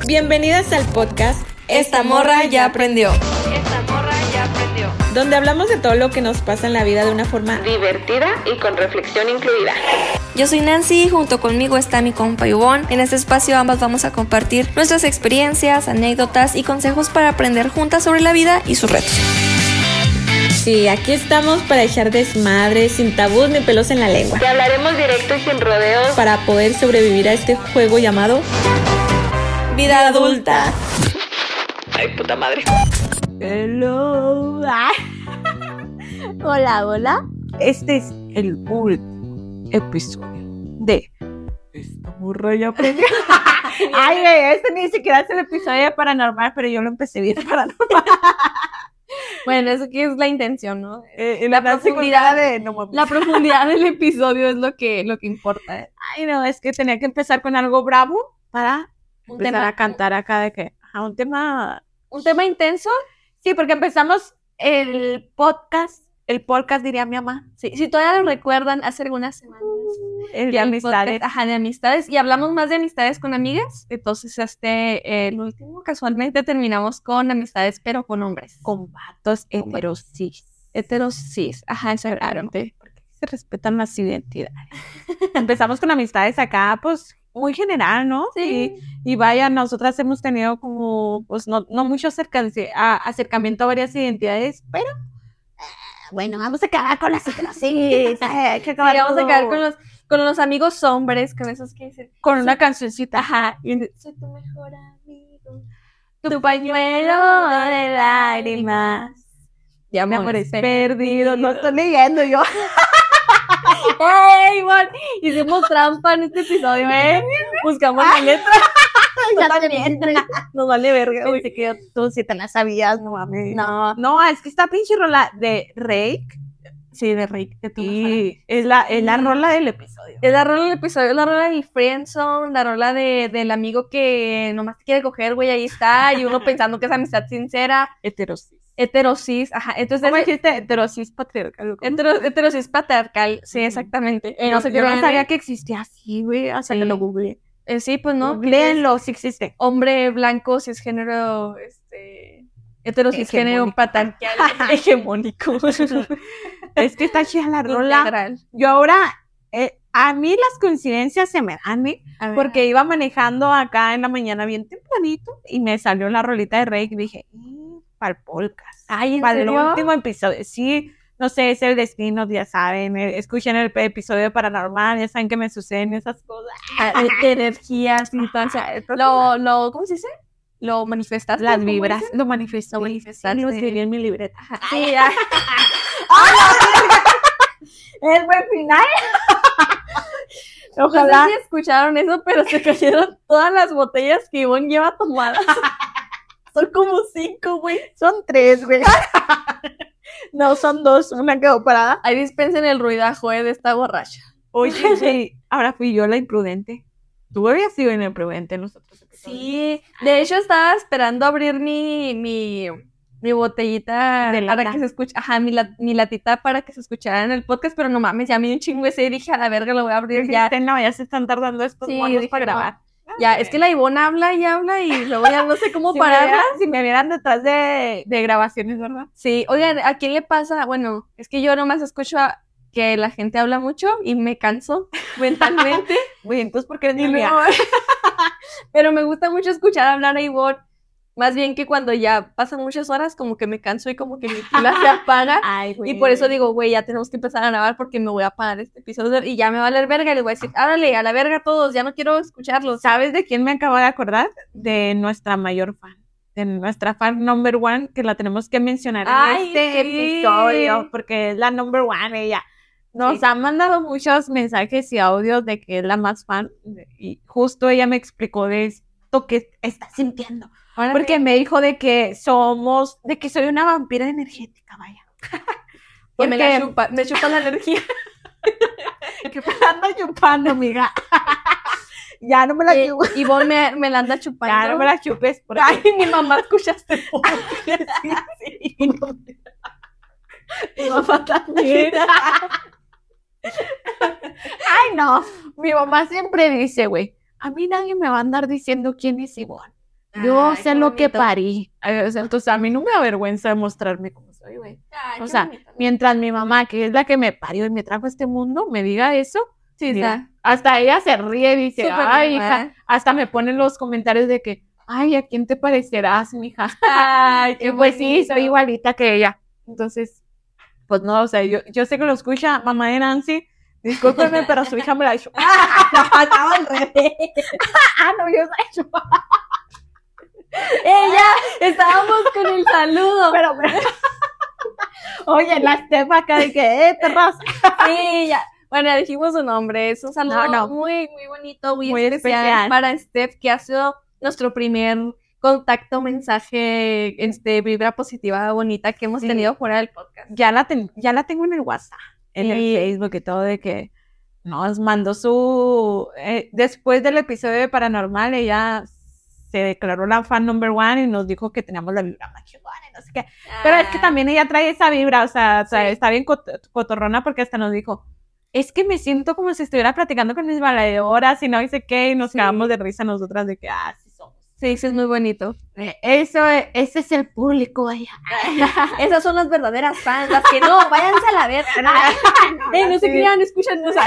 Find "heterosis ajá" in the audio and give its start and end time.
80.72-81.92, 138.76-139.74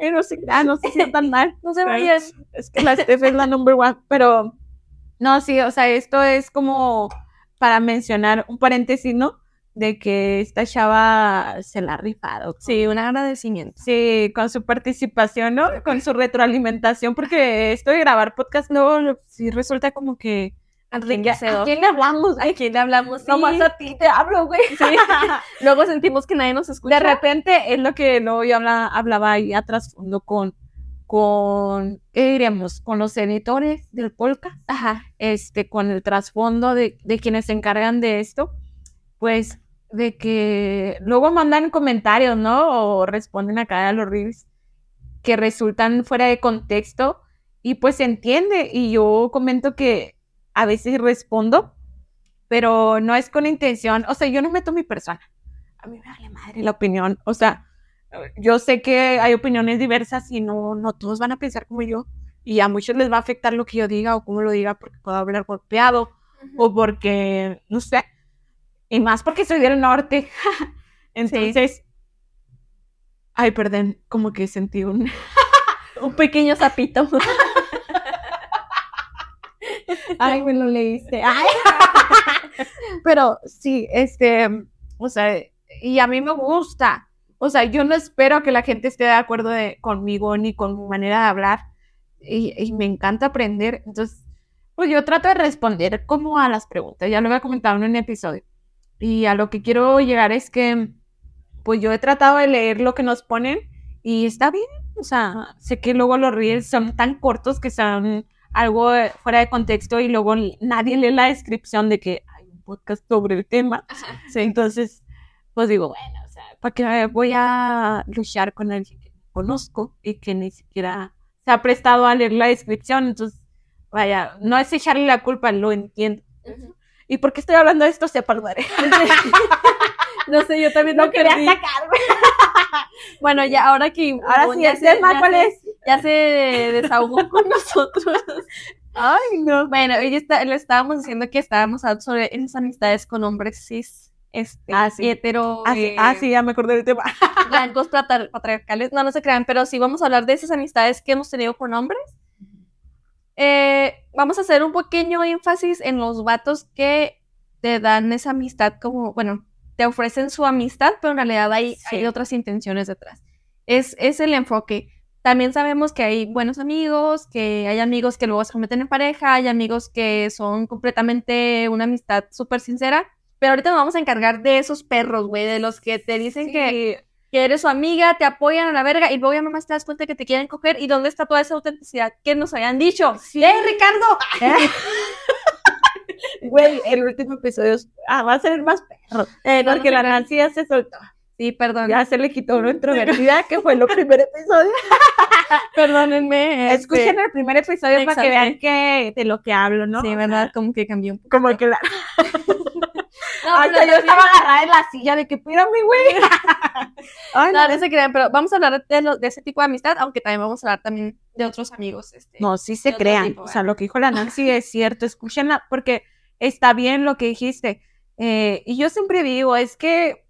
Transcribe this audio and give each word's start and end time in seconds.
Eh, 0.00 0.10
no 0.10 0.22
sé, 0.22 0.40
ah, 0.48 0.64
no 0.64 0.76
se 0.76 0.90
sientan 0.90 1.28
mal. 1.30 1.54
no 1.62 1.74
se 1.74 1.84
vayan. 1.84 2.20
Es 2.52 2.70
que 2.70 2.82
la 2.82 2.96
Steph 2.96 3.22
es 3.22 3.32
la 3.34 3.46
number 3.46 3.74
one, 3.74 3.96
pero 4.08 4.54
no, 5.18 5.40
sí, 5.42 5.60
o 5.60 5.70
sea, 5.70 5.88
esto 5.88 6.22
es 6.22 6.50
como 6.50 7.10
para 7.58 7.78
mencionar 7.78 8.46
un 8.48 8.58
paréntesis, 8.58 9.14
¿no? 9.14 9.38
De 9.74 9.98
que 9.98 10.40
esta 10.40 10.64
chava 10.64 11.56
se 11.60 11.82
la 11.82 11.94
ha 11.94 11.96
rifado. 11.98 12.56
Sí, 12.58 12.86
un 12.86 12.96
agradecimiento. 12.96 13.80
Sí, 13.82 14.32
con 14.34 14.48
su 14.48 14.64
participación, 14.64 15.54
¿no? 15.54 15.68
Con 15.84 16.00
su 16.00 16.14
retroalimentación, 16.14 17.14
porque 17.14 17.72
esto 17.72 17.90
de 17.90 17.98
grabar 17.98 18.34
podcast 18.34 18.70
luego 18.70 19.20
sí 19.26 19.50
resulta 19.50 19.90
como 19.90 20.16
que... 20.16 20.54
¿A 20.92 20.98
quién, 21.00 21.22
ya- 21.22 21.32
Enriquecedor. 21.32 21.62
¿A 21.62 21.64
quién 21.64 21.80
le 21.80 21.86
hablamos? 21.86 22.38
¿A 22.40 22.52
quién 22.52 22.72
le 22.72 22.78
hablamos? 22.78 23.28
Nomás 23.28 23.54
Sí. 23.56 23.62
a 23.62 23.76
ti 23.76 23.96
te 23.98 24.06
hablo, 24.08 24.46
güey. 24.46 24.60
Sí. 24.76 24.84
Luego 25.60 25.86
sentimos 25.86 26.26
que 26.26 26.34
nadie 26.34 26.52
nos 26.54 26.68
escucha. 26.68 26.96
De 26.96 27.00
repente 27.00 27.72
es 27.74 27.78
lo 27.78 27.94
que 27.94 28.20
luego 28.20 28.42
yo 28.44 28.56
habla- 28.56 28.86
hablaba 28.88 29.32
ahí 29.32 29.52
a 29.52 29.62
trasfondo 29.62 30.20
con, 30.20 30.54
con, 31.06 32.00
¿qué 32.12 32.32
diríamos? 32.32 32.80
Con 32.80 32.98
los 32.98 33.16
editores 33.16 33.88
del 33.92 34.12
podcast, 34.12 34.56
Ajá. 34.68 35.04
este, 35.18 35.68
con 35.68 35.90
el 35.90 36.02
trasfondo 36.02 36.74
de, 36.74 36.98
de 37.04 37.18
quienes 37.18 37.46
se 37.46 37.52
encargan 37.52 38.00
de 38.00 38.20
esto, 38.20 38.52
pues 39.18 39.58
de 39.90 40.16
que 40.16 40.98
luego 41.00 41.32
mandan 41.32 41.70
comentarios, 41.70 42.36
¿no? 42.36 42.98
O 43.00 43.06
responden 43.06 43.58
acá 43.58 43.88
a 43.88 43.92
los 43.92 44.08
reels 44.08 44.46
que 45.22 45.36
resultan 45.36 46.04
fuera 46.04 46.26
de 46.26 46.38
contexto 46.40 47.20
y 47.60 47.74
pues 47.74 47.96
se 47.96 48.04
entiende 48.04 48.70
y 48.72 48.92
yo 48.92 49.30
comento 49.32 49.74
que 49.74 50.16
a 50.60 50.66
veces 50.66 51.00
respondo, 51.00 51.74
pero 52.46 53.00
no 53.00 53.14
es 53.14 53.30
con 53.30 53.46
intención, 53.46 54.04
o 54.08 54.14
sea, 54.14 54.28
yo 54.28 54.42
no 54.42 54.50
meto 54.50 54.72
mi 54.72 54.82
persona. 54.82 55.20
A 55.78 55.86
mí 55.86 55.98
me 55.98 56.04
vale 56.04 56.28
madre 56.28 56.62
la 56.62 56.72
opinión, 56.72 57.18
o 57.24 57.32
sea, 57.32 57.66
yo 58.36 58.58
sé 58.58 58.82
que 58.82 59.18
hay 59.20 59.32
opiniones 59.32 59.78
diversas 59.78 60.30
y 60.30 60.42
no, 60.42 60.74
no 60.74 60.92
todos 60.92 61.18
van 61.18 61.32
a 61.32 61.38
pensar 61.38 61.66
como 61.66 61.80
yo 61.80 62.06
y 62.44 62.60
a 62.60 62.68
muchos 62.68 62.94
les 62.94 63.10
va 63.10 63.16
a 63.16 63.20
afectar 63.20 63.54
lo 63.54 63.64
que 63.64 63.78
yo 63.78 63.88
diga 63.88 64.16
o 64.16 64.22
cómo 64.22 64.42
lo 64.42 64.50
diga 64.50 64.74
porque 64.74 64.98
puedo 64.98 65.16
hablar 65.16 65.44
golpeado 65.44 66.10
o 66.58 66.74
porque, 66.74 67.62
no 67.70 67.80
sé, 67.80 68.04
y 68.90 69.00
más 69.00 69.22
porque 69.22 69.46
soy 69.46 69.60
del 69.60 69.80
norte. 69.80 70.28
Entonces, 71.14 71.84
ay, 73.32 73.52
perdón, 73.52 73.98
como 74.08 74.34
que 74.34 74.46
sentí 74.46 74.84
un... 74.84 75.10
Un 76.02 76.14
pequeño 76.14 76.56
sapito. 76.56 77.08
Ay, 80.18 80.42
me 80.42 80.52
lo 80.54 80.64
leíste. 80.66 81.22
Ay. 81.22 81.46
Pero 83.04 83.38
sí, 83.44 83.88
este, 83.92 84.48
o 84.98 85.08
sea, 85.08 85.42
y 85.82 85.98
a 85.98 86.06
mí 86.06 86.20
me 86.20 86.32
gusta. 86.32 87.08
O 87.38 87.48
sea, 87.48 87.64
yo 87.64 87.84
no 87.84 87.94
espero 87.94 88.42
que 88.42 88.52
la 88.52 88.62
gente 88.62 88.88
esté 88.88 89.04
de 89.04 89.10
acuerdo 89.12 89.48
de- 89.48 89.78
conmigo 89.80 90.36
ni 90.36 90.54
con 90.54 90.78
mi 90.80 90.86
manera 90.88 91.22
de 91.22 91.28
hablar. 91.28 91.60
Y, 92.20 92.52
y 92.56 92.72
me 92.72 92.84
encanta 92.84 93.26
aprender. 93.26 93.82
Entonces, 93.86 94.24
pues 94.74 94.90
yo 94.90 95.04
trato 95.04 95.28
de 95.28 95.34
responder 95.34 96.04
como 96.06 96.38
a 96.38 96.48
las 96.48 96.66
preguntas. 96.66 97.08
Ya 97.10 97.20
lo 97.20 97.28
había 97.28 97.40
comentado 97.40 97.76
en 97.76 97.84
un 97.84 97.96
episodio. 97.96 98.42
Y 98.98 99.24
a 99.24 99.34
lo 99.34 99.48
que 99.48 99.62
quiero 99.62 100.00
llegar 100.00 100.32
es 100.32 100.50
que, 100.50 100.90
pues 101.62 101.80
yo 101.80 101.92
he 101.92 101.98
tratado 101.98 102.36
de 102.36 102.46
leer 102.48 102.80
lo 102.80 102.94
que 102.94 103.02
nos 103.02 103.22
ponen 103.22 103.60
y 104.02 104.26
está 104.26 104.50
bien. 104.50 104.66
O 104.96 105.04
sea, 105.04 105.54
sé 105.58 105.80
que 105.80 105.94
luego 105.94 106.18
los 106.18 106.34
reels 106.34 106.68
son 106.68 106.94
tan 106.94 107.14
cortos 107.14 107.58
que 107.60 107.70
son 107.70 108.26
algo 108.52 108.94
eh, 108.94 109.12
fuera 109.22 109.38
de 109.40 109.48
contexto 109.48 110.00
y 110.00 110.08
luego 110.08 110.34
nadie 110.60 110.96
lee 110.96 111.10
la 111.12 111.26
descripción 111.26 111.88
de 111.88 112.00
que 112.00 112.24
hay 112.36 112.48
un 112.50 112.62
podcast 112.62 113.06
sobre 113.08 113.36
el 113.36 113.46
tema. 113.46 113.84
Sí, 114.32 114.40
entonces, 114.40 115.02
pues 115.54 115.68
digo, 115.68 115.88
bueno, 115.88 116.20
o 116.24 116.28
sea, 116.28 116.42
¿para 116.60 116.74
qué 116.74 117.06
voy 117.06 117.32
a 117.34 118.04
luchar 118.08 118.52
con 118.54 118.72
alguien 118.72 119.00
que 119.00 119.10
no 119.10 119.22
conozco 119.32 119.96
y 120.02 120.14
que 120.14 120.34
ni 120.34 120.50
siquiera 120.50 121.14
se 121.44 121.50
ha 121.52 121.62
prestado 121.62 122.06
a 122.06 122.14
leer 122.14 122.32
la 122.32 122.46
descripción? 122.46 123.08
Entonces, 123.08 123.40
vaya, 123.90 124.36
no 124.40 124.58
es 124.58 124.72
echarle 124.72 125.06
la 125.06 125.22
culpa, 125.22 125.52
lo 125.52 125.72
entiendo. 125.72 126.22
¿Y 127.08 127.18
por 127.18 127.32
qué 127.32 127.40
estoy 127.40 127.56
hablando 127.56 127.84
de 127.84 127.90
esto? 127.90 128.08
Sepa 128.08 128.34
madre. 128.34 128.64
No 130.26 130.42
sé, 130.42 130.60
yo 130.60 130.72
también 130.72 130.96
No 130.96 131.10
quería 131.10 131.30
perdí. 131.30 131.46
sacarme. 131.46 131.96
Bueno, 133.20 133.44
ya 133.44 133.68
ahora 133.68 133.90
que 133.90 134.18
Ahora 134.22 134.54
sí, 134.54 134.64
el 134.64 134.78
tema, 134.78 135.18
¿cuál 135.18 135.34
es? 135.34 135.60
Ya 135.86 136.00
se 136.02 136.08
desahogó 136.08 137.16
con 137.30 137.48
nosotros. 137.48 138.22
Ay, 138.94 139.38
no. 139.40 139.68
Bueno, 139.68 139.94
ella 139.96 140.16
está, 140.18 140.44
le 140.44 140.54
estábamos 140.54 140.98
diciendo 140.98 141.28
que 141.30 141.38
estábamos 141.38 141.84
hablando 141.84 142.02
sobre 142.02 142.28
esas 142.34 142.56
amistades 142.56 143.06
con 143.06 143.24
hombres 143.24 143.64
cis, 143.66 144.12
este, 144.32 144.72
Ah, 144.74 144.90
sí. 144.90 145.08
hetero, 145.08 145.62
Ah, 145.66 145.74
sí, 145.74 145.94
ah, 145.98 146.14
sí, 146.18 146.30
ya 146.30 146.42
me 146.42 146.52
acordé 146.52 146.74
del 146.76 146.84
tema. 146.84 147.02
blancos, 147.50 147.90
patri- 147.90 148.30
patriarcales. 148.30 148.92
No, 148.92 149.02
no 149.04 149.12
se 149.12 149.22
crean, 149.22 149.44
pero 149.44 149.64
sí 149.66 149.78
vamos 149.78 150.02
a 150.02 150.06
hablar 150.06 150.26
de 150.26 150.34
esas 150.34 150.50
amistades 150.50 151.02
que 151.02 151.12
hemos 151.12 151.30
tenido 151.30 151.56
con 151.56 151.72
hombres. 151.74 151.98
Eh, 153.36 153.94
vamos 154.14 154.38
a 154.38 154.42
hacer 154.42 154.62
un 154.62 154.72
pequeño 154.72 155.24
énfasis 155.24 155.80
en 155.80 155.96
los 155.98 156.24
vatos 156.24 156.64
que 156.74 157.22
te 157.60 157.80
dan 157.80 158.12
esa 158.12 158.30
amistad 158.30 158.74
como, 158.80 159.14
bueno, 159.14 159.46
te 159.76 159.86
ofrecen 159.86 160.30
su 160.30 160.44
amistad, 160.44 160.92
pero 161.00 161.12
en 161.12 161.16
realidad 161.18 161.50
hay, 161.52 161.76
Sí. 161.76 161.96
hay 161.96 162.06
otras 162.06 162.32
intenciones 162.32 162.86
detrás. 162.86 163.22
Es, 163.66 163.96
es 163.98 164.20
el 164.20 164.34
enfoque. 164.34 164.88
También 165.22 165.52
sabemos 165.52 165.92
que 165.92 166.02
hay 166.02 166.26
buenos 166.26 166.58
amigos, 166.58 167.26
que 167.26 167.66
hay 167.68 167.78
amigos 167.78 168.16
que 168.16 168.26
luego 168.26 168.42
se 168.44 168.52
convierten 168.52 168.80
en 168.80 168.88
pareja, 168.88 169.34
hay 169.34 169.48
amigos 169.48 169.88
que 169.90 170.30
son 170.30 170.66
completamente 170.66 171.68
una 171.68 171.84
amistad 171.84 172.24
súper 172.30 172.60
sincera, 172.60 173.06
pero 173.38 173.50
ahorita 173.50 173.70
nos 173.70 173.78
vamos 173.80 173.94
a 173.96 173.98
encargar 173.98 174.42
de 174.42 174.58
esos 174.58 174.82
perros, 174.82 175.26
güey, 175.26 175.44
de 175.44 175.58
los 175.58 175.80
que 175.82 175.98
te 175.98 176.18
dicen 176.18 176.50
que, 176.50 177.04
que 177.30 177.44
eres 177.44 177.60
su 177.60 177.68
amiga, 177.68 178.16
te 178.18 178.24
apoyan 178.24 178.68
a 178.68 178.72
la 178.72 178.82
verga 178.82 179.12
y 179.12 179.18
luego 179.18 179.34
ya 179.34 179.42
nomás 179.42 179.66
te 179.66 179.74
das 179.74 179.84
cuenta 179.84 180.06
que 180.06 180.14
te 180.14 180.24
quieren 180.24 180.46
coger 180.46 180.80
y 180.80 180.86
dónde 180.86 181.10
está 181.10 181.26
toda 181.26 181.42
esa 181.42 181.54
autenticidad 181.54 182.14
que 182.24 182.34
nos 182.34 182.54
habían 182.54 182.78
dicho. 182.78 183.14
Sí. 183.20 183.44
¡Eh, 183.44 183.52
Ricardo! 183.66 184.18
Güey, 186.42 186.80
el 186.86 187.04
último 187.04 187.34
episodio 187.34 187.74
es- 187.74 187.88
ah, 188.08 188.22
va 188.22 188.34
a 188.34 188.40
ser 188.40 188.62
más 188.62 188.82
perro. 188.82 189.26
Eh, 189.44 189.62
no, 189.62 189.70
no 189.70 189.76
porque 189.76 189.90
la. 189.90 190.02
Nancy 190.02 190.36
ya 190.36 190.50
se 190.50 190.66
soltó. 190.66 190.96
Sí, 191.40 191.52
perdón. 191.52 191.88
Ya 191.88 192.04
se 192.04 192.18
le 192.18 192.30
quitó 192.30 192.60
lo 192.60 192.68
introvertida, 192.70 193.44
que 193.44 193.60
fue 193.60 193.72
el 193.72 193.86
primer 193.86 194.20
episodio. 194.20 194.70
Perdónenme. 195.74 196.74
este, 196.74 196.82
Escuchen 196.82 197.18
el 197.18 197.30
primer 197.30 197.56
episodio 197.56 198.04
para 198.04 198.20
que 198.20 198.28
vean 198.28 198.58
que, 198.58 199.14
de 199.16 199.24
lo 199.24 199.40
que 199.42 199.54
hablo, 199.54 199.86
¿no? 199.86 200.02
Sí, 200.02 200.14
¿verdad? 200.14 200.50
Como 200.52 200.74
que 200.74 200.86
cambió 200.86 201.14
un 201.14 201.18
poco. 201.18 201.30
Como 201.30 201.56
que 201.56 201.66
la... 201.68 201.78
No, 203.42 203.64
yo 203.64 203.72
también- 203.72 203.98
estaba 204.00 204.22
agarrada 204.22 204.62
en 204.64 204.68
la 204.68 204.86
silla 204.92 205.16
de 205.16 205.26
que 205.26 205.38
pírame, 205.38 205.82
güey. 205.82 206.00
Ay, 207.34 207.52
No, 207.54 207.66
no 207.68 207.78
se 207.78 207.88
crean, 207.88 208.12
pero 208.12 208.28
vamos 208.30 208.52
a 208.52 208.56
hablar 208.56 208.84
de, 208.86 209.00
lo- 209.00 209.16
de 209.16 209.26
ese 209.28 209.40
tipo 209.40 209.62
de 209.62 209.64
amistad, 209.64 209.96
aunque 209.98 210.20
también 210.20 210.42
vamos 210.42 210.62
a 210.62 210.66
hablar 210.68 210.82
también 210.82 211.18
de 211.34 211.46
otros 211.46 211.72
amigos. 211.72 212.12
Este. 212.12 212.36
No, 212.38 212.58
sí 212.58 212.76
se 212.76 212.94
crean. 212.94 213.28
tipo, 213.28 213.42
o 213.44 213.48
sea, 213.48 213.62
lo 213.62 213.76
que 213.76 213.84
dijo 213.84 213.98
la 213.98 214.10
Nancy 214.10 214.48
es 214.50 214.70
cierto. 214.70 215.06
Escúchenla 215.06 215.64
porque 215.70 216.02
está 216.38 216.74
bien 216.74 217.06
lo 217.06 217.16
que 217.16 217.26
dijiste. 217.26 217.80
Eh, 218.18 218.62
y 218.66 218.76
yo 218.76 218.90
siempre 218.90 219.22
digo, 219.22 219.56
es 219.56 219.76
que 219.78 220.26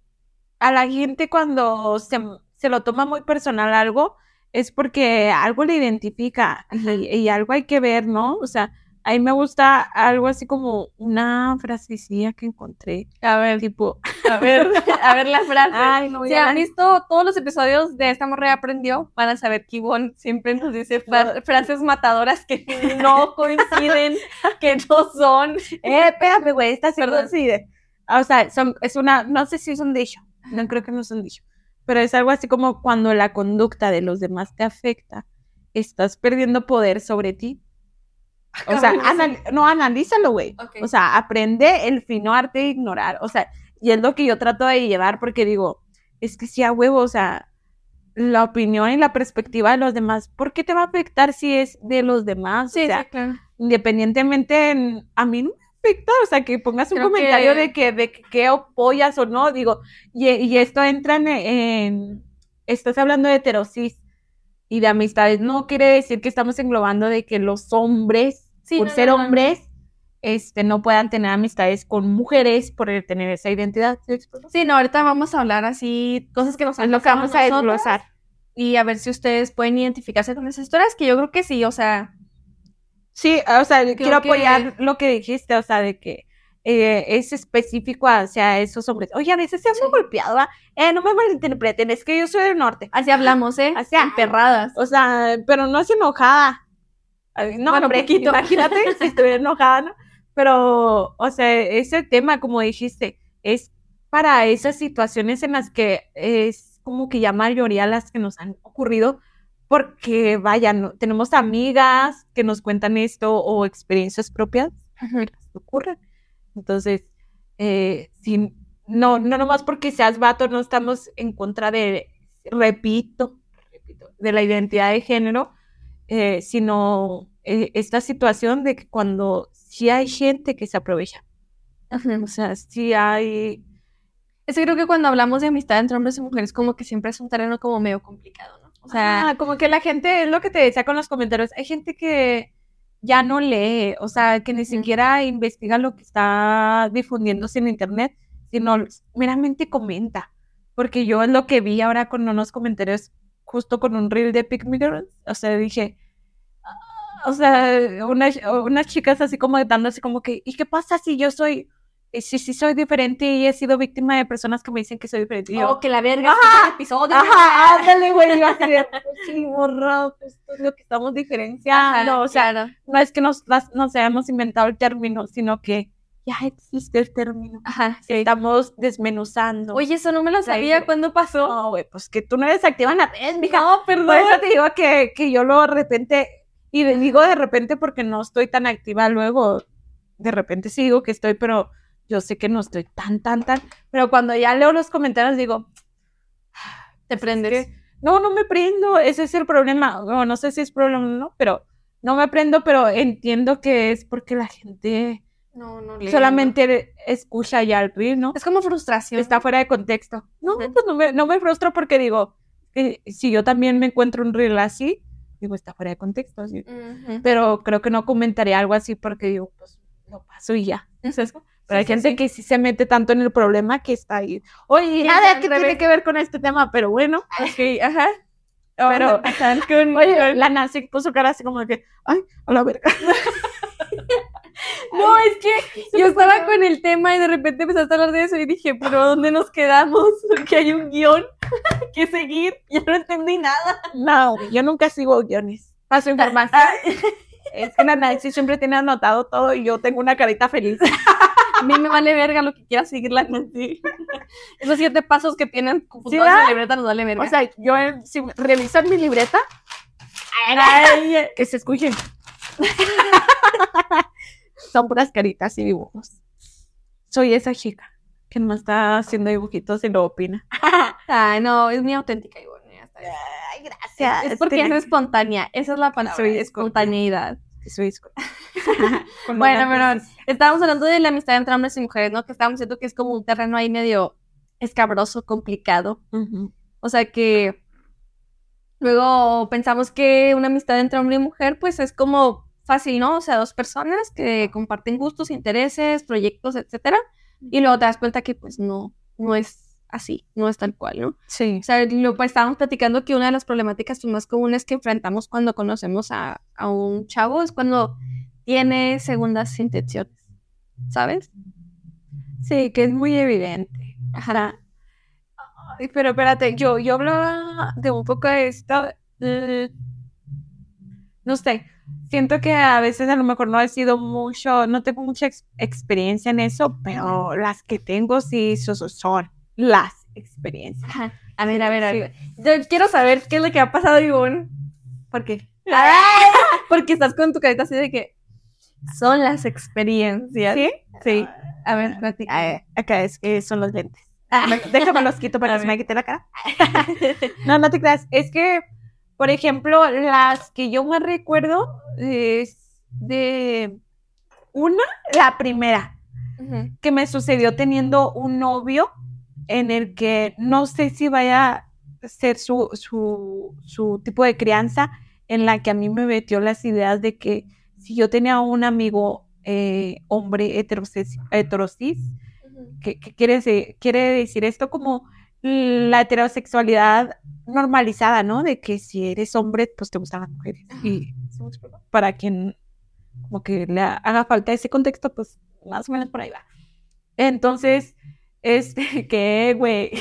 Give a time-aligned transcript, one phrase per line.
[0.61, 2.19] a la gente cuando se,
[2.55, 4.15] se lo toma muy personal algo,
[4.53, 8.35] es porque algo le identifica y, y algo hay que ver, ¿no?
[8.35, 8.71] O sea,
[9.03, 13.07] a mí me gusta algo así como una frasecilla que encontré.
[13.21, 13.97] A ver, Tipo,
[14.29, 14.69] a ver,
[15.01, 15.71] a ver la frase.
[15.73, 19.37] ay, no, Si han visto todos los episodios de Esta Morra Ya Aprendió, van a
[19.37, 22.63] saber que Ivonne siempre nos dice fra- frases matadoras que
[23.01, 24.15] no coinciden,
[24.61, 25.55] que no son.
[25.81, 27.21] Eh, espérame, güey, esta sí Perdón.
[27.21, 27.67] coincide.
[28.07, 30.19] O sea, son, es una, no sé si es un dicho,
[30.51, 31.43] no creo que no es un dicho,
[31.85, 35.25] pero es algo así como cuando la conducta de los demás te afecta,
[35.73, 37.61] estás perdiendo poder sobre ti.
[38.67, 40.55] O sea, anal- no, analízalo, güey.
[40.83, 43.17] O sea, aprende el fino arte de ignorar.
[43.21, 45.81] O sea, y es lo que yo trato de llevar porque digo,
[46.19, 47.47] es que sí a huevo, o sea,
[48.13, 51.53] la opinión y la perspectiva de los demás, ¿por qué te va a afectar si
[51.55, 52.73] es de los demás?
[52.73, 53.35] Sí, o sea, sí, claro.
[53.57, 55.51] independientemente, en- a mí no
[56.23, 59.25] o sea, que pongas un Creo comentario que- de que de que, que apoyas o
[59.25, 59.81] no, digo,
[60.13, 62.23] y, y esto entra en, en-
[62.67, 63.97] estás hablando de heterosis
[64.69, 68.87] y de amistades, no quiere decir que estamos englobando de que los hombres, Sí, por
[68.87, 69.25] no, ser no, no, no.
[69.25, 69.59] hombres,
[70.21, 73.97] este, no puedan tener amistades con mujeres por tener esa identidad.
[74.49, 77.41] ¿sí no, ahorita vamos a hablar así, cosas que nos han lo que vamos a
[77.41, 78.03] desglosar.
[78.53, 81.65] Y a ver si ustedes pueden identificarse con esas historias, que yo creo que sí,
[81.65, 82.13] o sea,
[83.13, 86.25] Sí, o sea, quiero que- apoyar lo que dijiste, o sea, de que
[86.63, 89.09] eh, es específico hacia esos hombres.
[89.15, 90.47] Oye, a veces se han golpeado, ¿va?
[90.75, 92.89] Eh, no me malinterpreten, es que yo soy del norte.
[92.91, 93.73] así hablamos, ¿eh?
[93.75, 94.73] Así, ah, Emperradas.
[94.77, 96.61] O sea, pero no es enojada.
[97.57, 98.29] No, Bueno, hombre, poquito.
[98.29, 99.95] imagínate si estuviera enojada, ¿no?
[100.35, 103.71] Pero, o sea, ese tema, como dijiste, es
[104.09, 108.57] para esas situaciones en las que es como que ya mayoría las que nos han
[108.61, 109.19] ocurrido,
[109.71, 114.69] porque vaya, no- tenemos amigas que nos cuentan esto o experiencias propias
[115.53, 115.97] que ocurren.
[116.55, 117.05] Entonces,
[117.57, 118.53] eh, si,
[118.85, 122.07] no, no nomás porque seas vato, no estamos en contra de,
[122.43, 123.39] repito,
[123.71, 125.53] repito, de la identidad de género,
[126.09, 131.23] eh, sino eh, esta situación de que cuando sí hay gente que se aprovecha,
[132.23, 133.63] o sea, sí hay...
[134.45, 137.11] Es que creo que cuando hablamos de amistad entre hombres y mujeres, como que siempre
[137.11, 138.60] es un terreno como medio complicado.
[138.81, 141.51] O sea, Ah, como que la gente, es lo que te decía con los comentarios,
[141.55, 142.53] hay gente que
[143.01, 148.15] ya no lee, o sea, que ni siquiera investiga lo que está difundiéndose en internet,
[148.51, 148.77] sino
[149.15, 150.31] meramente comenta.
[150.75, 153.11] Porque yo es lo que vi ahora con unos comentarios,
[153.43, 155.97] justo con un reel de Pick Me Girls, o sea, dije,
[156.63, 160.97] ah, o sea, unas, unas chicas así como dando así como que, ¿y qué pasa
[160.97, 161.69] si yo soy,
[162.19, 165.21] si, si soy diferente y he sido víctima de personas que me dicen que soy
[165.21, 165.53] diferente?
[165.53, 167.15] Yo, oh, que la verga, Ajá, un episodio.
[167.15, 168.37] Ajá, ándale, güey.
[168.37, 172.11] Yo así de, pues sí, morra, pues esto es lo que estamos diferenciando.
[172.11, 172.73] Ajá, o sea, claro.
[172.87, 175.89] no es que nos, las- nos hayamos inventado el término, sino que
[176.25, 177.61] ya existe el término.
[177.63, 178.13] Ajá, sí.
[178.13, 179.73] Estamos desmenuzando.
[179.73, 180.77] Oye, eso no me lo sabía.
[180.77, 180.85] hice.
[180.85, 181.47] ¿Cuándo pasó?
[181.47, 183.59] no, güey, pues que tú no eres activa en la red, mija.
[183.61, 184.07] No, perdón.
[184.07, 186.27] Por eso te digo que, que yo lo de repente,
[186.71, 189.63] y digo de repente porque no estoy tan activa luego,
[190.17, 191.71] de repente sí digo que estoy, pero
[192.11, 195.69] yo sé que no estoy tan, tan, tan, pero cuando ya leo los comentarios digo,
[197.07, 197.69] Te prendes.
[198.01, 200.03] no, no me prendo, ese es el problema.
[200.05, 201.65] No, no sé si es problema o no, pero
[202.01, 207.63] no me prendo, pero entiendo que es porque la gente No, no lee, solamente escucha
[207.63, 208.33] ya el reel, ¿no?
[208.35, 209.21] Es como frustración.
[209.21, 210.25] Está fuera de contexto.
[210.41, 212.35] No, pues no me, no me frustro porque digo,
[212.75, 215.01] eh, si yo también me encuentro un reel así,
[215.39, 216.43] digo, está fuera de contexto.
[217.23, 220.89] Pero creo que no comentaría algo así porque digo, pues lo paso y ya.
[221.71, 224.43] Pero hay gente que sí se mete tanto en el problema que está ahí.
[224.67, 227.19] Oye, nada que tiene que ver con este tema, pero bueno.
[227.39, 228.07] Ok, ajá.
[228.75, 229.21] Pero-
[229.69, 232.91] con- Oye, la Nancy puso cara así como de que, ay, a la verga.
[234.93, 238.23] No, es que yo estaba con el tema y de repente empezaste a hablar de
[238.23, 240.03] eso y dije, pero ¿dónde nos quedamos?
[240.29, 241.25] Porque hay un guion
[241.93, 242.55] que seguir.
[242.69, 243.81] Ya no entendí nada.
[243.93, 245.73] No, yo nunca sigo guiones.
[245.87, 246.59] Paso información.
[247.53, 250.79] Es que la Nancy siempre tiene anotado todo y yo tengo una carita feliz.
[251.59, 253.81] A mí me vale verga lo que quiera seguir la Nancy.
[254.59, 256.43] Esos siete pasos que tienen puntuados en ¿verdad?
[256.43, 257.23] la libreta nos vale verga.
[257.23, 259.37] O sea, yo eh, si revisan mi libreta,
[260.47, 261.93] Ay, que se escuchen.
[264.71, 266.21] Son puras caritas y dibujos.
[267.09, 267.91] Soy esa chica
[268.29, 270.45] que no está haciendo dibujitos y lo opina.
[271.07, 272.50] ay, no, es muy auténtica, Ivonne.
[273.53, 274.33] Ay, gracias.
[274.33, 275.49] Es porque es espontánea.
[275.53, 276.15] Esa es la palabra.
[276.15, 277.37] Soy espontaneidad.
[279.37, 282.25] Bueno, pero estábamos hablando de la amistad entre hombres y mujeres, ¿no?
[282.25, 284.17] Que estábamos diciendo que es como un terreno ahí medio
[284.59, 286.01] escabroso, complicado.
[286.79, 287.63] O sea que
[288.79, 293.17] luego pensamos que una amistad entre hombre y mujer, pues es como fácil, ¿no?
[293.17, 296.97] O sea, dos personas que comparten gustos, intereses, proyectos, etcétera.
[297.39, 300.99] Y luego te das cuenta que pues no, no es así, no es tal cual,
[300.99, 301.17] ¿no?
[301.27, 301.57] Sí.
[301.59, 304.73] O sea, lo, pues, estábamos platicando que una de las problemáticas pues, más comunes que
[304.75, 307.97] enfrentamos cuando conocemos a, a un chavo es cuando
[308.45, 310.11] tiene segundas intenciones,
[310.89, 311.31] ¿sabes?
[312.41, 313.97] Sí, que es muy evidente.
[314.13, 314.55] Ajá.
[315.79, 318.85] Ay, pero espérate, yo, yo hablaba de un poco de esto.
[319.19, 319.69] eh,
[321.23, 321.65] no sé,
[322.09, 325.45] siento que a veces a lo mejor no he sido mucho, no tengo mucha ex-
[325.57, 330.89] experiencia en eso, pero las que tengo sí so- so- son las experiencias.
[330.89, 331.13] Ajá.
[331.37, 332.13] A ver, a ver, a ver.
[332.37, 334.47] Yo quiero saber qué es lo que ha pasado, Ivonne.
[335.09, 335.49] ¿Por qué?
[336.69, 338.15] Porque estás con tu carita así de que
[338.97, 340.55] son las experiencias.
[340.55, 340.71] ¿Sí?
[341.03, 341.27] Sí.
[341.65, 342.31] A ver, platica.
[342.33, 344.01] Ah, acá es que son los lentes.
[344.49, 345.79] Me- Déjame los quito para A que se me ver.
[345.85, 346.27] quite la cara.
[347.45, 348.07] No, no te creas.
[348.11, 348.61] Es que,
[349.17, 351.67] por ejemplo, las que yo más recuerdo
[351.97, 352.57] es
[352.91, 353.77] de
[354.53, 354.83] una,
[355.15, 355.97] la primera,
[356.81, 358.89] que me sucedió teniendo un novio
[359.59, 364.91] en el que no sé si vaya a ser su, su, su tipo de crianza,
[365.27, 367.45] en la que a mí me metió las ideas de que
[367.77, 371.99] si yo tenía un amigo eh, hombre heterosis, heterosis
[372.81, 374.69] ¿Qué, qué quiere, decir, quiere decir esto?
[374.69, 375.07] Como
[375.41, 377.17] la heterosexualidad
[377.47, 378.43] normalizada, ¿no?
[378.43, 380.65] De que si eres hombre, pues te gustan las mujeres.
[380.83, 381.13] Y
[381.89, 382.55] para quien
[383.23, 386.45] como que le haga falta ese contexto, pues más o menos por ahí va.
[387.17, 387.95] Entonces,
[388.41, 389.91] este, que, güey.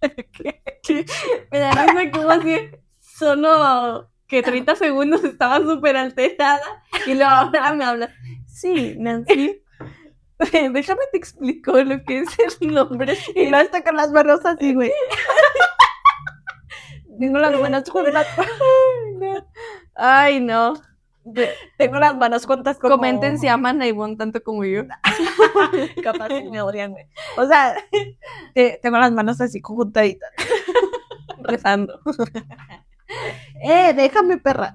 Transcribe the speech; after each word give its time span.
¿Qué? 0.32 0.62
¿Qué? 0.82 1.04
Me 1.50 1.58
da 1.58 1.72
risa 1.72 2.10
como 2.12 2.30
así, 2.30 2.56
solo 3.00 4.10
que 4.28 4.42
30 4.42 4.76
segundos 4.76 5.24
estaba 5.24 5.58
súper 5.58 5.96
alterada 5.96 6.84
y 7.06 7.14
luego 7.14 7.30
ahora 7.30 7.72
me 7.72 7.84
habla. 7.84 8.14
Sí, 8.46 8.94
Nancy. 8.98 9.62
Déjame 10.38 11.00
te 11.10 11.18
explico 11.18 11.72
lo 11.72 12.04
que 12.04 12.20
es 12.20 12.28
el 12.60 12.72
nombre. 12.72 13.18
Y 13.34 13.48
lo 13.48 13.58
está 13.58 13.82
con 13.82 13.96
las 13.96 14.12
manos 14.12 14.44
así, 14.44 14.74
güey. 14.74 14.92
Tengo 17.18 17.38
las 17.38 17.58
manos 17.58 17.90
juntas. 17.90 18.26
Ay, 19.96 20.40
no. 20.40 20.74
Tengo 21.76 21.96
las 21.98 22.16
manos 22.16 22.46
juntas 22.46 22.78
como... 22.78 22.96
Comenten 22.96 23.38
si 23.38 23.48
aman 23.48 23.80
a 23.82 23.86
Ivonne 23.86 24.16
tanto 24.16 24.42
como 24.42 24.64
yo. 24.64 24.82
Capaz 26.02 26.28
sí 26.28 26.44
me 26.50 26.60
odian, 26.62 26.92
güey. 26.92 27.06
O 27.36 27.46
sea, 27.46 27.74
te- 28.54 28.78
tengo 28.82 28.98
las 28.98 29.12
manos 29.12 29.40
así 29.40 29.60
juntaditas. 29.62 30.30
Rezando. 31.42 32.00
Eh, 33.62 33.92
déjame, 33.94 34.38
perra. 34.38 34.74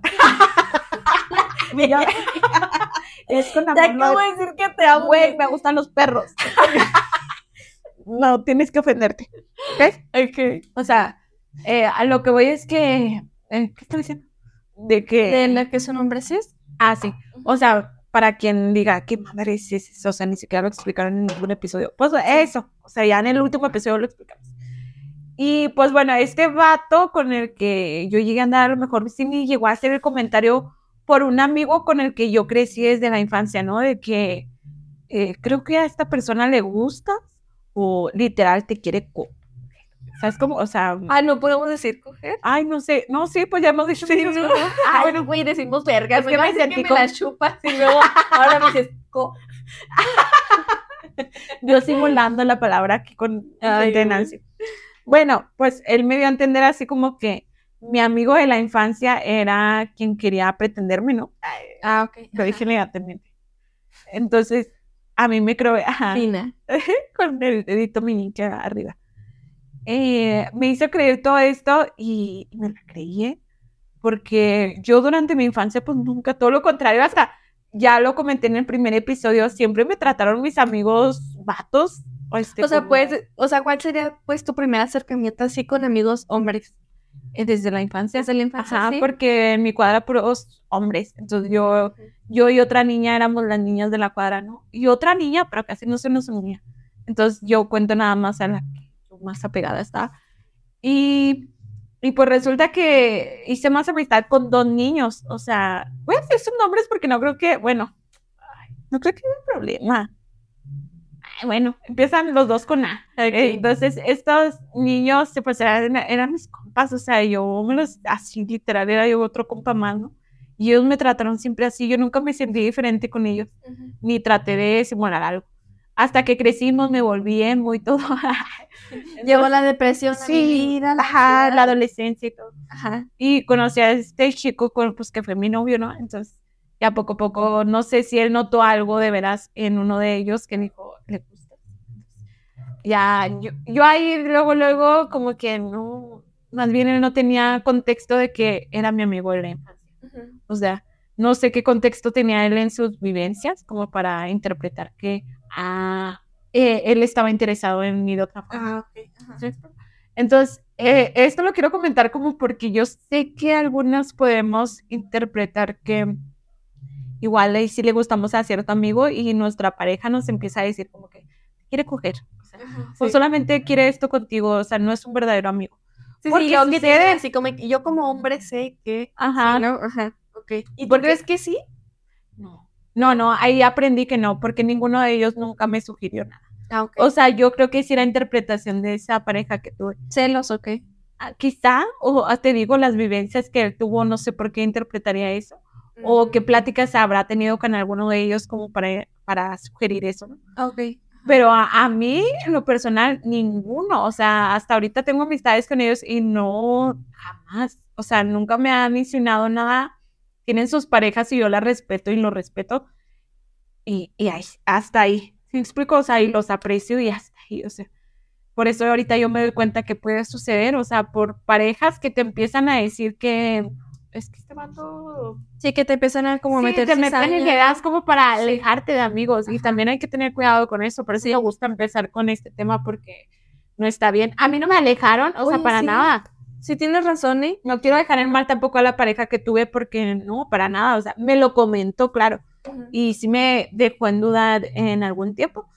Yo- 1.76 1.98
es 3.30 3.48
con 3.52 3.70
amor. 3.70 3.94
No- 3.96 4.06
acabo 4.06 4.20
de 4.20 4.32
decir 4.32 4.56
que 4.58 4.70
te 4.70 4.86
amo, 4.86 5.06
Güey, 5.08 5.36
me 5.38 5.48
gustan 5.48 5.76
los 5.76 5.90
perros. 5.90 6.26
no, 8.06 8.44
tienes 8.44 8.72
que 8.72 8.80
ofenderte. 8.80 9.30
¿Ok? 9.76 9.96
Ok. 10.14 10.66
O 10.76 10.84
sea, 10.84 11.20
eh, 11.66 11.86
a 11.86 12.04
lo 12.06 12.22
que 12.24 12.30
voy 12.32 12.46
es 12.46 12.66
que. 12.68 13.22
eh, 13.50 13.74
¿Qué 13.76 13.82
estoy 13.82 14.00
diciendo? 14.00 14.26
De 14.76 15.06
que. 15.06 15.32
¿De 15.32 15.48
la 15.48 15.70
que 15.70 15.80
su 15.80 15.94
nombre 15.94 16.22
sí 16.22 16.36
es? 16.36 16.56
Ah, 16.80 16.96
sí. 16.96 17.14
O 17.44 17.58
sea, 17.58 17.94
para 18.12 18.38
quien 18.38 18.74
diga, 18.74 19.06
¿qué 19.06 19.18
madre 19.18 19.56
es 19.56 19.72
eso? 19.72 20.10
O 20.10 20.14
sea, 20.14 20.26
ni 20.26 20.36
siquiera 20.36 20.62
lo 20.62 20.68
explicaron 20.68 21.18
en 21.18 21.26
ningún 21.28 21.52
episodio. 21.52 21.94
Pues 21.98 22.12
eso. 22.28 22.70
O 22.82 22.90
sea, 22.90 23.06
ya 23.06 23.20
en 23.20 23.28
el 23.28 23.42
último 23.42 23.66
episodio 23.66 23.98
lo 23.98 24.06
explicamos. 24.06 24.48
Y 25.36 25.70
pues 25.70 25.92
bueno, 25.92 26.14
este 26.14 26.48
vato 26.48 27.12
con 27.12 27.34
el 27.34 27.54
que 27.54 28.08
yo 28.12 28.20
llegué 28.20 28.40
a 28.40 28.44
andar, 28.44 28.70
a 28.70 28.76
lo 28.76 28.80
mejor 28.80 29.10
sí 29.10 29.26
me 29.26 29.48
llegó 29.48 29.68
a 29.68 29.72
hacer 29.72 29.92
el 29.92 30.02
comentario 30.02 30.76
por 31.06 31.24
un 31.24 31.40
amigo 31.40 31.84
con 31.86 32.00
el 32.00 32.14
que 32.14 32.32
yo 32.32 32.48
crecí 32.48 32.84
desde 32.84 33.10
la 33.10 33.20
infancia, 33.20 33.64
¿no? 33.64 33.80
De 33.80 34.00
que 34.00 34.48
eh, 35.10 35.36
creo 35.42 35.64
que 35.64 35.78
a 35.78 35.86
esta 35.86 36.10
persona 36.10 36.48
le 36.48 36.62
gustas 36.62 37.16
o 37.74 38.10
literal 38.14 38.66
te 38.66 38.80
quiere 38.80 39.10
co 39.12 39.28
¿Sabes 40.24 40.38
cómo? 40.38 40.56
O 40.56 40.66
sea, 40.68 40.98
Ah, 41.10 41.22
no 41.22 41.38
podemos 41.42 41.68
decir 41.68 42.00
coger. 42.00 42.40
ay, 42.44 42.64
no 42.64 42.80
sé, 42.80 43.06
no, 43.10 43.28
sí, 43.28 43.46
pues 43.46 43.62
ya 43.62 43.70
hemos 43.72 43.88
dicho 43.90 44.08
Sí, 44.08 44.24
no. 44.24 44.32
Ah, 44.88 45.02
bueno, 45.02 45.26
güey, 45.26 45.44
decimos 45.44 45.84
verga. 45.84 46.20
Es 46.20 46.26
que 46.26 46.38
me 46.38 46.54
sentí 46.54 46.78
me 46.82 46.88
como- 46.88 46.98
la 47.02 47.10
chupas 47.10 47.58
y 47.62 47.76
luego 47.76 48.00
ahora 48.32 48.58
me 48.62 48.68
dices 48.68 48.90
co. 49.10 49.34
Yo 51.62 51.82
simulando 51.82 52.46
la 52.46 52.58
palabra 52.58 52.96
aquí 52.96 53.16
con 53.16 53.46
Ay, 53.60 53.92
de. 53.92 54.06
Nancy. 54.06 54.42
Bueno, 55.06 55.52
pues 55.58 55.84
él 55.86 56.06
me 56.06 56.16
dio 56.16 56.26
a 56.28 56.30
entender 56.30 56.64
así 56.64 56.86
como 56.86 57.18
que 57.18 57.46
mi 57.82 58.00
amigo 58.00 58.34
de 58.34 58.48
la 58.48 58.58
infancia 58.60 59.18
era 59.18 59.92
quien 59.98 60.16
quería 60.16 60.56
pretenderme, 60.58 61.14
¿no? 61.14 61.34
Ah, 61.84 62.04
ok. 62.10 62.30
Lo 62.32 62.46
dije 62.46 62.64
elegantemente. 62.64 63.30
Entonces, 64.14 64.72
a 65.18 65.28
mí 65.28 65.42
me 65.42 65.58
creo, 65.58 65.76
ajá, 65.76 66.14
Fina. 66.14 66.54
con 67.18 67.44
el 67.44 67.66
dedito 67.66 68.02
meñique 68.02 68.44
arriba. 68.44 68.96
Eh, 69.86 70.48
me 70.54 70.68
hizo 70.68 70.90
creer 70.90 71.22
todo 71.22 71.38
esto 71.38 71.88
y, 71.98 72.48
y 72.52 72.58
me 72.58 72.70
la 72.70 72.82
creí, 72.88 73.42
porque 74.02 74.76
yo 74.82 75.02
durante 75.02 75.36
mi 75.36 75.46
infancia, 75.46 75.84
pues 75.84 75.98
nunca, 75.98 76.34
todo 76.34 76.52
lo 76.52 76.62
contrario, 76.62 77.04
hasta 77.04 77.32
ya 77.72 78.00
lo 78.00 78.16
comenté 78.16 78.48
en 78.48 78.56
el 78.58 78.66
primer 78.66 78.94
episodio, 78.94 79.50
siempre 79.50 79.86
me 79.86 79.96
trataron 79.96 80.42
mis 80.42 80.58
amigos 80.58 81.22
vatos. 81.46 82.04
o 82.30 82.38
Este, 82.38 82.64
O 82.64 82.68
sea, 82.68 82.80
como- 82.80 82.90
pues, 82.90 83.24
o 83.36 83.48
sea, 83.48 83.62
¿cuál 83.62 83.80
sería 83.82 84.18
pues 84.26 84.44
tu 84.44 84.54
primer 84.56 84.82
acercamiento 84.82 85.44
así 85.44 85.66
con 85.66 85.84
amigos 85.86 86.26
hombres? 86.28 86.76
eh, 87.36 87.46
desde 87.46 87.70
la 87.72 87.82
infancia. 87.82 88.20
Desde 88.20 88.34
la 88.36 88.44
infancia, 88.44 88.78
Ajá, 88.78 88.92
¿sí? 88.92 89.00
porque 89.00 89.54
en 89.54 89.64
mi 89.64 89.72
cuadra 89.74 90.02
puros 90.06 90.64
hombres. 90.70 91.14
Entonces 91.18 91.52
yo, 91.52 91.94
yo 92.28 92.50
y 92.50 92.60
otra 92.60 92.84
niña 92.84 93.16
éramos 93.16 93.44
las 93.46 93.60
niñas 93.60 93.90
de 93.92 93.98
la 94.00 94.12
cuadra, 94.14 94.42
¿no? 94.42 94.66
Y 94.72 94.86
otra 94.88 95.16
niña, 95.16 95.48
pero 95.50 95.64
casi 95.64 95.86
no 95.88 95.98
se 95.98 96.10
nos 96.10 96.28
unía. 96.30 96.62
Entonces 97.08 97.40
yo 97.44 97.70
cuento 97.70 97.96
nada 97.96 98.16
más 98.16 98.40
a 98.42 98.48
la 98.48 98.64
más 99.24 99.44
apegada 99.46 99.80
estaba. 99.82 100.12
Y, 100.82 101.50
y 102.02 102.12
pues 102.12 102.28
resulta 102.30 102.72
que 102.72 103.44
hice 103.48 103.70
más 103.70 103.90
amistad 103.90 104.26
con 104.28 104.50
dos 104.50 104.66
niños. 104.66 105.24
O 105.30 105.40
sea, 105.40 105.92
voy 106.04 106.16
a 106.16 106.22
decir 106.22 106.40
sus 106.40 106.54
nombres 106.60 106.86
porque 106.90 107.08
no 107.08 107.20
creo 107.20 107.38
que, 107.38 107.58
bueno, 107.58 107.96
no 108.92 109.00
creo 109.00 109.14
que 109.14 109.22
haya 109.26 109.46
problema. 109.46 110.14
Ay, 111.42 111.48
bueno, 111.48 111.76
empiezan 111.88 112.34
los 112.34 112.48
dos 112.48 112.66
con 112.66 112.86
A. 112.86 113.06
Eh, 113.18 113.56
Entonces, 113.56 114.00
estos 114.06 114.60
niños 114.76 115.32
pues, 115.44 115.60
eran, 115.62 115.96
eran 115.96 116.32
mis 116.32 116.48
compas, 116.48 116.94
o 116.94 116.98
sea, 116.98 117.24
yo 117.24 117.64
me 117.64 117.74
los, 117.74 118.00
así 118.04 118.46
literal, 118.46 118.90
era 118.90 119.08
yo 119.08 119.22
otro 119.22 119.48
compa 119.48 119.74
más, 119.74 120.00
¿no? 120.00 120.14
Y 120.58 120.72
ellos 120.72 120.86
me 120.86 120.98
trataron 120.98 121.40
siempre 121.40 121.66
así, 121.66 121.88
yo 121.88 121.98
nunca 121.98 122.22
me 122.22 122.34
sentí 122.34 122.60
diferente 122.60 123.10
con 123.10 123.26
ellos, 123.26 123.48
ni 124.02 124.20
traté 124.20 124.56
de 124.56 124.86
simular 124.86 125.24
algo. 125.24 125.46
Hasta 125.96 126.26
que 126.26 126.38
crecimos, 126.38 126.90
me 126.90 127.02
volví 127.02 127.44
emo 127.44 127.74
y 127.74 127.80
todo. 127.80 127.98
Llegó 129.26 129.48
la 129.50 129.62
depresión, 129.62 130.16
Sí, 130.16 130.78
vida, 130.78 130.96
la 130.96 131.04
ajá, 131.04 131.50
la 131.52 131.64
adolescencia 131.64 132.28
y 132.28 132.32
todo. 132.32 132.52
Ajá. 132.70 133.08
Y 133.18 133.46
conocí 133.46 133.82
a 133.82 133.92
este 133.92 134.32
chico, 134.34 134.72
con, 134.72 134.96
pues 134.96 135.12
que 135.12 135.24
fue 135.24 135.36
mi 135.36 135.50
novio, 135.50 135.78
¿no? 135.80 135.94
Entonces, 135.96 136.38
ya 136.80 136.92
poco 136.92 137.14
a 137.14 137.18
poco, 137.18 137.64
no 137.64 137.84
sé 137.84 138.04
si 138.04 138.20
él 138.20 138.34
notó 138.34 138.62
algo 138.62 138.98
de 139.00 139.12
veras 139.12 139.52
en 139.56 139.78
uno 139.78 140.00
de 140.00 140.16
ellos 140.16 140.48
que 140.48 140.58
dijo, 140.58 140.96
le 141.08 141.20
gusta. 141.20 141.56
Ya, 142.84 143.30
yo, 143.40 143.52
yo 143.66 143.84
ahí 143.84 144.22
luego, 144.24 144.56
luego, 144.56 145.10
como 145.10 145.38
que 145.38 145.60
no, 145.60 146.24
más 146.52 146.70
bien 146.72 146.90
él 146.90 147.00
no 147.00 147.14
tenía 147.14 147.62
contexto 147.64 148.18
de 148.18 148.32
que 148.32 148.68
era 148.72 148.92
mi 148.92 149.04
amigo 149.04 149.32
de 149.32 149.42
la 149.42 149.50
infancia. 149.50 149.84
O 150.48 150.56
sea, 150.56 150.84
no 151.16 151.36
sé 151.36 151.52
qué 151.52 151.64
contexto 151.64 152.12
tenía 152.12 152.46
él 152.46 152.58
en 152.58 152.70
sus 152.70 153.00
vivencias, 153.00 153.64
como 153.64 153.90
para 153.90 154.30
interpretar 154.30 154.92
que 154.98 155.24
ah, 155.56 156.22
eh, 156.54 156.84
él 156.86 157.04
estaba 157.04 157.30
interesado 157.32 157.84
en 157.84 158.06
mí 158.06 158.16
de 158.16 158.24
otra 158.24 158.44
forma. 158.44 158.78
Ah, 158.78 158.80
ok. 158.80 159.10
Ajá. 159.22 159.40
¿sí? 159.40 159.52
Entonces, 160.16 160.62
eh, 160.78 161.12
esto 161.16 161.42
lo 161.44 161.54
quiero 161.54 161.72
comentar 161.72 162.12
como 162.12 162.38
porque 162.38 162.72
yo 162.72 162.86
sé 162.86 163.34
que 163.34 163.54
algunas 163.56 164.14
podemos 164.14 164.82
interpretar 164.90 165.80
que 165.80 166.16
igual 167.20 167.56
ahí 167.56 167.68
sí 167.68 167.82
le 167.82 167.92
gustamos 167.94 168.34
a 168.34 168.44
cierto 168.44 168.72
amigo 168.72 169.08
y 169.10 169.34
nuestra 169.34 169.72
pareja 169.76 170.10
nos 170.10 170.28
empieza 170.30 170.62
a 170.62 170.64
decir 170.64 170.90
como 170.92 171.10
que 171.10 171.26
quiere 171.70 171.86
coger. 171.86 172.16
O, 172.40 172.44
sea, 172.44 172.60
o 173.00 173.10
solamente 173.10 173.64
quiere 173.64 173.88
esto 173.88 174.10
contigo, 174.10 174.50
o 174.52 174.64
sea, 174.64 174.78
no 174.78 174.92
es 174.92 175.06
un 175.06 175.14
verdadero 175.14 175.50
amigo. 175.50 175.80
Sí, 176.22 176.30
Porque 176.30 176.46
sí, 176.46 176.52
yo, 176.52 176.60
que 176.70 176.76
sucede- 176.78 176.80
tiene 176.82 177.06
así 177.12 177.32
como 177.32 177.56
que 177.56 177.68
yo 177.68 177.82
como 177.84 178.10
hombre 178.10 178.40
sé 178.42 178.78
que... 178.84 179.12
Ajá. 179.16 179.56
Sí, 179.56 179.62
¿no? 179.64 179.80
Ajá, 179.82 180.16
ok. 180.36 180.52
¿Y 180.76 180.84
tú 180.84 180.90
Porque- 180.90 181.04
crees 181.08 181.24
que 181.24 181.38
sí? 181.38 181.58
No. 182.38 182.63
No, 182.96 183.16
no, 183.16 183.32
ahí 183.34 183.62
aprendí 183.62 184.06
que 184.06 184.18
no, 184.18 184.40
porque 184.40 184.64
ninguno 184.64 185.02
de 185.02 185.14
ellos 185.14 185.36
nunca 185.36 185.68
me 185.68 185.82
sugirió 185.82 186.26
nada. 186.26 186.42
Ah. 186.70 186.88
O 186.98 187.10
sea, 187.10 187.30
yo 187.30 187.52
creo 187.52 187.70
que 187.70 187.84
sí 187.84 187.94
era 187.94 188.04
interpretación 188.04 188.82
de 188.82 188.96
esa 188.96 189.24
pareja 189.26 189.60
que 189.62 189.72
tuve. 189.72 189.96
celos, 190.10 190.52
ok. 190.52 190.68
Ah, 191.20 191.34
Quizá, 191.34 191.84
o 192.02 192.26
ah, 192.28 192.38
te 192.38 192.54
digo, 192.54 192.78
las 192.78 192.96
vivencias 192.96 193.50
que 193.50 193.62
él 193.62 193.78
tuvo, 193.78 194.06
no 194.06 194.18
sé 194.18 194.34
por 194.34 194.52
qué 194.52 194.64
interpretaría 194.64 195.32
eso. 195.32 195.58
O 196.04 196.32
qué 196.32 196.42
pláticas 196.42 196.96
habrá 196.96 197.28
tenido 197.28 197.60
con 197.60 197.76
alguno 197.76 198.10
de 198.10 198.22
ellos 198.22 198.48
como 198.48 198.72
para, 198.72 199.08
para 199.26 199.56
sugerir 199.60 200.06
eso, 200.06 200.26
¿no? 200.28 200.38
Ah, 200.56 200.68
Ok. 200.68 200.82
Pero 201.26 201.50
a, 201.52 201.86
a 201.86 201.88
mí, 201.88 202.22
en 202.46 202.52
lo 202.52 202.66
personal, 202.66 203.22
ninguno. 203.24 204.04
O 204.04 204.12
sea, 204.12 204.56
hasta 204.56 204.74
ahorita 204.74 205.04
tengo 205.04 205.24
amistades 205.24 205.68
con 205.68 205.80
ellos 205.80 206.04
y 206.04 206.20
no, 206.20 206.98
jamás. 207.14 207.78
O 207.96 208.04
sea, 208.04 208.24
nunca 208.26 208.58
me 208.58 208.70
han 208.72 208.92
mencionado 208.92 209.48
nada. 209.48 209.94
Tienen 210.46 210.68
sus 210.68 210.86
parejas 210.86 211.32
y 211.32 211.38
yo 211.38 211.50
las 211.50 211.64
respeto 211.64 212.12
y 212.12 212.16
lo 212.18 212.30
respeto. 212.30 212.86
Y, 213.86 214.12
y 214.18 214.28
ahí- 214.30 214.44
hasta 214.66 215.02
ahí. 215.02 215.36
¿Sí 215.52 215.58
me 215.58 215.60
explico? 215.60 215.98
O 215.98 216.04
sea, 216.04 216.22
y 216.22 216.28
los 216.28 216.50
aprecio 216.50 217.00
y 217.00 217.10
hasta 217.10 217.38
ahí. 217.50 217.64
O 217.64 217.70
sea, 217.70 217.90
por 218.56 218.68
eso 218.68 218.86
ahorita 218.88 219.18
yo 219.18 219.30
me 219.30 219.42
doy 219.42 219.52
cuenta 219.52 219.84
que 219.84 219.96
puede 219.96 220.26
suceder. 220.26 220.76
O 220.76 220.84
sea, 220.84 221.12
por 221.12 221.40
parejas 221.42 222.00
que 222.00 222.10
te 222.10 222.22
empiezan 222.22 222.70
a 222.70 222.78
decir 222.78 223.18
que 223.18 223.68
es 224.12 224.30
que 224.30 224.38
este 224.40 224.54
vato 224.54 225.40
Sí, 225.58 225.74
que 225.74 225.86
te 225.86 225.94
empiezan 225.94 226.28
a 226.28 226.38
como 226.40 226.60
Sí, 226.60 226.66
meter 226.66 226.86
te 226.88 226.96
meten 226.96 227.34
en 227.34 227.42
ideas 227.48 227.82
como 227.82 228.06
para 228.06 228.34
alejarte 228.34 228.92
de 228.94 229.00
amigos 229.02 229.50
y 229.50 229.58
también 229.60 229.90
hay 229.90 229.98
que 229.98 230.08
tener 230.08 230.34
cuidado 230.34 230.68
con 230.68 230.84
eso, 230.84 231.04
por 231.04 231.16
eso 231.16 231.28
me 231.30 231.36
gusta 231.38 231.66
empezar 231.66 232.12
con 232.12 232.30
este 232.30 232.52
tema 232.52 232.84
porque 232.84 233.28
no 233.76 233.88
está 233.88 234.12
bien. 234.12 234.34
A 234.38 234.48
mí 234.50 234.60
no 234.60 234.68
me 234.68 234.76
alejaron, 234.76 235.34
o 235.36 235.46
sea, 235.48 235.56
Oye, 235.56 235.64
para 235.64 235.80
sí. 235.80 235.88
nada. 235.88 236.24
Sí, 236.64 236.78
tienes 236.78 237.04
razón, 237.04 237.44
¿eh? 237.44 237.60
No 237.66 237.82
quiero 237.82 237.98
dejar 237.98 238.20
en 238.20 238.32
mal 238.32 238.48
tampoco 238.48 238.78
a 238.78 238.82
la 238.82 238.96
pareja 238.96 239.26
que 239.26 239.38
tuve 239.38 239.66
porque 239.66 240.16
no, 240.16 240.48
para 240.50 240.70
nada, 240.70 240.98
o 240.98 241.02
sea, 241.02 241.14
me 241.18 241.36
lo 241.36 241.54
comentó, 241.54 242.14
claro, 242.14 242.40
y 242.90 243.16
sí 243.16 243.28
me 243.28 243.68
dejó 243.74 244.08
en 244.08 244.22
duda 244.22 244.62
en 244.74 245.04
algún 245.04 245.36
tiempo, 245.36 245.68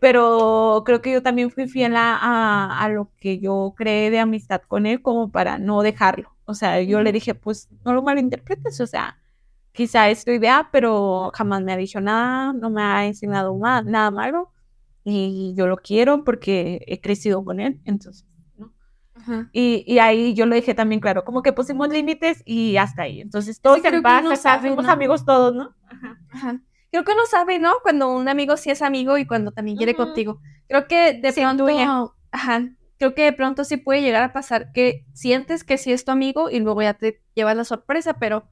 pero 0.00 0.82
creo 0.86 1.02
que 1.02 1.12
yo 1.12 1.22
también 1.22 1.50
fui 1.50 1.68
fiel 1.68 1.96
a, 1.96 2.16
a- 2.18 2.80
a 2.84 2.88
lo 2.90 3.10
que 3.18 3.38
yo 3.40 3.74
creé 3.76 4.10
de 4.10 4.20
amistad 4.20 4.62
con 4.68 4.86
él 4.86 5.02
como 5.02 5.30
para 5.32 5.58
no 5.58 5.82
dejarlo. 5.82 6.30
O 6.46 6.54
sea, 6.54 6.82
yo 6.82 7.02
le 7.02 7.12
dije, 7.12 7.34
pues 7.34 7.68
no 7.84 7.94
lo 7.94 8.02
malinterpretes, 8.02 8.80
o 8.82 8.86
sea, 8.88 9.18
quizá 9.72 10.10
es 10.10 10.24
tu 10.24 10.32
idea, 10.32 10.68
pero 10.72 11.30
jamás 11.34 11.62
me 11.62 11.72
ha 11.72 11.76
dicho 11.78 12.00
nada, 12.00 12.52
no 12.54 12.70
me 12.70 12.82
ha 12.82 13.06
enseñado 13.06 13.54
ma- 13.56 13.82
nada 13.82 14.10
malo 14.12 14.52
y 15.04 15.54
yo 15.56 15.66
lo 15.68 15.78
quiero 15.78 16.24
porque 16.24 16.82
he 16.88 17.00
crecido 17.00 17.44
con 17.44 17.60
él, 17.60 17.80
entonces. 17.86 18.26
Ajá. 19.16 19.48
Y, 19.52 19.84
y 19.86 19.98
ahí 19.98 20.34
yo 20.34 20.46
lo 20.46 20.54
dije 20.54 20.74
también 20.74 21.00
claro, 21.00 21.24
como 21.24 21.42
que 21.42 21.52
pusimos 21.52 21.88
límites 21.88 22.42
y 22.44 22.76
hasta 22.76 23.02
ahí. 23.02 23.20
Entonces 23.20 23.60
todos 23.60 23.80
creo 23.80 23.94
en 23.94 24.02
paz, 24.02 24.22
¿no? 24.22 24.90
amigos 24.90 25.24
todos, 25.24 25.54
¿no? 25.54 25.74
Ajá. 26.30 26.60
Creo 26.90 27.04
que 27.04 27.12
uno 27.12 27.26
sabe, 27.26 27.58
¿no? 27.58 27.74
Cuando 27.82 28.14
un 28.14 28.28
amigo 28.28 28.56
sí 28.56 28.70
es 28.70 28.82
amigo 28.82 29.18
y 29.18 29.26
cuando 29.26 29.50
también 29.50 29.76
quiere 29.76 29.94
contigo. 29.94 30.40
Creo 30.68 30.86
que 30.86 31.14
de 31.14 31.32
pronto, 31.32 31.66
ajá, 32.30 32.68
creo 32.98 33.14
que 33.14 33.24
de 33.24 33.32
pronto 33.32 33.64
sí 33.64 33.76
puede 33.76 34.02
llegar 34.02 34.22
a 34.22 34.32
pasar 34.32 34.72
que 34.72 35.04
sientes 35.12 35.64
que 35.64 35.78
sí 35.78 35.92
es 35.92 36.04
tu 36.04 36.12
amigo 36.12 36.50
y 36.50 36.60
luego 36.60 36.82
ya 36.82 36.94
te 36.94 37.22
llevas 37.34 37.56
la 37.56 37.64
sorpresa, 37.64 38.14
pero 38.18 38.48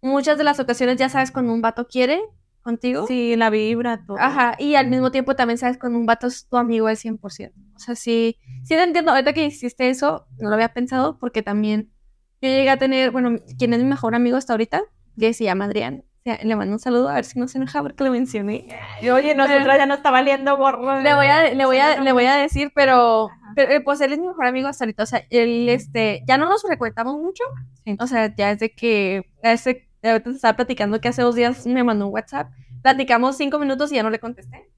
muchas 0.00 0.38
de 0.38 0.44
las 0.44 0.60
ocasiones 0.60 0.96
ya 0.96 1.08
sabes 1.08 1.30
cuando 1.30 1.52
un 1.52 1.62
vato 1.62 1.86
quiere 1.88 2.22
contigo. 2.62 3.06
Sí, 3.06 3.36
la 3.36 3.50
vibra, 3.50 4.04
todo. 4.06 4.16
Ajá, 4.18 4.56
y 4.58 4.74
al 4.74 4.88
mismo 4.88 5.10
tiempo 5.10 5.36
también 5.36 5.58
sabes 5.58 5.78
cuando 5.78 5.98
un 5.98 6.06
vato 6.06 6.26
es 6.26 6.48
tu 6.48 6.56
amigo 6.56 6.86
al 6.86 6.96
100%. 6.96 7.52
O 7.74 7.78
sea, 7.78 7.94
sí, 7.94 8.38
sí 8.62 8.74
te 8.74 8.82
entiendo. 8.82 9.10
Ahorita 9.12 9.32
que 9.32 9.44
hiciste 9.44 9.90
eso, 9.90 10.26
no 10.38 10.48
lo 10.48 10.54
había 10.54 10.72
pensado 10.72 11.18
porque 11.18 11.42
también 11.42 11.92
yo 12.40 12.48
llegué 12.48 12.70
a 12.70 12.76
tener, 12.76 13.10
bueno, 13.10 13.38
quien 13.58 13.72
es 13.72 13.78
mi 13.78 13.84
mejor 13.84 14.14
amigo 14.14 14.36
hasta 14.36 14.52
ahorita, 14.52 14.82
que 15.18 15.32
se 15.32 15.44
llama 15.44 15.66
Adrián. 15.66 16.04
O 16.04 16.22
sea, 16.24 16.38
le 16.42 16.54
mando 16.54 16.74
un 16.74 16.78
saludo, 16.78 17.08
a 17.08 17.14
ver 17.14 17.24
si 17.24 17.38
no 17.38 17.48
se 17.48 17.58
enoja 17.58 17.82
porque 17.82 18.04
lo 18.04 18.10
mencioné. 18.12 18.68
Y, 19.00 19.08
oye, 19.10 19.34
nosotros 19.34 19.76
ya 19.76 19.86
no 19.86 19.94
está 19.94 20.12
valiendo 20.12 20.56
gorro. 20.56 21.00
Le 21.00 21.14
voy 21.14 21.26
a, 21.26 21.52
le 21.52 21.66
voy 21.66 21.78
a, 21.78 22.00
le 22.00 22.12
voy 22.12 22.26
a 22.26 22.36
decir, 22.36 22.70
pero, 22.74 23.28
pero, 23.56 23.72
eh, 23.72 23.80
pues 23.80 24.00
él 24.00 24.12
es 24.12 24.20
mi 24.20 24.28
mejor 24.28 24.46
amigo 24.46 24.68
hasta 24.68 24.84
ahorita. 24.84 25.02
O 25.02 25.06
sea, 25.06 25.24
él, 25.30 25.68
este, 25.68 26.22
ya 26.26 26.38
no 26.38 26.48
nos 26.48 26.62
frecuentamos 26.62 27.16
mucho. 27.16 27.42
Sí. 27.84 27.96
O 27.98 28.06
sea, 28.06 28.32
ya 28.36 28.52
es 28.52 28.60
de 28.60 28.70
que, 28.70 29.24
ese, 29.42 29.88
ahorita 30.10 30.30
te 30.30 30.36
estaba 30.36 30.56
platicando 30.56 31.00
que 31.00 31.08
hace 31.08 31.22
dos 31.22 31.34
días 31.34 31.66
me 31.66 31.84
mandó 31.84 32.06
un 32.08 32.12
WhatsApp. 32.14 32.50
Platicamos 32.82 33.36
cinco 33.36 33.58
minutos 33.58 33.92
y 33.92 33.96
ya 33.96 34.02
no 34.02 34.10
le 34.10 34.18
contesté. 34.18 34.70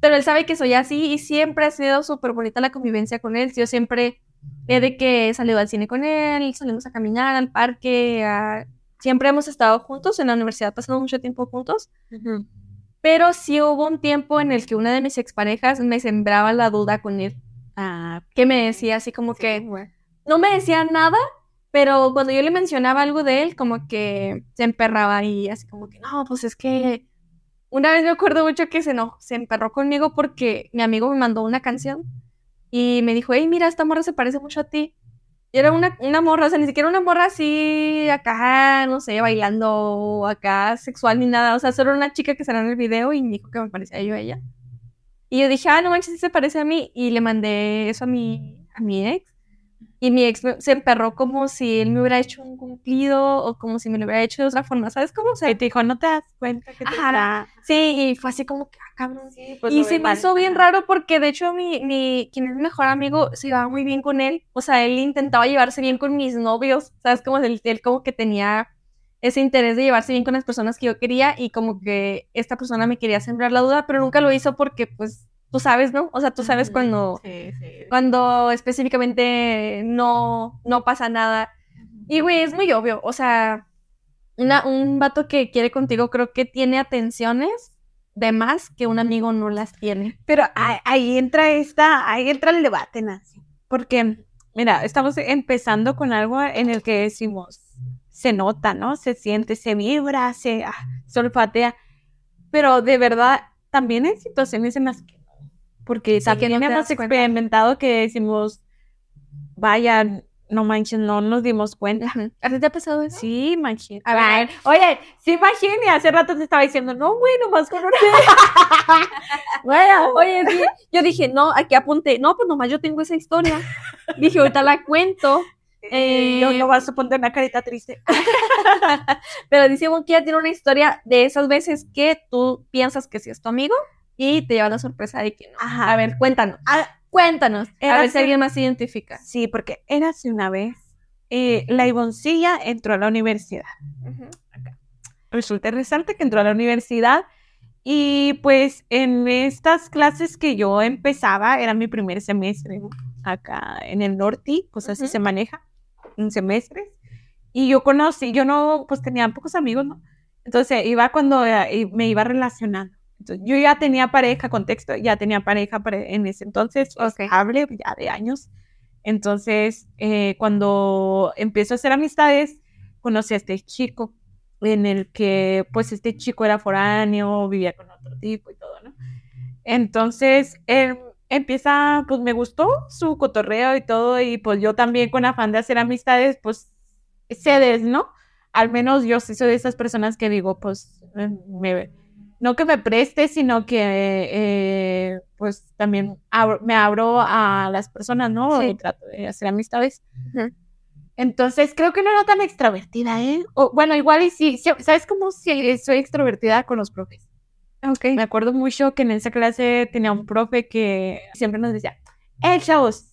Pero 0.00 0.14
él 0.16 0.22
sabe 0.22 0.46
que 0.46 0.56
soy 0.56 0.74
así 0.74 1.12
y 1.12 1.18
siempre 1.18 1.66
ha 1.66 1.70
sido 1.70 2.02
súper 2.02 2.32
bonita 2.32 2.60
la 2.60 2.70
convivencia 2.70 3.18
con 3.18 3.36
él. 3.36 3.52
Yo 3.54 3.66
siempre 3.66 4.20
he 4.66 4.80
de 4.80 4.96
que 4.96 5.32
salido 5.34 5.58
al 5.58 5.68
cine 5.68 5.86
con 5.88 6.04
él, 6.04 6.54
salimos 6.54 6.86
a 6.86 6.92
caminar 6.92 7.36
al 7.36 7.50
parque, 7.50 8.24
a- 8.24 8.66
siempre 8.98 9.28
hemos 9.28 9.48
estado 9.48 9.78
juntos 9.80 10.18
en 10.18 10.28
la 10.28 10.34
universidad, 10.34 10.72
pasando 10.74 11.00
mucho 11.00 11.20
tiempo 11.20 11.46
juntos. 11.46 11.90
Ujú. 12.10 12.46
Pero 13.02 13.32
sí 13.32 13.60
hubo 13.60 13.86
un 13.86 13.98
tiempo 14.00 14.40
en 14.40 14.52
el 14.52 14.66
que 14.66 14.74
una 14.76 14.92
de 14.92 15.00
mis 15.00 15.18
exparejas 15.18 15.80
me 15.80 16.00
sembraba 16.00 16.52
la 16.52 16.70
duda 16.70 17.00
con 17.02 17.20
él, 17.20 17.34
Ah, 17.76 18.22
que 18.34 18.44
me 18.44 18.66
decía 18.66 18.96
así 18.96 19.10
como 19.10 19.34
que 19.34 19.60
no 20.26 20.38
me 20.38 20.52
decía 20.52 20.84
nada, 20.84 21.16
pero 21.70 22.12
cuando 22.12 22.32
yo 22.32 22.42
le 22.42 22.50
mencionaba 22.50 23.02
algo 23.02 23.22
de 23.22 23.42
él, 23.42 23.56
como 23.56 23.86
que 23.86 24.44
se 24.54 24.64
emperraba 24.64 25.22
y 25.24 25.48
así 25.48 25.66
como 25.66 25.88
que 25.88 26.00
no, 26.00 26.24
pues 26.26 26.44
es 26.44 26.56
que 26.56 27.06
una 27.70 27.92
vez 27.92 28.02
me 28.02 28.10
acuerdo 28.10 28.44
mucho 28.44 28.68
que 28.68 28.82
se 28.82 28.94
no, 28.94 29.16
se 29.20 29.36
emperró 29.36 29.72
conmigo 29.72 30.14
porque 30.14 30.70
mi 30.72 30.82
amigo 30.82 31.10
me 31.10 31.18
mandó 31.18 31.42
una 31.42 31.60
canción 31.60 32.04
y 32.70 33.00
me 33.04 33.14
dijo, 33.14 33.32
hey, 33.32 33.48
mira, 33.48 33.68
esta 33.68 33.84
morra 33.84 34.02
se 34.02 34.12
parece 34.12 34.40
mucho 34.40 34.60
a 34.60 34.64
ti. 34.64 34.94
Y 35.52 35.58
era 35.58 35.72
una, 35.72 35.96
una 36.00 36.20
morra, 36.20 36.46
o 36.46 36.50
sea, 36.50 36.58
ni 36.58 36.66
siquiera 36.66 36.88
una 36.88 37.00
morra 37.00 37.26
así, 37.26 38.08
acá, 38.08 38.86
no 38.86 39.00
sé, 39.00 39.20
bailando, 39.20 40.26
acá, 40.28 40.76
sexual 40.76 41.18
ni 41.18 41.26
nada. 41.26 41.56
O 41.56 41.58
sea, 41.58 41.72
solo 41.72 41.92
una 41.92 42.12
chica 42.12 42.36
que 42.36 42.44
salió 42.44 42.60
en 42.60 42.68
el 42.68 42.76
video 42.76 43.12
y 43.12 43.22
me 43.22 43.30
dijo 43.30 43.50
que 43.50 43.60
me 43.60 43.68
parecía 43.68 44.00
yo 44.02 44.14
a 44.14 44.20
ella. 44.20 44.40
Y 45.28 45.40
yo 45.40 45.48
dije, 45.48 45.68
ah, 45.68 45.82
no 45.82 45.90
manches, 45.90 46.14
sí 46.14 46.18
se 46.18 46.30
parece 46.30 46.60
a 46.60 46.64
mí. 46.64 46.92
Y 46.94 47.10
le 47.10 47.20
mandé 47.20 47.88
eso 47.90 48.04
a 48.04 48.06
mi, 48.06 48.58
a 48.74 48.80
mi 48.80 49.06
ex. 49.08 49.32
Y 50.02 50.10
mi 50.10 50.24
ex 50.24 50.40
se 50.58 50.72
emperró 50.72 51.14
como 51.14 51.46
si 51.46 51.80
él 51.80 51.90
me 51.90 52.00
hubiera 52.00 52.18
hecho 52.18 52.42
un 52.42 52.56
cumplido 52.56 53.44
o 53.44 53.58
como 53.58 53.78
si 53.78 53.90
me 53.90 53.98
lo 53.98 54.06
hubiera 54.06 54.22
hecho 54.22 54.42
de 54.42 54.48
otra 54.48 54.64
forma. 54.64 54.88
¿Sabes 54.88 55.12
cómo? 55.12 55.32
O 55.32 55.36
sea, 55.36 55.50
y 55.50 55.54
te 55.54 55.66
dijo, 55.66 55.82
no 55.82 55.98
te 55.98 56.06
das 56.06 56.24
cuenta 56.38 56.72
que 56.72 56.84
te 56.84 56.84
Ajá. 56.86 57.46
sí, 57.62 57.74
y 58.10 58.16
fue 58.16 58.30
así 58.30 58.46
como 58.46 58.70
que, 58.70 58.78
ah, 58.80 58.94
cabrón. 58.96 59.30
Sí, 59.30 59.58
pues, 59.60 59.72
Y 59.74 59.84
se 59.84 59.98
me 59.98 60.04
mal. 60.04 60.16
hizo 60.16 60.32
bien 60.34 60.54
raro 60.54 60.86
porque 60.86 61.20
de 61.20 61.28
hecho 61.28 61.52
mi, 61.52 61.84
mi, 61.84 62.30
quien 62.32 62.46
es 62.48 62.56
mi 62.56 62.62
mejor 62.62 62.86
amigo 62.86 63.28
se 63.34 63.48
llevaba 63.48 63.68
muy 63.68 63.84
bien 63.84 64.00
con 64.00 64.22
él. 64.22 64.42
O 64.54 64.62
sea, 64.62 64.84
él 64.84 64.98
intentaba 64.98 65.46
llevarse 65.46 65.82
bien 65.82 65.98
con 65.98 66.16
mis 66.16 66.34
novios. 66.34 66.92
¿Sabes? 67.02 67.20
Como 67.22 67.36
él, 67.38 67.60
él 67.62 67.82
como 67.82 68.02
que 68.02 68.12
tenía 68.12 68.68
ese 69.20 69.40
interés 69.40 69.76
de 69.76 69.82
llevarse 69.82 70.12
bien 70.12 70.24
con 70.24 70.32
las 70.34 70.44
personas 70.44 70.78
que 70.78 70.86
yo 70.86 70.98
quería 70.98 71.34
y 71.36 71.50
como 71.50 71.78
que 71.80 72.28
esta 72.32 72.56
persona 72.56 72.86
me 72.86 72.96
quería 72.98 73.20
sembrar 73.20 73.52
la 73.52 73.60
duda, 73.60 73.86
pero 73.86 74.00
nunca 74.00 74.22
lo 74.22 74.32
hizo 74.32 74.56
porque 74.56 74.86
pues 74.86 75.26
tú 75.50 75.60
sabes, 75.60 75.92
¿no? 75.92 76.10
O 76.12 76.20
sea, 76.20 76.30
tú 76.32 76.42
sabes 76.44 76.70
cuando, 76.70 77.20
Sí, 77.24 77.52
sí. 77.60 77.86
cuando 77.88 78.50
específicamente 78.50 79.82
no, 79.84 80.60
no 80.64 80.84
pasa 80.84 81.08
nada. 81.08 81.50
Y 82.08 82.20
güey, 82.20 82.40
es 82.40 82.54
muy 82.54 82.70
obvio. 82.72 83.00
O 83.02 83.12
sea, 83.12 83.66
una, 84.36 84.64
un 84.66 84.98
vato 84.98 85.28
que 85.28 85.50
quiere 85.50 85.70
contigo 85.70 86.10
creo 86.10 86.32
que 86.32 86.44
tiene 86.44 86.78
atenciones 86.78 87.72
de 88.14 88.32
más 88.32 88.70
que 88.70 88.86
un 88.86 88.98
amigo 88.98 89.32
no 89.32 89.50
las 89.50 89.72
tiene. 89.72 90.18
Pero 90.26 90.44
ahí, 90.54 90.78
ahí 90.84 91.18
entra 91.18 91.50
esta, 91.50 92.10
ahí 92.10 92.28
entra 92.28 92.50
el 92.50 92.62
debate, 92.62 93.02
Nancy. 93.02 93.40
Porque, 93.68 94.24
mira, 94.54 94.84
estamos 94.84 95.16
empezando 95.16 95.94
con 95.94 96.12
algo 96.12 96.42
en 96.42 96.70
el 96.70 96.82
que 96.82 97.02
decimos, 97.02 97.60
se 98.08 98.32
nota, 98.32 98.74
¿no? 98.74 98.96
Se 98.96 99.14
siente, 99.14 99.56
se 99.56 99.74
vibra, 99.74 100.32
se, 100.34 100.64
ah, 100.64 100.74
se 101.06 101.20
olfatea. 101.20 101.76
Pero 102.50 102.82
de 102.82 102.98
verdad, 102.98 103.40
también 103.70 104.06
hay 104.06 104.16
situaciones 104.16 104.74
en 104.76 104.86
las 104.86 105.02
que. 105.02 105.19
Porque 105.84 106.20
Sí, 106.20 106.24
también 106.24 106.52
no 106.52 106.56
hemos 106.58 106.70
das 106.70 106.86
cuenta. 106.96 107.04
experimentado 107.04 107.78
que 107.78 108.00
decimos, 108.02 108.60
vaya, 109.56 110.04
no 110.48 110.64
manches, 110.64 110.98
no 110.98 111.20
nos 111.20 111.42
dimos 111.42 111.76
cuenta. 111.76 112.12
¿A 112.40 112.48
ti 112.50 112.58
te 112.60 112.66
ha 112.66 112.70
pasado 112.70 113.02
eso? 113.02 113.18
Sí, 113.18 113.56
manches. 113.58 114.02
A 114.04 114.14
ver. 114.14 114.50
Oye, 114.64 114.98
sí, 115.18 115.32
imagínate, 115.32 115.88
hace 115.88 116.10
rato 116.10 116.36
te 116.36 116.42
estaba 116.44 116.62
diciendo, 116.62 116.92
no, 116.94 117.16
güey, 117.16 117.32
nomás 117.42 117.68
con 117.70 117.78
una. 117.80 117.90
bueno, 119.64 120.12
Oye, 120.14 120.44
sí, 120.48 120.60
yo 120.92 121.02
dije, 121.02 121.28
no, 121.28 121.52
aquí 121.54 121.74
apunté, 121.74 122.18
no, 122.18 122.36
pues 122.36 122.48
nomás 122.48 122.68
yo 122.68 122.80
tengo 122.80 123.00
esa 123.00 123.16
historia. 123.16 123.60
Dije, 124.18 124.38
ahorita 124.38 124.62
la 124.62 124.82
cuento. 124.84 125.40
Eh, 125.82 126.38
yo 126.40 126.52
no 126.52 126.66
vas 126.66 126.88
a 126.88 126.92
poner 126.92 127.18
una 127.18 127.32
carita 127.32 127.62
triste. 127.62 128.02
Pero 129.48 129.68
dice 129.68 129.86
que 130.06 130.12
ella 130.14 130.22
tiene 130.24 130.38
una 130.38 130.50
historia 130.50 131.00
de 131.04 131.24
esas 131.24 131.48
veces 131.48 131.86
que 131.94 132.20
tú 132.30 132.66
piensas 132.70 133.06
que 133.06 133.18
sí 133.18 133.30
es 133.30 133.40
tu 133.40 133.48
amigo 133.48 133.74
y 134.22 134.42
te 134.46 134.54
lleva 134.54 134.68
la 134.68 134.78
sorpresa 134.78 135.22
de 135.22 135.34
que 135.34 135.46
no. 135.50 135.56
Ajá. 135.60 135.92
A 135.92 135.96
ver, 135.96 136.18
cuéntanos. 136.18 136.58
Ah, 136.66 136.86
Cuéntanos. 137.08 137.68
A 137.80 137.98
ver 137.98 138.10
si 138.10 138.18
alguien 138.18 138.38
más 138.38 138.52
se 138.52 138.60
identifica. 138.60 139.18
sí, 139.18 139.48
porque 139.48 139.82
era 139.88 140.10
hace 140.10 140.30
una 140.30 140.48
vez. 140.50 140.76
eh, 141.30 141.64
la 141.68 141.86
Ivoncilla 141.86 142.56
entró 142.62 142.94
a 142.94 142.98
la 142.98 143.08
universidad. 143.08 143.64
Resulta 145.30 145.68
y 145.68 145.70
resalta 145.70 146.14
que 146.14 146.22
entró 146.22 146.40
a 146.40 146.44
la 146.44 146.50
universidad 146.52 147.22
y 147.84 148.34
pues 148.42 148.84
en 148.90 149.26
estas 149.28 149.88
clases 149.88 150.36
que 150.36 150.56
yo 150.56 150.82
empezaba, 150.82 151.60
era 151.60 151.72
mi 151.72 151.86
primer 151.88 152.20
semestre 152.20 152.80
acá 153.22 153.78
en 153.82 154.02
el 154.02 154.16
norte, 154.16 154.66
pues 154.72 154.88
así 154.88 155.04
Ujú. 155.04 155.12
se 155.12 155.18
maneja, 155.18 155.62
en 156.16 156.30
semestres. 156.30 156.88
Y 157.52 157.68
yo 157.68 157.82
conocí, 157.82 158.32
yo 158.32 158.44
no, 158.44 158.84
pues 158.88 159.02
tenía 159.02 159.28
pocos 159.30 159.54
amigos, 159.54 159.84
¿no? 159.86 160.00
Entonces 160.44 160.84
iba 160.86 161.08
cuando 161.10 161.44
eh, 161.46 161.88
me 161.92 162.06
iba 162.08 162.22
relacionando. 162.24 162.96
Entonces, 163.20 163.44
yo 163.46 163.56
ya 163.56 163.78
tenía 163.78 164.08
pareja, 164.08 164.48
contexto, 164.48 164.96
ya 164.96 165.16
tenía 165.16 165.40
pareja 165.42 165.82
en 165.92 166.26
ese 166.26 166.44
entonces, 166.44 166.96
Ok. 166.98 167.20
estable, 167.20 167.66
ya 167.70 167.94
de 167.96 168.08
años. 168.08 168.48
Entonces, 169.02 169.88
eh, 169.98 170.36
cuando 170.38 171.32
empiezo 171.36 171.74
a 171.74 171.76
hacer 171.76 171.92
amistades, 171.92 172.58
conocí 173.02 173.34
a 173.34 173.36
este 173.36 173.58
chico, 173.60 174.14
en 174.62 174.86
el 174.86 175.10
que, 175.12 175.66
pues, 175.72 175.92
este 175.92 176.16
chico 176.16 176.44
era 176.44 176.58
foráneo, 176.58 177.48
vivía 177.48 177.74
con 177.74 177.90
otro 177.90 178.16
tipo 178.18 178.50
y 178.50 178.54
todo, 178.56 178.80
¿no? 178.82 178.94
Entonces, 179.64 180.56
él 180.66 180.98
empieza, 181.28 182.04
pues, 182.08 182.20
me 182.20 182.32
gustó 182.32 182.68
su 182.88 183.18
cotorreo 183.18 183.76
y 183.76 183.82
todo, 183.84 184.20
y 184.20 184.38
pues 184.38 184.60
yo 184.60 184.74
también 184.74 185.10
con 185.10 185.24
afán 185.24 185.52
de 185.52 185.58
hacer 185.58 185.78
amistades, 185.78 186.38
pues, 186.42 186.70
cedes, 187.30 187.82
¿no? 187.82 188.08
Al 188.52 188.70
menos 188.70 189.04
yo 189.04 189.20
sí 189.20 189.34
soy 189.34 189.48
de 189.48 189.54
esas 189.54 189.76
personas 189.76 190.16
que 190.16 190.28
digo, 190.28 190.58
pues, 190.58 191.02
eh, 191.16 191.30
me, 191.48 191.90
no 192.40 192.56
que 192.56 192.64
me 192.64 192.78
preste, 192.78 193.28
sino 193.28 193.66
que, 193.66 193.78
eh, 193.82 195.20
pues, 195.36 195.66
también 195.76 196.16
abro- 196.30 196.60
me 196.62 196.74
abro 196.74 197.20
a 197.20 197.68
las 197.72 197.88
personas, 197.88 198.30
¿no? 198.30 198.60
Sí. 198.60 198.68
Y 198.68 198.74
trato 198.74 199.04
de 199.06 199.28
hacer 199.28 199.48
amistades. 199.48 200.02
Entonces, 201.16 201.74
creo 201.76 201.92
que 201.92 202.02
no 202.02 202.10
era 202.10 202.24
tan 202.24 202.40
extrovertida, 202.40 203.22
¿eh? 203.22 203.44
O, 203.54 203.72
bueno, 203.74 203.94
igual 203.94 204.22
y 204.22 204.30
sí, 204.30 204.58
¿sabes 204.58 205.06
cómo 205.06 205.30
sí 205.30 205.76
soy 205.78 205.98
extrovertida 205.98 206.62
con 206.64 206.78
los 206.78 206.90
profes? 206.90 207.28
Ok. 207.82 208.06
Me 208.16 208.22
acuerdo 208.22 208.52
mucho 208.52 208.94
que 208.94 209.02
en 209.02 209.10
esa 209.10 209.30
clase 209.30 209.88
tenía 209.92 210.12
un 210.12 210.24
profe 210.26 210.66
que 210.68 211.20
siempre 211.34 211.60
nos 211.60 211.72
decía, 211.72 211.98
eh, 212.42 212.58
chavos, 212.60 213.09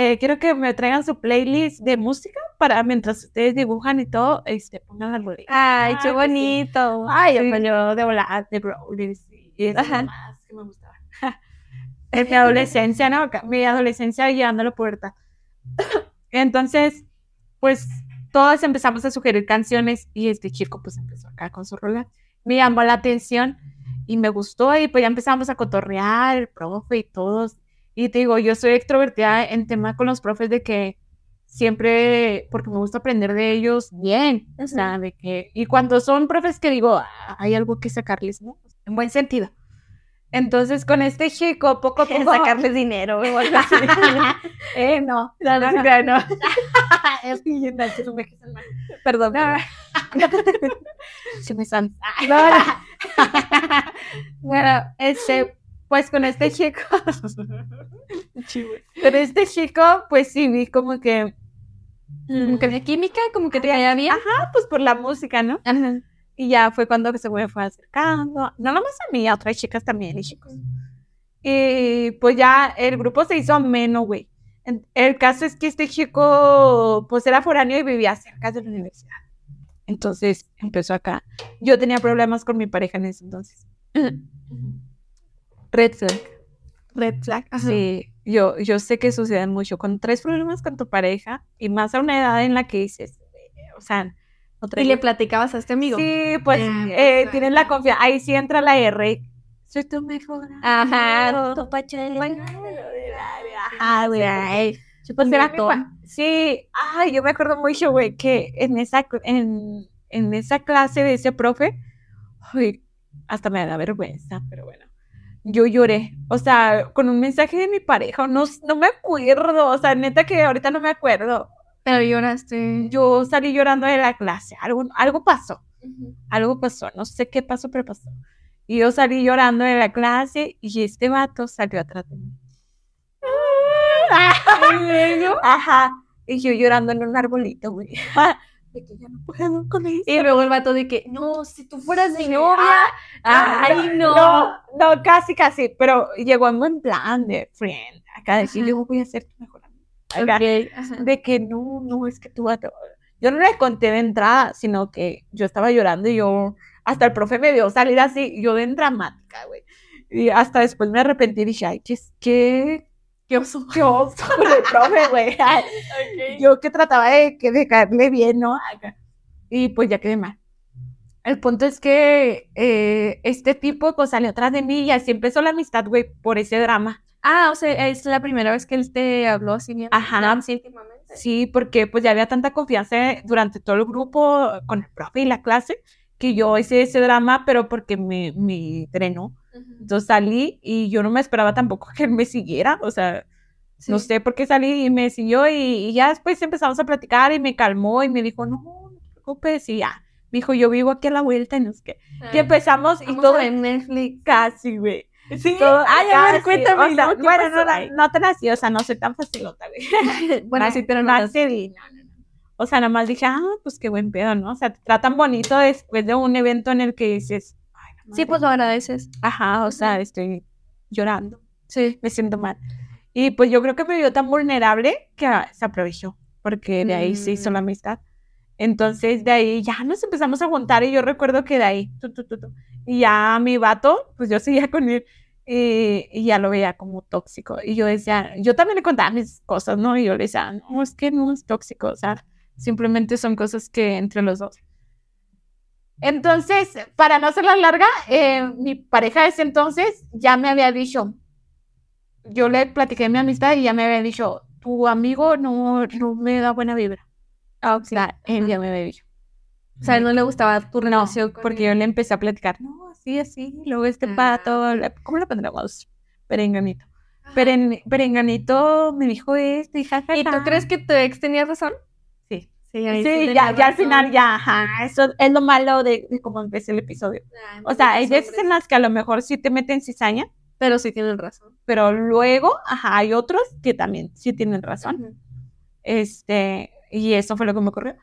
eh, 0.00 0.16
quiero 0.18 0.38
que 0.38 0.54
me 0.54 0.72
traigan 0.74 1.04
su 1.04 1.20
playlist 1.20 1.80
de 1.80 1.96
música 1.96 2.38
para 2.56 2.80
mientras 2.84 3.24
ustedes 3.24 3.56
dibujan 3.56 3.98
y 3.98 4.06
todo, 4.06 4.44
este, 4.46 4.78
pongan 4.78 5.10
la 5.10 5.18
rolita. 5.18 5.52
Ay, 5.52 5.94
qué 5.94 5.96
Ay, 5.96 6.02
que 6.02 6.08
sí. 6.10 6.14
bonito. 6.14 7.06
Ay, 7.08 7.38
Sí. 7.38 7.62
yo, 7.64 7.94
de 7.96 8.04
volar, 8.04 8.48
de 8.48 8.58
Brawlers 8.60 9.26
y 9.30 9.52
y 9.56 9.68
Ajá. 9.76 10.04
mamadas 10.04 10.40
que 10.46 10.54
me 10.54 10.62
gustaban. 10.62 10.96
en 12.12 12.28
mi 12.30 12.34
adolescencia, 12.36 13.10
¿no? 13.10 13.22
Acá, 13.24 13.42
Mi 13.42 13.64
adolescencia 13.64 14.30
llegando 14.30 14.60
a 14.62 14.66
la 14.66 14.70
puerta. 14.70 15.16
Entonces, 16.30 17.04
pues 17.58 17.88
todos 18.30 18.62
empezamos 18.62 19.04
a 19.04 19.10
sugerir 19.10 19.46
canciones 19.46 20.08
y 20.14 20.28
este 20.28 20.50
chico 20.52 20.80
pues 20.80 20.96
empezó 20.96 21.26
acá 21.26 21.50
con 21.50 21.64
su 21.64 21.76
rola. 21.76 22.06
Me 22.44 22.54
llamó 22.56 22.84
la 22.84 22.92
atención 22.92 23.58
y 24.06 24.16
me 24.16 24.28
gustó 24.28 24.76
y 24.78 24.86
pues 24.86 25.02
ya 25.02 25.08
empezamos 25.08 25.50
a 25.50 25.56
cotorrear, 25.56 26.36
el 26.38 26.46
profe 26.48 26.98
y 26.98 27.02
todos. 27.04 27.56
Y 28.00 28.10
te 28.10 28.20
digo, 28.20 28.38
yo 28.38 28.54
soy 28.54 28.74
extrovertida 28.74 29.44
en 29.44 29.66
tema 29.66 29.96
con 29.96 30.06
los 30.06 30.20
profes 30.20 30.48
de 30.48 30.62
que 30.62 31.00
siempre, 31.46 32.46
porque 32.52 32.70
me 32.70 32.76
gusta 32.76 32.98
aprender 32.98 33.34
de 33.34 33.50
ellos 33.50 33.88
bien, 33.90 34.46
o 34.56 34.68
sea, 34.68 35.00
de 35.00 35.16
que, 35.16 35.50
y 35.52 35.66
cuando 35.66 35.98
son 35.98 36.28
profes 36.28 36.60
que 36.60 36.70
digo, 36.70 36.94
"Ah, 36.98 37.36
hay 37.40 37.56
algo 37.56 37.80
que 37.80 37.90
sacarles, 37.90 38.40
¿no? 38.40 38.56
En 38.86 38.94
buen 38.94 39.10
sentido. 39.10 39.50
Entonces, 40.30 40.84
con 40.84 41.02
este 41.02 41.28
chico, 41.28 41.80
poco 41.80 42.02
a 42.02 42.06
poco... 42.06 42.32
Sacarles 42.32 42.72
dinero 42.72 43.20
algo 43.20 43.58
así. 43.58 43.74
eh, 44.76 45.00
no, 45.00 45.34
No, 45.40 45.58
no 45.58 45.72
no, 45.72 46.02
no. 46.04 46.18
es 47.24 47.42
que 47.42 47.50
me. 48.14 48.38
Perdón. 49.02 49.32
No, 49.32 49.56
se 51.42 51.52
me 51.52 51.64
san. 51.64 51.96
No, 52.28 52.50
no. 52.50 52.64
Bueno, 54.40 54.84
este, 54.98 55.57
pues 55.88 56.10
con 56.10 56.24
este 56.24 56.50
chico, 56.50 56.80
con 59.02 59.14
este 59.14 59.46
chico, 59.46 59.82
pues 60.08 60.32
sí 60.32 60.48
vi 60.48 60.66
como 60.66 61.00
que, 61.00 61.34
Como 62.28 62.58
que 62.58 62.66
había 62.66 62.84
química, 62.84 63.20
como 63.32 63.50
que 63.50 63.60
te 63.60 63.68
caía 63.68 63.94
bien. 63.94 64.12
ah, 64.12 64.50
pues 64.52 64.66
por 64.66 64.80
la 64.80 64.94
música, 64.94 65.42
¿no? 65.42 65.60
Ajá. 65.64 66.00
Y 66.36 66.48
ya 66.48 66.70
fue 66.70 66.86
cuando 66.86 67.12
se 67.18 67.30
me 67.30 67.48
fue 67.48 67.64
acercando, 67.64 68.52
no 68.58 68.72
nomás 68.72 68.96
a 69.08 69.12
mí, 69.12 69.26
a 69.26 69.34
otras 69.34 69.56
chicas 69.56 69.84
también 69.84 70.18
y 70.18 70.22
chicos. 70.22 70.52
Y 71.42 72.12
pues 72.12 72.36
ya 72.36 72.66
el 72.76 72.96
grupo 72.96 73.24
se 73.24 73.36
hizo 73.36 73.54
ameno, 73.54 74.02
güey. 74.02 74.28
El 74.94 75.16
caso 75.16 75.46
es 75.46 75.56
que 75.56 75.66
este 75.66 75.88
chico, 75.88 77.06
pues 77.08 77.26
era 77.26 77.42
foráneo 77.42 77.78
y 77.78 77.82
vivía 77.82 78.14
cerca 78.14 78.52
de 78.52 78.62
la 78.62 78.68
universidad. 78.68 79.16
Entonces 79.86 80.48
empezó 80.58 80.94
acá. 80.94 81.24
Yo 81.60 81.78
tenía 81.78 81.98
problemas 81.98 82.44
con 82.44 82.58
mi 82.58 82.66
pareja 82.66 82.98
en 82.98 83.06
ese 83.06 83.24
entonces. 83.24 83.66
Red 85.72 85.92
flag. 85.94 86.20
Red 86.94 87.22
flag. 87.22 87.46
Ajá. 87.50 87.66
Sí, 87.68 88.12
yo, 88.24 88.58
yo 88.58 88.78
sé 88.78 88.98
que 88.98 89.12
suceden 89.12 89.50
mucho. 89.50 89.78
Cuando 89.78 89.98
traes 90.00 90.22
problemas 90.22 90.62
con 90.62 90.76
tu 90.76 90.88
pareja 90.88 91.44
y 91.58 91.68
más 91.68 91.94
a 91.94 92.00
una 92.00 92.18
edad 92.18 92.44
en 92.44 92.54
la 92.54 92.66
que 92.66 92.78
dices, 92.80 93.18
eh, 93.34 93.62
o 93.76 93.80
sea, 93.80 94.04
no 94.60 94.68
Y 94.76 94.84
le 94.84 94.96
platicabas 94.96 95.54
a 95.54 95.58
este 95.58 95.74
amigo. 95.74 95.98
Sí, 95.98 96.34
pues 96.44 96.60
Ah, 96.62 96.86
eh, 96.90 97.20
pues, 97.24 97.30
tienes 97.30 97.52
la 97.52 97.68
confianza. 97.68 98.02
Ahí 98.02 98.18
sí 98.20 98.34
entra 98.34 98.60
la 98.60 98.76
R. 98.78 99.22
Soy 99.66 99.84
tu 99.84 100.02
mejor. 100.02 100.48
Ajá. 100.62 101.30
Tu 101.30 101.36
la- 101.36 101.54
Ajá, 103.78 104.06
güey. 104.08 104.22
Ay, 104.22 104.78
Pues 105.14 105.28
era 105.28 105.44
era 105.44 105.54
todo. 105.54 105.70
Sí, 106.04 106.68
ay, 106.96 107.12
yo 107.12 107.22
me 107.22 107.30
acuerdo 107.30 107.56
mucho, 107.58 107.90
güey, 107.90 108.16
que 108.16 108.50
en 108.56 108.78
esa, 108.78 109.06
en, 109.24 109.86
en 110.08 110.34
esa 110.34 110.60
clase 110.60 111.04
de 111.04 111.14
ese 111.14 111.32
profe, 111.32 111.78
ay, 112.52 112.82
hasta 113.28 113.50
me 113.50 113.64
da 113.66 113.76
vergüenza, 113.76 114.40
pero 114.50 114.64
bueno. 114.64 114.86
Yo 115.44 115.66
lloré, 115.66 116.14
o 116.28 116.38
sea, 116.38 116.90
con 116.92 117.08
un 117.08 117.20
mensaje 117.20 117.56
de 117.56 117.68
mi 117.68 117.80
pareja, 117.80 118.26
no, 118.26 118.44
no 118.66 118.76
me 118.76 118.86
acuerdo, 118.86 119.68
o 119.68 119.78
sea, 119.78 119.94
neta 119.94 120.24
que 120.24 120.42
ahorita 120.42 120.70
no 120.70 120.80
me 120.80 120.90
acuerdo. 120.90 121.48
Pero 121.84 122.02
lloraste. 122.02 122.88
Yo 122.90 123.24
salí 123.24 123.52
llorando 123.52 123.86
de 123.86 123.96
la 123.96 124.16
clase, 124.16 124.56
algo, 124.60 124.84
algo 124.94 125.24
pasó. 125.24 125.62
algo 126.28 126.60
pasó, 126.60 126.90
no 126.94 127.04
sé 127.04 127.28
qué 127.28 127.42
pasó, 127.42 127.70
pero 127.70 127.84
pasó. 127.84 128.10
Y 128.66 128.78
yo 128.78 128.92
salí 128.92 129.24
llorando 129.24 129.64
de 129.64 129.78
la 129.78 129.92
clase 129.92 130.58
y 130.60 130.82
este 130.82 131.08
vato 131.08 131.48
salió 131.48 131.80
atrás 131.80 132.06
de 132.10 132.16
mí. 132.16 132.32
Ajá. 135.42 135.92
Y 136.26 136.40
yo 136.40 136.52
llorando 136.52 136.92
en 136.92 137.02
un 137.02 137.16
arbolito, 137.16 137.72
güey. 137.72 137.94
De 138.72 138.84
que 138.84 138.96
ya 138.98 139.08
no 139.08 139.20
puedo 139.24 139.68
con. 139.68 139.86
Y 139.86 140.20
luego 140.20 140.42
el 140.42 140.48
vato 140.48 140.72
de 140.74 140.86
que, 140.86 141.04
no, 141.08 141.44
si 141.44 141.66
tú 141.66 141.78
fueras 141.80 142.12
mi 142.18 142.28
novia. 142.28 142.64
Ah, 143.24 143.62
Ay, 143.66 143.90
no. 143.94 144.14
No, 144.14 144.52
no, 144.78 145.02
casi, 145.02 145.34
casi. 145.34 145.70
Pero 145.78 146.08
llegó 146.16 146.48
en 146.48 146.58
buen 146.58 146.80
plan 146.80 147.26
de 147.26 147.50
friend. 147.54 148.02
Acá 148.16 148.36
de 148.36 148.42
decir, 148.42 148.62
Ajá. 148.62 148.70
yo 148.70 148.84
voy 148.84 149.00
a 149.00 149.04
ser 149.04 149.24
tu 149.24 149.34
mejor 149.38 149.62
ajá. 150.10 150.96
de 151.00 151.22
que 151.22 151.40
no, 151.40 151.80
no, 151.82 152.06
es 152.06 152.18
que 152.20 152.28
tú 152.30 152.44
vas 152.44 152.58
a- 152.64 152.72
Yo 153.20 153.30
no 153.30 153.38
le 153.38 153.56
conté 153.58 153.90
de 153.90 153.98
entrada, 153.98 154.54
sino 154.54 154.90
que 154.90 155.24
yo 155.32 155.44
estaba 155.46 155.70
llorando 155.70 156.08
y 156.08 156.16
yo, 156.16 156.56
hasta 156.84 157.06
el 157.06 157.12
profe 157.12 157.38
me 157.38 157.52
vio 157.52 157.68
salir 157.70 157.98
así, 158.00 158.40
yo 158.42 158.54
de 158.54 158.66
dramática, 158.68 159.44
güey. 159.46 159.64
Y 160.10 160.30
hasta 160.30 160.60
después 160.60 160.88
me 160.90 161.00
arrepentí 161.00 161.42
y 161.42 161.44
dije, 161.46 161.66
ay, 161.66 161.80
qué, 161.80 161.98
qué, 162.20 162.87
qué 163.28 163.38
oso, 163.38 163.66
qué 163.72 163.82
oso 163.82 164.16
con 164.36 164.46
el 164.46 164.62
profe, 164.62 165.08
güey. 165.10 165.36
Ay, 165.40 166.38
Yo 166.40 166.60
que 166.60 166.70
trataba 166.70 167.10
de, 167.10 167.38
que 167.38 167.52
de 167.52 167.66
caerle 167.68 168.10
bien, 168.10 168.40
¿no? 168.40 168.56
Acá. 168.74 168.96
Y 169.50 169.70
pues 169.70 169.88
ya 169.88 169.98
quedé 169.98 170.16
mal. 170.16 170.38
El 171.24 171.40
punto 171.40 171.66
es 171.66 171.78
que 171.78 172.48
eh, 172.54 173.20
este 173.22 173.54
tipo 173.54 173.94
pues 173.94 174.10
salió 174.10 174.30
atrás 174.30 174.52
de 174.52 174.62
mí 174.62 174.80
y 174.80 174.90
así 174.90 175.10
empezó 175.10 175.42
la 175.42 175.50
amistad, 175.50 175.84
güey, 175.86 176.10
por 176.22 176.38
ese 176.38 176.58
drama. 176.58 177.04
Ah, 177.22 177.50
o 177.52 177.54
sea, 177.54 177.88
es 177.88 178.04
la 178.06 178.20
primera 178.20 178.52
vez 178.52 178.64
que 178.64 178.76
él 178.76 178.90
te 178.92 179.28
habló 179.28 179.54
así 179.54 179.74
bien. 179.74 179.88
Ajá. 179.92 180.20
tan 180.20 180.42
íntimamente. 180.46 181.16
Sí, 181.16 181.46
porque 181.46 181.86
pues 181.86 182.04
ya 182.04 182.12
había 182.12 182.26
tanta 182.26 182.52
confianza 182.52 183.16
durante 183.24 183.60
todo 183.60 183.76
el 183.76 183.84
grupo 183.84 184.50
con 184.66 184.80
el 184.80 184.90
profe 184.94 185.20
y 185.20 185.24
la 185.24 185.42
clase 185.42 185.82
que 186.16 186.34
yo 186.34 186.56
hice 186.58 186.82
ese 186.82 187.00
drama, 187.00 187.44
pero 187.44 187.68
porque 187.68 187.96
me, 187.96 188.32
me 188.36 188.88
drenó. 188.90 189.34
Entonces 189.80 190.06
salí 190.06 190.58
y 190.62 190.90
yo 190.90 191.02
no 191.02 191.10
me 191.10 191.20
esperaba 191.20 191.54
tampoco 191.54 191.88
que 191.96 192.04
él 192.04 192.10
me 192.10 192.24
siguiera, 192.24 192.78
o 192.82 192.90
sea, 192.90 193.26
no 193.86 193.98
Sí. 193.98 194.06
sé 194.08 194.20
por 194.20 194.34
qué 194.34 194.46
salí 194.46 194.84
y 194.86 194.90
me 194.90 195.08
siguió 195.10 195.48
y, 195.48 195.54
y 195.54 195.92
ya 195.92 196.08
después 196.08 196.40
empezamos 196.42 196.78
a 196.80 196.84
platicar 196.84 197.32
y 197.32 197.38
me 197.40 197.54
calmó 197.56 198.02
y 198.02 198.08
me 198.08 198.22
dijo, 198.22 198.44
no, 198.46 198.56
no 198.64 198.98
te 198.98 199.10
preocupes 199.12 199.68
y 199.68 199.78
ya. 199.78 200.02
Me 200.30 200.38
dijo, 200.38 200.52
yo 200.52 200.68
vivo 200.68 200.90
aquí 200.90 201.08
a 201.08 201.10
la 201.12 201.22
vuelta 201.22 201.56
y 201.56 201.60
no 201.60 201.72
sé 201.72 201.82
qué. 201.84 201.98
Y 202.32 202.38
empezamos 202.38 203.00
y 203.02 203.16
todo 203.16 203.34
ver 203.34 203.52
Netflix. 203.52 204.22
casi, 204.24 204.76
güey. 204.78 205.06
Sí. 205.38 205.56
Todo, 205.58 205.84
Ay, 205.86 206.06
a 206.14 206.32
ver, 206.32 206.42
cuéntame. 206.42 206.84
o 206.92 206.94
sea, 206.94 207.06
¿no? 207.06 207.16
¿Qué 207.16 207.22
bueno, 207.22 207.48
no, 207.50 207.64
no, 207.64 207.94
no 207.96 208.10
tan 208.10 208.24
así, 208.24 208.48
o 208.50 208.56
sea, 208.56 208.70
no 208.70 208.80
soy 208.80 208.96
tan 208.98 209.14
facilota, 209.14 209.66
güey. 209.68 210.40
bueno, 210.46 210.64
Más- 210.66 210.74
sí, 210.74 210.82
pero 210.82 211.02
no. 211.02 211.28
cedi, 211.28 211.68
no, 211.68 211.74
no, 211.92 212.04
no. 212.04 212.10
O 212.56 212.66
sea, 212.66 212.80
nada 212.80 212.88
más 212.88 213.06
dije, 213.06 213.26
ah, 213.26 213.40
pues 213.62 213.78
qué 213.78 213.88
buen 213.90 214.10
pedo, 214.10 214.34
¿no? 214.34 214.52
O 214.52 214.56
sea, 214.56 214.72
te 214.72 214.80
tratan 214.82 215.16
bonito 215.16 215.56
después 215.58 216.04
de 216.06 216.14
un 216.14 216.34
evento 216.34 216.70
en 216.72 216.80
el 216.80 216.94
que 216.94 217.12
dices, 217.14 217.56
Sí, 218.12 218.24
pues 218.26 218.40
lo 218.40 218.48
agradeces. 218.48 219.10
Ajá, 219.22 219.64
o 219.66 219.70
sea, 219.70 220.00
estoy 220.00 220.44
llorando, 220.90 221.40
Sí. 221.66 221.98
me 222.02 222.10
siento 222.10 222.38
mal. 222.38 222.56
Y 223.12 223.32
pues 223.32 223.50
yo 223.50 223.60
creo 223.62 223.74
que 223.76 223.84
me 223.84 223.96
vio 223.98 224.12
tan 224.12 224.28
vulnerable 224.28 225.10
que 225.16 225.28
se 225.52 225.64
aprovechó, 225.64 226.16
porque 226.42 226.84
de 226.84 226.94
ahí 226.94 227.16
se 227.16 227.32
hizo 227.32 227.50
Mm. 227.50 227.52
la 227.52 227.58
amistad. 227.60 227.98
Entonces 228.56 229.24
de 229.24 229.30
ahí 229.30 229.62
ya 229.62 229.84
nos 229.84 230.02
empezamos 230.02 230.42
a 230.42 230.46
juntar 230.48 230.82
y 230.84 230.90
yo 230.92 231.02
recuerdo 231.02 231.44
que 231.44 231.58
de 231.58 231.64
ahí, 231.64 231.90
tu, 232.00 232.12
tu, 232.12 232.24
tu, 232.24 232.36
y 232.86 233.00
ya 233.00 233.38
mi 233.40 233.56
vato, 233.58 234.12
pues 234.16 234.28
yo 234.30 234.40
seguía 234.40 234.68
con 234.70 234.88
él 234.88 235.04
y, 235.46 236.08
y 236.12 236.24
ya 236.24 236.38
lo 236.38 236.50
veía 236.50 236.76
como 236.76 237.02
tóxico. 237.02 237.58
Y 237.64 237.74
yo 237.74 237.86
decía, 237.86 238.32
yo 238.38 238.54
también 238.56 238.76
le 238.76 238.82
contaba 238.82 239.10
mis 239.10 239.40
cosas, 239.46 239.78
¿no? 239.78 239.96
Y 239.96 240.04
yo 240.04 240.12
le 240.14 240.24
decía, 240.24 240.52
no, 240.70 240.82
es 240.82 240.94
que 240.94 241.10
no 241.10 241.32
es 241.32 241.44
tóxico, 241.46 241.88
o 241.88 241.96
sea, 241.96 242.24
simplemente 242.56 243.16
son 243.16 243.36
cosas 243.36 243.68
que 243.68 243.96
entre 243.96 244.22
los 244.22 244.38
dos. 244.40 244.56
Entonces, 246.00 246.76
para 246.96 247.18
no 247.18 247.26
hacerla 247.28 247.56
larga, 247.56 247.86
eh, 248.08 248.42
mi 248.56 248.74
pareja 248.76 249.22
de 249.22 249.28
ese 249.28 249.42
entonces 249.42 250.04
ya 250.12 250.36
me 250.36 250.48
había 250.48 250.70
dicho, 250.72 251.14
yo 252.24 252.48
le 252.48 252.66
platiqué 252.66 253.08
mi 253.08 253.18
amistad 253.18 253.56
y 253.56 253.62
ya 253.62 253.72
me 253.72 253.84
había 253.84 254.02
dicho, 254.02 254.42
tu 254.60 254.86
amigo 254.86 255.36
no, 255.36 255.86
no 255.86 256.14
me 256.14 256.40
da 256.40 256.52
buena 256.52 256.74
vibra. 256.74 257.06
Ah, 257.60 257.76
O 257.76 257.84
sea, 257.84 258.20
él 258.24 258.46
ya 258.46 258.58
me 258.58 258.68
había 258.68 258.84
dicho. 258.84 259.04
O 259.80 259.84
sea, 259.84 260.00
no 260.00 260.12
le 260.12 260.22
gustaba 260.22 260.70
tu 260.70 260.78
No, 260.80 260.84
relación 260.84 261.30
con 261.30 261.42
porque 261.42 261.64
él. 261.68 261.74
yo 261.74 261.78
le 261.78 261.84
empecé 261.84 262.12
a 262.14 262.18
platicar, 262.20 262.60
no, 262.60 262.88
así, 262.90 263.18
así, 263.18 263.60
luego 263.64 263.84
este 263.84 264.06
Ah. 264.06 264.14
pato, 264.16 264.62
¿cómo 265.02 265.18
le 265.18 265.26
pondremos? 265.26 265.88
Perenganito. 266.26 266.84
Peren- 267.34 267.82
perenganito 267.88 268.92
me 268.96 269.06
dijo 269.06 269.36
esto 269.36 269.78
y 269.78 269.84
jajaja. 269.84 270.16
¿Y 270.16 270.24
tú 270.24 270.30
crees 270.44 270.66
que 270.66 270.78
tu 270.78 270.92
ex 270.94 271.20
tenía 271.20 271.44
razón? 271.44 271.72
Sí. 272.78 272.82
Sí, 272.82 272.88
ahí 272.88 273.02
Sí, 273.02 273.08
tenía 273.26 273.34
ya, 273.34 273.54
ya 273.56 273.66
al 273.68 273.74
final 273.74 274.10
ya, 274.10 274.34
ajá, 274.36 274.84
eso 274.84 275.12
es 275.18 275.32
lo 275.32 275.40
malo 275.40 275.82
de, 275.82 276.06
de 276.10 276.20
cómo 276.20 276.40
empecé 276.40 276.72
el 276.72 276.78
episodio. 276.80 277.22
O 277.64 277.74
sea, 277.74 277.92
hay 277.92 278.06
veces 278.06 278.36
en 278.38 278.48
las 278.48 278.66
que 278.68 278.74
a 278.74 278.78
lo 278.78 278.90
mejor 278.90 279.22
sí 279.22 279.36
te 279.38 279.50
meten 279.50 279.80
cizaña, 279.80 280.26
Pero 280.58 280.78
sí 280.78 280.92
tienen 280.92 281.18
razón. 281.18 281.56
pero 281.64 281.92
luego, 281.92 282.52
ajá, 282.66 282.96
hay 282.96 283.12
otros 283.12 283.42
que 283.62 283.74
también 283.74 284.10
sí 284.16 284.32
tienen 284.32 284.62
razón. 284.62 285.18
Este, 285.82 286.70
y 286.90 287.12
eso 287.14 287.36
fue 287.36 287.46
lo 287.46 287.54
que 287.54 287.60
me 287.60 287.68
ocurrió. 287.68 287.96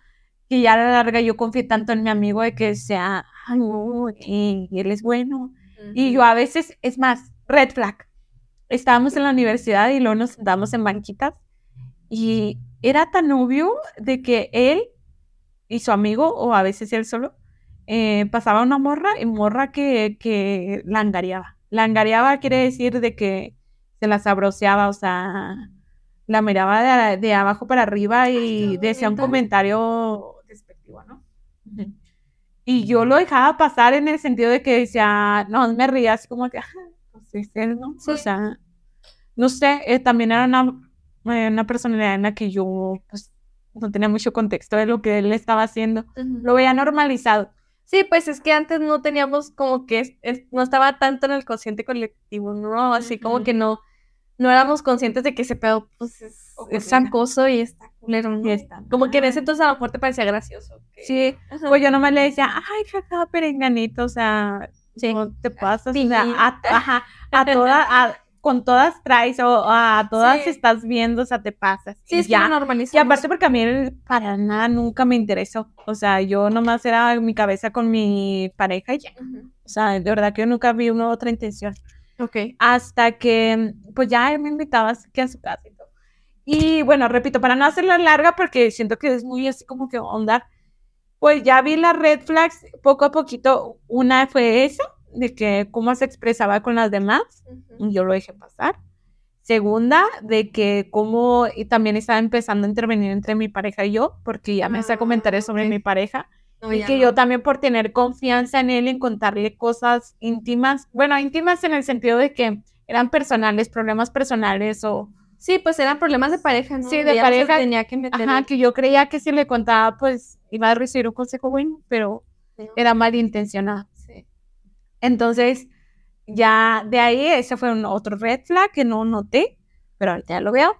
Que 0.50 0.62
ya 0.62 0.74
a 0.74 0.78
la 0.78 0.92
larga 0.92 1.22
yo 1.22 1.36
confié 1.36 1.64
tanto 1.64 1.92
en 1.94 2.04
mi 2.04 2.10
amigo 2.10 2.42
de 2.42 2.54
que 2.56 2.76
sea, 2.76 3.26
ay, 3.48 3.60
no, 3.60 4.08
y 4.20 4.70
él 4.72 4.92
es 4.92 5.02
bueno. 5.02 5.52
Y 5.94 6.12
yo 6.14 6.24
a 6.24 6.34
veces, 6.34 6.78
es 6.82 6.98
más, 6.98 7.32
red 7.48 7.70
flag. 7.72 8.08
Estábamos 8.70 9.16
en 9.16 9.24
la 9.24 9.30
universidad 9.32 9.90
y 9.90 10.00
luego 10.00 10.16
nos 10.16 10.32
sentamos 10.32 10.74
en 10.74 10.84
banquitas 10.84 11.34
y 12.10 12.60
era 12.90 13.12
tan 13.12 13.32
obvio 13.32 13.72
de 13.98 14.22
que 14.22 14.50
él 14.54 14.84
y 15.68 15.80
su 15.80 15.92
amigo, 15.92 16.30
o 16.36 16.54
a 16.54 16.64
veces 16.64 16.94
él 16.94 17.06
solo, 17.06 17.36
eh, 17.88 18.28
pasaba 18.32 18.62
una 18.64 18.78
morra 18.78 19.20
y 19.20 19.26
morra 19.26 19.72
que, 19.72 20.18
que 20.20 20.82
la 20.86 21.00
angareaba. 21.02 21.58
La 21.70 21.84
angareaba 21.84 22.40
quiere 22.40 22.58
decir 22.58 23.00
de 23.00 23.16
que 23.16 23.56
se 24.00 24.08
la 24.08 24.20
sabroseaba, 24.20 24.90
o 24.90 24.94
sea, 24.94 25.56
la 26.28 26.42
miraba 26.42 27.10
de, 27.12 27.18
de 27.18 27.34
abajo 27.34 27.68
para 27.68 27.84
arriba 27.84 28.30
y 28.30 28.78
decía 28.78 29.10
un 29.10 29.18
comentario 29.18 30.36
despectivo, 30.48 31.04
¿no? 31.04 31.24
Y 32.64 32.86
yo 32.86 33.06
lo 33.06 33.16
dejaba 33.18 33.58
pasar 33.58 33.94
en 33.94 34.08
el 34.08 34.20
sentido 34.20 34.50
de 34.50 34.62
que 34.64 34.80
decía, 34.80 35.46
no, 35.50 35.72
me 35.74 35.88
ría 35.88 36.14
así 36.14 36.28
como 36.28 36.50
que, 36.50 36.58
"Ah, 36.58 36.64
pues 37.32 37.50
¿no? 37.56 37.96
Sí. 38.00 38.12
O 38.12 38.18
sea, 38.18 38.60
no 39.36 39.50
sé, 39.50 39.82
eh, 39.88 40.00
también 40.00 40.32
era 40.32 40.46
una, 40.46 40.85
una 41.26 41.66
personalidad 41.68 42.16
en 42.16 42.22
la 42.24 42.34
que 42.36 42.52
yo, 42.52 42.94
pues, 43.10 43.32
no 43.74 43.92
tenía 43.92 44.08
mucho 44.08 44.32
contexto 44.32 44.78
de 44.78 44.86
lo 44.86 45.02
que 45.02 45.18
él 45.20 45.32
estaba 45.34 45.64
haciendo. 45.64 46.06
Lo 46.16 46.54
veía 46.54 46.74
normalizado. 46.74 47.50
Sí, 47.84 48.04
pues 48.08 48.28
es 48.28 48.42
que 48.42 48.52
antes 48.54 48.80
no 48.80 49.02
teníamos 49.02 49.52
como 49.52 49.86
que, 49.86 50.00
es- 50.00 50.14
es- 50.22 50.44
no 50.52 50.62
estaba 50.62 50.98
tanto 50.98 51.26
en 51.28 51.34
el 51.34 51.46
consciente 51.46 51.84
colectivo, 51.86 52.54
¿no? 52.54 52.94
Así 52.94 53.20
como 53.20 53.44
que 53.44 53.54
no, 53.54 53.80
no 54.38 54.50
éramos 54.50 54.82
conscientes 54.82 55.24
de 55.24 55.36
que 55.36 55.44
ese 55.44 55.56
pedo, 55.56 55.90
pues, 55.98 56.22
es, 56.22 56.54
es 56.72 56.92
y 57.50 57.60
está 57.60 57.92
culero, 58.00 58.30
¿no? 58.32 58.48
Y 58.48 58.52
está 58.52 58.82
Como 58.90 59.12
que 59.12 59.20
en 59.20 59.26
ese 59.26 59.40
entonces 59.40 59.64
a 59.64 59.68
lo 59.68 59.74
mejor 59.74 59.92
te 59.92 60.00
parecía 60.00 60.26
gracioso. 60.26 60.80
Sí, 61.06 61.36
pues 61.68 61.82
yo 61.82 61.92
nomás 61.92 62.12
le 62.14 62.22
decía, 62.22 62.50
ay, 62.56 62.84
jaja, 62.92 63.26
perenganito, 63.28 64.06
o 64.06 64.10
sea, 64.10 64.70
Sí. 64.96 65.14
no 65.14 65.32
te 65.36 65.52
pasas, 65.52 65.88
o 65.88 65.94
Sí. 65.94 66.08
sea, 66.08 66.24
a, 66.24 66.60
ajá, 66.70 67.04
a 67.32 67.46
todas, 67.46 67.86
a- 67.90 68.18
con 68.46 68.64
todas 68.64 69.02
traes, 69.02 69.40
o 69.40 69.64
a 69.68 70.08
todas 70.08 70.44
Sí. 70.44 70.52
estás 70.52 70.84
viendo, 70.84 71.24
o 71.24 71.26
sea, 71.26 71.42
te 71.42 71.52
pasas. 71.52 71.98
Sí, 72.04 72.20
es 72.20 72.28
que 72.28 72.34
ya. 72.34 72.48
lo 72.48 72.74
Y 72.76 72.98
aparte 73.00 73.28
porque 73.28 73.48
a 73.48 73.50
mí 73.50 73.90
para 74.06 74.38
nada 74.38 74.68
nunca 74.68 75.04
me 75.04 75.16
interesó. 75.16 75.72
O 75.88 75.96
sea, 75.96 76.22
yo 76.22 76.52
nomás 76.52 76.86
era 76.86 77.20
mi 77.20 77.34
cabeza 77.34 77.72
con 77.72 77.90
mi 77.90 78.52
pareja 78.56 78.94
y 78.94 79.00
ya. 79.00 79.10
Ujú. 79.20 79.50
O 79.66 79.68
sea, 79.68 79.94
de 79.94 80.00
verdad 80.02 80.32
que 80.32 80.44
yo 80.44 80.46
nunca 80.46 80.74
vi 80.74 80.92
una 80.92 81.10
otra 81.10 81.32
intención. 81.32 81.74
Ok. 82.20 82.38
Hasta 82.60 83.14
que, 83.14 83.74
pues 83.96 84.10
ya 84.10 84.32
él 84.32 84.40
me 84.40 84.50
invitaba 84.50 84.92
así 84.92 85.10
que 85.12 85.24
a 85.24 85.28
su 85.28 85.42
casa 85.42 85.62
y 85.66 85.72
todo. 85.76 85.88
Y 86.46 86.84
bueno, 86.84 87.08
repito, 87.08 87.42
para 87.42 87.56
no 87.56 87.66
hacerla 87.66 87.98
larga, 87.98 88.36
porque 88.36 88.70
siento 88.70 89.00
que 89.00 89.12
es 89.16 89.24
muy 89.24 89.48
así 89.48 89.66
como 89.66 89.90
que 89.90 89.98
onda, 89.98 90.48
pues 91.18 91.42
ya 91.42 91.64
vi 91.64 91.78
las 91.78 91.98
red 91.98 92.20
flags 92.22 92.64
poco 92.84 93.06
a 93.06 93.12
poquito. 93.12 93.80
Una 93.88 94.28
fue 94.28 94.66
esa, 94.66 94.84
de 95.16 95.34
que 95.36 95.68
cómo 95.72 95.94
se 95.96 96.06
expresaba 96.06 96.62
con 96.62 96.76
las 96.76 96.92
demás 96.92 97.22
y 97.80 97.92
yo 97.94 98.04
lo 98.04 98.14
dejé 98.14 98.34
pasar. 98.34 98.76
Segunda, 99.42 100.04
de 100.24 100.50
que 100.52 100.88
cómo 100.92 101.46
y 101.56 101.66
también 101.66 101.96
estaba 101.98 102.18
empezando 102.18 102.66
a 102.66 102.70
intervenir 102.70 103.12
entre 103.12 103.36
mi 103.36 103.48
pareja 103.48 103.86
y 103.86 103.92
yo, 103.92 104.18
porque 104.24 104.56
ya 104.56 104.70
me 104.70 104.80
hacía 104.80 104.96
Ah, 104.96 105.00
comentarios 105.00 105.46
sobre 105.46 105.70
mi 105.70 105.78
pareja. 105.80 106.28
No, 106.62 106.74
y 106.74 106.84
que 106.84 106.96
no. 106.96 107.02
yo 107.04 107.14
también 107.14 107.44
por 107.44 107.60
tener 107.60 107.92
confianza 107.92 108.60
en 108.60 108.72
él, 108.72 108.88
en 108.88 108.98
contarle 108.98 109.56
cosas 109.56 110.16
íntimas, 110.20 110.88
bueno, 110.94 111.20
íntimas 111.20 111.64
en 111.64 111.74
el 111.74 111.84
sentido 111.84 112.18
de 112.18 112.34
que 112.34 112.62
eran 112.88 113.10
personales, 113.12 113.70
problemas 113.70 114.10
personales 114.10 114.84
o, 114.84 115.10
Sí, 115.38 115.60
pues 115.60 115.78
eran 115.78 116.00
problemas 116.00 116.32
de 116.32 116.40
pareja, 116.40 116.80
¿no? 116.80 116.90
Sí, 116.90 117.04
de 117.04 117.12
Ella 117.12 117.22
pareja. 117.22 117.58
tenía 117.58 117.84
que 117.84 117.98
meter. 117.98 118.28
ajá, 118.28 118.44
que 118.44 118.58
yo 118.58 118.74
creía 118.74 119.10
que 119.10 119.20
si 119.20 119.32
le 119.32 119.46
contaba, 119.46 119.96
pues 119.98 120.40
iba 120.50 120.72
a 120.72 120.76
recibir 120.76 121.08
un 121.08 121.14
consejo 121.14 121.52
bueno, 121.52 121.82
pero 121.88 122.24
en- 122.58 122.70
era 122.76 122.96
malintencionado. 122.96 123.88
Entonces, 125.02 125.68
ya 126.28 126.86
de 126.88 127.00
ahí, 127.00 127.28
ese 127.28 127.58
fue 127.58 127.72
un 127.72 127.86
otro 127.86 128.18
red 128.18 128.42
flag 128.46 128.72
que 128.72 128.86
no 128.86 129.06
noté, 129.06 129.58
pero 129.98 130.12
ahorita 130.12 130.36
ya 130.36 130.42
lo 130.42 130.52
veo. 130.52 130.76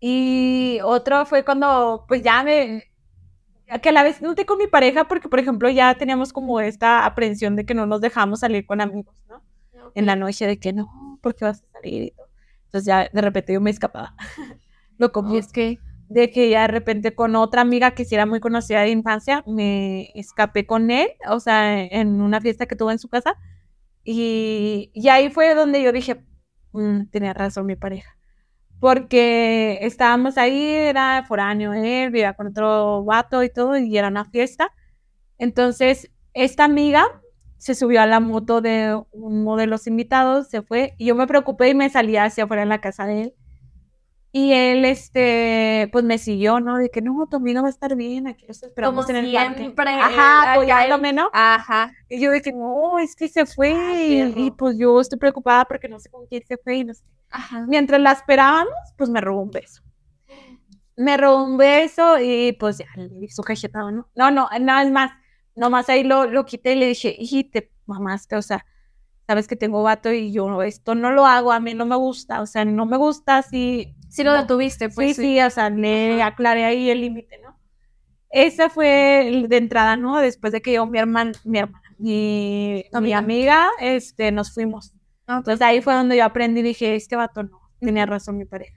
Y 0.00 0.78
otro 0.82 1.26
fue 1.26 1.44
cuando, 1.44 2.04
pues 2.08 2.22
ya 2.22 2.42
me, 2.42 2.90
que 3.78 3.90
a 3.90 3.92
la 3.92 4.02
vez 4.02 4.20
noté 4.20 4.46
con 4.46 4.58
mi 4.58 4.66
pareja, 4.66 5.06
porque 5.06 5.28
por 5.28 5.38
ejemplo 5.38 5.68
ya 5.70 5.94
teníamos 5.94 6.32
como 6.32 6.60
esta 6.60 7.04
aprehensión 7.06 7.54
de 7.54 7.64
que 7.64 7.74
no 7.74 7.86
nos 7.86 8.00
dejamos 8.00 8.40
salir 8.40 8.66
con 8.66 8.80
amigos, 8.80 9.14
¿no? 9.28 9.42
En 9.94 10.06
la 10.06 10.16
noche 10.16 10.46
de 10.46 10.58
que 10.58 10.72
no, 10.72 11.18
porque 11.22 11.44
vas 11.44 11.62
a 11.62 11.72
salir 11.72 12.02
y 12.04 12.10
todo. 12.10 12.28
Entonces 12.64 12.86
ya 12.86 13.08
de 13.12 13.20
repente 13.20 13.52
yo 13.52 13.60
me 13.60 13.70
escapaba. 13.70 14.14
lo 14.98 15.12
como 15.12 15.34
Y 15.34 15.38
es 15.38 15.52
que 15.52 15.78
de 16.10 16.30
que 16.32 16.50
ya 16.50 16.62
de 16.62 16.68
repente 16.68 17.14
con 17.16 17.36
otra 17.36 17.62
amiga 17.62 17.92
que 17.92 18.04
sí 18.06 18.16
era 18.16 18.26
muy 18.26 18.40
conocida 18.40 18.82
de 18.82 18.90
infancia, 18.90 19.44
me 19.48 20.10
escapé 20.16 20.66
con 20.66 20.90
él, 20.92 21.08
o 21.30 21.40
sea, 21.40 21.82
en 21.84 22.20
una 22.22 22.42
fiesta 22.42 22.66
que 22.66 22.76
tuve 22.76 22.92
en 22.94 23.00
su 23.00 23.08
casa. 23.10 23.36
Y, 24.04 24.90
y 24.94 25.08
ahí 25.08 25.30
fue 25.30 25.54
donde 25.54 25.82
yo 25.82 25.92
dije, 25.92 26.24
"Mm, 26.72 27.06
tenía 27.10 27.34
razón 27.34 27.66
mi 27.66 27.76
pareja. 27.76 28.16
Porque 28.80 29.78
estábamos 29.82 30.38
ahí, 30.38 30.62
era 30.64 31.24
foráneo 31.28 31.74
él, 31.74 32.10
vivía 32.10 32.34
con 32.34 32.48
otro 32.48 33.04
vato 33.04 33.42
y 33.44 33.50
todo, 33.50 33.76
y 33.78 33.96
era 33.98 34.08
una 34.08 34.24
fiesta. 34.26 34.72
Entonces, 35.38 36.10
esta 36.34 36.64
amiga 36.64 37.04
se 37.58 37.74
subió 37.74 38.02
a 38.02 38.06
la 38.06 38.20
moto 38.20 38.60
de 38.62 39.00
uno 39.12 39.56
de 39.56 39.66
los 39.66 39.86
invitados, 39.86 40.48
se 40.48 40.62
fue, 40.62 40.94
y 40.98 41.06
yo 41.06 41.14
me 41.16 41.26
preocupé 41.26 41.70
y 41.70 41.74
me 41.74 41.90
salí 41.90 42.16
hacia 42.16 42.44
afuera 42.44 42.62
en 42.64 42.70
la 42.70 42.80
casa 42.80 43.06
de 43.06 43.22
él. 43.22 43.34
Y 44.32 44.52
él, 44.52 44.84
este, 44.84 45.88
pues 45.90 46.04
me 46.04 46.16
siguió, 46.16 46.60
¿no? 46.60 46.76
De 46.76 46.88
que 46.88 47.02
no, 47.02 47.26
tu 47.28 47.36
amiga 47.36 47.62
va 47.62 47.66
a 47.66 47.70
estar 47.70 47.96
bien, 47.96 48.28
aquí 48.28 48.46
los 48.46 48.62
esperamos 48.62 49.06
Como 49.06 49.18
en 49.18 49.24
el 49.24 49.32
parque. 49.32 49.58
siempre, 49.58 49.90
Ajá, 49.90 50.42
acá 50.42 50.52
apoyándome, 50.52 51.12
¿no? 51.12 51.30
Ajá. 51.32 51.92
Y 52.08 52.20
yo 52.20 52.30
de 52.30 52.40
que 52.40 52.52
no, 52.52 53.00
es 53.00 53.16
que 53.16 53.28
se 53.28 53.44
fue. 53.44 53.72
Ay, 53.74 54.32
y, 54.36 54.50
pues 54.52 54.78
yo 54.78 55.00
estoy 55.00 55.18
preocupada 55.18 55.64
porque 55.64 55.88
no 55.88 55.98
sé 55.98 56.10
con 56.10 56.26
quién 56.26 56.44
se 56.46 56.56
fue 56.58 56.76
y 56.76 56.84
no 56.84 56.94
sé. 56.94 57.02
Ajá. 57.30 57.66
Mientras 57.66 58.00
la 58.00 58.12
esperábamos, 58.12 58.72
pues 58.96 59.10
me 59.10 59.20
robó 59.20 59.42
un 59.42 59.50
beso. 59.50 59.82
Me 60.96 61.16
robó 61.16 61.42
un 61.42 61.56
beso 61.56 62.20
y 62.20 62.52
pues 62.52 62.78
ya 62.78 62.86
le 62.94 63.08
di 63.08 63.28
su 63.28 63.42
cachetada, 63.42 63.90
¿no? 63.90 64.08
No, 64.14 64.30
no, 64.30 64.48
nada 64.60 64.88
más. 64.90 65.10
Nomás 65.56 65.88
ahí 65.88 66.04
lo, 66.04 66.26
lo 66.26 66.44
quité 66.44 66.74
y 66.74 66.76
le 66.76 66.86
dije, 66.86 67.16
y 67.18 67.44
te 67.44 67.72
mamaste, 67.86 68.36
o 68.36 68.42
sea, 68.42 68.64
sabes 69.30 69.46
que 69.46 69.54
tengo 69.54 69.82
vato 69.84 70.12
y 70.12 70.32
yo 70.32 70.60
esto 70.62 70.96
no 70.96 71.12
lo 71.12 71.24
hago, 71.24 71.52
a 71.52 71.60
mí 71.60 71.72
no 71.74 71.86
me 71.86 71.94
gusta, 71.94 72.40
o 72.40 72.46
sea, 72.46 72.64
no 72.64 72.84
me 72.84 72.96
gusta 72.96 73.38
así. 73.38 73.94
Sí 74.08 74.24
lo 74.24 74.32
No. 74.32 74.40
detuviste, 74.40 74.88
pues. 74.88 75.14
sí, 75.16 75.22
sí, 75.22 75.40
o 75.40 75.50
sea, 75.50 75.70
le 75.70 76.20
aclaré 76.20 76.64
ahí 76.64 76.90
el 76.90 77.00
límite, 77.00 77.38
¿no? 77.38 77.56
Esa 78.30 78.68
fue 78.70 79.44
de 79.48 79.56
entrada, 79.56 79.96
¿no? 79.96 80.18
Después 80.18 80.52
de 80.52 80.60
que 80.62 80.72
yo, 80.72 80.84
mi 80.86 80.98
hermana, 80.98 81.30
mi 81.44 81.58
hermana, 81.60 81.94
mi, 81.98 82.84
Tu 82.92 83.00
mi 83.00 83.12
amiga. 83.12 83.66
amiga, 83.66 83.68
este, 83.80 84.32
nos 84.32 84.52
fuimos. 84.52 84.92
Ah. 85.28 85.36
Entonces 85.38 85.62
ahí 85.62 85.80
fue 85.80 85.94
donde 85.94 86.16
yo 86.16 86.24
aprendí 86.24 86.58
y 86.60 86.64
dije, 86.64 86.96
este 86.96 87.14
vato 87.14 87.44
no, 87.44 87.60
tenía 87.78 88.06
razón 88.06 88.36
mi 88.36 88.46
pareja. 88.46 88.76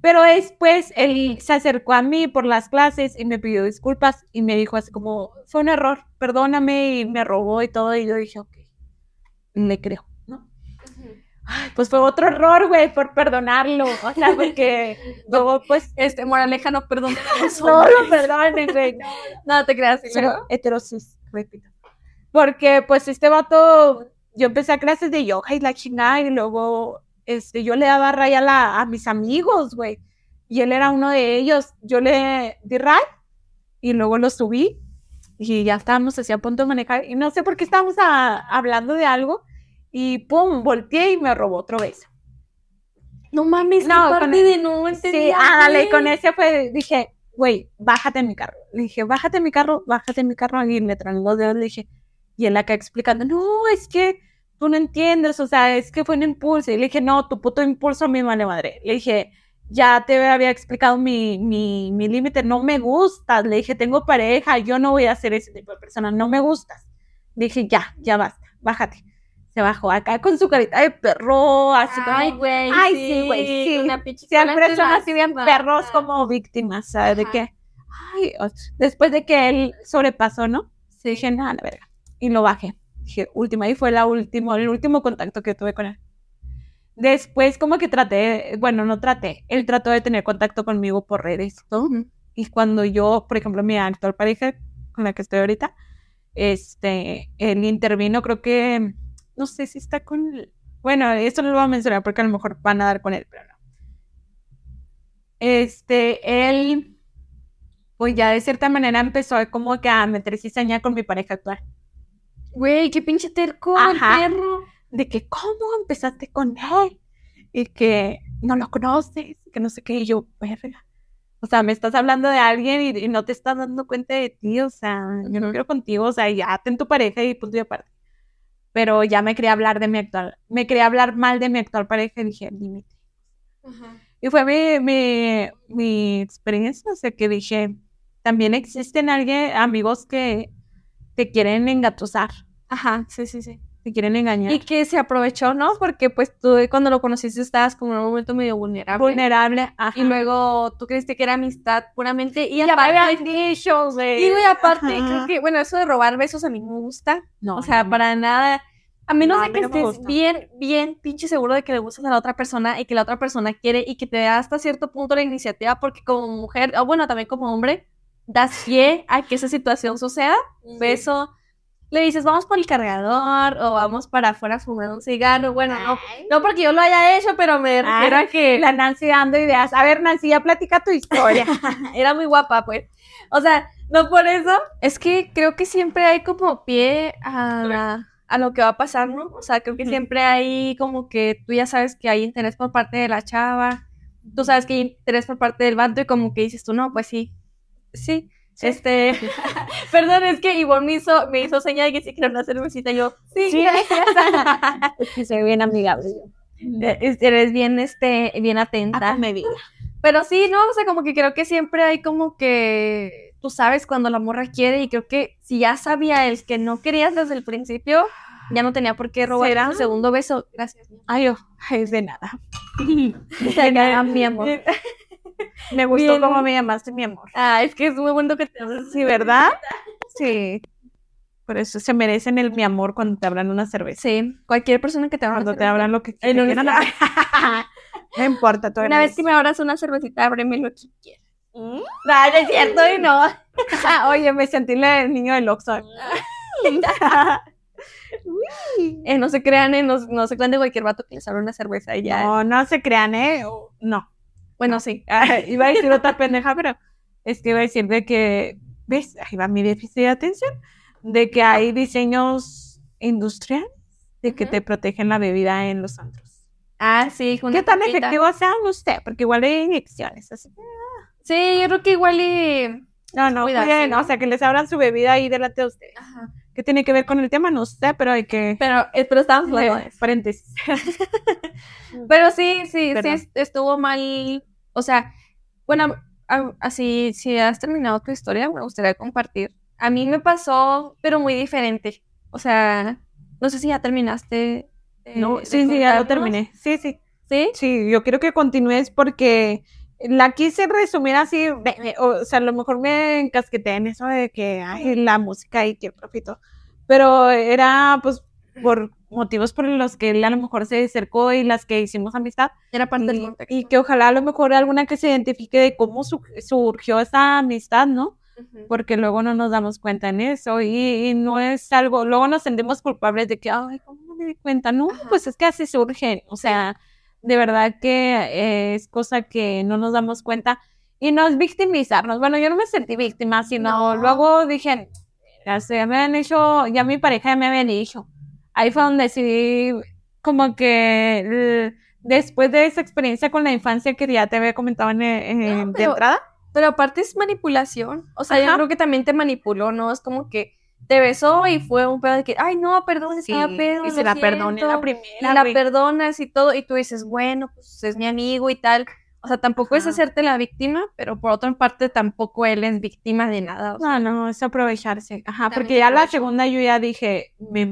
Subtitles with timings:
[0.00, 4.42] Pero después él se acercó a mí por las clases y me pidió disculpas y
[4.42, 7.94] me dijo así como, fue un error, perdóname y me robó y todo.
[7.96, 8.50] Y yo dije, ok,
[9.54, 10.46] le creo, ¿no?
[11.46, 13.84] Ay, pues fue otro error, güey, por perdonarlo.
[13.84, 14.98] O sea, porque
[15.28, 17.14] luego, pues, Este, moraleja, no perdón.
[17.60, 18.92] no lo perdonen, güey.
[19.46, 19.58] no.
[19.58, 20.00] No te creas.
[20.12, 21.68] Pero heterosis, repito.
[22.32, 27.00] Porque, pues, este vato, yo empecé a clases de yoga y la chingada, y luego,
[27.26, 30.00] este, yo le daba ray a, la, a mis amigos, güey.
[30.48, 31.74] Y él era uno de ellos.
[31.80, 33.00] Yo le di ray
[33.80, 34.83] y luego lo subí
[35.38, 37.04] y ya estábamos así a punto de manejar.
[37.04, 39.42] Y no sé por qué estábamos a- hablando de algo
[39.90, 42.08] y pum, volteé y me robó otro beso.
[43.32, 46.70] No mames, No, no, con parte el- de no Sí, entendía, ándale, con ese fue,
[46.72, 48.56] dije, güey, bájate en mi carro.
[48.72, 50.64] Le dije, bájate en mi carro, bájate en mi carro.
[50.64, 51.88] Y le traen los dedos, le dije,
[52.36, 54.20] y él acá explicando, no, es que
[54.60, 56.70] tú no entiendes, o sea, es que fue un impulso.
[56.70, 58.80] Y le dije, no, tu puto impulso a mi vale madre.
[58.84, 59.32] Le dije,
[59.68, 63.44] ya te había explicado mi, mi, mi límite, no me gustas.
[63.44, 66.40] Le dije, tengo pareja, yo no voy a ser ese tipo de persona, no me
[66.40, 66.86] gustas.
[67.34, 69.04] Le dije, ya, ya basta, bájate.
[69.48, 72.70] Se bajó acá con su carita de perro, así como, Ay, güey.
[72.74, 73.78] Ay, sí, güey, sí.
[73.78, 77.16] Una siempre son así bien perros como víctimas, ¿sabes?
[77.16, 77.54] De que,
[78.14, 78.32] ay,
[78.78, 80.72] después de que él sobrepasó, ¿no?
[80.88, 81.10] Sí.
[81.10, 81.88] Dije, nada, la verga.
[82.18, 82.76] Y lo bajé.
[83.04, 86.00] Dije, última, y fue la última, el último contacto que tuve con él.
[86.96, 91.56] Después, como que traté, bueno, no traté, él trató de tener contacto conmigo por redes.
[92.34, 94.54] Y cuando yo, por ejemplo, mi actual pareja
[94.92, 95.74] con la que estoy ahorita,
[96.34, 98.94] este, él intervino, creo que,
[99.36, 100.48] no sé si está con,
[100.82, 103.14] bueno, esto no lo voy a mencionar porque a lo mejor van a dar con
[103.14, 103.54] él, pero no.
[105.40, 106.96] Este, él,
[107.96, 111.34] pues ya de cierta manera empezó a como que a meter cizaña con mi pareja
[111.34, 111.58] actual.
[112.52, 114.26] Güey, qué pinche terco, Ajá.
[114.26, 114.73] el perro.
[114.94, 117.00] De que, ¿cómo empezaste con él?
[117.52, 120.86] Y que no lo conoces, que no sé qué, y yo, verga.
[121.40, 124.30] O sea, me estás hablando de alguien y, y no te estás dando cuenta de
[124.30, 127.56] ti, o sea, yo no quiero contigo, o sea, ya ten tu pareja y punto
[127.58, 127.90] y aparte.
[128.72, 131.86] Pero ya me quería hablar de mi actual, me quería hablar mal de mi actual
[131.86, 132.96] pareja y dije, límite.
[134.20, 137.76] Y fue mi, mi, mi experiencia, o sea, que dije,
[138.22, 140.50] también existen alguien, amigos que
[141.14, 142.30] te quieren engatusar,
[142.68, 143.60] Ajá, sí, sí, sí.
[143.84, 144.50] Te quieren engañar.
[144.50, 145.72] Y que se aprovechó, ¿no?
[145.78, 148.98] Porque pues tú cuando lo conociste estabas como en un momento medio vulnerable.
[149.04, 149.92] vulnerable, ajá.
[150.00, 152.48] Y luego tú creíste que era amistad puramente.
[152.48, 154.24] Y me aparte, dicho, güey.
[154.24, 155.06] y güey, aparte, Ajá.
[155.06, 157.22] creo que, bueno, eso de robar besos a mí no me gusta.
[157.40, 157.90] No, O sea, no.
[157.90, 158.62] para nada.
[159.06, 161.72] A menos No, a de mí que no estés bien, bien pinche seguro de que
[161.72, 164.16] le gustas a la otra persona y que la otra persona quiere y que te
[164.16, 167.86] da hasta cierto punto la iniciativa, porque como mujer, o bueno, también como hombre,
[168.26, 170.34] das pie a que esa situación suceda.
[170.62, 171.34] Un beso,
[171.90, 175.52] le dices, vamos por el cargador o vamos para afuera a fumar un cigarro.
[175.52, 175.98] Bueno, no,
[176.30, 179.72] no porque yo lo haya hecho, pero me refiero a que La Nancy dando ideas.
[179.72, 181.44] A ver, Nancy, ya platica tu historia.
[181.94, 182.84] era muy guapa, pues.
[183.30, 184.50] O sea, no por eso.
[184.80, 188.76] Es que creo que siempre hay como pie a, la- a lo que va a
[188.76, 189.26] pasar, ¿no?
[189.26, 192.72] O sea, creo que siempre hay como que tú ya sabes que hay interés por
[192.72, 193.86] parte de la chava,
[194.34, 196.92] tú sabes que hay interés por parte del vato y como que dices tú, no,
[196.92, 197.32] pues sí,
[197.92, 198.30] sí.
[198.62, 199.14] Este,
[199.92, 202.90] perdón, es que Ivonne me hizo, me hizo señal de que sí quiero una cervecita.
[202.92, 203.62] y Yo, sí, Sí.
[203.62, 204.06] gracias.
[205.28, 206.08] soy bien amigable.
[206.60, 209.14] Eh, Eres bien, este, bien atenta.
[209.16, 209.48] Medida.
[210.00, 213.86] Pero sí, no, o sea, como que creo que siempre hay como que tú sabes
[213.86, 217.34] cuando la morra quiere y creo que si ya sabía el que no querías desde
[217.34, 218.06] el principio,
[218.50, 219.66] ya no tenía por qué robar ¿Será?
[219.70, 220.46] el segundo beso.
[220.52, 220.88] Gracias.
[221.06, 221.38] Ay, oh,
[221.70, 222.38] ay, es de nada.
[222.78, 224.48] De nada, mi amor.
[225.72, 226.20] Me gustó Bien.
[226.20, 227.30] cómo me llamaste, mi amor.
[227.34, 228.60] Ah, es que es muy bueno que te
[228.92, 229.50] Sí, ¿verdad?
[230.16, 230.62] Sí.
[231.44, 234.02] Por eso se merecen el mi amor cuando te hablan una cerveza.
[234.02, 236.66] Sí, cualquier persona que te abra Cuando una te hablan lo que quieran.
[238.16, 241.24] No importa, tú Una vez que me abras una cervecita, ábreme lo que quieras.
[241.52, 243.22] No, no es cierto y no.
[244.08, 245.80] Oye, me sentí el niño del Oxxo.
[249.04, 251.42] Eh, no se crean, eh, no, no se crean de cualquier vato que les abra
[251.42, 252.22] una cerveza y ya.
[252.22, 253.44] No, no se crean, ¿eh?
[253.80, 254.08] No.
[254.58, 255.04] Bueno, sí.
[255.08, 256.76] Ah, iba a decir otra pendeja, pero
[257.24, 259.16] es que iba a decir de que, ¿ves?
[259.20, 260.52] Ahí va mi déficit de atención.
[261.02, 263.68] De que hay diseños industriales
[264.22, 266.48] de que te protegen la bebida en los antros.
[266.78, 267.38] Ah, sí.
[267.52, 267.98] ¿Qué tan tapita.
[267.98, 268.98] efectivos sean usted?
[269.04, 270.32] Porque igual hay inyecciones.
[270.32, 270.48] Así.
[270.48, 270.62] que-
[271.22, 272.86] Sí, yo creo que igual y...
[273.14, 274.00] No, no, cuiden, ¿no?
[274.00, 275.94] o sea, que les abran su bebida ahí delante de ustedes.
[276.54, 277.50] ¿Qué tiene que ver con el tema?
[277.50, 278.56] No sé, pero hay que...
[278.58, 279.98] Pero, eh, pero de eso.
[279.98, 280.54] Paréntesis.
[282.08, 283.20] Pero sí, sí, sí, Perdón.
[283.34, 284.44] estuvo mal.
[284.72, 285.14] O sea,
[285.66, 285.94] bueno,
[286.60, 289.54] así, si has terminado tu historia, me gustaría compartir.
[289.78, 292.02] A mí me pasó, pero muy diferente.
[292.30, 293.00] O sea,
[293.40, 294.68] no sé si ya terminaste.
[295.14, 296.50] No, sí, sí, ya lo terminé.
[296.54, 297.00] Sí, sí.
[297.28, 297.50] ¿Sí?
[297.54, 299.64] Sí, yo quiero que continúes porque
[300.08, 301.48] la quise resumir así,
[301.98, 305.76] o sea, a lo mejor me encasqueté en eso de que, ay, la música y
[305.76, 306.38] qué profito,
[306.86, 308.22] pero era, pues,
[308.62, 312.14] por motivos por los que él a lo mejor se acercó y las que hicimos
[312.14, 313.54] amistad, Era parte del y, contexto.
[313.54, 317.38] y que ojalá a lo mejor alguna que se identifique de cómo su- surgió esa
[317.38, 318.16] amistad, ¿no?
[318.36, 318.66] Ujú.
[318.66, 320.66] porque luego no nos damos cuenta en eso y,
[321.10, 324.72] y no es algo, luego nos sentimos culpables de que, ay, ¿cómo me di cuenta?
[324.72, 325.08] No, Ajá.
[325.08, 326.76] pues es que así surgen, o sea,
[327.24, 330.60] de verdad que eh, es cosa que no nos damos cuenta
[331.00, 332.18] y no es victimizarnos.
[332.18, 333.96] Bueno, yo no me sentí víctima, sino No.
[333.96, 334.88] luego dije,
[335.44, 338.06] ya me han hecho, ya mi pareja ya me había dicho.
[338.54, 339.72] Ahí fue donde decidí
[340.22, 345.02] como que después de esa experiencia con la infancia que ya te había comentado en,
[345.02, 346.18] en- de pero- entrada,
[346.52, 348.06] Pero aparte es manipulación.
[348.16, 348.54] O sea, yo Ajá.
[348.54, 349.90] creo que también te manipuló, ¿no?
[349.90, 350.56] Es como que
[350.88, 353.86] te besó y fue un pedo de que, ay, no, perdón, Sí, estaba pedo.
[353.86, 354.66] y se la perdoné siento".
[354.72, 355.34] la Y primera.
[355.34, 355.54] la güey.
[355.54, 358.86] perdonas y todo, y tú dices, bueno, pues es mi amigo y tal.
[359.22, 363.26] O sea, tampoco es hacerte la víctima, pero por otra parte tampoco él es víctima
[363.30, 363.76] de nada.
[363.76, 365.22] o sea, No, no, es aprovecharse.
[365.26, 367.64] Ajá, También porque ya la segunda yo ya dije, me,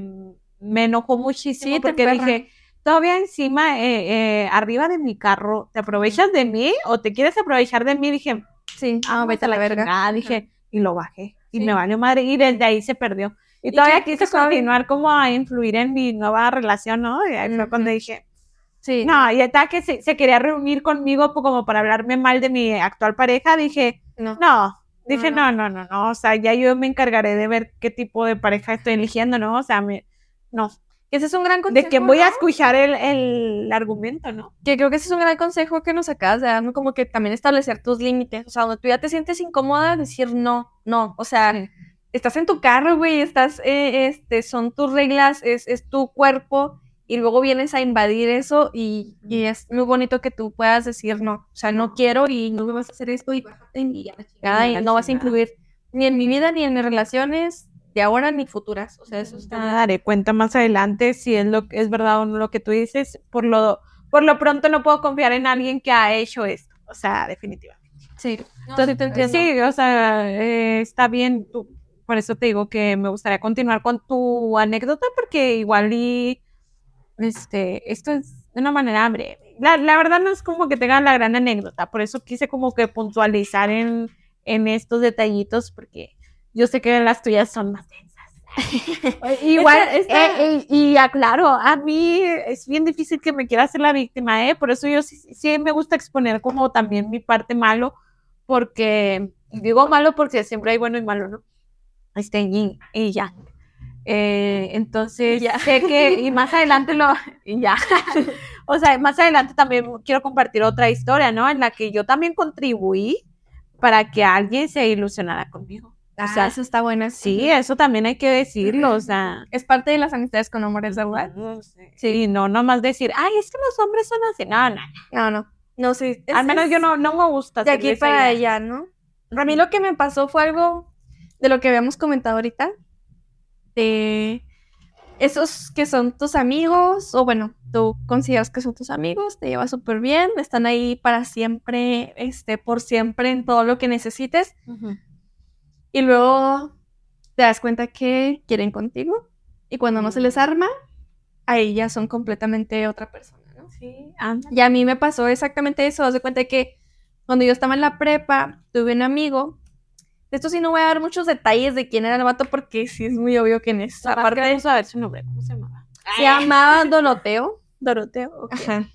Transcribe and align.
me 0.61 0.85
enojó 0.85 1.19
muchísimo 1.19 1.79
porque 1.83 2.07
dije, 2.07 2.49
todavía 2.83 3.19
encima, 3.19 3.79
eh, 3.81 4.45
eh, 4.45 4.49
arriba 4.51 4.89
de 4.89 4.97
mi 4.99 5.19
carro, 5.19 5.69
¿te 5.75 5.81
aprovechas 5.81 6.33
de 6.33 6.47
mí 6.47 6.73
o 6.87 7.01
te 7.01 7.13
quieres 7.13 7.37
aprovechar 7.37 7.85
de 7.85 7.97
mí? 7.97 8.11
Dije, 8.11 8.43
sí, 8.79 9.03
ah, 9.07 9.27
vete 9.29 9.45
a 9.45 9.49
la 9.49 9.59
verga. 9.59 9.83
chingada, 9.83 10.13
dije, 10.13 10.51
y 10.71 10.81
lo 10.81 10.95
bajé. 10.95 11.37
Y 11.53 11.59
Sí. 11.61 11.64
me 11.64 11.74
valió 11.74 11.96
madre. 11.98 12.22
Y 12.22 12.36
desde 12.36 12.64
ahí 12.64 12.82
se 12.82 12.94
perdió. 12.96 13.36
Y, 13.62 13.68
¿Y 13.68 13.72
todavía 13.72 14.03
qué- 14.03 14.12
quise 14.12 14.24
qué 14.24 14.30
continuar 14.32 14.86
como 14.86 15.09
a 15.11 15.30
influir 15.30 15.76
en 15.76 15.92
mi 15.94 16.12
nueva 16.12 16.50
relación, 16.50 17.03
¿no? 17.03 17.24
Y 17.28 17.34
ahí 17.34 17.55
fue 17.55 17.68
cuando 17.68 17.90
dije, 17.90 18.26
Sí. 18.80 19.05
no, 19.05 19.30
y 19.30 19.40
hasta 19.40 19.68
que 19.68 19.80
se, 19.82 20.03
se 20.03 20.16
quería 20.16 20.40
reunir 20.40 20.82
conmigo 20.82 21.32
como 21.32 21.64
para 21.64 21.78
hablarme 21.80 22.16
mal 22.16 22.40
de 22.40 22.50
mi 22.50 22.72
actual 22.74 23.14
pareja, 23.14 23.57
dije, 23.57 24.03
no. 24.18 24.36
no, 24.40 24.74
dije, 25.07 25.30
No, 25.30 25.53
no, 25.53 25.68
no, 25.68 25.84
no, 25.84 25.88
no, 25.88 26.11
o 26.11 26.14
sea, 26.16 26.34
ya 26.34 26.53
yo 26.55 26.74
me 26.74 26.88
encargaré 26.88 27.36
de 27.36 27.46
ver 27.46 27.72
qué 27.78 27.90
tipo 27.92 28.24
de 28.24 28.34
pareja 28.34 28.74
estoy 28.74 28.94
eligiendo, 28.94 29.38
¿no? 29.38 29.57
O 29.59 29.62
sea, 29.62 29.80
me, 29.80 30.05
no, 30.50 30.70
ese 31.13 31.27
es 31.27 31.35
un 31.35 31.45
gran 31.45 31.63
consejo. 31.63 31.85
de 31.85 31.89
que 31.91 31.99
voy 32.01 32.19
a 32.21 32.25
¿no? 32.27 32.31
escuchar 32.31 32.75
el, 32.75 32.95
el 32.95 33.73
argumento, 33.73 34.33
¿no? 34.33 34.53
Que 34.65 34.77
creo 34.77 34.91
que 34.91 34.97
ese 34.97 35.07
es 35.07 35.13
un 35.13 35.21
gran 35.21 35.37
consejo 35.37 35.83
que 35.83 35.93
nos 35.93 36.09
acabas 36.09 36.41
de 36.41 36.49
dar, 36.49 36.63
¿no? 36.63 36.73
Como 36.73 36.95
que 36.95 37.05
también 37.07 37.33
establecer 37.33 37.83
tus 37.83 37.99
límites. 38.01 38.47
O 38.47 38.51
sea, 38.51 38.63
donde 38.63 38.79
tú 38.79 38.89
ya 38.89 38.99
te 38.99 39.09
sientes 39.09 39.41
incómoda, 39.41 39.97
decir 39.97 40.35
no, 40.35 40.71
no. 40.85 41.15
O 41.19 41.25
sea, 41.25 41.53
Sí. 41.53 41.71
estás 42.13 42.37
en 42.37 42.47
tu 42.47 42.61
carro, 42.61 42.97
güey, 42.97 43.21
estás, 43.21 43.61
eh, 43.65 44.07
este, 44.07 44.43
son 44.43 44.73
tus 44.73 44.93
reglas, 44.93 45.43
es, 45.43 45.69
es 45.69 45.89
tu 45.89 46.09
cuerpo, 46.13 46.81
y 47.07 47.17
luego 47.19 47.41
vienes 47.43 47.75
a 47.75 47.81
invadir 47.83 48.29
eso, 48.31 48.71
y, 48.73 49.17
y 49.29 49.43
es 49.43 49.67
muy 49.71 49.85
bonito 49.85 50.21
que 50.23 50.31
tú 50.31 50.53
puedas 50.53 50.85
decir 50.87 51.21
no. 51.21 51.33
O 51.35 51.57
sea, 51.57 51.73
no 51.73 51.93
quiero 51.95 52.27
y 52.29 52.51
no 52.51 52.65
me 52.65 52.73
vas 52.73 52.89
a 52.89 52.93
hacer 52.93 53.11
esto, 53.11 53.35
y 53.35 53.45
y 53.75 54.09
a 54.09 54.15
chingada, 54.25 54.69
y 54.69 54.77
a 54.77 54.81
no 54.81 54.95
vas 54.95 55.09
a 55.09 55.13
incluir 55.13 55.51
ni 55.93 56.07
en 56.07 56.17
mi 56.17 56.27
vida, 56.27 56.53
ni 56.53 56.65
en 56.65 56.73
mis 56.73 56.83
relaciones 56.83 57.69
de 57.95 58.03
ahora, 58.03 58.30
ni 58.30 58.47
futuras. 58.47 58.99
O 59.01 59.05
sea, 59.05 59.20
eso 59.20 59.36
Me 59.36 59.43
está... 59.43 59.59
daré 59.59 60.03
cuenta 60.03 60.32
más 60.32 60.55
adelante 60.57 61.14
si 61.14 61.34
es 61.34 61.47
lo 61.47 61.66
es 61.70 61.90
verdad 61.90 62.20
o 62.20 62.24
no 62.26 62.38
lo 62.38 62.51
que 62.51 62.61
tú 62.61 62.70
dices. 62.70 63.20
Por 63.30 63.45
lo, 63.45 63.80
por 64.11 64.22
lo 64.22 64.38
pronto 64.38 64.68
no 64.68 64.82
puedo 64.82 65.01
confiar 65.01 65.32
en 65.32 65.47
alguien 65.47 65.80
que 65.80 65.93
ha 65.93 66.14
hecho 66.14 66.45
esto. 66.45 66.74
O 66.86 66.95
sea, 66.95 67.26
definitivamente. 67.26 67.90
Sí, 68.16 68.38
entonces 68.68 68.97
te 68.97 69.05
entiendo. 69.05 69.32
Sí, 69.32 69.61
o 69.61 69.72
sea, 69.72 70.30
eh, 70.30 70.80
está 70.80 71.09
bien. 71.09 71.47
tú- 71.51 71.68
por 72.07 72.18
eso 72.18 72.34
te 72.36 72.47
digo 72.47 72.68
que 72.68 72.97
me 72.97 73.09
gustaría 73.09 73.38
continuar 73.40 73.80
con 73.82 74.05
tu 74.07 74.59
anécdota 74.59 75.07
porque 75.16 75.57
igual 75.57 75.93
y 75.93 76.43
este, 77.18 77.90
esto 77.90 78.12
es 78.12 78.34
de 78.53 78.61
una 78.61 78.72
manera 78.72 79.09
breve. 79.09 79.57
La, 79.61 79.76
la 79.76 79.97
verdad 79.97 80.20
no 80.20 80.30
es 80.30 80.43
como 80.43 80.68
que 80.68 80.76
tenga 80.76 81.01
la 81.01 81.14
gran 81.14 81.36
anécdota, 81.36 81.90
por 81.90 82.01
eso 82.01 82.20
quise 82.24 82.49
como 82.49 82.72
que 82.72 82.88
puntualizar 82.88 83.70
en, 83.70 84.11
en 84.45 84.68
estos 84.68 85.01
detallitos 85.01 85.70
porque 85.70 86.16
yo 86.55 86.66
sé 86.66 86.80
que 86.80 87.00
las 87.00 87.22
tuyas 87.22 87.50
son 87.50 87.72
más 87.72 87.86
densas. 87.88 89.42
Igual, 89.42 89.78
Esta- 89.78 89.96
esta- 89.96 90.42
eh, 90.42 90.57
eh, 90.57 90.66
y 90.68 90.96
aclaro, 90.96 91.48
a 91.48 91.76
mí 91.76 92.20
es 92.46 92.66
bien 92.68 92.84
difícil 92.84 93.20
que 93.20 93.32
me 93.32 93.46
quiera 93.46 93.64
hacer 93.64 93.80
la 93.80 93.92
víctima, 93.92 94.48
¿eh? 94.48 94.55
Por 94.55 94.70
eso 94.70 94.86
yo 94.88 95.03
sí, 95.03 95.16
sí 95.16 95.59
me 95.59 95.72
gusta 95.72 95.96
exponer 95.96 96.40
como 96.40 96.70
también 96.70 97.09
mi 97.11 97.20
parte 97.20 97.55
malo, 97.55 97.94
porque, 98.46 99.30
digo 99.50 99.88
malo 99.88 100.14
porque 100.14 100.44
siempre 100.44 100.72
hay 100.72 100.78
bueno 100.78 100.98
y 100.98 101.03
malo, 101.03 101.28
¿no? 101.28 101.42
Este, 102.14 102.40
y, 102.42 102.78
y 102.92 103.12
ya. 103.12 103.32
Eh, 104.05 104.70
entonces, 104.72 105.40
Ya. 105.40 105.59
sé 105.59 105.80
que, 105.80 106.20
y 106.20 106.30
más 106.30 106.53
adelante 106.53 106.92
lo, 106.94 107.07
y 107.44 107.61
ya. 107.61 107.76
o 108.66 108.78
sea, 108.78 108.98
más 108.98 109.18
adelante 109.18 109.55
también 109.55 109.86
quiero 110.05 110.20
compartir 110.20 110.62
otra 110.62 110.90
historia, 110.90 111.32
¿no? 111.32 111.48
En 111.48 111.61
la 111.61 111.70
que 111.70 111.90
yo 111.92 112.05
también 112.05 112.34
contribuí 112.34 113.24
para 113.80 114.11
que 114.11 114.24
alguien 114.24 114.68
se 114.68 114.88
ilusionara 114.88 115.48
conmigo. 115.50 115.91
O 116.13 116.25
Ah, 116.25 116.29
sea, 116.29 116.47
eso 116.47 116.61
está 116.61 116.83
bueno. 116.83 117.11
sí, 117.11 117.49
eso 117.51 117.75
también 117.75 118.05
hay 118.07 118.17
que 118.17 118.29
decirlo, 118.29 118.93
o 118.93 119.01
sea. 119.01 119.47
Es 119.51 119.65
parte 119.65 119.91
de 119.93 119.99
las 119.99 120.13
amistades 120.13 120.51
con 120.51 120.63
hombres, 120.63 120.95
¿verdad? 120.95 121.33
Sí, 121.97 122.29
no 122.29 122.49
nomás 122.49 122.83
decir, 122.83 123.11
ay, 123.17 123.33
es 123.39 123.51
que 123.51 123.59
los 123.59 123.79
hombres 123.79 124.09
son 124.09 124.19
así. 124.33 124.45
No, 124.45 124.69
no, 124.71 124.81
No, 125.11 125.31
no. 125.31 125.53
No, 125.79 125.95
sí. 125.95 126.23
es- 126.27 126.37
Al 126.37 126.45
menos 126.47 126.67
es 126.67 126.71
yo 126.71 126.79
no, 126.79 126.97
no 126.99 127.15
me 127.15 127.25
gusta. 127.31 127.65
De 127.65 127.71
aquí 127.71 127.97
para 127.97 128.25
allá, 128.25 128.61
¿no? 128.61 128.87
A 129.37 129.45
mí 129.47 129.57
lo 129.57 129.71
que 129.71 129.81
me 129.81 129.95
pasó 129.95 130.29
fue 130.29 130.43
algo 130.43 130.93
de 131.41 131.49
lo 131.49 131.61
que 131.61 131.69
habíamos 131.69 131.97
comentado 131.97 132.37
ahorita. 132.37 132.71
De 133.75 134.45
esos 135.19 135.71
que 135.71 135.87
son 135.87 136.13
tus 136.17 136.35
amigos, 136.35 137.15
o 137.15 137.25
bueno, 137.25 137.55
tú 137.73 137.97
consideras 138.07 138.51
que 138.51 138.61
son 138.61 138.75
tus 138.75 138.91
amigos, 138.91 139.39
te 139.39 139.49
llevas 139.49 139.71
súper 139.71 140.01
bien, 140.01 140.31
están 140.37 140.67
ahí 140.67 140.97
para 140.97 141.25
siempre, 141.25 142.13
este, 142.17 142.59
por 142.59 142.81
siempre 142.83 143.31
en 143.31 143.45
todo 143.47 143.65
lo 143.65 143.79
que 143.79 143.89
necesites. 143.89 144.55
Ujú. 144.67 144.97
Y 145.93 146.03
luego 146.03 146.72
te 147.34 147.43
das 147.43 147.61
cuenta 147.61 147.86
que 147.86 148.43
quieren 148.47 148.70
contigo. 148.70 149.28
Y 149.68 149.78
cuando 149.78 150.03
no 150.03 150.11
se 150.12 150.20
les 150.20 150.36
arma, 150.36 150.68
ahí 151.47 151.74
ya 151.74 151.88
son 151.88 152.09
completamente 152.09 152.88
otra 152.88 153.11
persona, 153.11 153.43
¿no? 153.57 153.70
Sí, 153.70 154.12
anda. 154.18 154.49
Y 154.51 154.61
a 154.61 154.68
mí 154.68 154.84
me 154.84 154.97
pasó 154.97 155.28
exactamente 155.28 155.86
eso. 155.86 156.05
Haz 156.05 156.14
de 156.14 156.20
cuenta 156.20 156.45
que 156.45 156.78
cuando 157.26 157.45
yo 157.45 157.53
estaba 157.53 157.74
en 157.74 157.80
la 157.80 157.99
prepa, 157.99 158.62
tuve 158.72 158.93
un 158.93 159.03
amigo. 159.03 159.59
De 160.30 160.36
esto 160.36 160.49
sí 160.49 160.61
no 160.61 160.70
voy 160.70 160.80
a 160.80 160.84
dar 160.84 161.01
muchos 161.01 161.26
detalles 161.26 161.74
de 161.74 161.88
quién 161.88 162.07
era 162.07 162.16
el 162.16 162.24
vato 162.24 162.47
porque 162.47 162.86
sí 162.86 163.05
es 163.05 163.12
muy 163.12 163.36
obvio 163.38 163.61
quién 163.61 163.80
es. 163.80 164.05
Aparte, 164.07 164.40
vamos 164.40 164.66
a 164.66 164.74
ver 164.74 164.84
su 164.86 164.99
nombre, 164.99 165.22
¿cómo 165.24 165.43
se 165.43 165.53
llamaba? 165.53 165.86
se 166.16 166.22
llamaba 166.22 166.84
Doroteo. 166.84 167.61
Doroteo. 167.80 168.30
ok. 168.45 168.53
Ajá. 168.55 168.88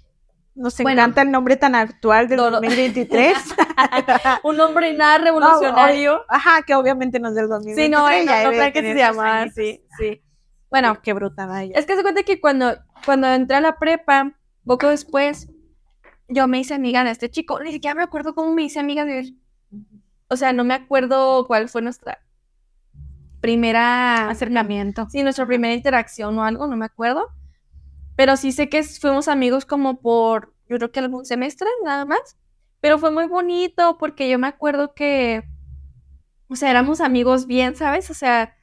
Nos 0.58 0.76
Bueno. 0.78 1.02
encanta 1.02 1.22
el 1.22 1.30
nombre 1.32 1.56
tan 1.56 1.76
actual 1.76 2.28
del 2.28 2.40
Doro- 2.40 2.60
2023. 2.62 3.38
Un 4.44 4.60
hombre 4.60 4.94
nada 4.94 5.20
revolucionario. 5.20 6.24
Ajá, 6.28 6.64
que 6.64 6.74
obviamente 6.74 7.20
no 7.20 7.30
es 7.30 7.36
del 7.36 7.48
2023. 7.48 7.86
sí, 7.86 7.92
no, 7.92 8.00
no, 8.10 8.24
ya 8.26 8.44
no, 8.44 8.50
crean 8.50 8.74
que 8.74 8.82
se 8.82 9.04
añitos. 9.04 9.52
así. 9.52 9.84
Sí. 10.00 10.22
Bueno, 10.72 11.00
qué 11.02 11.14
bruta 11.14 11.46
vaya. 11.46 11.74
Es 11.78 11.86
que 11.86 11.96
se 11.96 12.02
cuenta 12.02 12.24
que 12.24 12.42
cuando, 12.42 12.76
cuando 13.06 13.28
entré 13.28 13.56
a 13.56 13.62
la 13.62 13.78
prepa, 13.78 14.34
poco 14.66 14.88
después, 14.90 15.48
yo 16.28 16.48
me 16.48 16.60
hice 16.60 16.74
amiga 16.74 17.04
de 17.04 17.12
este 17.12 17.30
chico. 17.30 17.60
Ni 17.62 17.72
siquiera 17.72 17.94
me 17.96 18.04
acuerdo 18.04 18.34
cómo 18.34 18.52
me 18.54 18.64
hice 18.64 18.80
amiga 18.80 19.06
de 19.06 19.20
él. 19.20 19.38
O 20.30 20.36
sea, 20.38 20.54
no 20.54 20.64
me 20.64 20.74
acuerdo 20.74 21.46
cuál 21.48 21.70
fue 21.70 21.82
nuestra 21.84 22.20
primera... 23.42 24.30
Acercamiento. 24.30 25.08
Sí, 25.10 25.24
nuestra 25.24 25.46
primera 25.46 25.74
interacción 25.74 26.38
o 26.40 26.44
algo, 26.44 26.68
no 26.68 26.76
me 26.76 26.86
acuerdo. 26.86 27.30
Pero 28.18 28.36
sí 28.36 28.52
sé 28.52 28.68
que 28.68 28.84
fuimos 28.84 29.30
amigos 29.30 29.66
como 29.66 30.02
por, 30.02 30.54
yo 30.68 30.76
creo 30.78 30.92
que 30.92 31.00
algún 31.00 31.24
semestre, 31.26 31.68
nada 31.86 32.04
más. 32.04 32.36
Pero 32.82 33.00
fue 33.00 33.12
muy 33.12 33.28
bonito 33.28 33.98
porque 33.98 34.30
yo 34.30 34.38
me 34.38 34.48
acuerdo 34.48 34.94
que, 34.94 35.44
o 36.50 36.56
sea, 36.58 36.70
éramos 36.70 37.00
amigos 37.00 37.48
bien, 37.48 37.76
¿sabes? 37.78 38.10
O 38.10 38.14
sea, 38.14 38.54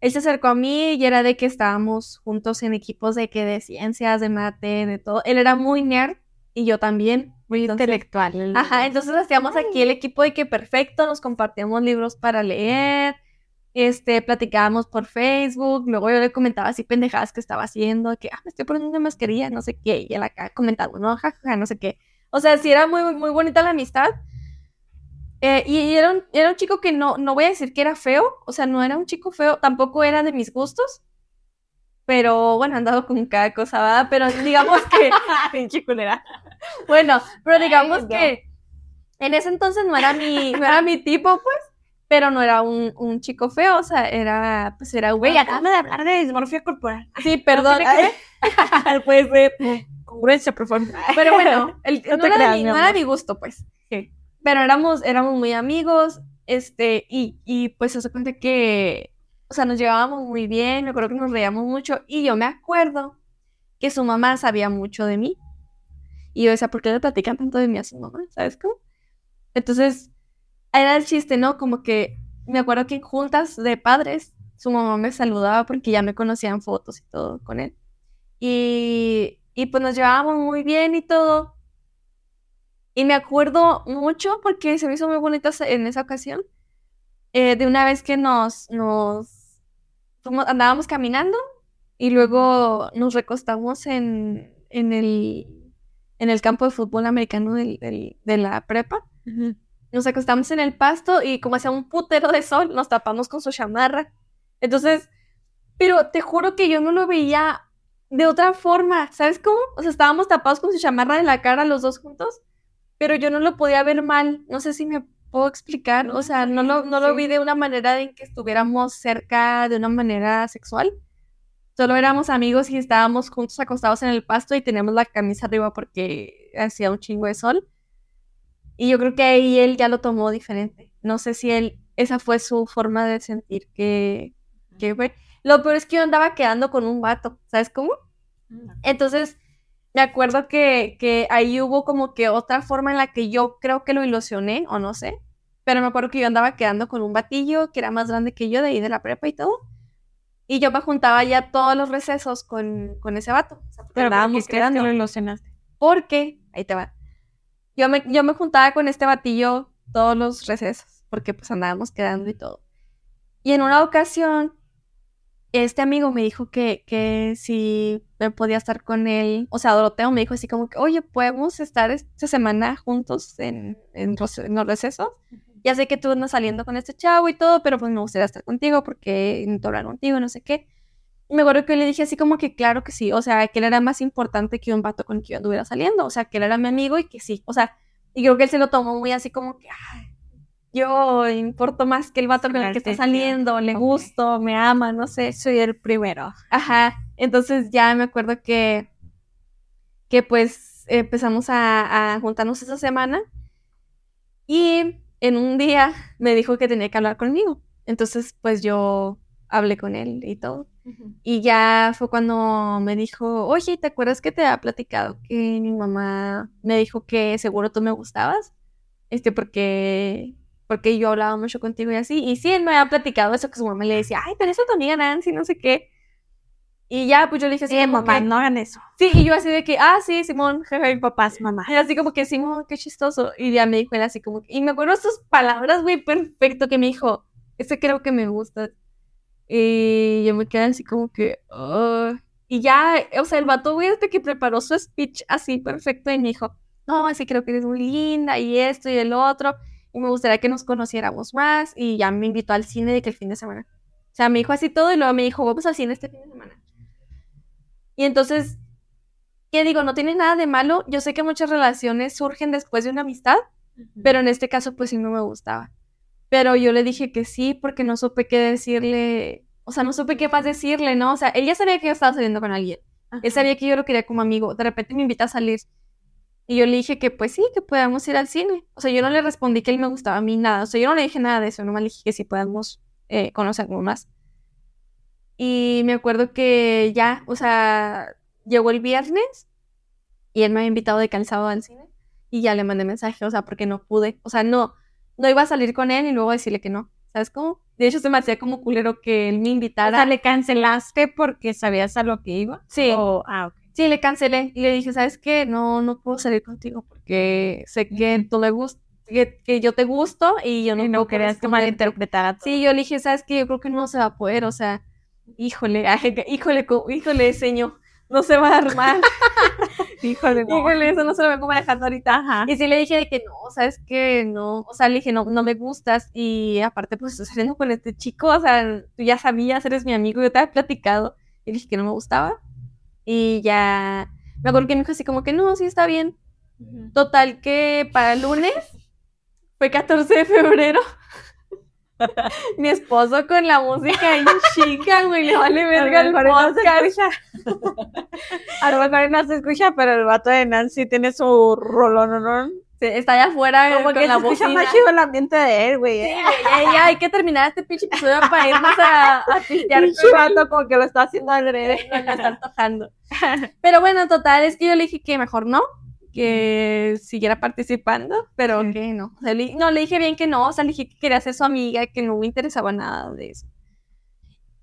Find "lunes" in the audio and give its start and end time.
338.22-338.54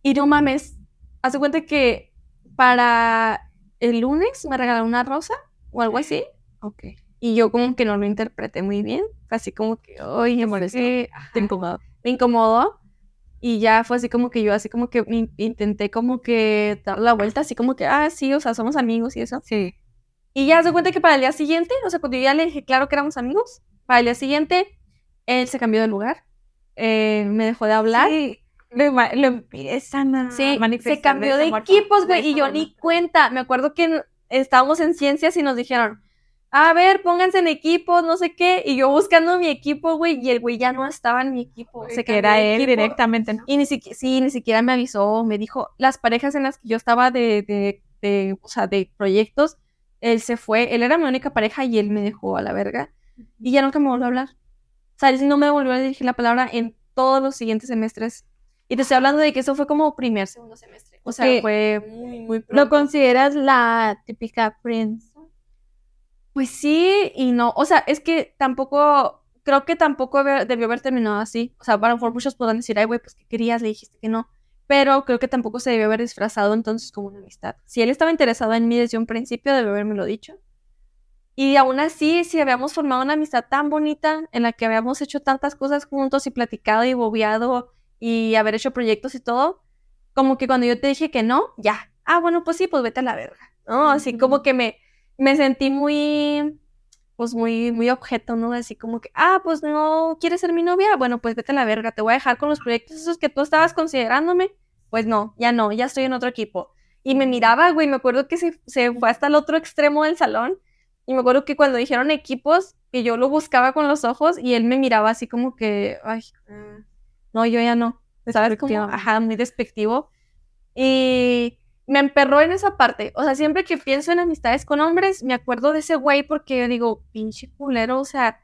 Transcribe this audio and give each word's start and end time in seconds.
Y 0.01 0.13
no 0.13 0.27
mames, 0.27 0.77
hace 1.21 1.39
cuenta 1.39 1.61
que 1.61 2.13
para 2.55 3.51
el 3.79 3.99
lunes 3.99 4.45
me 4.49 4.57
regaló 4.57 4.85
una 4.85 5.03
rosa 5.03 5.33
o 5.71 5.81
algo 5.81 5.97
así. 5.97 6.23
Ok. 6.61 6.83
Y 7.19 7.35
yo 7.35 7.51
como 7.51 7.75
que 7.75 7.85
no 7.85 7.97
lo 7.97 8.05
interpreté 8.05 8.61
muy 8.61 8.81
bien. 8.81 9.03
Así 9.29 9.51
como 9.51 9.77
que, 9.81 10.01
oye, 10.01 10.45
molestó? 10.45 10.77
que- 10.77 11.09
Te 11.33 11.39
incomodó. 11.39 11.79
me 12.03 12.11
incomodó. 12.11 12.79
Y 13.41 13.59
ya 13.59 13.83
fue 13.85 13.97
así 13.97 14.09
como 14.09 14.29
que 14.29 14.43
yo, 14.43 14.53
así 14.53 14.67
como 14.69 14.89
que 14.89 15.03
me 15.03 15.29
intenté 15.37 15.89
como 15.89 16.21
que 16.21 16.81
dar 16.85 16.99
la 16.99 17.13
vuelta, 17.13 17.41
así 17.41 17.55
como 17.55 17.75
que, 17.75 17.85
ah, 17.85 18.09
sí, 18.09 18.33
o 18.33 18.39
sea, 18.41 18.53
somos 18.53 18.75
amigos 18.75 19.15
y 19.15 19.21
eso. 19.21 19.41
Sí. 19.45 19.75
Y 20.39 20.45
ya 20.45 20.63
se 20.63 20.71
cuenta 20.71 20.93
que 20.93 21.01
para 21.01 21.15
el 21.15 21.19
día 21.19 21.33
siguiente, 21.33 21.73
o 21.85 21.89
sea, 21.89 21.99
cuando 21.99 22.15
yo 22.15 22.23
ya 22.23 22.33
le 22.33 22.45
dije 22.45 22.63
claro 22.63 22.87
que 22.87 22.95
éramos 22.95 23.17
amigos, 23.17 23.61
para 23.85 23.99
el 23.99 24.05
día 24.05 24.15
siguiente, 24.15 24.67
él 25.25 25.49
se 25.49 25.59
cambió 25.59 25.81
de 25.81 25.87
lugar, 25.87 26.23
eh, 26.77 27.25
me 27.27 27.43
dejó 27.43 27.65
de 27.65 27.73
hablar. 27.73 28.07
Sí. 28.07 28.39
Le 28.71 29.27
empiezan 29.27 30.15
a 30.15 30.31
Sí, 30.31 30.55
manifestar 30.57 30.95
se 30.95 31.01
cambió 31.01 31.35
de 31.35 31.45
desamor 31.45 31.63
equipos, 31.63 32.07
güey, 32.07 32.25
y 32.25 32.35
yo 32.35 32.49
ni 32.51 32.73
cuenta. 32.75 33.29
Me 33.31 33.41
acuerdo 33.41 33.73
que 33.73 34.01
estábamos 34.29 34.79
en 34.79 34.93
ciencias 34.93 35.35
y 35.35 35.43
nos 35.43 35.57
dijeron, 35.57 36.01
a 36.51 36.71
ver, 36.71 37.01
pónganse 37.01 37.39
en 37.39 37.47
equipos, 37.47 38.03
no 38.03 38.15
sé 38.15 38.33
qué, 38.33 38.63
y 38.65 38.77
yo 38.77 38.89
buscando 38.89 39.39
mi 39.39 39.47
equipo, 39.47 39.97
güey, 39.97 40.19
y 40.25 40.29
el 40.29 40.39
güey 40.39 40.57
ya 40.57 40.71
no 40.71 40.87
estaba 40.87 41.21
en 41.21 41.33
mi 41.33 41.41
equipo. 41.41 41.85
Se 41.89 42.05
que 42.05 42.17
era 42.17 42.35
de 42.35 42.55
él 42.55 42.61
equipo. 42.61 42.81
directamente, 42.81 43.33
¿no? 43.33 43.43
Y 43.45 43.57
ni 43.57 43.65
siquiera, 43.65 43.97
sí, 43.97 44.21
ni 44.21 44.29
siquiera 44.29 44.61
me 44.61 44.71
avisó, 44.71 45.25
me 45.25 45.37
dijo, 45.37 45.67
las 45.77 45.97
parejas 45.97 46.33
en 46.35 46.43
las 46.43 46.59
que 46.59 46.69
yo 46.69 46.77
estaba 46.77 47.11
de, 47.11 47.43
de, 47.45 47.83
de, 48.01 48.37
o 48.41 48.47
sea, 48.47 48.67
de 48.67 48.89
proyectos, 48.95 49.57
él 50.01 50.21
se 50.21 50.37
fue, 50.37 50.73
él 50.75 50.83
era 50.83 50.97
mi 50.97 51.05
única 51.05 51.33
pareja 51.33 51.65
y 51.65 51.77
él 51.79 51.89
me 51.89 52.01
dejó 52.01 52.37
a 52.37 52.41
la 52.41 52.53
verga. 52.53 52.93
Y 53.39 53.51
ya 53.51 53.61
nunca 53.61 53.79
me 53.79 53.89
volvió 53.89 54.05
a 54.05 54.07
hablar. 54.07 54.29
O 54.31 54.99
sea, 54.99 55.09
él 55.09 55.27
no 55.27 55.37
me 55.37 55.49
volvió 55.49 55.73
a 55.73 55.79
dirigir 55.79 56.05
la 56.05 56.13
palabra 56.13 56.49
en 56.51 56.75
todos 56.93 57.21
los 57.21 57.35
siguientes 57.35 57.67
semestres. 57.69 58.25
Y 58.67 58.75
te 58.75 58.83
estoy 58.83 58.95
hablando 58.95 59.21
de 59.21 59.33
que 59.33 59.39
eso 59.39 59.55
fue 59.55 59.65
como 59.65 59.95
primer, 59.95 60.27
segundo 60.27 60.55
semestre. 60.55 60.99
O 61.03 61.11
sea, 61.11 61.41
fue 61.41 61.83
muy, 61.89 62.19
muy 62.19 62.39
¿Lo 62.39 62.45
pronto. 62.45 62.69
consideras 62.69 63.33
la 63.35 64.01
típica 64.05 64.57
friends? 64.61 65.11
Pues 66.33 66.49
sí 66.49 67.11
y 67.15 67.31
no. 67.31 67.51
O 67.55 67.65
sea, 67.65 67.79
es 67.87 67.99
que 67.99 68.35
tampoco, 68.37 69.23
creo 69.43 69.65
que 69.65 69.75
tampoco 69.75 70.23
debió 70.23 70.65
haber 70.65 70.81
terminado 70.81 71.19
así. 71.19 71.55
O 71.59 71.63
sea, 71.63 71.75
a 71.75 71.77
lo 71.77 71.95
mejor 71.95 72.13
muchos 72.13 72.35
podrán 72.35 72.57
decir, 72.57 72.77
ay, 72.77 72.85
güey, 72.85 72.99
pues 72.99 73.15
¿qué 73.15 73.25
querías? 73.25 73.61
Le 73.61 73.69
dijiste 73.69 73.97
que 73.99 74.07
no. 74.07 74.29
Pero 74.69 75.03
creo 75.03 75.17
que 75.17 75.27
tampoco 75.27 75.59
se 75.59 75.71
debió 75.71 75.87
haber 75.87 76.01
disfrazado 76.01 76.53
entonces 76.53 76.91
como 76.91 77.07
una 77.07 77.17
amistad. 77.17 77.55
Si 77.65 77.81
él 77.81 77.89
estaba 77.89 78.11
interesado 78.11 78.53
en 78.53 78.67
mí 78.67 78.77
desde 78.77 78.99
un 78.99 79.07
principio, 79.07 79.51
debió 79.51 79.71
haberme 79.71 80.05
dicho. 80.05 80.35
Y 81.35 81.55
aún 81.55 81.79
así, 81.79 82.23
si 82.23 82.39
habíamos 82.39 82.73
formado 82.73 83.01
una 83.01 83.13
amistad 83.13 83.45
tan 83.49 83.71
bonita 83.71 84.29
en 84.31 84.43
la 84.43 84.53
que 84.53 84.67
habíamos 84.67 85.01
hecho 85.01 85.21
tantas 85.21 85.55
cosas 85.55 85.85
juntos 85.85 86.27
y 86.27 86.29
platicado 86.29 86.83
y 86.83 86.93
bobeado 86.93 87.73
y 87.99 88.35
haber 88.35 88.53
hecho 88.53 88.69
proyectos 88.69 89.15
y 89.15 89.19
todo, 89.19 89.63
como 90.13 90.37
que 90.37 90.45
cuando 90.45 90.67
yo 90.67 90.79
te 90.79 90.85
dije 90.85 91.09
que 91.09 91.23
no, 91.23 91.45
ya. 91.57 91.91
Ah, 92.05 92.19
bueno, 92.19 92.43
pues 92.43 92.57
sí, 92.57 92.67
pues 92.67 92.83
vete 92.83 92.99
a 92.99 93.03
la 93.03 93.15
verga. 93.15 93.55
¿no? 93.67 93.89
Así 93.89 94.19
como 94.19 94.43
que 94.43 94.53
me, 94.53 94.77
me 95.17 95.35
sentí 95.35 95.71
muy, 95.71 96.59
pues 97.19 97.33
muy, 97.33 97.73
muy 97.73 97.89
objeto, 97.89 98.37
¿no? 98.37 98.53
Así 98.53 98.77
como 98.77 99.01
que, 99.01 99.11
ah, 99.13 99.41
pues 99.43 99.61
no 99.61 100.17
quieres 100.21 100.39
ser 100.39 100.53
mi 100.53 100.63
novia, 100.63 100.95
bueno, 100.95 101.19
pues 101.19 101.35
vete 101.35 101.51
a 101.51 101.55
la 101.55 101.65
verga, 101.65 101.91
te 101.91 102.01
voy 102.01 102.11
a 102.11 102.13
dejar 102.13 102.37
con 102.37 102.47
los 102.47 102.61
proyectos 102.61 102.95
esos 102.95 103.17
que 103.17 103.27
tú 103.27 103.41
estabas 103.41 103.73
considerándome. 103.73 104.53
Pues 104.89 105.05
no, 105.05 105.35
ya 105.37 105.51
no, 105.51 105.73
ya 105.73 105.87
estoy 105.87 106.05
en 106.05 106.13
otro 106.13 106.29
equipo. 106.29 106.71
Y 107.03 107.15
me 107.15 107.27
miraba, 107.27 107.71
güey, 107.71 107.87
me 107.87 107.97
acuerdo 107.97 108.29
que 108.29 108.37
se, 108.37 108.61
se 108.67 108.93
fue 108.93 109.09
hasta 109.09 109.27
el 109.27 109.35
otro 109.35 109.57
extremo 109.57 110.05
del 110.05 110.15
salón. 110.15 110.59
Y 111.05 111.13
me 111.13 111.19
acuerdo 111.19 111.43
que 111.43 111.57
cuando 111.57 111.77
dijeron 111.77 112.09
equipos, 112.09 112.77
que 112.89 113.03
yo 113.03 113.17
lo 113.17 113.27
buscaba 113.27 113.73
con 113.73 113.89
los 113.89 114.05
ojos 114.05 114.39
y 114.39 114.53
él 114.53 114.63
me 114.63 114.77
miraba 114.77 115.09
así 115.09 115.27
como 115.27 115.57
que, 115.57 115.97
ay, 116.05 116.21
mm, 116.47 116.85
no, 117.33 117.45
yo 117.45 117.59
ya 117.59 117.75
no. 117.75 118.01
¿Sabes? 118.27 118.57
Como, 118.57 118.81
ajá, 118.81 119.19
muy 119.19 119.35
despectivo. 119.35 120.09
Y 120.73 121.59
me 121.89 121.99
emperró 121.99 122.39
en 122.39 122.51
esa 122.51 122.77
parte. 122.77 123.11
O 123.15 123.23
sea, 123.23 123.35
siempre 123.35 123.63
que 123.63 123.77
pienso 123.77 124.11
en 124.11 124.19
amistades 124.19 124.63
con 124.63 124.79
hombres, 124.79 125.23
me 125.23 125.33
acuerdo 125.33 125.73
de 125.73 125.79
ese 125.79 125.95
güey 125.95 126.23
porque 126.23 126.59
yo 126.59 126.67
digo, 126.67 127.03
pinche 127.11 127.51
culero, 127.57 127.99
o 127.99 128.05
sea, 128.05 128.39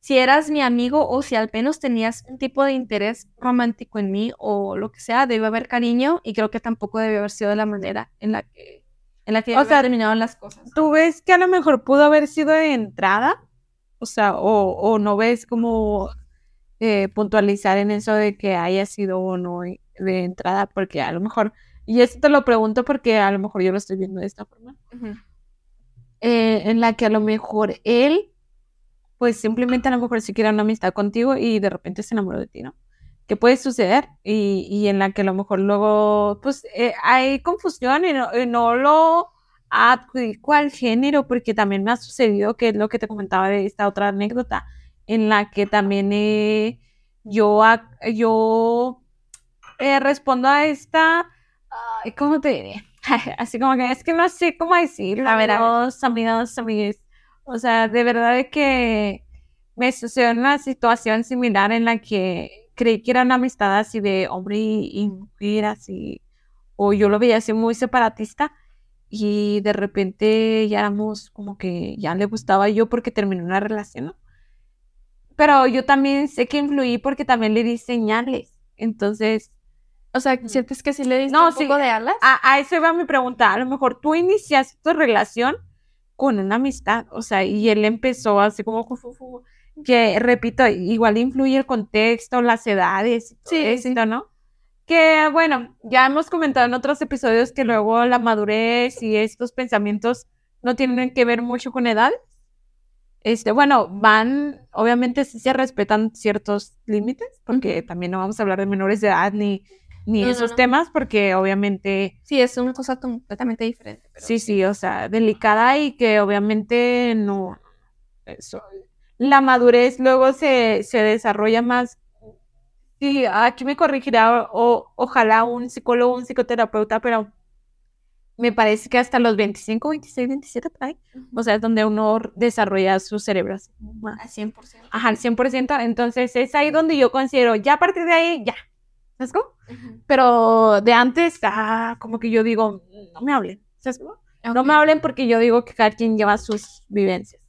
si 0.00 0.18
eras 0.18 0.50
mi 0.50 0.60
amigo 0.60 1.08
o 1.08 1.22
si 1.22 1.34
al 1.34 1.50
menos 1.52 1.80
tenías 1.80 2.24
un 2.28 2.38
tipo 2.38 2.62
de 2.62 2.72
interés 2.72 3.28
romántico 3.38 3.98
en 3.98 4.12
mí 4.12 4.32
o 4.38 4.76
lo 4.76 4.92
que 4.92 5.00
sea, 5.00 5.26
debe 5.26 5.46
haber 5.46 5.66
cariño 5.66 6.20
y 6.22 6.32
creo 6.34 6.50
que 6.50 6.60
tampoco 6.60 6.98
debe 7.00 7.18
haber 7.18 7.30
sido 7.30 7.50
de 7.50 7.56
la 7.56 7.66
manera 7.66 8.12
en 8.20 8.32
la 8.32 8.42
que, 8.42 8.84
en 9.26 9.34
la 9.34 9.42
que 9.42 9.56
O 9.56 9.60
o 9.60 9.64
sea, 9.64 9.82
terminaron 9.82 10.18
las 10.18 10.36
cosas. 10.36 10.70
¿Tú 10.74 10.90
ves 10.90 11.22
que 11.22 11.32
a 11.32 11.38
lo 11.38 11.48
mejor 11.48 11.82
pudo 11.84 12.04
haber 12.04 12.28
sido 12.28 12.50
de 12.50 12.72
entrada? 12.72 13.42
O 13.98 14.06
sea, 14.06 14.36
o, 14.36 14.72
o 14.72 14.98
no 14.98 15.16
ves 15.16 15.46
como 15.46 16.10
eh, 16.78 17.08
puntualizar 17.08 17.78
en 17.78 17.90
eso 17.90 18.12
de 18.12 18.36
que 18.36 18.54
haya 18.54 18.84
sido 18.84 19.18
o 19.20 19.36
no 19.38 19.60
de 19.62 20.24
entrada, 20.24 20.66
porque 20.66 21.00
a 21.00 21.12
lo 21.12 21.20
mejor, 21.20 21.52
y 21.86 22.00
esto 22.00 22.20
te 22.20 22.28
lo 22.28 22.44
pregunto 22.44 22.84
porque 22.84 23.18
a 23.18 23.30
lo 23.30 23.38
mejor 23.38 23.62
yo 23.62 23.72
lo 23.72 23.78
estoy 23.78 23.96
viendo 23.96 24.20
de 24.20 24.26
esta 24.26 24.44
forma, 24.44 24.74
eh, 26.20 26.62
en 26.64 26.80
la 26.80 26.94
que 26.94 27.06
a 27.06 27.10
lo 27.10 27.20
mejor 27.20 27.74
él, 27.84 28.32
pues 29.18 29.38
simplemente 29.38 29.88
a 29.88 29.90
lo 29.90 29.98
mejor 29.98 30.20
sí 30.20 30.32
quiere 30.32 30.50
una 30.50 30.62
amistad 30.62 30.92
contigo 30.92 31.36
y 31.36 31.58
de 31.58 31.70
repente 31.70 32.02
se 32.02 32.14
enamoró 32.14 32.38
de 32.38 32.46
ti, 32.46 32.62
¿no? 32.62 32.74
Que 33.26 33.36
puede 33.36 33.56
suceder 33.56 34.08
y, 34.22 34.66
y 34.70 34.88
en 34.88 34.98
la 34.98 35.12
que 35.12 35.22
a 35.22 35.24
lo 35.24 35.34
mejor 35.34 35.60
luego, 35.60 36.40
pues 36.42 36.66
eh, 36.74 36.92
hay 37.02 37.40
confusión 37.40 38.04
y 38.04 38.12
no, 38.12 38.28
y 38.36 38.46
no 38.46 38.74
lo 38.74 39.30
adjudico 39.70 40.52
al 40.52 40.70
género 40.70 41.26
porque 41.26 41.54
también 41.54 41.84
me 41.84 41.90
ha 41.90 41.96
sucedido 41.96 42.56
que 42.56 42.68
es 42.68 42.76
lo 42.76 42.88
que 42.88 42.98
te 42.98 43.08
comentaba 43.08 43.48
de 43.48 43.66
esta 43.66 43.88
otra 43.88 44.08
anécdota 44.08 44.66
en 45.06 45.28
la 45.28 45.50
que 45.50 45.66
también 45.66 46.12
eh, 46.12 46.80
yo, 47.24 47.62
yo 48.12 49.02
eh, 49.78 50.00
respondo 50.00 50.48
a 50.48 50.66
esta, 50.66 51.30
ay, 52.04 52.12
¿cómo 52.12 52.40
te 52.40 52.48
diré? 52.50 52.84
Así 53.38 53.58
como 53.58 53.76
que 53.76 53.90
es 53.90 54.04
que 54.04 54.12
no 54.12 54.28
sé 54.28 54.56
cómo 54.56 54.74
decirlo. 54.74 55.28
A 55.28 55.36
ver, 55.36 55.50
amigos, 55.50 56.02
amigues. 56.58 57.02
O 57.44 57.58
sea, 57.58 57.88
de 57.88 58.04
verdad 58.04 58.34
de 58.34 58.50
que 58.50 59.24
me 59.76 59.92
sucedió 59.92 60.30
una 60.32 60.58
situación 60.58 61.24
similar 61.24 61.72
en 61.72 61.84
la 61.84 61.98
que 61.98 62.70
creí 62.74 63.02
que 63.02 63.10
era 63.10 63.22
una 63.22 63.36
amistad 63.36 63.78
así 63.78 64.00
de 64.00 64.28
hombre 64.28 64.58
y, 64.58 64.90
y 64.92 65.08
mujer, 65.08 65.66
así, 65.66 66.22
o 66.76 66.92
yo 66.92 67.08
lo 67.08 67.18
veía 67.18 67.38
así 67.38 67.52
muy 67.52 67.74
separatista 67.74 68.52
y 69.08 69.60
de 69.60 69.72
repente 69.72 70.68
ya 70.68 70.80
éramos 70.80 71.30
como 71.30 71.56
que 71.58 71.96
ya 71.98 72.14
le 72.14 72.24
gustaba 72.26 72.68
yo 72.68 72.88
porque 72.88 73.10
terminó 73.10 73.44
una 73.44 73.60
relación, 73.60 74.06
¿no? 74.06 74.16
Pero 75.36 75.66
yo 75.66 75.84
también 75.84 76.28
sé 76.28 76.46
que 76.46 76.58
influí 76.58 76.98
porque 76.98 77.24
también 77.24 77.54
le 77.54 77.64
di 77.64 77.78
señales. 77.78 78.52
Entonces, 78.76 79.52
O 80.14 80.20
sea, 80.20 80.38
¿sientes 80.46 80.82
que 80.82 80.92
sí 80.92 81.04
le 81.04 81.18
diste 81.18 81.32
No, 81.32 81.48
un 81.48 81.52
sí. 81.52 81.64
poco 81.64 81.76
de 81.76 81.90
alas? 81.90 82.14
a, 82.22 82.38
a 82.52 82.58
eso 82.60 82.80
va 82.80 82.92
mi 82.92 83.04
pregunta. 83.04 83.52
A 83.52 83.58
lo 83.58 83.66
mejor 83.66 84.00
tú 84.00 84.14
iniciaste 84.14 84.78
tu 84.82 84.92
relación 84.96 85.56
con 86.16 86.38
una 86.38 86.54
amistad, 86.56 87.06
o 87.10 87.22
sea, 87.22 87.42
y 87.44 87.68
él 87.68 87.84
empezó 87.84 88.40
así 88.40 88.62
como 88.62 88.86
que 89.84 90.18
repito, 90.20 90.66
igual 90.68 91.18
influye 91.18 91.56
el 91.56 91.66
contexto, 91.66 92.40
las 92.42 92.64
edades, 92.66 93.36
Sí, 93.44 93.56
esto, 93.56 93.88
sí. 93.88 93.94
¿no? 94.08 94.26
Que 94.86 95.28
bueno, 95.32 95.76
ya 95.82 96.06
hemos 96.06 96.30
comentado 96.30 96.66
en 96.66 96.74
otros 96.74 97.00
episodios 97.02 97.50
que 97.52 97.64
luego 97.64 98.04
la 98.04 98.20
madurez 98.20 99.02
y 99.02 99.16
estos 99.16 99.50
pensamientos 99.50 100.26
no 100.62 100.76
tienen 100.76 101.12
que 101.12 101.24
ver 101.24 101.42
mucho 101.42 101.72
con 101.72 101.86
edad. 101.88 102.12
Este, 103.22 103.52
bueno, 103.52 103.88
van, 103.88 104.68
obviamente 104.72 105.24
sí 105.24 105.40
se 105.40 105.52
respetan 105.54 106.14
ciertos 106.14 106.76
límites, 106.84 107.40
porque 107.44 107.82
también 107.82 108.12
no 108.12 108.18
vamos 108.18 108.38
a 108.38 108.42
hablar 108.42 108.58
de 108.60 108.66
menores 108.66 109.00
de 109.00 109.08
edad 109.08 109.32
ni, 109.32 109.64
ni 110.06 110.22
No, 110.22 110.28
esos 110.30 110.50
no. 110.50 110.56
temas 110.56 110.88
porque 110.90 111.34
obviamente 111.34 112.20
Sí, 112.22 112.40
es 112.40 112.56
una 112.56 112.72
cosa 112.72 112.96
completamente 113.00 113.64
diferente. 113.64 114.08
pero 114.12 114.26
Sí, 114.26 114.38
sí, 114.38 114.64
o 114.64 114.74
sea, 114.74 115.08
delicada 115.08 115.78
y 115.78 115.92
que 115.96 116.20
obviamente 116.20 117.14
no. 117.16 117.58
Eso. 118.26 118.62
La 119.18 119.40
madurez 119.40 119.98
luego 120.00 120.32
se, 120.32 120.82
se 120.82 120.98
desarrolla 120.98 121.62
más. 121.62 121.98
Sí, 123.00 123.24
aquí 123.26 123.64
me 123.64 123.76
corregirá 123.76 124.48
o, 124.52 124.92
ojalá 124.96 125.44
un 125.44 125.68
psicólogo, 125.68 126.14
un 126.14 126.24
psicoterapeuta, 126.26 127.00
pero 127.00 127.30
me 128.36 128.50
parece 128.50 128.88
que 128.88 128.98
hasta 128.98 129.18
los 129.18 129.36
25, 129.36 129.90
26, 129.90 130.28
27 130.28 130.70
por 130.70 130.84
ahí. 130.84 130.98
O 131.36 131.42
sea, 131.42 131.54
es 131.56 131.60
donde 131.60 131.84
uno 131.84 132.18
desarrolla 132.34 132.98
su 133.00 133.18
cerebro. 133.18 133.54
así. 133.54 133.70
Al 134.20 134.28
100%. 134.28 134.88
Ajá, 134.90 135.08
al 135.08 135.16
100%. 135.16 135.74
Entonces 135.80 136.34
es 136.34 136.54
ahí 136.54 136.70
donde 136.70 136.96
yo 136.96 137.12
considero, 137.12 137.54
ya 137.56 137.74
a 137.74 137.78
partir 137.78 138.04
de 138.04 138.12
ahí, 138.12 138.44
ya. 138.44 138.54
¿Sabes 139.18 139.32
cómo? 139.32 139.46
Pero 140.06 140.80
de 140.80 140.92
antes, 140.92 141.38
ah, 141.42 141.96
como 142.00 142.18
que 142.18 142.30
yo 142.30 142.42
digo, 142.42 142.82
no 143.14 143.20
me 143.22 143.32
hablen. 143.32 143.62
¿Sabes 143.78 143.98
cómo? 143.98 144.16
No 144.42 144.64
me 144.64 144.74
hablen 144.74 145.00
porque 145.00 145.26
yo 145.26 145.38
digo 145.38 145.64
que 145.64 145.74
cada 145.74 145.90
quien 145.92 146.18
lleva 146.18 146.36
sus 146.38 146.84
vivencias. 146.88 147.40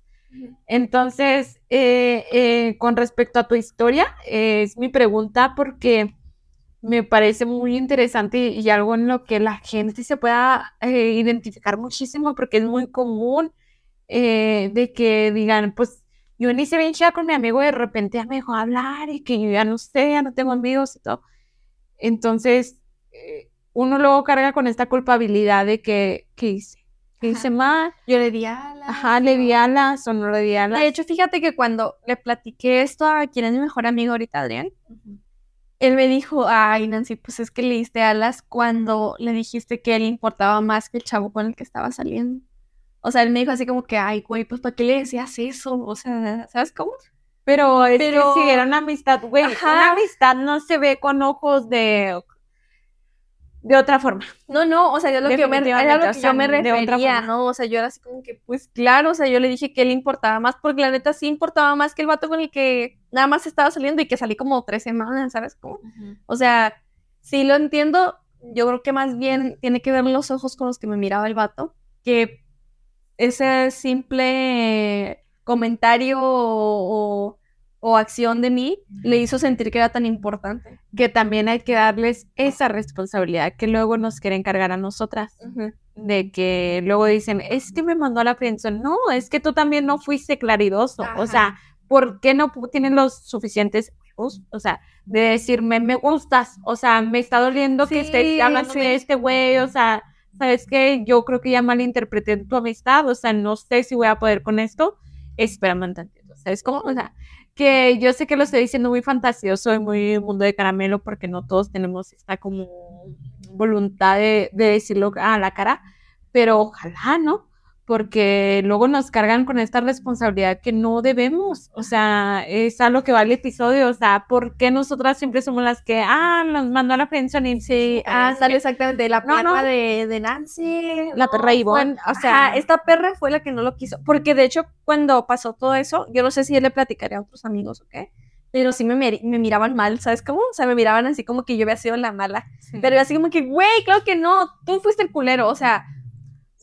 Entonces, 0.68 1.62
eh, 1.70 2.26
eh, 2.32 2.78
con 2.80 2.96
respecto 2.98 3.40
a 3.40 3.48
tu 3.48 3.56
historia, 3.56 4.08
eh, 4.28 4.64
es 4.64 4.78
mi 4.78 4.90
pregunta 4.90 5.54
porque 5.56 6.16
me 6.82 7.04
parece 7.04 7.46
muy 7.46 7.78
interesante 7.78 8.38
y, 8.50 8.60
y 8.62 8.70
algo 8.70 8.96
en 8.96 9.08
lo 9.08 9.24
que 9.26 9.40
la 9.40 9.58
gente 9.58 10.04
se 10.04 10.18
pueda 10.18 10.76
eh, 10.82 11.14
identificar 11.14 11.78
muchísimo 11.78 12.36
porque 12.36 12.58
es 12.58 12.64
muy 12.66 12.92
común 12.92 13.52
eh, 14.08 14.72
de 14.74 14.94
que 14.94 15.32
digan, 15.32 15.74
pues 15.76 16.04
yo 16.40 16.50
inicié 16.52 16.78
bien 16.78 16.94
chida 16.94 17.12
con 17.14 17.26
mi 17.28 17.34
amigo 17.34 17.62
y 17.62 17.66
de 17.66 17.72
repente 17.72 18.18
ya 18.20 18.26
me 18.26 18.36
dejó 18.38 18.54
hablar 18.56 19.10
y 19.10 19.24
que 19.24 19.42
yo 19.42 19.50
ya 19.52 19.66
no 19.66 19.78
sé, 19.78 20.12
ya 20.12 20.22
no 20.22 20.34
tengo 20.34 20.52
amigos 20.52 20.96
y 20.96 21.00
todo. 21.02 21.22
Entonces, 21.98 22.78
eh, 23.12 23.50
uno 23.74 23.98
luego 23.98 24.24
carga 24.24 24.54
con 24.54 24.68
esta 24.68 24.88
culpabilidad 24.88 25.66
de 25.66 25.82
que, 25.82 26.28
¿qué 26.36 26.52
hice? 26.52 26.80
¿Qué 27.20 27.30
hice 27.30 27.50
mal? 27.50 27.94
Yo 28.08 28.18
le 28.18 28.30
di 28.32 28.46
alas. 28.46 28.90
Ajá, 28.90 29.20
le 29.20 29.38
di 29.38 29.52
alas 29.54 30.08
o 30.08 30.14
no 30.14 30.30
le 30.30 30.42
di 30.42 30.56
alas. 30.56 30.80
De 30.80 30.88
hecho, 30.88 31.04
fíjate 31.04 31.42
que 31.42 31.56
cuando 31.56 31.96
le 32.06 32.18
platiqué 32.18 32.82
esto 32.82 33.06
a 33.06 33.28
quien 33.28 33.46
es 33.46 33.54
mi 33.54 33.60
mejor 33.60 33.88
amigo 33.88 34.12
ahorita, 34.12 34.42
Adrián, 34.42 34.70
él 35.80 35.96
me 35.96 36.08
dijo, 36.08 36.46
ay, 36.48 36.88
Nancy, 36.88 37.16
pues 37.16 37.40
es 37.40 37.52
que 37.52 37.62
le 37.62 37.76
diste 37.76 38.02
alas 38.02 38.42
cuando 38.42 39.16
le 39.20 39.32
dijiste 39.32 39.82
que 39.82 39.96
él 39.96 40.04
importaba 40.04 40.62
más 40.62 40.90
que 40.90 40.98
el 40.98 41.04
chavo 41.04 41.32
con 41.32 41.48
el 41.48 41.56
que 41.56 41.64
estaba 41.64 41.92
saliendo. 41.92 42.46
O 43.02 43.12
sea, 43.12 43.24
él 43.24 43.30
me 43.32 43.40
dijo 43.40 43.52
así 43.52 43.66
como 43.66 43.84
que, 43.84 43.98
ay, 43.98 44.22
güey, 44.22 44.46
pues 44.46 44.62
¿para 44.62 44.76
qué 44.76 44.84
le 44.84 45.00
decías 45.00 45.38
eso? 45.38 45.80
O 45.80 45.96
sea, 45.96 46.48
¿sabes 46.48 46.72
cómo? 46.72 46.92
Pero 47.46 47.86
es 47.86 47.98
Pero- 48.00 48.34
que 48.34 48.42
si 48.42 48.50
era 48.50 48.64
una 48.64 48.78
amistad, 48.80 49.22
güey, 49.22 49.46
una 49.46 49.92
amistad 49.94 50.36
no 50.36 50.60
se 50.60 50.78
ve 50.78 51.00
con 51.00 51.22
ojos 51.22 51.70
de 51.70 52.22
de 53.62 53.76
otra 53.76 54.00
forma. 54.00 54.24
No, 54.48 54.64
no, 54.64 54.94
o 54.94 55.00
sea, 55.00 55.12
yo 55.12 55.22
lo 55.22 55.30
que 55.30 55.38
yo 55.40 55.50
me, 55.50 55.58
era 55.58 55.98
lo 55.98 56.04
o 56.04 56.08
que 56.08 56.14
sea, 56.14 56.30
yo 56.32 56.38
me 56.38 56.46
refería. 56.46 57.22
¿no? 57.22 57.46
O 57.46 57.54
sea, 57.56 57.66
yo 57.66 57.80
era 57.80 57.88
así 57.88 58.00
como 58.00 58.22
que, 58.22 58.40
pues 58.46 58.68
claro, 58.68 59.10
o 59.10 59.14
sea, 59.16 59.26
yo 59.28 59.40
le 59.40 59.48
dije 59.48 59.74
que 59.74 59.82
él 59.82 59.90
importaba 59.90 60.40
más, 60.40 60.56
porque 60.62 60.84
la 60.84 60.92
neta 60.92 61.14
sí 61.14 61.26
importaba 61.26 61.76
más 61.76 61.96
que 61.96 62.04
el 62.04 62.08
vato 62.08 62.30
con 62.30 62.40
el 62.40 62.52
que 62.52 63.00
nada 63.12 63.26
más 63.26 63.48
estaba 63.48 63.72
saliendo 63.72 64.04
y 64.04 64.08
que 64.08 64.18
salí 64.18 64.36
como 64.36 64.64
tres 64.66 64.84
semanas, 64.84 65.32
¿sabes? 65.32 65.56
Como, 65.56 65.80
o 66.28 66.36
sea, 66.36 66.76
sí 67.22 67.44
lo 67.44 67.56
entiendo, 67.56 68.20
yo 68.44 68.68
creo 68.68 68.84
que 68.84 68.94
más 68.94 69.18
bien 69.18 69.58
tiene 69.62 69.82
que 69.82 69.92
ver 69.92 70.04
los 70.04 70.30
ojos 70.30 70.56
con 70.56 70.68
los 70.68 70.78
que 70.78 70.86
me 70.86 70.98
miraba 70.98 71.26
el 71.26 71.34
vato, 71.34 71.74
que 72.04 72.46
ese 73.18 73.72
simple 73.72 75.25
comentario 75.46 76.20
o, 76.22 76.26
o- 77.32 77.40
o 77.88 77.98
acción 77.98 78.42
de 78.42 78.50
mí 78.50 78.80
le 79.04 79.18
hizo 79.18 79.38
sentir 79.38 79.70
que 79.70 79.78
era 79.78 79.90
tan 79.90 80.08
importante. 80.08 80.80
Que 80.98 81.08
también 81.08 81.48
hay 81.48 81.60
que 81.60 81.74
darles 81.74 82.26
esa 82.36 82.68
responsabilidad 82.68 83.54
que 83.58 83.68
luego 83.68 83.98
nos 83.98 84.20
quieren 84.20 84.42
cargar 84.42 84.72
a 84.72 84.78
nosotras. 84.78 85.38
De 85.96 86.32
que 86.32 86.82
luego 86.84 87.06
dicen, 87.06 87.42
es 87.42 87.72
que 87.72 87.84
me 87.84 87.94
mandó 87.96 88.22
a 88.22 88.24
la 88.24 88.34
friendzone. 88.36 88.80
No, 88.80 88.98
es 89.14 89.30
que 89.30 89.40
tú 89.40 89.54
también 89.54 89.86
no 89.86 90.00
fuiste 90.00 90.40
claridoso. 90.40 91.04
O 91.04 91.06
Ajá. 91.06 91.28
sea, 91.28 91.56
¿por 91.88 92.20
qué 92.22 92.34
no 92.34 92.52
tienes 92.72 92.92
los 92.92 93.24
suficientes 93.24 93.94
huevos? 94.18 94.42
O 94.50 94.60
sea, 94.60 94.80
de 95.06 95.20
decirme, 95.22 95.80
me 95.80 95.94
gustas. 95.94 96.58
O 96.66 96.76
sea, 96.76 97.04
me 97.04 97.20
está 97.20 97.40
doliendo 97.40 97.86
que 97.86 97.96
Sí, 98.04 98.08
estés 98.08 98.42
hablando 98.42 98.74
sí. 98.74 98.80
de 98.80 98.96
este 98.96 99.14
güey. 99.14 99.58
O 99.60 99.68
sea, 99.68 100.02
¿sabes 100.40 100.66
qué? 100.68 101.04
Yo 101.06 101.24
creo 101.24 101.40
que 101.40 101.52
ya 101.52 101.62
malinterpreté 101.62 102.38
tu 102.38 102.56
amistad. 102.56 103.08
O 103.08 103.14
sea, 103.14 103.32
no 103.32 103.56
sé 103.58 103.84
si 103.84 103.94
voy 103.94 104.08
a 104.08 104.18
poder 104.18 104.42
con 104.42 104.58
esto. 104.58 104.98
Tantito. 105.94 106.36
¿Sabes 106.36 106.64
cómo? 106.64 106.80
O 106.80 106.94
sea, 106.94 107.14
que 107.56 107.98
yo 108.00 108.14
sé 108.14 108.28
que 108.28 108.36
lo 108.36 108.44
estoy 108.44 108.62
diciendo 108.62 108.90
muy 108.90 109.02
fantasioso 109.02 109.74
y 109.74 109.80
muy 109.80 110.20
mundo 110.20 110.46
de 110.46 110.56
caramelo 110.56 111.00
porque 111.02 111.28
no 111.28 111.46
todos 111.46 111.72
tenemos 111.72 112.14
esta 112.14 112.38
como 112.38 112.68
voluntad 113.52 114.18
de, 114.18 114.50
de 114.54 114.66
decirlo 114.66 115.12
a 115.16 115.40
la 115.40 115.52
cara, 115.54 115.82
pero 116.32 116.60
ojalá, 116.60 117.18
¿no? 117.18 117.48
Porque 117.86 118.62
luego 118.66 118.88
nos 118.88 119.12
cargan 119.12 119.46
con 119.46 119.60
esta 119.60 119.80
responsabilidad 119.80 120.60
que 120.60 120.72
no 120.74 121.04
debemos, 121.04 121.70
o 121.76 121.84
sea, 121.84 122.44
es 122.48 122.82
a 122.82 122.90
lo 122.90 123.04
que 123.04 123.12
va 123.12 123.22
el 123.22 123.32
episodio, 123.32 123.88
o 123.90 123.94
sea, 123.94 124.26
¿por 124.28 124.58
qué 124.58 124.72
nosotras 124.72 125.20
siempre 125.20 125.44
somos 125.44 125.64
las 125.64 125.84
que, 125.84 126.02
ah, 126.04 126.44
nos 126.48 126.66
mandó 126.68 126.96
a 126.96 126.98
la 126.98 127.06
friendzone 127.06 127.52
y 127.52 127.62
Sí, 127.62 128.04
ah, 128.08 128.30
ándale, 128.30 128.56
exactamente, 128.56 129.08
la 129.08 129.22
perra 129.24 129.44
no. 129.44 129.62
de, 129.64 130.08
de 130.08 130.20
Nancy. 130.20 131.12
La 131.16 131.26
no, 131.26 131.32
perra 131.32 131.54
Ivonne, 131.54 131.96
o 132.08 132.16
sea- 132.16 132.48
ajá, 132.48 132.56
esta 132.58 132.80
perra 132.80 133.14
fue 133.20 133.30
la 133.30 133.42
que 133.44 133.52
no 133.52 133.62
lo 133.62 133.76
quiso, 133.78 134.00
porque 134.04 134.34
de 134.34 134.46
hecho 134.46 134.66
cuando 134.84 135.28
pasó 135.28 135.54
todo 135.54 135.76
eso, 135.76 136.08
yo 136.12 136.24
no 136.24 136.32
sé 136.32 136.44
si 136.44 136.56
él 136.56 136.64
le 136.64 136.72
platicaría 136.72 137.20
a 137.20 137.22
otros 137.22 137.46
amigos 137.46 137.82
o 137.82 137.86
qué, 137.88 138.12
pero 138.50 138.72
sí 138.72 138.84
me, 138.84 138.96
mir- 138.96 139.22
me 139.24 139.38
miraban 139.38 139.76
mal, 139.76 140.00
¿sabes 140.00 140.24
cómo? 140.24 140.40
O 140.40 140.54
sea, 140.54 140.66
me 140.66 140.74
miraban 140.74 141.06
así 141.06 141.24
como 141.24 141.44
que 141.46 141.56
yo 141.56 141.66
había 141.66 141.78
sido 141.78 141.98
la 141.98 142.12
mala, 142.12 142.46
pero 142.82 143.00
así 143.00 143.14
como 143.14 143.30
que, 143.30 143.42
güey, 143.42 143.84
claro 143.84 144.04
que 144.04 144.16
no, 144.16 144.50
tú 144.66 144.80
fuiste 144.80 145.04
el 145.04 145.12
culero, 145.12 145.48
o 145.50 145.56
sea, 145.56 145.86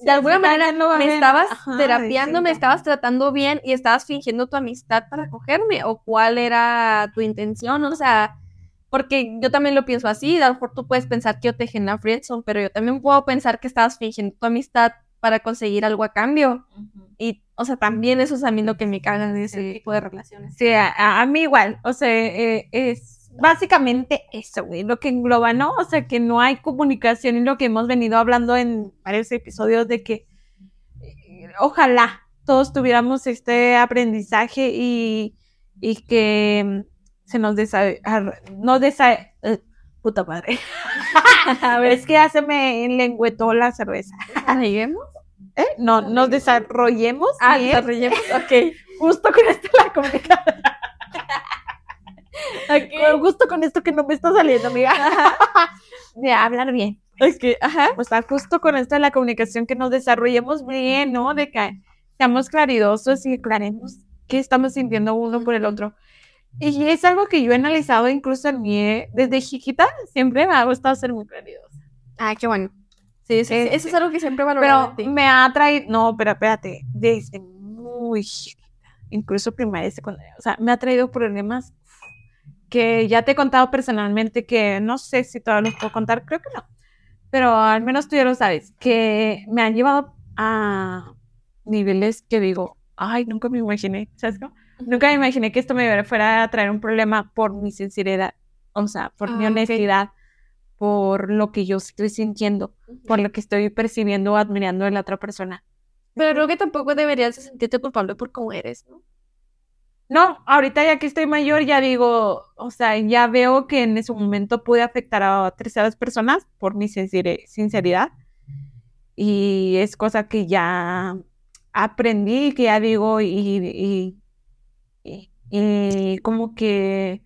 de 0.05 0.11
alguna 0.11 0.39
manera 0.39 0.73
me 0.99 1.15
estabas 1.15 1.47
terapiando, 1.77 2.43
me 2.43 2.51
estabas 2.51 2.83
tratando 2.83 3.33
bien 3.33 3.61
y 3.65 3.73
estabas 3.73 4.05
fingiendo 4.05 4.47
tu 4.47 4.57
amistad 4.57 5.05
para 5.11 5.31
cogerme, 5.31 5.85
o 5.85 6.03
cuál 6.03 6.39
era 6.39 7.11
tu 7.15 7.21
intención, 7.21 7.85
o 7.85 7.97
sea, 7.97 8.37
porque 8.91 9.39
yo 9.41 9.51
también 9.51 9.75
lo 9.75 9.85
pienso 9.85 10.09
así, 10.09 10.41
a 10.41 10.49
lo 10.49 10.55
mejor 10.55 10.73
tú 10.75 10.87
puedes 10.87 11.07
pensar 11.07 11.41
que 11.41 11.47
yo 11.47 11.57
te 11.57 11.65
dejé 11.65 11.79
en 11.79 11.87
la 11.87 11.99
friendzone, 11.99 12.43
pero 12.45 12.61
yo 12.61 12.71
también 12.71 13.01
puedo 13.01 13.25
pensar 13.25 13.61
que 13.61 13.67
estabas 13.67 13.99
fingiendo 13.99 14.37
tu 14.39 14.47
amistad 14.47 14.93
para 15.21 15.41
conseguir 15.41 15.85
algo 15.85 16.05
a 16.05 16.13
cambio, 16.13 16.67
y, 17.17 17.43
o 17.55 17.65
sea, 17.65 17.77
también 17.77 18.21
eso 18.21 18.35
es 18.35 18.45
a 18.45 18.51
mí 18.51 18.63
lo 18.63 18.77
que 18.77 18.87
me 18.87 19.01
caga 19.01 19.33
de 19.33 19.45
ese 19.45 19.73
tipo 19.75 19.93
de 19.93 20.01
relaciones. 20.01 20.57
Sí, 20.57 20.69
a 20.75 21.25
mí 21.27 21.43
igual, 21.43 21.79
o 21.85 21.93
sea, 21.93 22.09
eh, 22.09 22.69
es 22.73 23.22
básicamente 23.41 24.25
eso, 24.33 24.65
güey, 24.65 24.83
lo 24.85 24.99
que 25.01 25.09
engloba, 25.09 25.53
¿no? 25.53 25.73
O 25.73 25.85
sea, 25.85 26.07
que 26.07 26.21
no 26.21 26.41
hay 26.41 26.57
comunicación 26.57 27.37
y 27.37 27.41
lo 27.41 27.57
que 27.59 27.67
hemos 27.67 27.87
venido 27.87 28.19
hablando 28.19 28.57
en 28.57 28.93
varios 29.05 29.31
episodios 29.33 29.89
de 29.89 30.03
que 30.03 30.27
eh, 31.01 31.49
ojalá 31.61 32.23
todos 32.45 32.73
tuviéramos 32.73 33.27
este 33.27 33.77
aprendizaje 33.77 34.71
y, 34.75 35.37
y 35.81 35.97
que 36.05 36.65
mm, 36.65 36.81
se 37.25 37.39
nos 37.39 37.57
desa... 37.57 37.85
no 38.59 38.79
desa... 38.81 39.13
eh, 39.15 39.63
puta 40.03 40.25
madre. 40.25 40.59
a 41.63 41.79
ver, 41.79 41.93
es 41.93 42.07
que 42.07 42.15
ya 42.15 42.29
se 42.29 42.43
me 42.43 42.89
lengüetó 42.89 43.55
la 43.55 43.73
cerveza. 43.73 44.17
¿lleguemos? 44.61 45.05
¿eh? 45.57 45.65
No, 45.79 46.01
nos 46.03 46.31
desarrollemos 46.31 47.31
Ah, 47.41 47.57
bien. 47.57 47.71
desarrollemos, 47.71 48.19
ok. 48.35 48.75
justo 48.99 49.31
con 49.33 49.47
esto 49.49 49.69
la 49.79 49.93
comunicación. 52.69 53.13
Con- 53.13 53.21
Justo 53.21 53.49
con 53.49 53.65
esto 53.65 53.83
que 53.83 53.93
no 53.93 54.05
me 54.05 54.15
está 54.15 54.33
saliendo, 54.33 54.69
amiga. 54.69 54.93
De 56.15 56.33
hablar 56.33 56.73
bien. 56.73 57.01
Es 57.19 57.39
que, 57.39 57.57
ajá. 57.61 57.91
O 57.97 58.05
sea, 58.05 58.23
justo 58.23 58.61
con 58.61 58.77
esto 58.77 58.95
de 58.95 59.01
la 59.01 59.11
comunicación 59.11 59.67
que 59.67 59.77
nos 59.77 59.91
desarrollemos 59.91 60.67
bien, 60.67 61.13
¿no? 61.13 61.35
De 61.35 61.51
que 61.51 61.81
seamos 62.19 62.49
claridosos 62.49 63.25
y 63.27 63.35
aclaremos 63.35 63.99
qué 64.27 64.39
estamos 64.39 64.75
sintiendo 64.75 65.15
uno 65.15 65.43
por 65.43 65.55
el 65.55 65.65
otro. 65.65 65.95
Y 66.59 66.85
es 66.85 67.05
algo 67.05 67.27
que 67.27 67.43
yo 67.43 67.53
he 67.53 67.55
analizado 67.55 68.09
incluso 68.09 68.49
en 68.49 68.65
¿eh? 68.67 69.09
desde 69.15 69.41
chiquita, 69.41 69.87
siempre 70.13 70.47
me 70.47 70.55
ha 70.55 70.65
gustado 70.65 70.95
ser 70.95 71.13
muy 71.13 71.27
claridosa. 71.27 71.79
Ah, 72.19 72.35
qué 72.39 72.47
bueno. 72.47 72.71
Sí, 73.23 73.39
sí, 73.39 73.45
sí, 73.45 73.55
Este, 73.55 73.77
eso 73.77 73.89
es 73.89 73.95
algo 73.95 74.11
que 74.11 74.21
siempre 74.21 74.45
valoro 74.45 74.95
Pero 74.97 75.11
me 75.11 75.27
ha 75.27 75.51
traído, 75.55 75.87
no, 75.89 76.17
pero 76.17 76.33
espérate, 76.33 76.83
desde 76.93 77.39
muy 77.41 78.23
chiquita, 78.23 78.69
incluso 79.11 79.53
primaria 79.53 79.89
y 79.89 79.93
secundaria, 79.93 80.35
o 80.39 80.43
sea, 80.43 80.57
me 80.61 80.73
ha 80.73 80.77
traído 80.77 81.11
problemas 81.11 81.73
que 82.73 83.07
ya 83.07 83.23
te 83.23 83.33
he 83.33 83.35
contado 83.35 83.71
personalmente, 83.71 84.47
que 84.47 84.81
no 84.81 84.97
sé 84.97 85.25
si 85.25 85.41
todavía 85.41 85.71
los 85.71 85.79
puedo 85.79 85.93
contar, 85.93 86.25
creo 86.25 86.41
que 86.41 86.49
no, 86.57 86.65
pero 87.31 87.55
al 87.55 87.83
menos 87.83 88.09
tú 88.09 88.17
ya 88.17 88.25
lo 88.25 88.35
sabes, 88.35 88.73
que 88.81 89.45
me 89.51 89.61
han 89.63 89.75
llevado 89.75 90.17
a 90.37 91.15
niveles 91.65 92.23
que 92.23 92.41
digo, 92.41 92.79
ay, 92.97 93.27
nunca 93.27 93.51
me 93.51 93.59
imaginé, 93.59 94.09
¿sabes 94.17 94.39
cómo? 94.39 94.55
Nunca 94.87 95.09
me 95.09 95.15
imaginé 95.15 95.53
que 95.53 95.61
esto 95.61 95.75
me 95.75 96.03
fuera 96.05 96.43
a 96.43 96.51
traer 96.51 96.71
un 96.71 96.81
problema 96.81 97.31
por 97.35 97.53
mi 97.53 97.73
sinceridad, 97.73 98.35
o 98.73 98.89
sea, 98.89 99.13
por 99.19 99.29
mi 99.37 99.45
Ah, 99.45 99.51
ok. 99.51 99.53
honestidad, 99.53 100.11
por 100.79 101.31
lo 101.31 101.53
que 101.53 101.67
yo 101.67 101.77
estoy 101.77 102.09
sintiendo, 102.09 102.75
por 103.07 103.21
lo 103.21 103.31
que 103.33 103.41
estoy 103.41 103.69
percibiendo 103.69 104.33
o 104.33 104.37
admirando 104.37 104.87
de 104.87 104.93
la 104.93 105.01
otra 105.01 105.19
persona. 105.19 105.63
Pero 106.15 106.33
creo 106.33 106.49
que 106.49 106.57
tampoco 106.57 106.95
deberías 106.95 107.37
de 107.37 107.43
sentirte 107.43 107.79
culpable 107.79 108.15
por 108.15 108.33
cómo 108.33 108.53
eres, 108.53 108.87
¿no? 108.89 109.03
No, 110.13 110.43
ahorita 110.45 110.85
ya 110.85 110.99
que 110.99 111.07
estoy 111.07 111.25
mayor, 111.25 111.65
ya 111.65 111.81
digo, 111.81 112.43
o 112.57 112.71
sea, 112.71 112.99
ya 112.99 113.29
veo 113.29 113.67
que 113.67 113.83
en 113.83 113.97
ese 113.97 114.13
momento 114.13 114.63
pude 114.63 114.83
afectar 114.83 115.23
a 115.23 115.51
terceras 115.57 115.97
personas 115.97 116.47
por 116.59 116.75
mi 116.75 116.87
sinceridad. 116.87 118.11
Y 119.17 119.77
es 119.79 119.97
cosa 119.97 120.29
que 120.29 120.47
ya 120.47 121.17
aprendí, 121.73 122.53
que 122.53 122.65
ya 122.65 122.79
digo, 122.79 123.23
y, 123.23 124.19
y, 125.51 126.19
como 126.19 126.55
que, 126.55 127.23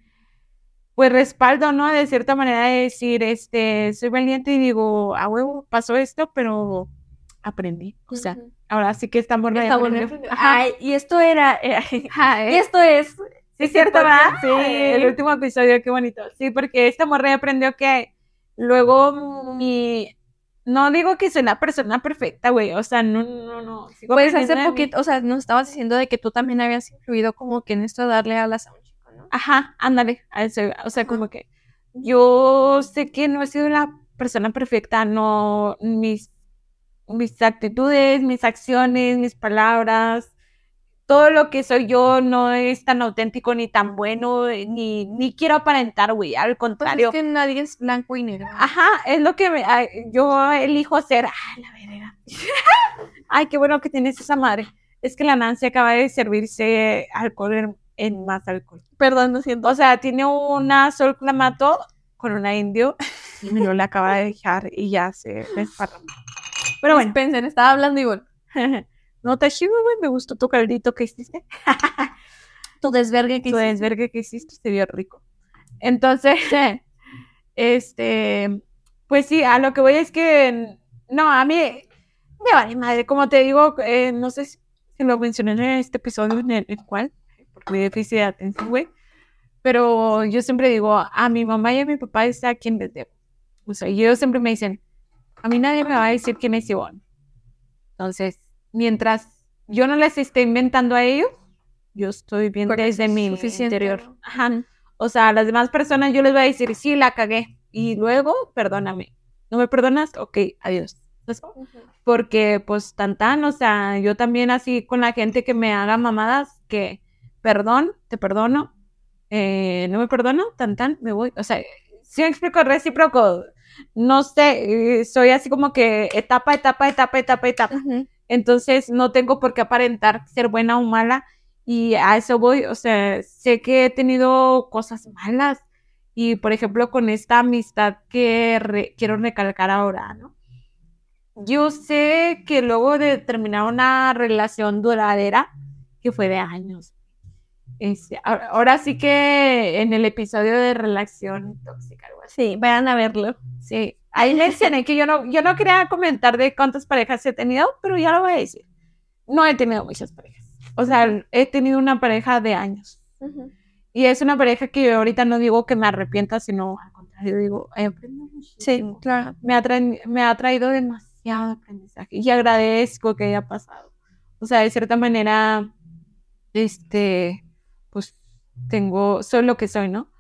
pues 0.95 1.11
respaldo, 1.11 1.73
¿no? 1.73 1.89
De 1.89 2.07
cierta 2.07 2.37
manera 2.37 2.69
de 2.69 2.83
decir, 2.83 3.25
este, 3.25 3.95
soy 3.95 4.11
valiente 4.11 4.53
y 4.55 4.59
digo, 4.59 5.17
a 5.17 5.27
huevo, 5.27 5.67
pasó 5.69 5.97
esto, 5.97 6.31
pero 6.33 6.89
aprendí. 7.43 7.97
O 8.07 8.15
sea. 8.15 8.39
Ahora 8.69 8.95
sí 8.95 9.09
que 9.09 9.19
estamos. 9.19 9.53
Ajá. 9.57 10.57
Ay, 10.57 10.73
y 10.81 10.93
esto 10.93 11.21
era. 11.21 11.59
eh, 11.63 11.77
Ajá, 12.11 12.45
y 12.51 12.55
¿eh? 12.55 12.59
esto 12.59 12.81
es. 12.81 13.17
Sí, 13.59 13.65
es 13.65 13.73
cierto, 13.73 13.99
¿verdad? 13.99 14.35
Sí, 14.43 14.49
el 14.49 15.07
último 15.07 15.33
episodio, 15.33 15.83
qué 15.83 15.91
bonito. 15.91 16.23
Sí, 16.37 16.51
porque 16.51 16.89
esta 16.89 17.07
morra 17.07 17.33
aprendió 17.33 17.75
que 17.75 18.15
luego 18.57 19.55
mi... 19.55 20.15
No 20.67 20.91
digo 20.91 21.17
que 21.17 21.31
soy 21.31 21.43
la 21.43 21.61
persona 21.61 22.03
perfecta, 22.03 22.51
güey, 22.51 22.73
o 22.73 22.83
sea, 22.83 23.03
no, 23.03 23.23
no, 23.23 23.63
no. 23.63 23.89
sigo 23.91 24.15
Pues 24.15 24.35
hace 24.35 24.57
poquito, 24.65 24.99
o 24.99 25.05
sea, 25.05 25.21
nos 25.21 25.39
estabas 25.39 25.69
diciendo 25.69 25.95
de 25.95 26.09
que 26.09 26.19
tú 26.19 26.33
también 26.33 26.61
habías 26.61 26.91
influido 26.91 27.33
como 27.35 27.63
que 27.63 27.75
en 27.75 27.85
esto 27.85 28.03
de 28.03 28.09
darle 28.09 28.37
alas 28.37 28.67
a 28.67 28.73
un 28.73 28.83
chico, 28.83 29.11
¿no? 29.17 29.29
Ajá, 29.31 29.77
ándale, 29.79 30.23
a 30.29 30.43
eso 30.43 30.63
iba. 30.63 30.77
O 30.85 30.91
sea, 30.91 31.07
como 31.07 31.31
que 31.31 31.47
yo 31.95 32.83
sé 32.83 33.13
que 33.13 33.29
no 33.29 33.43
he 33.43 33.47
sido 33.47 33.69
la 33.69 33.97
persona 34.17 34.51
perfecta, 34.51 35.05
no, 35.05 35.77
mis, 35.81 36.33
mis 37.09 37.41
actitudes, 37.43 38.21
mis 38.23 38.43
acciones, 38.45 39.19
mis 39.19 39.35
palabras, 39.35 40.33
todo 41.07 41.31
lo 41.31 41.51
que 41.51 41.63
soy 41.63 41.87
yo 41.87 42.21
no 42.21 42.53
es 42.53 42.85
tan 42.85 43.01
auténtico 43.01 43.55
ni 43.55 43.69
tan 43.69 43.95
bueno, 43.95 44.49
eh, 44.49 44.67
ni, 44.67 45.07
ni 45.07 45.37
quiero 45.37 45.55
aparentar, 45.55 46.13
güey, 46.15 46.35
al 46.35 46.57
Pues 46.57 46.59
contrario. 46.59 47.09
es 47.09 47.13
que 47.13 47.23
nadie 47.23 47.61
es 47.61 47.79
blanco 47.79 48.17
y 48.17 48.25
negro. 48.25 48.49
Ajá, 48.53 48.89
es 49.07 49.21
lo 49.21 49.37
que 49.37 49.49
me- 49.51 49.65
yo 50.13 50.51
elijo 50.53 51.01
ser. 51.03 51.27
Ay, 51.27 51.63
la 51.63 51.73
verga. 51.73 52.19
Ay, 53.29 53.47
qué 53.47 53.57
bueno 53.57 53.81
que 53.81 53.89
tienes 53.91 54.21
esa 54.21 54.35
madre. 54.35 54.67
Es 55.01 55.15
que 55.15 55.23
la 55.25 55.37
Nancy 55.37 55.67
acaba 55.67 55.93
de 55.93 56.09
servirse 56.09 57.07
alcohol 57.13 57.55
en, 57.55 57.77
en 57.97 58.25
más 58.25 58.47
alcohol. 58.49 58.83
Perdón, 58.97 59.33
lo 59.33 59.43
siento. 59.43 59.69
O 59.69 59.75
sea, 59.77 59.99
tiene 59.99 60.25
una 60.25 60.91
sol 60.91 61.17
clamato 61.17 61.79
con 62.17 62.33
una 62.33 62.57
indio 62.57 62.97
y 63.43 63.51
me 63.51 63.61
lo 63.61 63.75
le 63.75 63.83
acaba 63.85 64.17
de 64.17 64.25
dejar 64.25 64.71
y 64.73 64.91
ya 64.91 65.13
se 65.13 65.47
desparramó. 65.55 66.05
Pero 66.81 66.95
bueno, 66.95 67.07
Dispensen, 67.11 67.45
estaba 67.45 67.73
hablando 67.73 68.01
y 68.01 68.05
bueno. 68.05 68.25
no 69.23 69.39
te 69.39 69.51
chido, 69.51 69.73
güey, 69.83 69.97
me 70.01 70.09
gustó 70.09 70.37
tu 70.37 70.49
caldito 70.49 70.95
que 70.95 71.05
hiciste. 71.05 71.45
Tu 72.81 72.91
desvergue 72.91 73.41
que 73.43 73.51
Tu 73.51 73.57
hiciste. 73.57 73.67
desvergue 73.67 74.11
que 74.11 74.19
hiciste 74.19 74.55
se 74.55 74.71
vio 74.71 74.85
rico. 74.87 75.23
Entonces, 75.81 76.39
este, 77.57 78.63
pues 79.07 79.27
sí, 79.27 79.43
a 79.43 79.59
lo 79.59 79.73
que 79.73 79.81
voy 79.81 79.95
es 79.95 80.13
que, 80.13 80.79
no, 81.11 81.31
a 81.31 81.45
mí 81.45 81.55
me 81.55 82.53
vale 82.53 82.77
madre, 82.77 83.07
como 83.07 83.29
te 83.29 83.43
digo, 83.43 83.77
eh, 83.81 84.13
no 84.13 84.31
sé 84.31 84.45
si 84.45 84.59
lo 84.99 85.19
mencioné 85.19 85.53
en 85.53 85.61
este 85.61 85.99
episodio 85.99 86.39
en 86.39 86.51
el, 86.51 86.67
cual, 86.87 87.13
por 87.53 87.71
mi 87.73 87.81
déficit 87.81 88.19
de 88.19 88.23
atención, 88.25 88.69
güey, 88.69 88.89
pero 89.63 90.25
yo 90.25 90.43
siempre 90.43 90.69
digo, 90.69 90.95
a 90.97 91.29
mi 91.29 91.45
mamá 91.45 91.73
y 91.73 91.81
a 91.81 91.87
mi 91.87 91.97
papá 91.97 92.27
es 92.27 92.45
a 92.45 92.55
quien 92.55 92.79
les 92.79 92.93
debo. 92.93 93.11
O 93.67 93.75
sea, 93.75 93.89
ellos 93.89 94.19
siempre 94.19 94.39
me 94.39 94.51
dicen, 94.51 94.81
a 95.43 95.49
mí 95.49 95.59
nadie 95.59 95.85
me 95.85 95.91
va 95.91 96.07
a 96.07 96.11
decir 96.11 96.37
quién 96.37 96.55
es 96.55 96.69
Ivonne. 96.69 97.01
Entonces, 97.93 98.41
mientras 98.73 99.45
yo 99.69 99.87
no 99.87 99.97
les 99.97 100.19
esté 100.19 100.43
inventando 100.43 100.95
a 100.95 101.03
ellos, 101.03 101.29
yo 101.95 102.11
estoy 102.11 102.51
bien 102.51 102.69
Porque 102.69 102.85
desde 102.85 103.07
es 103.07 103.11
mi 103.11 103.27
interior. 103.27 104.17
Ajá. 104.23 104.65
O 104.99 105.09
sea, 105.09 105.29
a 105.29 105.33
las 105.33 105.47
demás 105.47 105.71
personas 105.71 106.13
yo 106.13 106.23
les 106.23 106.33
voy 106.33 106.43
a 106.43 106.45
decir, 106.45 106.75
sí, 106.75 106.95
la 106.97 107.13
cagué. 107.13 107.59
Y 107.71 107.97
luego, 107.97 108.35
perdóname. 108.55 109.15
¿No 109.51 109.59
me 109.59 109.69
perdonas? 109.69 110.17
Ok, 110.17 110.39
adiós. 110.61 110.97
¿Sabes 111.21 111.41
cómo? 111.41 111.67
Porque, 112.05 112.63
pues, 112.65 112.95
tan 112.95 113.17
tan, 113.17 113.45
o 113.45 113.53
sea, 113.53 113.99
yo 113.99 114.15
también 114.15 114.51
así 114.51 114.87
con 114.87 115.01
la 115.01 115.13
gente 115.13 115.45
que 115.45 115.55
me 115.55 115.73
haga 115.73 115.97
mamadas, 115.97 116.61
que, 116.69 117.03
perdón, 117.41 117.93
te 118.09 118.17
perdono, 118.17 118.75
eh, 119.31 119.89
no 119.91 119.99
me 119.99 120.09
perdono, 120.09 120.45
tan 120.57 120.77
tan, 120.77 120.99
me 121.01 121.13
voy. 121.13 121.33
O 121.37 121.43
sea, 121.43 121.63
si 122.03 122.23
me 122.23 122.29
explico 122.29 122.63
recíproco, 122.63 123.45
no 123.95 124.23
sé, 124.23 125.01
eh, 125.01 125.05
soy 125.05 125.31
así 125.31 125.49
como 125.51 125.73
que 125.73 126.09
etapa, 126.15 126.55
etapa, 126.55 126.89
etapa, 126.89 127.19
etapa, 127.19 127.49
etapa. 127.49 127.75
Ujú. 127.77 128.09
Entonces 128.29 128.91
no 128.91 129.13
tengo 129.13 129.39
por 129.41 129.55
qué 129.55 129.61
aparentar 129.63 130.27
ser 130.29 130.49
buena 130.49 130.79
o 130.79 130.83
mala 130.83 131.25
y 131.65 131.95
a 131.95 132.17
eso 132.17 132.39
voy, 132.39 132.65
o 132.65 132.75
sea, 132.75 133.23
sé 133.23 133.61
que 133.61 133.87
he 133.87 133.91
tenido 133.91 134.69
cosas 134.71 135.09
malas 135.09 135.61
y 136.15 136.37
por 136.37 136.53
ejemplo 136.53 136.91
con 136.91 137.09
esta 137.09 137.41
amistad 137.41 137.99
que 138.09 138.59
re- 138.61 138.95
quiero 138.97 139.17
recalcar 139.17 139.71
ahora, 139.71 140.15
¿no? 140.15 140.35
Yo 141.35 141.71
sé 141.71 142.45
que 142.47 142.63
luego 142.63 142.99
de 142.99 143.19
terminar 143.19 143.65
una 143.65 144.13
relación 144.15 144.81
duradera, 144.81 145.51
que 146.01 146.13
fue 146.13 146.29
de 146.29 146.39
años, 146.39 146.95
este, 147.79 148.21
ahora 148.25 148.79
sí 148.79 148.97
que 148.99 149.81
en 149.83 149.93
el 149.93 150.05
episodio 150.05 150.59
de 150.59 150.75
relación 150.75 151.61
tóxica, 151.65 152.07
algo 152.07 152.23
así. 152.25 152.35
Sí, 152.53 152.57
vayan 152.57 152.89
a 152.89 152.95
verlo. 152.95 153.37
Sí, 153.61 153.97
ahí 154.11 154.35
mencioné 154.35 154.85
que 154.85 154.97
yo 154.97 155.07
no, 155.07 155.25
yo 155.31 155.43
no 155.43 155.57
quería 155.57 155.87
comentar 155.89 156.37
de 156.39 156.55
cuántas 156.55 156.87
parejas 156.87 157.25
he 157.27 157.33
tenido, 157.33 157.67
pero 157.83 157.97
ya 157.99 158.13
lo 158.13 158.21
voy 158.23 158.33
a 158.33 158.37
decir. 158.37 158.65
No 159.27 159.45
he 159.45 159.55
tenido 159.55 159.85
muchas 159.85 160.13
parejas. 160.13 160.45
O 160.77 160.85
sea, 160.85 161.25
he 161.33 161.47
tenido 161.47 161.79
una 161.79 162.01
pareja 162.01 162.41
de 162.41 162.55
años. 162.55 163.01
Y 163.93 164.05
es 164.07 164.21
una 164.23 164.37
pareja 164.37 164.69
que 164.69 164.85
yo 164.85 164.97
ahorita 164.97 165.25
no 165.25 165.39
digo 165.39 165.65
que 165.67 165.75
me 165.75 165.87
arrepienta, 165.87 166.39
sino 166.39 166.77
al 166.85 166.93
contrario, 166.93 167.39
digo, 167.39 167.71
he 167.77 167.87
aprendido 167.87 168.29
Sí, 168.59 168.83
muchísimo. 168.83 169.01
claro. 169.01 169.35
Me 169.43 169.55
ha, 169.55 169.63
me 170.07 170.23
ha 170.23 170.35
traído 170.37 170.69
demasiado 170.69 171.53
aprendizaje 171.53 172.09
y 172.17 172.29
agradezco 172.31 173.17
que 173.17 173.25
haya 173.25 173.49
pasado. 173.49 173.93
O 174.39 174.45
sea, 174.47 174.61
de 174.61 174.71
cierta 174.71 174.97
manera, 174.97 175.73
este, 176.53 177.43
tengo, 178.69 179.23
soy 179.23 179.43
lo 179.43 179.57
que 179.57 179.69
soy, 179.69 179.89
¿no? 179.89 180.11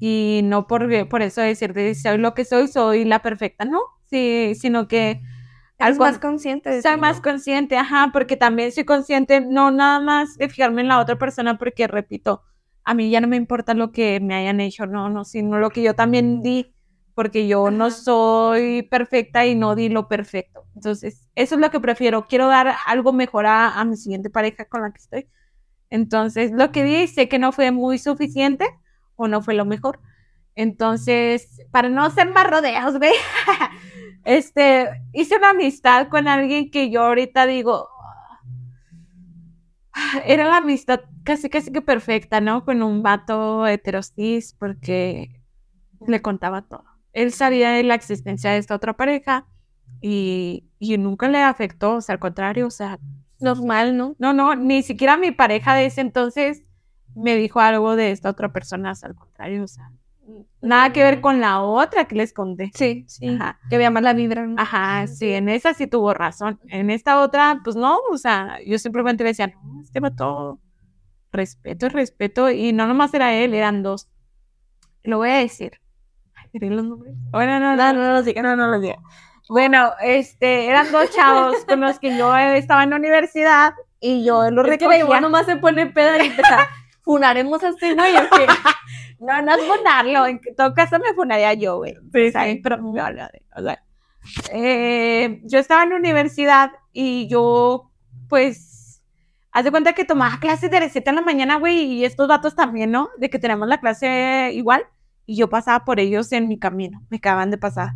Y 0.00 0.40
no 0.44 0.66
por, 0.66 1.08
por 1.08 1.22
eso 1.22 1.40
decir 1.40 1.72
de 1.72 1.94
soy 1.94 2.18
lo 2.18 2.34
que 2.34 2.44
soy, 2.44 2.68
soy 2.68 3.04
la 3.04 3.22
perfecta, 3.22 3.64
¿no? 3.64 3.80
Sí, 4.04 4.54
sino 4.54 4.86
que 4.86 5.20
algo 5.78 6.04
más 6.04 6.18
consciente 6.18 6.70
de 6.70 6.82
soy 6.82 6.96
más 6.98 7.16
¿no? 7.16 7.22
consciente, 7.22 7.76
ajá, 7.76 8.10
porque 8.12 8.36
también 8.36 8.72
soy 8.72 8.84
consciente, 8.84 9.40
no 9.40 9.70
nada 9.70 10.00
más 10.00 10.36
de 10.36 10.48
fijarme 10.48 10.82
en 10.82 10.88
la 10.88 11.00
otra 11.00 11.18
persona, 11.18 11.58
porque 11.58 11.86
repito, 11.86 12.42
a 12.84 12.94
mí 12.94 13.10
ya 13.10 13.20
no 13.20 13.28
me 13.28 13.36
importa 13.36 13.74
lo 13.74 13.92
que 13.92 14.20
me 14.20 14.34
hayan 14.34 14.60
hecho, 14.60 14.86
no, 14.86 15.08
no, 15.08 15.24
sino 15.24 15.58
lo 15.58 15.70
que 15.70 15.82
yo 15.82 15.94
también 15.94 16.42
di, 16.42 16.74
porque 17.14 17.46
yo 17.46 17.70
no 17.70 17.86
Ajá. 17.86 17.90
soy 17.90 18.82
perfecta 18.82 19.46
y 19.46 19.54
no 19.54 19.74
di 19.74 19.88
lo 19.88 20.08
perfecto. 20.08 20.66
Entonces, 20.74 21.28
eso 21.34 21.54
es 21.54 21.60
lo 21.60 21.70
que 21.70 21.80
prefiero. 21.80 22.26
Quiero 22.26 22.48
dar 22.48 22.74
algo 22.86 23.12
mejor 23.12 23.46
a, 23.46 23.80
a 23.80 23.84
mi 23.84 23.96
siguiente 23.96 24.30
pareja 24.30 24.64
con 24.66 24.82
la 24.82 24.92
que 24.92 24.98
estoy. 24.98 25.28
Entonces, 25.94 26.50
lo 26.50 26.72
que 26.72 26.82
di, 26.82 27.06
sé 27.06 27.28
que 27.28 27.38
no 27.38 27.52
fue 27.52 27.70
muy 27.70 27.98
suficiente 27.98 28.66
o 29.14 29.28
no 29.28 29.42
fue 29.42 29.54
lo 29.54 29.64
mejor. 29.64 30.00
Entonces, 30.56 31.62
para 31.70 31.88
no 31.88 32.02
hacer 32.02 32.32
más 32.32 32.50
rodeos, 32.50 32.98
güey, 32.98 33.12
este, 34.24 34.88
hice 35.12 35.36
una 35.36 35.50
amistad 35.50 36.08
con 36.08 36.26
alguien 36.26 36.72
que 36.72 36.90
yo 36.90 37.02
ahorita 37.02 37.46
digo, 37.46 37.88
era 40.26 40.46
la 40.48 40.56
amistad 40.56 41.02
casi 41.22 41.48
casi 41.48 41.70
que 41.70 41.80
perfecta, 41.80 42.40
¿no? 42.40 42.64
Con 42.64 42.82
un 42.82 43.04
vato 43.04 43.64
heterosis 43.64 44.52
porque 44.58 45.40
le 46.08 46.20
contaba 46.20 46.62
todo. 46.62 46.86
Él 47.12 47.30
sabía 47.30 47.70
de 47.70 47.84
la 47.84 47.94
existencia 47.94 48.50
de 48.50 48.58
esta 48.58 48.74
otra 48.74 48.96
pareja 48.96 49.46
y, 50.00 50.64
y 50.80 50.98
nunca 50.98 51.28
le 51.28 51.40
afectó, 51.40 51.94
o 51.94 52.00
sea, 52.00 52.14
al 52.14 52.18
contrario, 52.18 52.66
o 52.66 52.70
sea, 52.70 52.98
Normal, 53.40 53.96
¿no? 53.96 54.14
no, 54.18 54.32
no, 54.32 54.54
ni 54.54 54.82
siquiera 54.82 55.16
mi 55.16 55.30
pareja 55.30 55.74
de 55.74 55.86
ese 55.86 56.00
entonces 56.00 56.62
me 57.14 57.36
dijo 57.36 57.60
algo 57.60 57.96
de 57.96 58.10
esta 58.10 58.30
otra 58.30 58.52
persona, 58.52 58.92
al 59.02 59.14
contrario, 59.14 59.64
o 59.64 59.68
sea, 59.68 59.90
nada 60.60 60.92
que 60.92 61.02
ver 61.02 61.20
con 61.20 61.40
la 61.40 61.62
otra 61.62 62.06
que 62.06 62.16
les 62.16 62.32
conté. 62.32 62.70
Sí, 62.74 63.04
sí. 63.06 63.28
Ajá. 63.28 63.58
Que 63.68 63.76
había 63.76 63.90
mala 63.90 64.12
vibra, 64.14 64.46
¿no? 64.46 64.60
Ajá, 64.60 65.06
sí, 65.06 65.32
en 65.32 65.48
esa 65.48 65.74
sí 65.74 65.86
tuvo 65.86 66.14
razón. 66.14 66.60
En 66.68 66.90
esta 66.90 67.20
otra, 67.20 67.60
pues 67.62 67.76
no, 67.76 67.98
o 68.10 68.18
sea, 68.18 68.58
yo 68.66 68.78
simplemente 68.78 69.24
le 69.24 69.30
decía, 69.30 69.48
no, 69.48 69.80
este 69.82 70.00
vato, 70.00 70.60
respeto, 71.32 71.88
respeto, 71.88 72.50
y 72.50 72.72
no 72.72 72.86
nomás 72.86 73.12
era 73.14 73.34
él, 73.34 73.54
eran 73.54 73.82
dos. 73.82 74.08
Lo 75.02 75.18
voy 75.18 75.30
a 75.30 75.36
decir. 75.36 75.80
Ay, 76.34 76.70
los 76.70 76.84
nombres. 76.84 77.14
Bueno, 77.30 77.60
no, 77.60 77.76
no, 77.76 77.92
no, 77.92 78.02
no 78.02 78.12
los 78.12 78.24
diga, 78.24 78.42
no, 78.42 78.56
no 78.56 78.68
los 78.68 78.80
diga. 78.80 78.98
Bueno, 79.48 79.92
este, 80.02 80.66
eran 80.68 80.90
dos 80.90 81.10
chavos 81.10 81.64
con 81.66 81.80
los 81.80 81.98
que 81.98 82.16
yo 82.16 82.34
estaba 82.36 82.82
en 82.84 82.90
la 82.90 82.96
universidad 82.96 83.74
y 84.00 84.24
yo 84.24 84.50
los 84.50 84.64
Es 84.66 84.72
que 84.78 84.84
recogía. 84.84 84.98
igual 85.00 85.22
nomás 85.22 85.46
se 85.46 85.56
pone 85.56 85.86
peda 85.86 86.22
y 86.22 86.28
empieza, 86.28 86.66
funaremos 87.02 87.62
a 87.62 87.68
este 87.68 87.94
güey, 87.94 88.16
¿o 88.16 88.20
qué? 88.36 88.46
No, 89.20 89.40
no 89.42 89.54
es 89.54 89.62
funarlo, 89.64 90.26
en 90.26 90.40
todo 90.56 90.74
caso 90.74 90.98
me 90.98 91.14
funaría 91.14 91.54
yo, 91.54 91.76
güey. 91.78 91.94
Sí, 92.12 92.26
O 92.28 92.30
sea, 92.32 92.42
pero 92.62 92.82
me 92.82 93.00
habla 93.00 93.30
de- 93.32 93.42
o 93.56 93.62
sea, 93.62 93.82
eh, 94.52 95.40
yo 95.44 95.58
estaba 95.58 95.82
en 95.84 95.90
la 95.90 95.96
universidad 95.96 96.72
y 96.92 97.26
yo, 97.28 97.90
pues, 98.28 98.70
Haz 99.56 99.62
de 99.62 99.70
cuenta 99.70 99.92
que 99.92 100.04
tomaba 100.04 100.40
clases 100.40 100.68
de 100.68 100.80
receta 100.80 101.10
en 101.10 101.14
la 101.16 101.22
mañana, 101.22 101.58
güey, 101.60 101.76
y 101.84 102.04
estos 102.04 102.26
vatos 102.26 102.56
también, 102.56 102.90
¿no? 102.90 103.10
De 103.18 103.30
que 103.30 103.38
tenemos 103.38 103.68
la 103.68 103.78
clase 103.78 104.50
igual, 104.52 104.84
y 105.26 105.36
yo 105.36 105.48
pasaba 105.48 105.84
por 105.84 106.00
ellos 106.00 106.32
en 106.32 106.48
mi 106.48 106.58
camino, 106.58 107.00
me 107.08 107.18
acaban 107.18 107.52
de 107.52 107.56
pasar. 107.58 107.90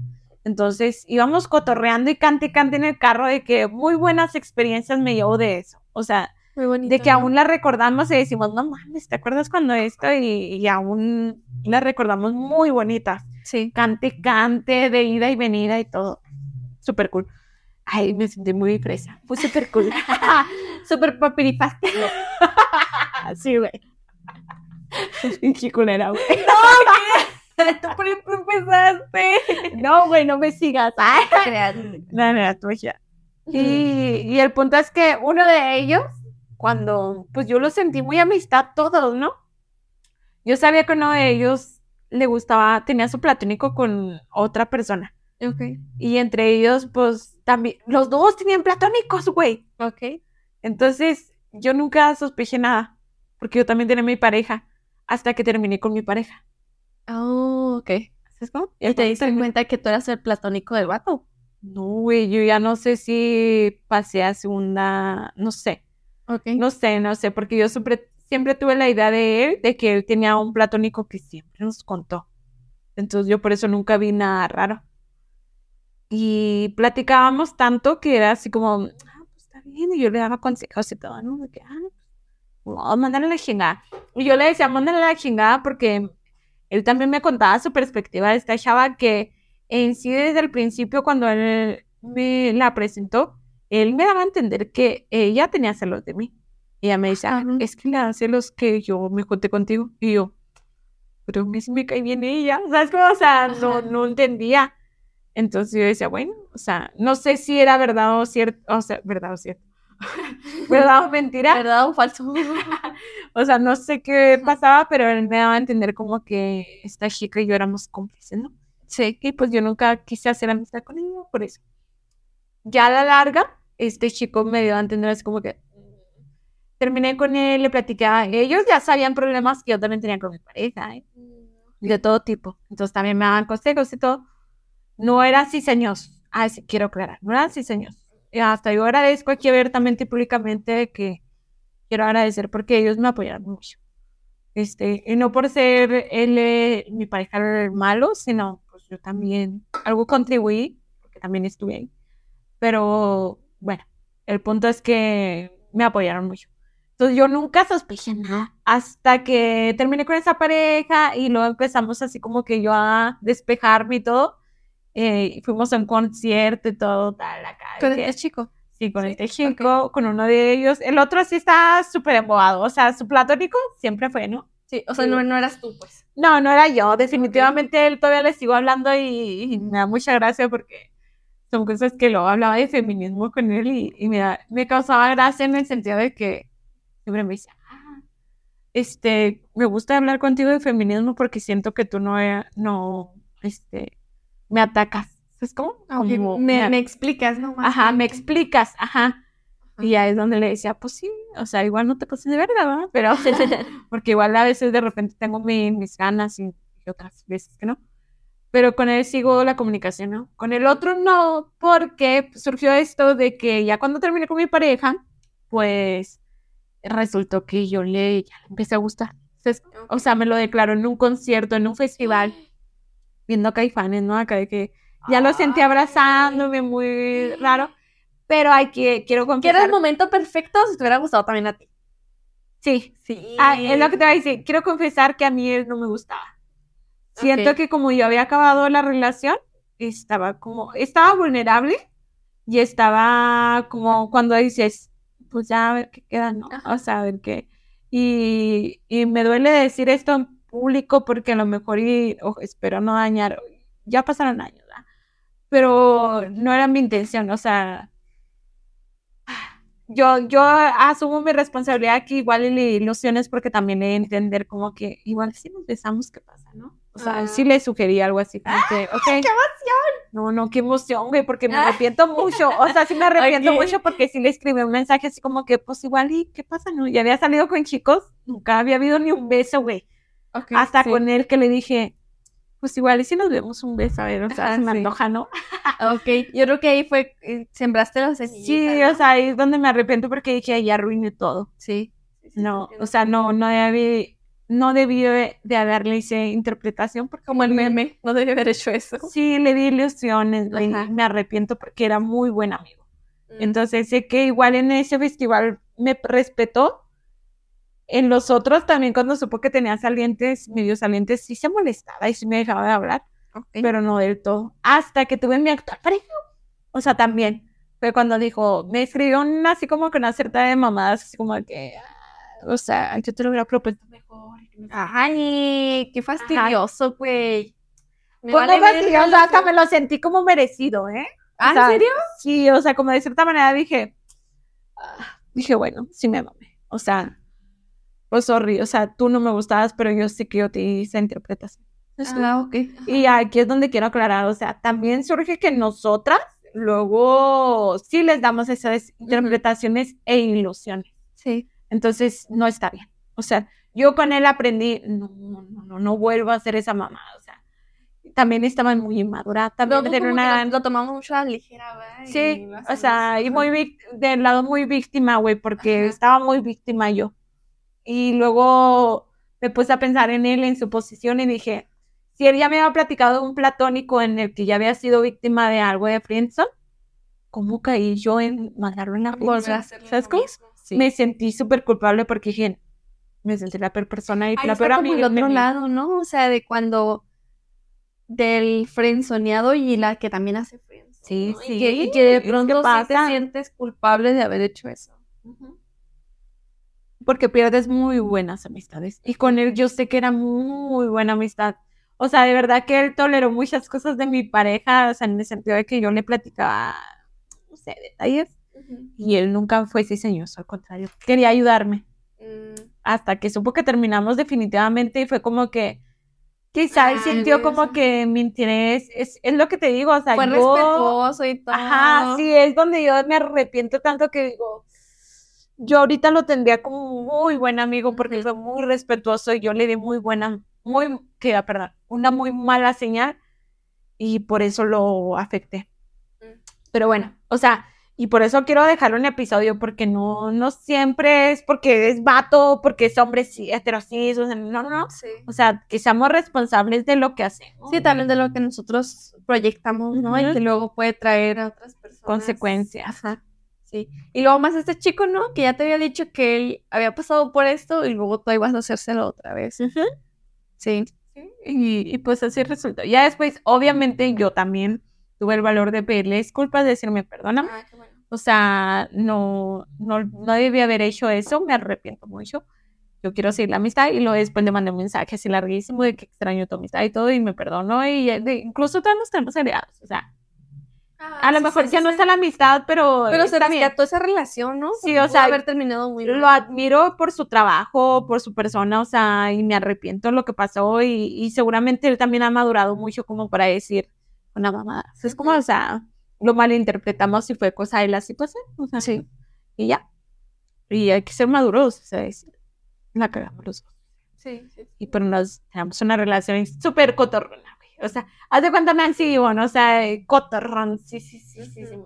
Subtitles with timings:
[0.48, 4.98] Entonces íbamos cotorreando y cante y cante en el carro de que muy buenas experiencias
[4.98, 5.78] me llevo de eso.
[5.92, 6.88] O sea, Muy bonito.
[6.90, 7.16] de que ¿no?
[7.18, 10.10] aún la recordamos y decimos, no mames, ¿te acuerdas cuando esto?
[10.10, 13.24] Y, y aún la recordamos muy bonitas.
[13.44, 13.70] Sí.
[13.74, 16.22] Cante, cante, de ida y venida y todo.
[16.80, 17.26] Súper cool.
[17.84, 19.20] Ay, me sentí muy fresa.
[19.26, 19.90] Fue súper cool.
[20.88, 21.88] súper papiripaste.
[23.36, 23.70] sí, güey.
[25.42, 26.22] Pinche culera, güey.
[27.82, 29.74] Tú por empezaste.
[29.76, 30.94] No, güey, no me sigas.
[32.12, 33.00] No, no, tú ya.
[33.46, 36.04] Y, y el punto es que uno de ellos,
[36.56, 39.32] cuando, pues yo lo sentí muy amistad todos, ¿no?
[40.44, 41.80] Yo sabía que uno de ellos
[42.10, 45.14] le gustaba, tenía su platónico con otra persona.
[45.40, 45.60] Ok.
[45.98, 49.66] Y entre ellos, pues también, los dos tenían platónicos, güey.
[49.78, 50.20] Ok.
[50.62, 52.96] Entonces, yo nunca sospeché nada,
[53.38, 54.66] porque yo también tenía mi pareja,
[55.06, 56.44] hasta que terminé con mi pareja.
[57.08, 57.90] Oh, ok.
[58.34, 58.70] ¿Sabes cómo?
[58.78, 61.26] ¿Y te diste cuenta que tú eras el platónico del vato?
[61.60, 65.84] No, güey, yo ya no sé si pasé a segunda, no sé.
[66.26, 66.42] Ok.
[66.56, 69.94] No sé, no sé, porque yo siempre, siempre tuve la idea de él, de que
[69.94, 72.28] él tenía un platónico que siempre nos contó.
[72.94, 74.82] Entonces yo por eso nunca vi nada raro.
[76.10, 80.40] Y platicábamos tanto que era así como, ah, pues está bien, y yo le daba
[80.40, 81.38] consejos y todo, ¿no?
[81.38, 81.88] De que, ah,
[82.62, 83.82] pues, no, la chingada.
[84.14, 86.10] Y yo le decía, mándale la chingada porque
[86.70, 89.32] él también me contaba su perspectiva de esta chava que
[89.68, 93.38] en sí desde el principio cuando él me la presentó,
[93.70, 96.34] él me daba a entender que ella tenía celos de mí.
[96.80, 99.90] Y ella me dice, ah, es que le da celos que yo me junté contigo.
[100.00, 100.32] Y yo,
[101.24, 102.60] pero a mí sí me cae bien ella.
[102.70, 103.04] ¿Sabes cómo?
[103.12, 104.74] O sea, no, no entendía.
[105.34, 109.00] Entonces yo decía, bueno, o sea, no sé si era verdad o cierto, o sea,
[109.04, 109.62] verdad o cierto.
[110.68, 111.54] verdad o mentira.
[111.54, 112.32] ¿Verdad o falso?
[113.34, 117.08] O sea, no sé qué pasaba, pero él me daba a entender como que esta
[117.08, 118.52] chica y yo éramos cómplices, ¿no?
[118.88, 119.18] sí.
[119.20, 121.60] Y pues yo nunca quise hacer amistad con ella por eso.
[122.64, 125.60] Ya a la larga, este chico me dio a entender así como que
[126.78, 128.26] terminé con él, le platicaba.
[128.26, 131.04] Ellos ya sabían problemas que yo también tenía con mi pareja, ¿eh?
[131.80, 132.58] de todo tipo.
[132.70, 134.26] Entonces también me daban consejos y todo.
[134.96, 136.20] No eran ciseños.
[136.30, 137.18] Ah, sí, quiero aclarar.
[137.20, 138.07] No eran ciseños.
[138.30, 141.22] Y hasta yo agradezco aquí abiertamente y públicamente que
[141.88, 143.78] quiero agradecer porque ellos me apoyaron mucho.
[144.54, 147.38] Este, y no por ser él, eh, mi pareja
[147.72, 151.90] malo, sino pues yo también algo contribuí, porque también estuve ahí.
[152.58, 153.84] Pero bueno,
[154.26, 156.48] el punto es que me apoyaron mucho.
[156.92, 162.18] Entonces yo nunca sospeché nada hasta que terminé con esa pareja y luego empezamos así
[162.18, 164.37] como que yo a despejarme y todo.
[165.00, 167.64] Eh, fuimos a un concierto y todo, tal, acá.
[167.80, 168.50] Con el chico.
[168.78, 170.80] Sí, con Sí, este chico, con uno de ellos.
[170.80, 172.60] El otro sí está súper embobado.
[172.62, 174.48] O sea, su platónico siempre fue, ¿no?
[174.66, 176.04] Sí, o sea, no, no eras tú, pues.
[176.14, 176.96] No, no era yo.
[176.96, 180.90] Definitivamente él todavía le sigo hablando y, y me da mucha gracia porque
[181.50, 185.08] son cosas que luego hablaba de feminismo con él y, y me, da- me causaba
[185.10, 186.48] gracia en el sentido de que
[187.04, 188.00] siempre me decía, "Ah,
[188.74, 193.97] este, me gusta hablar contigo de feminismo porque siento que tú no, eh, no, este,
[194.48, 195.08] me atacas.
[195.34, 195.74] ¿Sabes cómo?
[195.86, 197.54] Como me, me explicas, ¿no?
[197.54, 199.24] Más Ajá, me explicas, ajá.
[199.80, 202.36] Y ya es donde le decía, pues sí, o sea, igual no te pases de
[202.36, 202.88] verga, ¿verdad?
[202.92, 203.10] Pero,
[203.90, 206.46] porque igual a veces de repente tengo mi- mis ganas y,
[206.84, 207.78] y otras veces que no.
[208.50, 210.30] Pero con él sigo la comunicación, ¿no?
[210.36, 214.96] Con el otro no, porque surgió esto de que ya cuando terminé con mi pareja,
[215.48, 216.20] pues
[216.82, 219.14] resultó que yo le, ya le empecé a gustar.
[219.38, 222.34] Entonces, o sea, me lo declaró en un concierto, en un festival,
[223.28, 224.16] viendo Caifanes, ¿no?
[224.18, 224.72] Acá de que
[225.08, 227.70] ya lo sentí abrazándome, muy raro.
[228.26, 229.64] Pero hay que, quiero Que era confesar.
[229.66, 231.68] el momento perfecto si te hubiera gustado también a ti.
[232.60, 233.36] Sí, Sí.
[233.38, 234.44] ah, es lo que te voy a decir.
[234.44, 236.20] Quiero confesar que a mí él no me gustaba.
[237.14, 237.56] Siento Ok.
[237.56, 239.36] que como yo había acabado la relación,
[239.78, 241.76] estaba como, estaba vulnerable
[242.46, 244.90] y estaba como cuando dices,
[245.30, 246.48] pues ya a ver qué queda, ¿no?
[246.52, 246.74] Ajá.
[246.74, 247.48] O sea, a ver qué.
[247.90, 252.94] Y, y me duele decir esto público porque a lo mejor, y, o espero no
[252.94, 253.40] dañar,
[253.84, 254.84] ya pasaron años, ¿verdad?
[255.48, 257.90] Pero no era mi intención, o sea,
[259.90, 264.46] yo, yo asumo mi responsabilidad aquí, igual y le ilusiones porque también he de entender
[264.46, 266.78] como que igual si nos besamos, ¿qué pasa, no?
[266.92, 267.26] O sea, Ah.
[267.26, 269.02] sí le sugerí algo así como que, ok.
[269.04, 269.88] ¡Qué emoción!
[270.12, 271.68] No, no, qué emoción, güey, porque me Ah.
[271.68, 272.50] arrepiento mucho.
[272.58, 273.60] O sea, sí me arrepiento Ok.
[273.62, 276.70] mucho porque sí le escribí un mensaje así como que, pues igual, ¿y qué pasa,
[276.72, 276.86] no?
[276.86, 279.86] Ya había salido con chicos, nunca había habido ni un beso, güey.
[280.38, 280.90] Ok, Hasta sí.
[280.90, 281.94] con él que le dije,
[282.60, 284.72] pues igual y si nos vemos un beso, a ver, o sea, Ajá, se me
[284.72, 284.78] sí.
[284.78, 285.28] antoja, ¿no?
[285.94, 288.46] Ok, yo creo que ahí fue, eh, sembraste los semillitas.
[288.46, 291.50] Sí, o sea, ahí es donde me arrepiento porque dije, "Ay, ya arruiné todo.
[291.56, 291.92] Sí.
[292.34, 294.16] No, o sea, no, no debí,
[294.48, 298.98] no debí de, haberle esa interpretación porque Como el meme, no debí haber hecho eso.
[299.08, 302.84] sí le di ilusiones, me arrepiento porque era muy buen amigo.
[303.30, 303.42] Mm.
[303.42, 306.82] Entonces sé que igual en ese festival me respetó.
[307.90, 312.14] En los otros también cuando supo que tenía salientes, medio salientes, sí se molestaba y
[312.14, 313.02] sí me dejaba de hablar,
[313.50, 314.54] pero no del todo.
[314.62, 316.04] Hasta que tuve mi actual pareja.
[316.70, 317.50] O sea, también
[317.80, 321.34] fue cuando dijo, me escribió una, así como con una cierta de mamadas, así como
[321.46, 324.38] que, ah, o sea, yo te lo hubiera propuesto mejor.
[324.42, 327.54] y que Ay, qué fastidioso, güey.
[328.20, 331.06] Pues vale fastidioso, hasta me lo sentí como merecido, ¿eh?
[331.38, 331.88] ¿Ah, o sea, en serio?
[332.18, 333.94] Sí, o sea, como de cierta manera dije,
[334.76, 336.58] ah, dije, bueno, sí me mamé.
[336.68, 337.17] O sea,
[338.08, 340.98] pues sorry, o sea, tú no me gustabas, pero yo sí que yo te hice
[340.98, 341.64] interpretación.
[341.98, 342.54] Ah, ok.
[342.86, 346.20] Y aquí es donde quiero aclarar, o sea, también surge que nosotras
[346.54, 350.92] luego sí les damos esas interpretaciones e ilusiones.
[351.14, 351.48] Sí.
[351.70, 352.88] Entonces, no está bien.
[353.14, 357.00] O sea, yo con él aprendí, no, no, no, no vuelvo a hacer esa mamá.
[357.18, 357.42] O sea,
[358.14, 359.50] también estaba muy inmadura.
[359.50, 360.44] También una...
[360.44, 362.04] lo, lo tomamos mucho a la ligera, ¿verdad?
[362.04, 365.88] Y Sí, o sea, y muy del lado muy víctima, güey, porque Ajá.
[365.88, 367.12] estaba muy víctima yo.
[367.90, 369.08] Y luego
[369.40, 371.68] me puse a pensar en él, en su posición, y dije,
[372.12, 375.00] si él ya me había platicado de un platónico en el que ya había sido
[375.00, 376.48] víctima de algo de friendzone,
[377.30, 379.54] ¿cómo caí yo en mandarlo en la Volver a friendzone?
[379.54, 380.22] hacerle ¿Sabes cómo?
[380.54, 380.76] sí.
[380.76, 382.58] Me sentí súper culpable porque dije,
[383.22, 385.24] me sentí la peor persona y Ahí la peor como el amiga.
[385.24, 385.96] otro lado, ¿no?
[385.98, 387.04] O sea, de cuando
[388.06, 390.98] del frenzoneado y la que también hace friendzone.
[391.06, 391.40] Sí, ¿no?
[391.40, 394.92] sí, Y que, y que de pronto sí te sientes culpable de haber hecho eso.
[397.08, 399.00] Porque pierdes muy buenas amistades.
[399.02, 401.54] Y con él yo sé que era muy buena amistad.
[401.96, 405.18] O sea, de verdad que él toleró muchas cosas de mi pareja, o sea, en
[405.18, 406.74] el sentido de que yo le platicaba,
[407.50, 408.28] no sé, detalles.
[408.98, 411.86] Y él nunca fue ciseñoso, al contrario, quería ayudarme.
[412.20, 415.80] Mm, Hasta que supo que terminamos definitivamente y fue como que,
[416.52, 420.14] quizá él sintió como que mi interés, es, es lo que te digo, o sea,
[420.14, 421.54] Fue yo- respetuoso y todo.
[421.54, 424.66] Ajá, sí, es donde yo me arrepiento tanto que digo,
[425.58, 429.52] yo ahorita lo tendría como un muy buen amigo porque fue muy respetuoso y yo
[429.52, 433.18] le di muy buena, muy, que, ah, perdón, una muy mala señal
[433.98, 435.68] y por eso lo afecté.
[436.20, 436.40] Mm.
[436.70, 437.66] Pero bueno, o sea,
[437.96, 442.60] y por eso quiero dejarlo en episodio porque no, no siempre es porque es vato,
[442.62, 444.88] porque es hombre sí, heterosis, o sea, no, no, no.
[444.88, 445.08] Sí.
[445.26, 447.70] O sea, que seamos responsables de lo que hacemos.
[447.72, 450.16] Sí, también de lo que nosotros proyectamos, ¿no?
[450.16, 450.34] Y Ujú.
[450.34, 452.06] que luego puede traer a otras personas.
[452.06, 453.04] Consecuencias.
[453.04, 453.24] Ajá.
[453.70, 453.88] Sí.
[454.14, 455.34] Y luego más este chico, ¿no?
[455.34, 458.54] Que ya te había dicho que él había pasado por esto y luego tú ibas
[458.54, 459.58] a hacérselo otra vez.
[460.56, 460.84] Sí.
[461.44, 462.82] Y, y pues así resultó.
[462.84, 464.82] Ya después, obviamente, yo también
[465.18, 467.48] tuve el valor de pedirle disculpas, decirme perdóname.
[467.52, 467.92] Ah, qué bueno.
[468.08, 472.44] O sea, no, no, no debí haber hecho eso, me arrepiento mucho.
[473.02, 475.94] Yo quiero seguir la amistad y luego después le mandé un mensaje así larguísimo de
[475.94, 479.36] que extraño tu amistad y todo y me perdonó y de- incluso todavía nos tenemos
[479.36, 479.78] aliados.
[479.82, 480.12] O sea,
[480.98, 483.50] a lo mejor ya no está la amistad, pero, Pero se bien.
[483.52, 484.70] rescató esa relación, ¿no?
[484.82, 486.42] Sí, o pudo sea, haber terminado muy Lo mal.
[486.42, 490.32] admiro por su trabajo, por su persona, o sea, y me arrepiento de lo que
[490.32, 493.90] pasó y, y seguramente él también ha madurado mucho como para decir
[494.34, 494.92] una mamada.
[495.02, 495.84] Es como, o sea,
[496.20, 499.06] lo malinterpretamos y fue cosa de la situación, o sea, Sí.
[499.56, 499.88] y ya.
[500.68, 502.32] Y hay que ser maduros, o sea, decir,
[502.94, 503.74] la cagamos los dos.
[504.16, 504.68] Sí, sí.
[504.78, 507.56] Y pero nos tenemos una relación súper cotorrona.
[507.80, 511.66] O sea, haz de cuenta Nancy Ivonne, o sea, eh, cotorrón, sí, sí, sí, sí,
[511.66, 511.76] sí.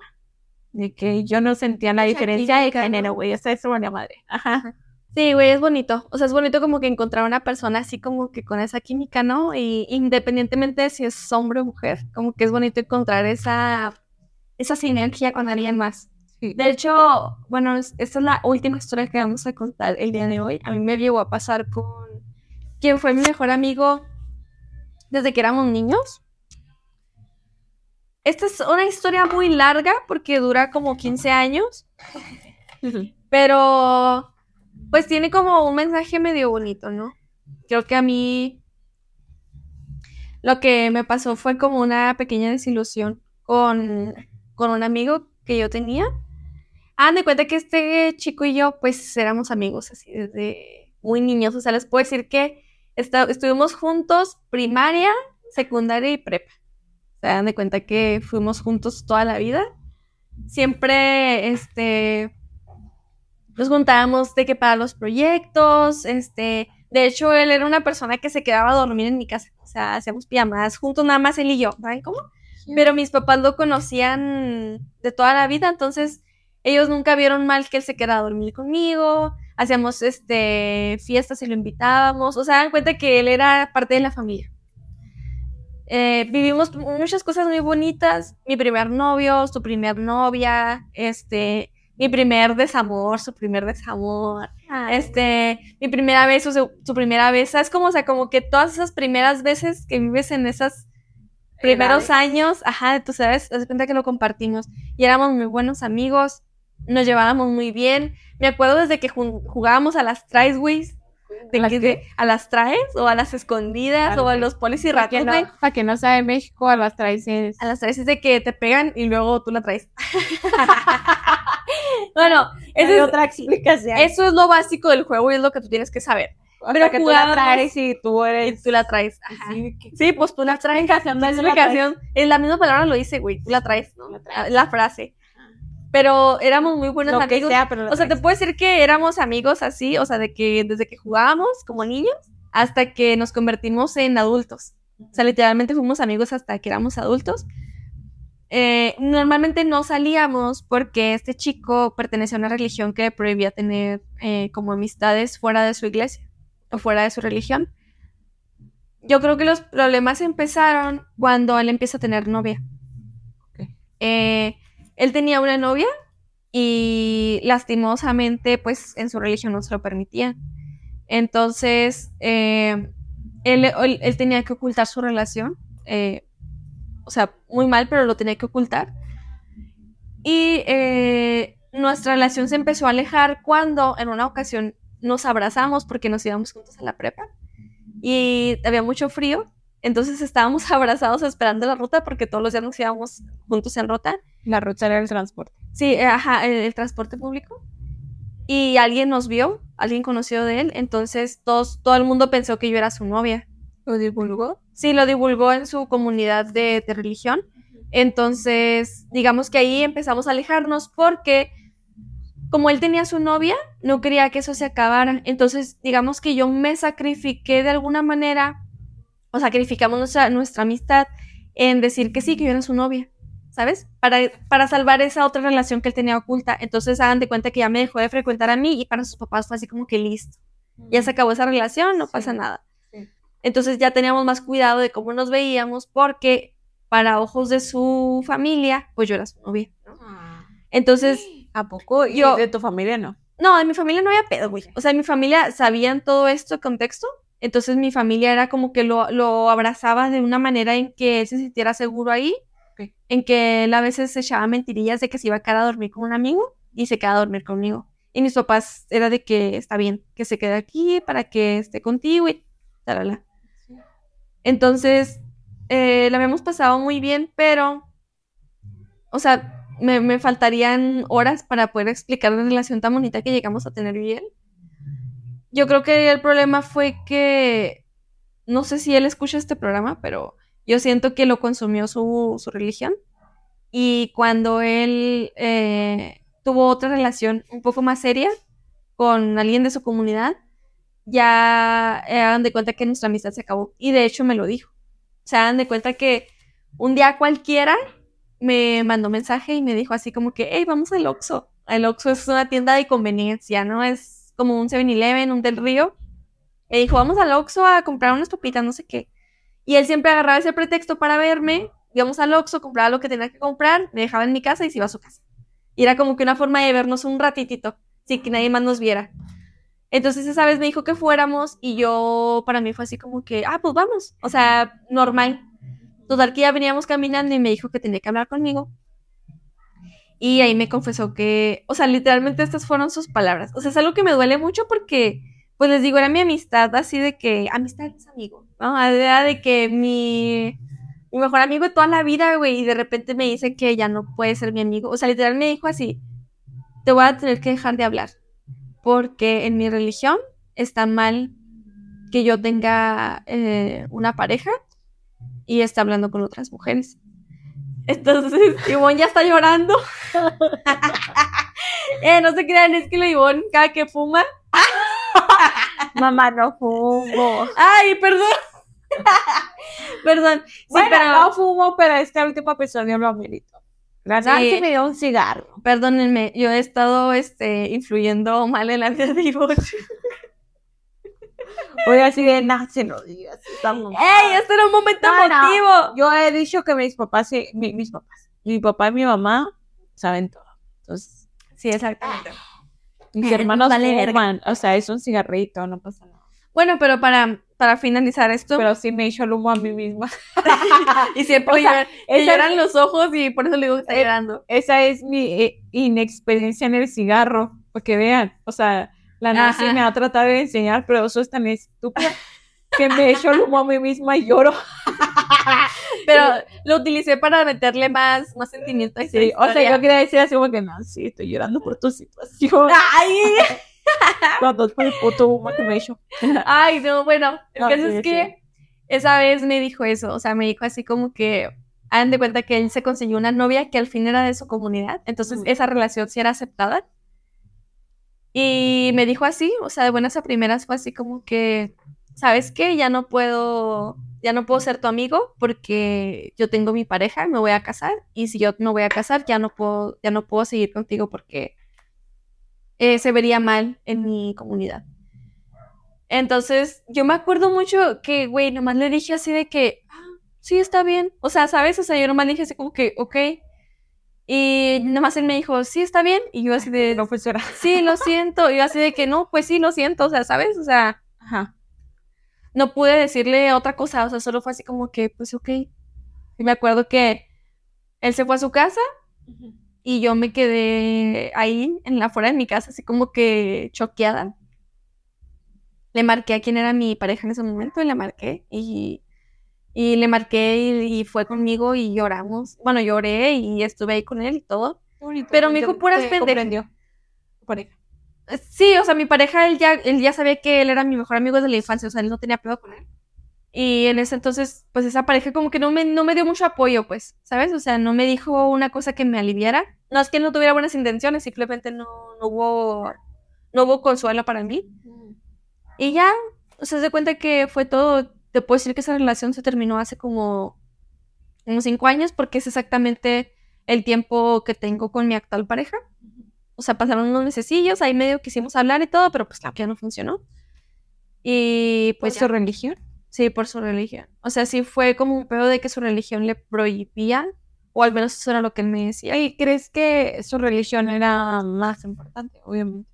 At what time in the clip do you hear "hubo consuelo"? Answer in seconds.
513.64-514.24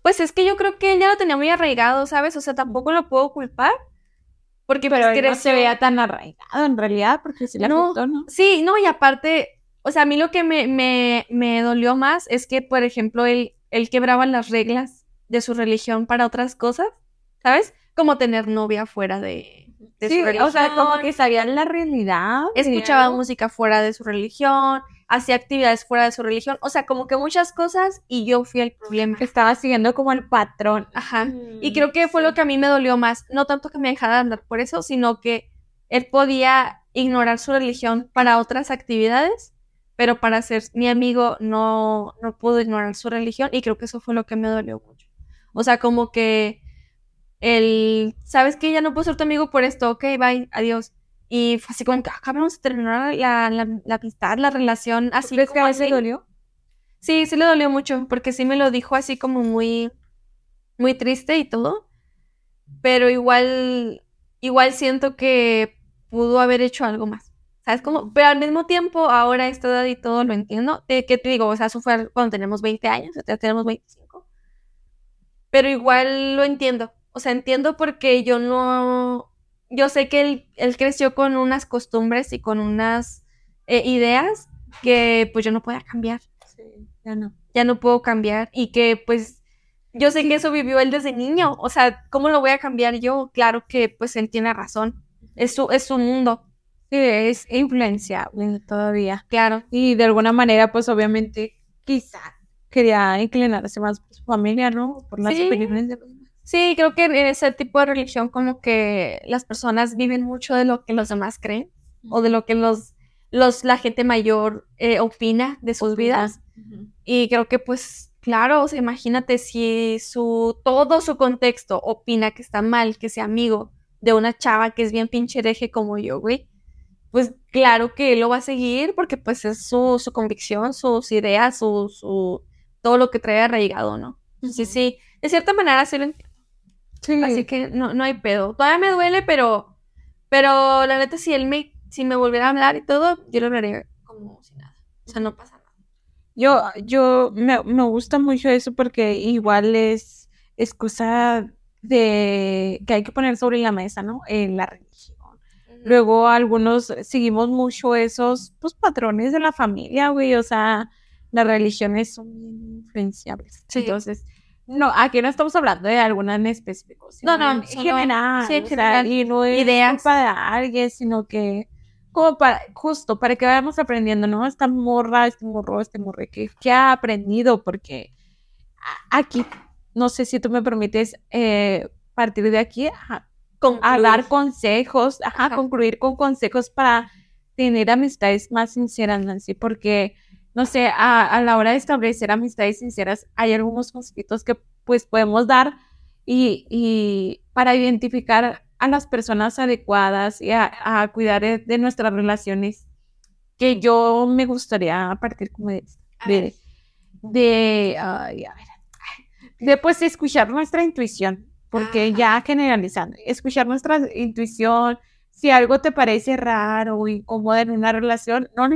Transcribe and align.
Pues 0.00 0.18
es 0.18 0.32
que 0.32 0.46
yo 0.46 0.56
creo 0.56 0.78
que 0.78 0.94
él 0.94 1.00
ya 1.00 1.08
lo 1.10 1.18
tenía 1.18 1.36
muy 1.36 1.50
arraigado, 1.50 2.06
¿sabes? 2.06 2.36
O 2.36 2.40
sea, 2.40 2.54
tampoco 2.54 2.90
lo 2.90 3.10
puedo 3.10 3.34
culpar. 3.34 3.72
Porque 4.64 4.88
Pero 4.88 5.08
pues, 5.08 5.18
él 5.18 5.24
no 5.26 5.34
se 5.34 5.52
veía 5.52 5.78
tan 5.78 5.98
arraigado 5.98 6.64
en 6.64 6.78
realidad, 6.78 7.20
porque 7.22 7.46
se 7.48 7.58
le 7.58 7.68
No. 7.68 7.84
afectó, 7.90 8.06
¿no? 8.06 8.24
Sí, 8.28 8.62
no, 8.62 8.78
y 8.78 8.86
aparte, 8.86 9.60
o 9.82 9.90
sea, 9.90 10.02
a 10.02 10.06
mí 10.06 10.16
lo 10.16 10.30
que 10.30 10.42
me, 10.42 10.68
me, 10.68 11.26
me 11.28 11.60
dolió 11.60 11.96
más 11.96 12.26
es 12.30 12.46
que, 12.46 12.62
por 12.62 12.82
ejemplo, 12.82 13.26
él, 13.26 13.54
él 13.70 13.90
quebraba 13.90 14.24
las 14.24 14.48
reglas 14.48 15.04
de 15.28 15.42
su 15.42 15.52
religión 15.52 16.06
para 16.06 16.24
otras 16.24 16.56
cosas, 16.56 16.86
¿sabes? 17.42 17.74
Como 17.94 18.18
tener 18.18 18.48
novia 18.48 18.86
fuera 18.86 19.20
de, 19.20 19.66
de 20.00 20.08
Sí, 20.08 20.18
su 20.20 20.24
religión. 20.24 20.48
o 20.48 20.50
sea, 20.50 20.74
como 20.74 20.98
que 20.98 21.12
sabían 21.12 21.54
la 21.54 21.64
realidad. 21.64 22.44
escuchaba 22.54 23.10
música 23.10 23.48
fuera 23.48 23.82
de 23.82 23.92
su 23.92 24.04
religión, 24.04 24.80
hacía 25.08 25.34
actividades 25.36 25.84
fuera 25.84 26.04
de 26.04 26.12
su 26.12 26.22
religión, 26.22 26.56
o 26.62 26.70
sea, 26.70 26.86
como 26.86 27.06
que 27.06 27.16
muchas 27.18 27.52
cosas 27.52 28.02
y 28.08 28.24
yo 28.24 28.44
fui 28.44 28.62
el 28.62 28.72
problema. 28.72 29.16
estaba 29.20 29.54
siguiendo 29.54 29.94
como 29.94 30.12
el 30.12 30.26
patrón. 30.28 30.88
Ajá. 30.94 31.28
Y 31.60 31.72
creo 31.74 31.92
que 31.92 32.08
fue 32.08 32.22
lo 32.22 32.32
que 32.32 32.40
a 32.40 32.44
mí 32.46 32.56
me 32.56 32.66
dolió 32.68 32.96
más, 32.96 33.26
no 33.30 33.44
tanto 33.44 33.68
que 33.68 33.78
me 33.78 33.90
dejara 33.90 34.14
de 34.14 34.20
andar 34.20 34.42
por 34.48 34.60
eso, 34.60 34.82
sino 34.82 35.20
que 35.20 35.50
él 35.90 36.06
podía 36.10 36.80
ignorar 36.94 37.38
su 37.38 37.52
religión 37.52 38.10
para 38.14 38.38
otras 38.38 38.70
actividades, 38.70 39.52
pero 39.96 40.18
para 40.20 40.40
ser 40.40 40.62
mi 40.72 40.88
amigo 40.88 41.36
no, 41.40 42.14
no 42.22 42.38
pudo 42.38 42.60
ignorar 42.60 42.94
su 42.94 43.10
religión 43.10 43.50
y 43.52 43.60
creo 43.60 43.76
que 43.76 43.84
eso 43.84 44.00
fue 44.00 44.14
lo 44.14 44.24
que 44.24 44.36
me 44.36 44.48
dolió 44.48 44.80
mucho. 44.86 45.06
O 45.52 45.62
sea, 45.62 45.76
como 45.78 46.10
que 46.10 46.62
el, 47.42 48.14
¿sabes 48.24 48.56
qué? 48.56 48.72
Ya 48.72 48.80
no 48.80 48.94
puedo 48.94 49.04
ser 49.04 49.16
tu 49.16 49.24
amigo 49.24 49.50
por 49.50 49.64
esto, 49.64 49.90
ok, 49.90 50.04
bye, 50.18 50.48
adiós. 50.52 50.92
Y 51.28 51.58
fue 51.58 51.74
así 51.74 51.84
como 51.84 52.02
que, 52.02 52.10
ah, 52.10 52.20
cabrón, 52.22 52.50
se 52.50 52.60
terminó 52.60 52.90
la, 52.90 53.50
la, 53.50 53.68
la 53.84 53.94
amistad, 53.96 54.38
la 54.38 54.50
relación, 54.50 55.10
así 55.12 55.34
¿Crees 55.34 55.50
que 55.50 55.54
como 55.54 55.66
a 55.66 55.70
él 55.70 55.78
le 55.78 55.90
dolió? 55.90 56.26
Sí, 57.00 57.26
sí 57.26 57.36
le 57.36 57.44
dolió 57.44 57.68
mucho, 57.68 58.06
porque 58.08 58.32
sí 58.32 58.44
me 58.44 58.56
lo 58.56 58.70
dijo 58.70 58.94
así 58.94 59.18
como 59.18 59.42
muy, 59.42 59.90
muy 60.78 60.94
triste 60.94 61.36
y 61.38 61.44
todo. 61.44 61.88
Pero 62.82 63.10
igual, 63.10 64.02
igual 64.40 64.72
siento 64.72 65.16
que 65.16 65.76
pudo 66.10 66.40
haber 66.40 66.60
hecho 66.60 66.84
algo 66.84 67.06
más. 67.06 67.32
¿Sabes 67.64 67.82
cómo? 67.82 68.12
Pero 68.12 68.28
al 68.28 68.38
mismo 68.38 68.66
tiempo, 68.66 69.10
ahora 69.10 69.44
a 69.44 69.48
esta 69.48 69.68
edad 69.68 69.84
y 69.86 69.96
todo 69.96 70.24
lo 70.24 70.34
entiendo. 70.34 70.84
¿Qué 70.88 71.02
te 71.02 71.28
digo? 71.28 71.46
O 71.48 71.56
sea, 71.56 71.66
eso 71.66 71.80
fue 71.80 72.08
cuando 72.10 72.30
tenemos 72.30 72.62
20 72.62 72.88
años, 72.88 73.14
ya 73.26 73.36
tenemos 73.36 73.64
25. 73.64 74.26
Pero 75.50 75.68
igual 75.68 76.36
lo 76.36 76.44
entiendo. 76.44 76.92
O 77.12 77.20
sea, 77.20 77.32
entiendo 77.32 77.76
porque 77.76 78.22
yo 78.24 78.38
no. 78.38 79.30
Yo 79.70 79.88
sé 79.88 80.08
que 80.08 80.20
él, 80.20 80.46
él 80.56 80.76
creció 80.76 81.14
con 81.14 81.36
unas 81.36 81.64
costumbres 81.66 82.32
y 82.32 82.40
con 82.40 82.58
unas 82.60 83.24
eh, 83.66 83.82
ideas 83.86 84.48
que 84.82 85.30
pues 85.32 85.44
yo 85.44 85.50
no 85.50 85.62
podía 85.62 85.80
cambiar 85.80 86.20
Sí, 86.46 86.62
ya 87.04 87.14
no. 87.14 87.32
ya 87.54 87.64
no 87.64 87.80
puedo 87.80 88.02
cambiar 88.02 88.50
y 88.52 88.70
que 88.72 89.02
pues 89.06 89.42
yo 89.94 90.10
sé 90.10 90.26
que 90.28 90.34
eso 90.34 90.50
vivió 90.50 90.78
él 90.80 90.90
desde 90.90 91.12
niño, 91.12 91.52
o 91.58 91.68
sea, 91.70 92.04
¿cómo 92.10 92.28
lo 92.28 92.40
voy 92.40 92.50
a 92.50 92.58
cambiar 92.58 92.96
yo? 92.96 93.30
Claro 93.32 93.64
que 93.66 93.88
pues 93.88 94.14
él 94.16 94.28
tiene 94.30 94.52
razón, 94.52 95.02
es 95.36 95.54
su, 95.54 95.70
es 95.70 95.84
su 95.84 95.96
mundo, 95.98 96.42
Sí, 96.90 96.98
es 96.98 97.46
influenciable 97.50 98.60
todavía. 98.60 99.24
claro. 99.28 99.62
Y 99.70 99.94
de 99.94 100.04
alguna 100.04 100.32
manera, 100.32 100.70
pues 100.72 100.88
obviamente, 100.90 101.54
quizá 101.84 102.20
quería 102.68 103.20
inclinarse 103.22 103.80
más 103.80 104.00
por 104.00 104.14
su 104.14 104.24
familia, 104.24 104.70
¿no? 104.70 104.98
Por 105.08 105.18
las 105.20 105.34
Sí. 105.34 105.46
opiniones 105.46 105.88
de. 105.88 105.98
Sí, 106.42 106.74
creo 106.76 106.94
que 106.94 107.04
en 107.04 107.14
ese 107.14 107.52
tipo 107.52 107.78
de 107.78 107.86
religión 107.86 108.28
como 108.28 108.60
que 108.60 109.22
las 109.26 109.44
personas 109.44 109.96
viven 109.96 110.22
mucho 110.22 110.54
de 110.54 110.64
lo 110.64 110.84
que 110.84 110.92
los 110.92 111.08
demás 111.08 111.38
creen 111.40 111.70
o 112.10 112.20
de 112.20 112.30
lo 112.30 112.44
que 112.44 112.54
los, 112.54 112.94
los 113.30 113.64
la 113.64 113.78
gente 113.78 114.04
mayor 114.04 114.66
eh, 114.76 114.98
opina 115.00 115.58
de 115.62 115.74
sus 115.74 115.96
vidas 115.96 116.40
y 117.04 117.28
creo 117.28 117.48
que 117.48 117.58
pues 117.58 118.12
Claro, 118.22 118.62
o 118.62 118.68
sea, 118.68 118.78
imagínate 118.78 119.36
si 119.36 119.98
su 119.98 120.56
todo 120.64 121.00
su 121.00 121.16
contexto 121.16 121.80
opina 121.80 122.30
que 122.30 122.40
está 122.40 122.62
mal 122.62 122.96
que 122.96 123.08
sea 123.08 123.24
amigo 123.24 123.72
de 124.00 124.12
una 124.12 124.32
chava 124.32 124.70
que 124.70 124.82
es 124.84 124.92
bien 124.92 125.08
pinche 125.08 125.40
hereje 125.40 125.72
como 125.72 125.98
yo, 125.98 126.20
güey. 126.20 126.48
Pues 127.10 127.34
claro 127.50 127.96
que 127.96 128.12
él 128.12 128.20
lo 128.20 128.28
va 128.28 128.36
a 128.36 128.40
seguir 128.40 128.94
porque 128.94 129.16
pues 129.16 129.44
es 129.44 129.66
su, 129.66 129.98
su 129.98 130.12
convicción, 130.12 130.72
sus 130.72 131.10
ideas, 131.10 131.58
su, 131.58 131.88
su 131.88 132.44
todo 132.80 132.96
lo 132.96 133.10
que 133.10 133.18
trae 133.18 133.40
arraigado, 133.40 133.98
¿no? 133.98 134.20
Sí, 134.40 134.66
sí, 134.66 134.98
de 135.20 135.28
cierta 135.28 135.52
manera 135.52 135.84
sí 135.84 135.98
lo 135.98 136.04
entiendo. 136.04 136.31
Sí. 137.02 137.22
Así 137.22 137.44
que 137.44 137.68
no, 137.68 137.94
no 137.94 138.04
hay 138.04 138.14
pedo. 138.14 138.54
Todavía 138.54 138.78
me 138.78 138.92
duele, 138.92 139.22
pero, 139.22 139.76
pero 140.28 140.86
la 140.86 140.98
neta, 140.98 141.18
si 141.18 141.34
él 141.34 141.46
me, 141.46 141.72
si 141.90 142.04
me 142.04 142.16
volviera 142.16 142.46
a 142.46 142.50
hablar 142.50 142.76
y 142.76 142.86
todo, 142.86 143.18
yo 143.30 143.40
lo 143.40 143.46
hablaría 143.46 143.86
como 144.04 144.42
si 144.42 144.54
nada. 144.54 144.76
O 145.06 145.10
sea, 145.10 145.20
no 145.20 145.36
pasa 145.36 145.56
nada. 145.56 145.72
Yo, 146.34 146.62
yo 146.84 147.30
me, 147.34 147.62
me 147.62 147.82
gusta 147.82 148.18
mucho 148.18 148.48
eso 148.48 148.72
porque 148.72 149.14
igual 149.14 149.74
es, 149.76 150.30
es 150.56 150.72
cosa 150.72 151.52
de 151.82 152.82
que 152.86 152.94
hay 152.94 153.02
que 153.02 153.12
poner 153.12 153.36
sobre 153.36 153.58
la 153.58 153.72
mesa, 153.72 154.02
¿no? 154.02 154.20
En 154.28 154.56
la 154.56 154.66
religión. 154.66 155.18
Luego 155.84 156.28
algunos 156.28 156.92
seguimos 157.02 157.48
mucho 157.48 157.96
esos 157.96 158.54
pues, 158.60 158.72
patrones 158.74 159.32
de 159.32 159.40
la 159.40 159.50
familia, 159.52 160.10
güey. 160.10 160.34
O 160.36 160.42
sea, 160.44 160.90
las 161.32 161.46
religiones 161.46 162.14
son 162.14 162.32
bien 162.40 162.82
influenciables. 162.84 163.64
Sí. 163.68 163.80
Entonces, 163.80 164.24
no, 164.66 164.90
aquí 164.94 165.20
no 165.22 165.28
estamos 165.28 165.54
hablando 165.56 165.88
de 165.88 165.98
alguna 165.98 166.36
en 166.36 166.46
específico. 166.46 167.10
sino 167.12 167.36
No, 167.36 167.54
no, 167.54 167.62
general. 167.66 168.46
sí, 168.46 168.62
general, 168.66 169.06
y 169.06 169.24
no 169.24 169.44
es 169.44 169.62
ideas. 169.62 169.94
culpa 169.94 170.16
de 170.20 170.26
alguien, 170.28 170.90
sino 170.90 171.26
que 171.26 171.68
como 172.12 172.36
para, 172.38 172.60
justo 172.74 173.18
para 173.18 173.36
que 173.36 173.46
vayamos 173.46 173.78
aprendiendo, 173.78 174.26
¿no? 174.26 174.46
Esta 174.46 174.68
morra, 174.68 175.26
este 175.26 175.46
morro, 175.46 175.80
este 175.80 175.98
morre, 175.98 176.28
que, 176.28 176.50
que 176.60 176.70
ha 176.70 176.92
aprendido, 176.92 177.62
porque 177.64 178.12
aquí, 179.10 179.44
no 179.94 180.08
sé 180.08 180.24
si 180.24 180.40
tú 180.40 180.50
me 180.50 180.62
permites 180.62 181.14
eh, 181.30 181.88
partir 182.14 182.50
de 182.50 182.58
aquí 182.58 182.88
a, 182.88 183.26
a 183.82 183.98
dar 184.00 184.26
consejos, 184.28 185.20
ajá, 185.22 185.46
Ajá. 185.46 185.56
concluir 185.56 185.98
con 185.98 186.16
consejos 186.16 186.70
para 186.70 187.10
tener 187.56 187.90
amistades 187.90 188.50
más 188.50 188.72
sinceras, 188.72 189.24
Nancy, 189.24 189.54
porque, 189.54 190.14
no 190.54 190.66
sé, 190.66 190.88
a, 190.88 191.26
a 191.26 191.40
la 191.42 191.56
hora 191.56 191.70
de 191.70 191.76
establecer 191.76 192.30
amistades 192.30 192.78
sinceras, 192.80 193.26
hay 193.36 193.52
algunos 193.52 193.92
consejitos 193.92 194.44
que 194.44 194.56
pues 194.84 195.06
podemos 195.06 195.46
dar 195.46 195.74
y, 196.26 196.66
y 196.70 197.40
para 197.52 197.74
identificar 197.74 198.64
a 198.78 198.88
las 198.88 199.06
personas 199.06 199.58
adecuadas 199.58 200.40
y 200.40 200.50
a, 200.50 200.72
a 200.84 201.08
cuidar 201.08 201.42
de, 201.42 201.58
de 201.58 201.78
nuestras 201.78 202.12
relaciones, 202.12 202.86
que 203.58 203.80
yo 203.80 204.26
me 204.28 204.44
gustaría 204.44 205.16
partir 205.20 205.52
como 205.52 205.68
de, 205.68 205.84
de, 206.26 206.54
de, 207.22 207.96
ay, 207.98 208.44
a 208.44 208.54
ver, 208.54 208.66
de 209.60 209.76
pues 209.76 210.02
escuchar 210.02 210.50
nuestra 210.50 210.82
intuición, 210.82 211.46
porque 211.70 212.08
Ajá. 212.08 212.16
ya 212.16 212.42
generalizando, 212.44 213.16
escuchar 213.24 213.68
nuestra 213.68 214.00
intuición, 214.14 214.98
si 215.30 215.50
algo 215.50 215.80
te 215.80 215.92
parece 215.92 216.36
raro 216.36 216.98
o 216.98 217.06
incómodo 217.06 217.56
en 217.58 217.70
una 217.70 217.92
relación, 217.92 218.48
no 218.56 218.66
lo 218.66 218.74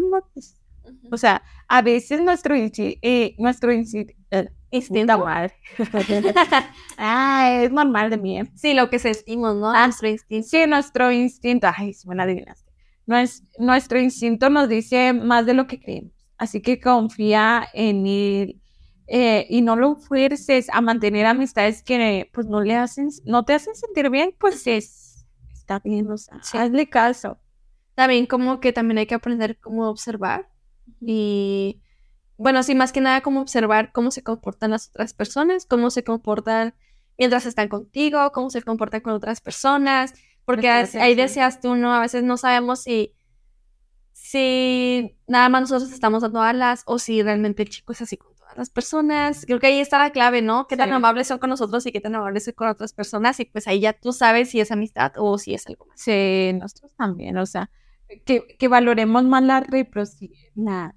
ignores. 0.96 1.12
O 1.12 1.16
sea, 1.16 1.42
a 1.68 1.82
veces 1.82 2.20
nuestro, 2.20 2.54
eh, 2.56 3.34
nuestro 3.38 3.70
eh, 3.72 4.50
Instinto. 4.70 5.18
madre. 5.18 5.54
ah, 6.98 7.50
es 7.62 7.70
normal 7.72 8.10
de 8.10 8.18
mí. 8.18 8.38
¿eh? 8.40 8.50
Sí, 8.54 8.74
lo 8.74 8.90
que 8.90 8.98
sentimos, 8.98 9.56
¿no? 9.56 9.70
Ah, 9.70 9.86
Nuestro 9.86 10.08
instinto. 10.08 10.48
Sí, 10.48 10.66
nuestro 10.66 11.12
instinto, 11.12 11.68
ay, 11.76 11.92
sí 11.92 12.08
me 12.08 12.22
adivinaste. 12.22 12.70
Nues- 13.06 13.44
nuestro 13.58 14.00
instinto 14.00 14.50
nos 14.50 14.68
dice 14.68 15.12
más 15.12 15.46
de 15.46 15.54
lo 15.54 15.66
que 15.66 15.80
creemos. 15.80 16.12
Así 16.38 16.60
que 16.60 16.80
confía 16.80 17.66
en 17.72 18.06
él 18.06 18.60
eh, 19.06 19.46
y 19.48 19.62
no 19.62 19.76
lo 19.76 19.96
fuerces 19.96 20.68
a 20.70 20.80
mantener 20.80 21.24
amistades 21.26 21.82
que 21.82 22.28
pues 22.32 22.46
no 22.46 22.60
le 22.60 22.74
hacen, 22.74 23.08
no 23.24 23.44
te 23.44 23.54
hacen 23.54 23.74
sentir 23.74 24.10
bien, 24.10 24.34
pues 24.38 24.66
es, 24.66 25.24
está 25.52 25.78
bien, 25.78 26.10
o 26.10 26.18
sea, 26.18 26.42
Sí. 26.42 26.58
hazle 26.58 26.88
caso. 26.90 27.38
También 27.94 28.26
como 28.26 28.60
que 28.60 28.72
también 28.74 28.98
hay 28.98 29.06
que 29.06 29.14
aprender 29.14 29.58
cómo 29.60 29.88
observar 29.88 30.48
y 31.00 31.80
bueno, 32.38 32.62
sí, 32.62 32.74
más 32.74 32.92
que 32.92 33.00
nada 33.00 33.20
cómo 33.22 33.40
observar 33.40 33.92
cómo 33.92 34.10
se 34.10 34.22
comportan 34.22 34.70
las 34.72 34.88
otras 34.90 35.14
personas, 35.14 35.66
cómo 35.66 35.90
se 35.90 36.04
comportan 36.04 36.74
mientras 37.18 37.46
están 37.46 37.68
contigo, 37.68 38.30
cómo 38.32 38.50
se 38.50 38.60
comportan 38.62 39.00
con 39.00 39.14
otras 39.14 39.40
personas, 39.40 40.14
porque 40.44 40.68
ahí 40.68 41.14
decías 41.14 41.60
tú, 41.60 41.74
¿no? 41.76 41.94
A 41.94 42.00
veces 42.00 42.22
no 42.22 42.36
sabemos 42.36 42.82
si, 42.82 43.14
si 44.12 45.16
nada 45.26 45.48
más 45.48 45.62
nosotros 45.62 45.92
estamos 45.92 46.22
dando 46.22 46.40
alas 46.42 46.82
o 46.86 46.98
si 46.98 47.22
realmente 47.22 47.62
el 47.62 47.68
chico 47.68 47.92
es 47.92 48.02
así 48.02 48.16
con 48.16 48.34
todas 48.36 48.56
las 48.56 48.70
personas. 48.70 49.44
Creo 49.46 49.58
que 49.58 49.66
ahí 49.68 49.80
está 49.80 49.98
la 49.98 50.10
clave, 50.10 50.42
¿no? 50.42 50.66
Qué 50.66 50.76
tan 50.76 50.88
Sí. 50.88 50.94
amables 50.94 51.26
son 51.28 51.38
con 51.38 51.50
nosotros 51.50 51.84
y 51.86 51.92
qué 51.92 52.00
tan 52.00 52.14
amables 52.14 52.44
son 52.44 52.54
con 52.54 52.68
otras 52.68 52.92
personas 52.92 53.38
y 53.40 53.44
pues 53.46 53.66
ahí 53.66 53.80
ya 53.80 53.92
tú 53.92 54.12
sabes 54.12 54.50
si 54.50 54.60
es 54.60 54.70
amistad 54.70 55.12
o 55.16 55.38
si 55.38 55.54
es 55.54 55.66
algo 55.66 55.86
más. 55.86 56.00
Sí, 56.00 56.52
nosotros 56.54 56.92
también, 56.96 57.36
o 57.38 57.46
sea, 57.46 57.70
que, 58.24 58.46
que 58.58 58.68
valoremos 58.68 59.24
más 59.24 59.42
la 59.42 59.60
reciprocidad. 59.60 60.92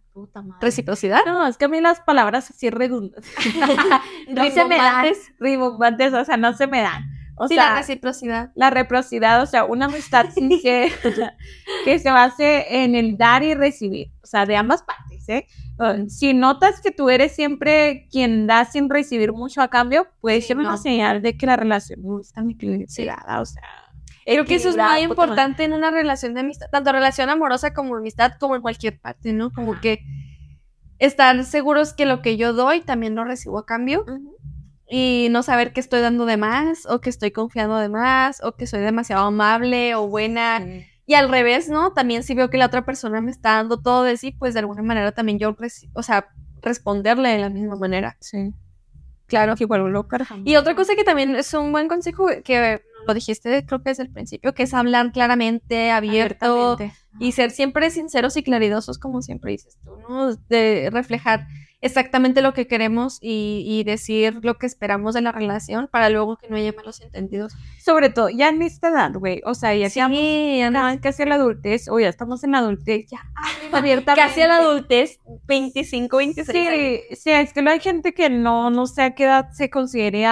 Reciprocidad. 0.59 1.19
No, 1.25 1.47
es 1.47 1.57
que 1.57 1.65
a 1.65 1.67
mí 1.69 1.79
las 1.81 2.01
palabras 2.01 2.49
así 2.49 2.69
redundantes 2.69 3.25
no 4.29 4.49
se 4.51 4.65
me 4.65 4.75
dan, 4.77 5.07
rimbombantes, 5.39 6.13
o 6.13 6.25
sea, 6.25 6.37
no 6.37 6.53
se 6.53 6.67
me 6.67 6.81
dan. 6.81 7.03
O 7.41 7.47
sí, 7.47 7.55
sea, 7.55 7.69
la 7.71 7.77
reciprocidad. 7.77 8.51
la 8.55 8.69
reciprocidad, 8.69 9.41
o 9.41 9.45
sea, 9.45 9.63
una 9.63 9.85
amistad 9.85 10.25
sincera 10.33 10.93
que 11.85 11.97
se 11.99 12.11
base 12.11 12.83
en 12.83 12.95
el 12.95 13.17
dar 13.17 13.43
y 13.43 13.53
recibir, 13.53 14.11
o 14.21 14.27
sea, 14.27 14.45
de 14.45 14.57
ambas 14.57 14.83
partes, 14.83 15.27
¿eh? 15.29 15.47
Uh, 15.79 16.09
Si 16.09 16.33
notas 16.33 16.81
que 16.81 16.91
tú 16.91 17.09
eres 17.09 17.31
siempre 17.31 18.07
quien 18.11 18.45
da 18.45 18.65
sin 18.65 18.89
recibir 18.89 19.31
mucho 19.31 19.61
a 19.61 19.69
cambio, 19.69 20.07
puede 20.19 20.41
Sí, 20.41 20.47
ser 20.47 20.57
una 20.57 20.71
no. 20.71 20.77
señal 20.77 21.21
de 21.21 21.37
que 21.37 21.45
la 21.45 21.55
relación 21.55 22.01
no 22.03 22.19
está 22.19 22.41
equilibrada, 22.41 23.39
o 23.39 23.45
sea. 23.45 23.61
Creo 24.33 24.45
que 24.45 24.55
eso 24.55 24.69
es 24.69 24.77
muy 24.77 25.01
importante 25.01 25.63
en 25.63 25.73
una 25.73 25.91
relación 25.91 26.33
de 26.33 26.41
amistad, 26.41 26.67
tanto 26.71 26.91
relación 26.91 27.29
amorosa 27.29 27.73
como 27.73 27.95
amistad, 27.95 28.33
como 28.39 28.55
en 28.55 28.61
cualquier 28.61 28.99
parte, 28.99 29.33
¿no? 29.33 29.51
Como 29.51 29.79
que 29.79 30.03
estar 30.99 31.43
seguros 31.45 31.93
que 31.93 32.05
lo 32.05 32.21
que 32.21 32.37
yo 32.37 32.53
doy 32.53 32.81
también 32.81 33.15
lo 33.15 33.23
recibo 33.23 33.57
a 33.57 33.65
cambio 33.65 34.05
y 34.87 35.27
no 35.31 35.43
saber 35.43 35.73
que 35.73 35.79
estoy 35.79 36.01
dando 36.01 36.25
de 36.25 36.37
más 36.37 36.85
o 36.85 36.99
que 36.99 37.09
estoy 37.09 37.31
confiando 37.31 37.77
de 37.77 37.89
más 37.89 38.43
o 38.43 38.55
que 38.55 38.67
soy 38.67 38.81
demasiado 38.81 39.25
amable 39.25 39.95
o 39.95 40.07
buena. 40.07 40.63
Y 41.05 41.15
al 41.15 41.29
revés, 41.29 41.69
¿no? 41.69 41.93
También 41.93 42.21
si 42.21 42.35
veo 42.35 42.49
que 42.49 42.57
la 42.57 42.67
otra 42.67 42.85
persona 42.85 43.21
me 43.21 43.31
está 43.31 43.53
dando 43.53 43.81
todo 43.81 44.03
de 44.03 44.15
sí, 44.17 44.31
pues 44.31 44.53
de 44.53 44.59
alguna 44.59 44.83
manera 44.83 45.11
también 45.11 45.39
yo, 45.39 45.55
o 45.93 46.03
sea, 46.03 46.27
responderle 46.61 47.29
de 47.29 47.39
la 47.39 47.49
misma 47.49 47.75
manera. 47.77 48.15
Sí. 48.19 48.53
Claro, 49.25 49.55
que 49.55 49.63
igual 49.63 49.91
lo 49.91 50.07
cargamos. 50.07 50.45
Y 50.45 50.55
otra 50.55 50.75
cosa 50.75 50.95
que 50.95 51.03
también 51.03 51.35
es 51.35 51.53
un 51.53 51.71
buen 51.71 51.87
consejo 51.87 52.27
que 52.43 52.81
lo 53.07 53.13
dijiste 53.13 53.65
creo 53.65 53.81
que 53.81 53.89
desde 53.89 54.03
el 54.03 54.11
principio, 54.11 54.53
que 54.53 54.63
es 54.63 54.73
hablar 54.73 55.11
claramente, 55.11 55.91
abierto 55.91 56.77
y 57.19 57.31
ser 57.31 57.51
siempre 57.51 57.89
sinceros 57.89 58.37
y 58.37 58.43
claridosos 58.43 58.97
como 58.97 59.21
siempre 59.21 59.51
dices 59.51 59.77
tú, 59.83 59.91
¿no? 60.07 60.35
De 60.35 60.89
reflejar 60.91 61.47
exactamente 61.81 62.41
lo 62.41 62.53
que 62.53 62.67
queremos 62.67 63.19
y, 63.21 63.63
y 63.65 63.83
decir 63.83 64.39
lo 64.43 64.55
que 64.57 64.65
esperamos 64.65 65.13
de 65.13 65.21
la 65.21 65.31
relación 65.31 65.87
para 65.89 66.09
luego 66.09 66.37
que 66.37 66.49
no 66.49 66.57
haya 66.57 66.73
malos 66.73 66.99
entendidos. 67.01 67.53
Sobre 67.81 68.09
todo, 68.09 68.29
ya 68.29 68.49
en 68.49 68.61
esta 68.61 68.89
edad, 68.89 69.13
güey, 69.13 69.41
o 69.45 69.53
sea, 69.53 69.73
ya 69.75 69.89
Sí, 69.89 69.99
estamos 69.99 70.99
casi 71.01 71.23
a 71.23 71.25
la 71.25 71.35
adultez, 71.35 71.87
o 71.89 71.99
ya 71.99 72.09
estamos 72.09 72.43
en 72.43 72.51
la 72.51 72.59
adultez, 72.59 73.07
ya 73.09 73.19
abiertamente. 73.71 74.27
casi 74.27 74.41
a 74.41 74.47
la 74.47 74.57
adultez, 74.57 75.19
25, 75.47 76.17
26 76.17 76.49
años. 76.49 76.73
Sí, 77.09 77.15
sí, 77.15 77.31
es 77.31 77.53
que 77.53 77.61
no 77.61 77.71
hay 77.71 77.79
gente 77.79 78.13
que 78.13 78.29
no, 78.29 78.69
no 78.69 78.85
sé 78.85 79.03
a 79.03 79.15
qué 79.15 79.23
edad 79.23 79.49
se 79.51 79.69
considere 79.69 80.25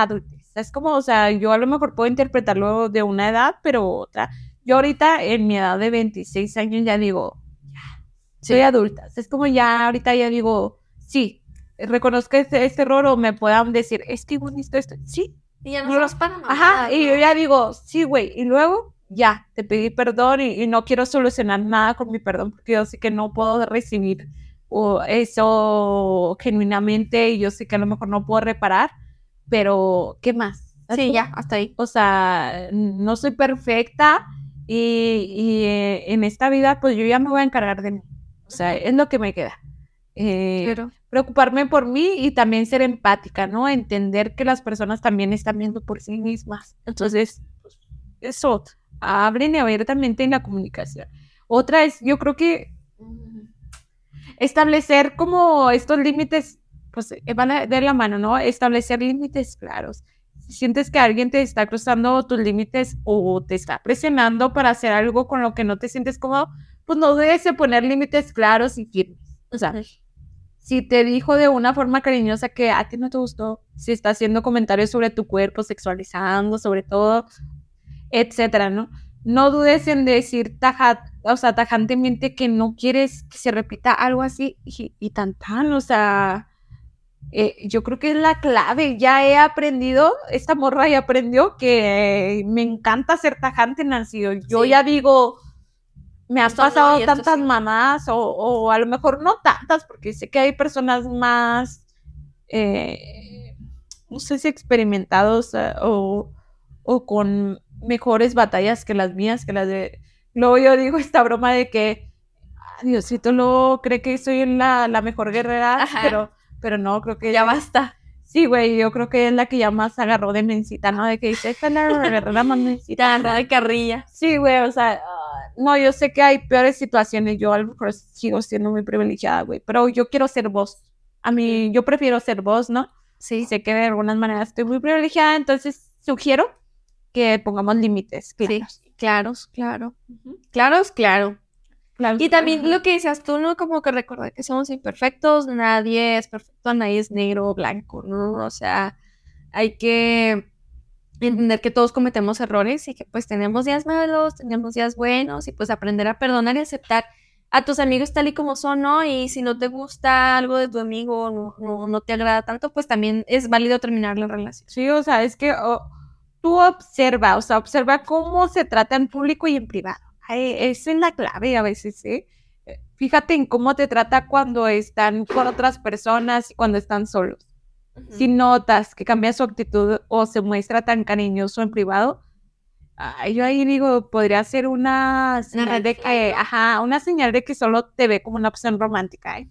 Es 0.61 0.71
como, 0.71 0.93
o 0.93 1.01
sea, 1.01 1.31
yo 1.31 1.51
a 1.51 1.57
lo 1.57 1.67
mejor 1.67 1.95
puedo 1.95 2.07
interpretarlo 2.07 2.89
de 2.89 3.03
una 3.03 3.29
edad, 3.29 3.55
pero 3.61 3.87
otra. 3.87 4.29
Yo 4.65 4.75
ahorita, 4.75 5.23
en 5.23 5.47
mi 5.47 5.57
edad 5.57 5.79
de 5.79 5.89
26 5.89 6.57
años, 6.57 6.83
ya 6.83 6.97
digo, 6.97 7.41
ya, 7.71 8.03
soy 8.41 8.61
adulta. 8.61 9.07
Es 9.15 9.27
como 9.29 9.45
ya, 9.47 9.85
ahorita 9.85 10.15
ya 10.15 10.29
digo, 10.29 10.79
sí, 10.97 11.43
reconozco 11.77 12.37
este, 12.37 12.65
este 12.65 12.81
error 12.81 13.05
o 13.05 13.17
me 13.17 13.33
puedan 13.33 13.71
decir, 13.71 14.01
es 14.07 14.25
que 14.25 14.37
bonito 14.37 14.77
esto. 14.77 14.95
Sí, 15.05 15.35
Y 15.63 15.71
ya 15.73 15.83
no 15.83 15.89
No, 15.89 15.95
somos 15.95 16.15
para 16.15 16.37
ajá, 16.47 16.91
y 16.91 17.05
yo 17.05 17.15
ya 17.15 17.33
digo, 17.33 17.73
sí, 17.73 18.03
güey, 18.03 18.31
y 18.35 18.45
luego 18.45 18.95
ya, 19.09 19.47
te 19.53 19.63
pedí 19.63 19.89
perdón 19.89 20.41
y, 20.41 20.61
y 20.61 20.67
no 20.67 20.83
quiero 20.85 21.05
solucionar 21.05 21.59
nada 21.61 21.93
con 21.93 22.11
mi 22.11 22.19
perdón 22.19 22.51
porque 22.51 22.73
yo 22.73 22.85
sé 22.85 22.99
que 22.99 23.11
no 23.11 23.31
puedo 23.31 23.65
recibir 23.65 24.27
o 24.69 25.01
eso 25.03 26.35
genuinamente 26.39 27.29
y 27.29 27.39
yo 27.39 27.51
sé 27.51 27.67
que 27.67 27.75
a 27.75 27.79
lo 27.79 27.85
mejor 27.85 28.09
no 28.09 28.25
puedo 28.25 28.41
reparar, 28.41 28.91
pero 29.49 30.17
¿qué 30.21 30.33
más? 30.33 30.75
Sí, 30.95 31.11
ya, 31.11 31.31
hasta 31.35 31.57
ahí. 31.57 31.73
O 31.77 31.85
sea, 31.85 32.69
no 32.71 33.15
soy 33.15 33.31
perfecta 33.31 34.25
y, 34.65 35.33
y, 35.35 35.63
eh, 35.65 36.13
en 36.13 36.23
esta 36.23 36.49
vida 36.49 36.79
pues 36.79 36.95
yo 36.95 37.05
ya 37.05 37.19
me 37.19 37.29
voy 37.29 37.41
a 37.41 37.43
encargar 37.43 37.81
de 37.81 37.91
mí. 37.91 38.01
O 38.47 38.51
sea, 38.51 38.75
es 38.75 38.93
lo 38.93 39.09
que 39.09 39.19
me 39.19 39.33
queda. 39.33 39.59
Eh, 40.15 40.63
Pero, 40.65 40.91
preocuparme 41.09 41.67
por 41.67 41.85
mí 41.85 42.13
y 42.17 42.31
también 42.31 42.65
ser 42.65 42.81
empática, 42.81 43.47
¿no? 43.47 43.67
Entender 43.67 44.35
que 44.35 44.45
las 44.45 44.61
personas 44.61 45.01
también 45.01 45.33
están 45.33 45.57
viendo 45.57 45.81
por 45.81 46.01
sí 46.01 46.17
mismas. 46.19 46.75
Entonces, 46.85 47.41
eso, 48.21 48.63
hablen 48.99 49.55
abiertamente 49.55 50.23
en 50.23 50.31
la 50.31 50.43
comunicación. 50.43 51.07
Otra 51.47 51.83
es, 51.83 51.99
yo 52.01 52.17
creo 52.17 52.35
que 52.35 52.73
establecer 54.39 55.15
como 55.15 55.71
estos 55.71 55.99
límites 55.99 56.59
pues 56.97 57.11
eh, 57.11 57.21
van 57.35 57.51
a- 57.51 57.67
de 57.67 57.79
la 57.79 57.93
mano, 57.93 58.17
¿no? 58.17 58.39
Establecer 58.39 58.99
límites 59.03 59.55
claros. 59.55 60.03
Si 60.39 60.53
sientes 60.53 60.89
que 60.89 60.97
alguien 60.97 61.29
te 61.29 61.43
está 61.43 61.67
cruzando 61.67 62.25
tus 62.25 62.39
límites 62.39 62.97
o 63.03 63.43
te 63.45 63.53
está 63.53 63.83
presionando 63.83 64.51
para 64.51 64.71
hacer 64.71 64.93
algo 64.93 65.27
con 65.27 65.43
lo 65.43 65.53
que 65.53 65.63
no 65.63 65.77
te 65.77 65.89
sientes 65.89 66.17
cómodo, 66.17 66.49
pues 66.85 66.97
no 66.97 67.13
debes 67.15 67.43
de 67.43 67.53
poner 67.53 67.83
límites 67.83 68.33
claros 68.33 68.79
y 68.79 68.85
firmes. 68.87 69.19
O 69.51 69.59
sea, 69.59 69.73
si 70.57 70.81
te 70.81 71.03
dijo 71.03 71.35
de 71.35 71.49
una 71.49 71.75
forma 71.75 72.01
cariñosa 72.01 72.49
que 72.49 72.71
a 72.71 72.87
ti 72.89 72.97
no 72.97 73.11
te 73.11 73.19
gustó, 73.19 73.61
si 73.75 73.91
está 73.91 74.09
haciendo 74.09 74.41
comentarios 74.41 74.89
sobre 74.89 75.11
tu 75.11 75.27
cuerpo, 75.27 75.61
sexualizando, 75.61 76.57
sobre 76.57 76.81
todo, 76.81 77.27
etcétera, 78.11 78.69
¿no? 78.71 78.89
No 79.23 79.51
dudes 79.51 79.87
en 79.87 80.05
decir 80.05 80.57
taja, 80.59 81.03
o 81.23 81.35
sea, 81.35 81.53
tajantemente 81.53 82.33
que 82.35 82.47
no 82.47 82.75
quieres 82.75 83.23
que 83.23 83.37
se 83.37 83.51
repita 83.51 83.91
algo 83.91 84.21
así 84.21 84.57
y, 84.63 84.95
y 84.99 85.09
tan 85.09 85.33
tan, 85.33 85.73
o 85.73 85.81
sea, 85.81 86.47
eh, 87.31 87.55
yo 87.67 87.83
creo 87.83 87.99
que 87.99 88.11
es 88.11 88.15
la 88.17 88.39
clave. 88.39 88.97
Ya 88.97 89.25
he 89.25 89.37
aprendido, 89.37 90.13
esta 90.31 90.55
morra 90.55 90.87
ya 90.87 90.99
aprendió 90.99 91.57
que 91.57 92.43
me 92.47 92.61
encanta 92.61 93.17
ser 93.17 93.37
tajante, 93.39 93.83
Nancy. 93.83 94.21
Yo 94.21 94.63
Sí. 94.63 94.69
ya 94.69 94.83
digo, 94.83 95.37
me 96.29 96.45
Esto 96.45 96.61
no 96.63 96.67
pasado 96.69 97.05
tantas 97.05 97.35
sí. 97.35 97.41
mamás, 97.41 98.07
o, 98.09 98.15
o 98.17 98.71
a 98.71 98.79
lo 98.79 98.85
mejor 98.85 99.21
no 99.21 99.35
tantas, 99.43 99.85
porque 99.85 100.13
sé 100.13 100.29
que 100.29 100.39
hay 100.39 100.51
personas 100.53 101.05
más, 101.05 101.85
eh, 102.49 103.55
no 104.09 104.19
sé 104.19 104.37
si 104.39 104.47
experimentados 104.47 105.53
eh, 105.53 105.73
o, 105.81 106.31
o 106.83 107.05
con 107.05 107.59
mejores 107.81 108.33
batallas 108.33 108.85
que 108.85 108.93
las 108.93 109.13
mías, 109.13 109.45
que 109.45 109.53
las 109.53 109.67
de... 109.67 109.99
Luego 110.33 110.57
yo 110.57 110.77
digo 110.77 110.97
esta 110.97 111.23
broma 111.23 111.51
de 111.51 111.69
que 111.69 112.11
"Ah, 112.57 112.79
Diosito 112.83 113.31
luego 113.31 113.81
cree 113.81 114.01
que 114.01 114.17
soy 114.17 114.45
la, 114.45 114.87
la 114.87 115.01
mejor 115.01 115.31
guerrera, 115.31 115.83
Ajá. 115.83 115.99
pero, 116.01 116.31
pero 116.61 116.77
no, 116.77 117.01
creo 117.01 117.17
que 117.17 117.31
Ya 117.31 117.43
basta. 117.43 117.95
Sí, 118.23 118.45
güey, 118.45 118.77
yo 118.77 118.91
creo 118.91 119.07
que 119.07 119.27
es 119.27 119.33
la 119.33 119.45
que 119.45 119.57
ya 119.57 119.71
más 119.71 119.97
agarró 119.99 120.33
de 120.33 120.43
mencita, 120.43 120.91
¿no? 120.91 121.05
De 121.05 121.17
que 121.17 121.29
dice, 121.29 121.49
esta 121.49 121.67
es 121.67 121.73
la 121.73 121.87
guerrera 122.09 122.43
más 122.43 122.57
mencita. 122.57 123.03
Ya, 123.03 123.17
nada 123.19 123.37
de 123.37 123.47
carrilla. 123.47 124.05
Sí, 124.11 124.35
güey, 124.35 124.59
o 124.59 124.71
sea, 124.71 125.01
ah, 125.01 125.53
no, 125.55 125.77
yo 125.77 125.93
sé 125.93 126.11
que 126.11 126.21
hay 126.21 126.39
peores 126.47 126.77
situaciones, 126.77 127.37
yo 127.39 127.53
a 127.53 127.59
lo 127.59 127.67
mejor 127.69 127.93
sigo 127.93 128.41
siendo 128.41 128.69
muy 128.69 128.83
privilegiada, 128.83 129.43
güey, 129.43 129.61
pero 129.61 129.87
yo 129.87 130.09
quiero 130.09 130.27
ser 130.27 130.49
vos. 130.49 130.83
A 131.21 131.31
mí, 131.31 131.71
yo 131.71 131.85
prefiero 131.85 132.19
ser 132.19 132.41
vos, 132.41 132.69
¿no? 132.69 132.89
Sí. 133.17 133.45
Sé 133.45 133.63
que 133.63 133.73
de 133.73 133.85
algunas 133.85 134.17
maneras 134.17 134.49
estoy 134.49 134.65
muy 134.65 134.81
privilegiada, 134.81 135.37
entonces 135.37 135.93
sugiero 136.01 136.49
que 137.13 137.39
pongamos 137.39 137.77
límites. 137.77 138.33
claros. 138.33 138.81
Sí, 138.83 138.93
claros, 138.97 139.47
claro. 139.47 139.95
Claros, 140.51 140.91
claro. 140.91 141.37
Y 142.19 142.29
también 142.29 142.69
lo 142.69 142.81
que 142.83 142.93
decías 142.93 143.23
tú, 143.23 143.39
¿no? 143.39 143.55
Como 143.55 143.81
que 143.81 143.91
recordar 143.91 144.31
que 144.31 144.43
somos 144.43 144.69
imperfectos, 144.69 145.47
nadie 145.47 146.17
es 146.17 146.27
perfecto, 146.27 146.73
nadie 146.73 146.99
es 146.99 147.11
negro 147.11 147.47
o 147.49 147.55
blanco, 147.55 148.03
¿no? 148.03 148.33
O 148.33 148.49
sea, 148.51 148.97
hay 149.51 149.77
que 149.77 150.47
entender 151.19 151.59
que 151.61 151.71
todos 151.71 151.91
cometemos 151.91 152.39
errores 152.39 152.87
y 152.87 152.93
que 152.93 153.05
pues 153.05 153.27
tenemos 153.27 153.65
días 153.65 153.87
malos, 153.87 154.35
tenemos 154.35 154.75
días 154.75 154.95
buenos 154.95 155.47
y 155.47 155.51
pues 155.51 155.71
aprender 155.71 156.07
a 156.07 156.19
perdonar 156.19 156.55
y 156.55 156.59
aceptar 156.59 157.05
a 157.49 157.65
tus 157.65 157.79
amigos 157.79 158.13
tal 158.13 158.27
y 158.27 158.33
como 158.33 158.55
son, 158.55 158.81
¿no? 158.81 159.03
Y 159.03 159.29
si 159.29 159.41
no 159.41 159.57
te 159.57 159.67
gusta 159.67 160.37
algo 160.37 160.57
de 160.57 160.67
tu 160.67 160.79
amigo, 160.79 161.31
no, 161.31 161.55
no, 161.59 161.87
no 161.87 162.01
te 162.01 162.13
agrada 162.13 162.43
tanto, 162.43 162.73
pues 162.73 162.87
también 162.87 163.23
es 163.27 163.49
válido 163.49 163.79
terminar 163.79 164.19
la 164.19 164.27
relación. 164.27 164.69
Sí, 164.69 164.89
o 164.89 165.01
sea, 165.01 165.23
es 165.23 165.35
que 165.35 165.53
oh, 165.53 165.81
tú 166.41 166.59
observa, 166.59 167.37
o 167.37 167.41
sea, 167.41 167.57
observa 167.57 168.03
cómo 168.03 168.47
se 168.49 168.65
trata 168.65 168.95
en 168.95 169.07
público 169.07 169.47
y 169.47 169.55
en 169.55 169.67
privado. 169.67 170.06
Esa 170.29 170.91
es 170.91 170.97
la 170.97 171.11
clave 171.11 171.57
a 171.57 171.61
veces, 171.61 172.03
¿eh? 172.05 172.27
Fíjate 172.95 173.33
en 173.35 173.45
cómo 173.45 173.75
te 173.75 173.87
trata 173.87 174.27
cuando 174.27 174.67
están 174.67 175.25
con 175.25 175.47
otras 175.47 175.79
personas 175.79 176.51
y 176.51 176.55
cuando 176.55 176.77
están 176.77 177.07
solos. 177.07 177.45
Si 178.09 178.27
notas 178.27 178.93
que 178.93 179.05
cambia 179.05 179.33
su 179.33 179.43
actitud 179.43 179.99
o 180.07 180.25
se 180.25 180.41
muestra 180.41 180.83
tan 180.83 181.03
cariñoso 181.03 181.61
en 181.61 181.71
privado, 181.71 182.23
yo 183.31 183.45
ahí 183.45 183.65
digo, 183.65 184.09
podría 184.09 184.43
ser 184.43 184.67
una 184.67 185.43
señal 185.43 185.83
de 185.83 185.95
que, 185.95 186.33
ajá, 186.35 186.81
una 186.81 186.99
señal 186.99 187.31
de 187.31 187.43
que 187.43 187.53
solo 187.55 187.85
te 187.85 188.07
ve 188.07 188.21
como 188.23 188.37
una 188.37 188.49
opción 188.49 188.79
romántica, 188.79 189.39
¿eh? 189.39 189.49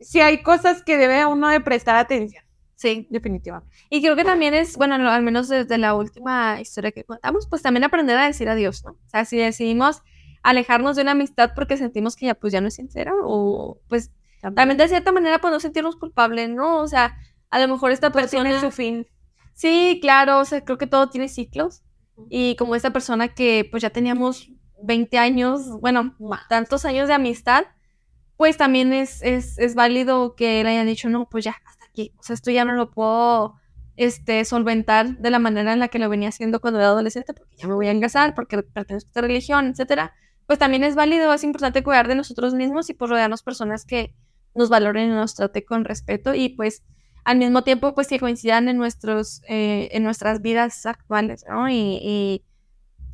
Sí 0.00 0.20
hay 0.20 0.42
cosas 0.42 0.82
que 0.82 0.96
debe 0.96 1.26
uno 1.26 1.48
de 1.48 1.60
prestar 1.60 1.96
atención, 1.96 2.42
Sí. 2.80 3.06
definitivamente. 3.10 3.74
Y 3.90 4.00
creo 4.00 4.16
que 4.16 4.24
también 4.24 4.54
es, 4.54 4.76
bueno, 4.76 4.94
al 4.94 5.22
menos 5.22 5.48
desde 5.48 5.76
la 5.78 5.94
última 5.94 6.60
historia 6.60 6.92
que 6.92 7.04
contamos, 7.04 7.46
pues 7.46 7.60
también 7.62 7.84
aprender 7.84 8.16
a 8.16 8.26
decir 8.26 8.48
adiós, 8.48 8.84
¿no? 8.84 8.92
O 8.92 9.08
sea, 9.08 9.24
si 9.26 9.36
decidimos 9.36 10.02
alejarnos 10.42 10.96
de 10.96 11.02
una 11.02 11.10
amistad 11.12 11.50
porque 11.54 11.76
sentimos 11.76 12.16
que 12.16 12.26
ya 12.26 12.34
pues 12.34 12.52
ya 12.52 12.62
no 12.62 12.68
es 12.68 12.74
sincera 12.74 13.12
o 13.22 13.78
pues 13.88 14.10
también 14.54 14.78
de 14.78 14.88
cierta 14.88 15.12
manera 15.12 15.38
pues 15.38 15.52
no 15.52 15.60
sentirnos 15.60 15.96
culpables, 15.96 16.48
¿no? 16.48 16.78
O 16.80 16.88
sea, 16.88 17.18
a 17.50 17.58
lo 17.60 17.68
mejor 17.68 17.90
esta 17.92 18.10
Pues 18.10 18.30
tiene 18.30 18.50
persona... 18.50 18.70
su 18.70 18.74
fin. 18.74 19.06
Sí, 19.52 19.98
claro, 20.00 20.38
o 20.38 20.44
sea, 20.46 20.64
creo 20.64 20.78
que 20.78 20.86
todo 20.86 21.10
tiene 21.10 21.28
ciclos 21.28 21.82
y 22.30 22.56
como 22.56 22.74
esta 22.74 22.92
persona 22.92 23.28
que 23.28 23.68
pues 23.70 23.82
ya 23.82 23.90
teníamos 23.90 24.50
20 24.82 25.18
años, 25.18 25.68
bueno, 25.80 26.16
tantos 26.48 26.86
años 26.86 27.08
de 27.08 27.14
amistad, 27.14 27.64
pues 28.38 28.56
también 28.56 28.94
es, 28.94 29.22
es, 29.22 29.58
es 29.58 29.74
válido 29.74 30.34
que 30.34 30.62
él 30.62 30.66
haya 30.66 30.84
dicho, 30.84 31.10
no, 31.10 31.28
pues 31.28 31.44
ya, 31.44 31.56
hasta 31.66 31.79
aquí, 31.90 32.12
o 32.18 32.22
sea, 32.22 32.34
esto 32.34 32.50
ya 32.50 32.64
no 32.64 32.74
lo 32.74 32.90
puedo 32.90 33.56
este, 33.96 34.44
solventar 34.44 35.18
de 35.18 35.30
la 35.30 35.38
manera 35.38 35.72
en 35.72 35.78
la 35.78 35.88
que 35.88 35.98
lo 35.98 36.08
venía 36.08 36.30
haciendo 36.30 36.60
cuando 36.60 36.80
era 36.80 36.88
adolescente, 36.88 37.34
porque 37.34 37.56
ya 37.56 37.68
me 37.68 37.74
voy 37.74 37.86
a 37.88 37.90
engasar, 37.90 38.34
porque 38.34 38.62
pertenezco 38.62 39.08
a 39.08 39.10
esta 39.10 39.20
religión, 39.20 39.66
etcétera. 39.66 40.14
Pues 40.46 40.58
también 40.58 40.84
es 40.84 40.94
válido, 40.94 41.32
es 41.32 41.44
importante 41.44 41.82
cuidar 41.82 42.08
de 42.08 42.14
nosotros 42.14 42.54
mismos 42.54 42.88
y 42.90 42.94
pues 42.94 43.10
rodearnos 43.10 43.42
personas 43.42 43.84
que 43.84 44.14
nos 44.54 44.68
valoren 44.68 45.10
y 45.10 45.14
nos 45.14 45.34
traten 45.34 45.64
con 45.66 45.84
respeto 45.84 46.34
y 46.34 46.50
pues 46.50 46.82
al 47.24 47.38
mismo 47.38 47.62
tiempo 47.62 47.94
pues 47.94 48.08
que 48.08 48.18
coincidan 48.18 48.68
en 48.68 48.78
nuestros 48.78 49.42
eh, 49.48 49.90
en 49.92 50.02
nuestras 50.02 50.40
vidas 50.42 50.86
actuales 50.86 51.44
¿no? 51.48 51.68
y, 51.68 51.98
y, 52.02 52.44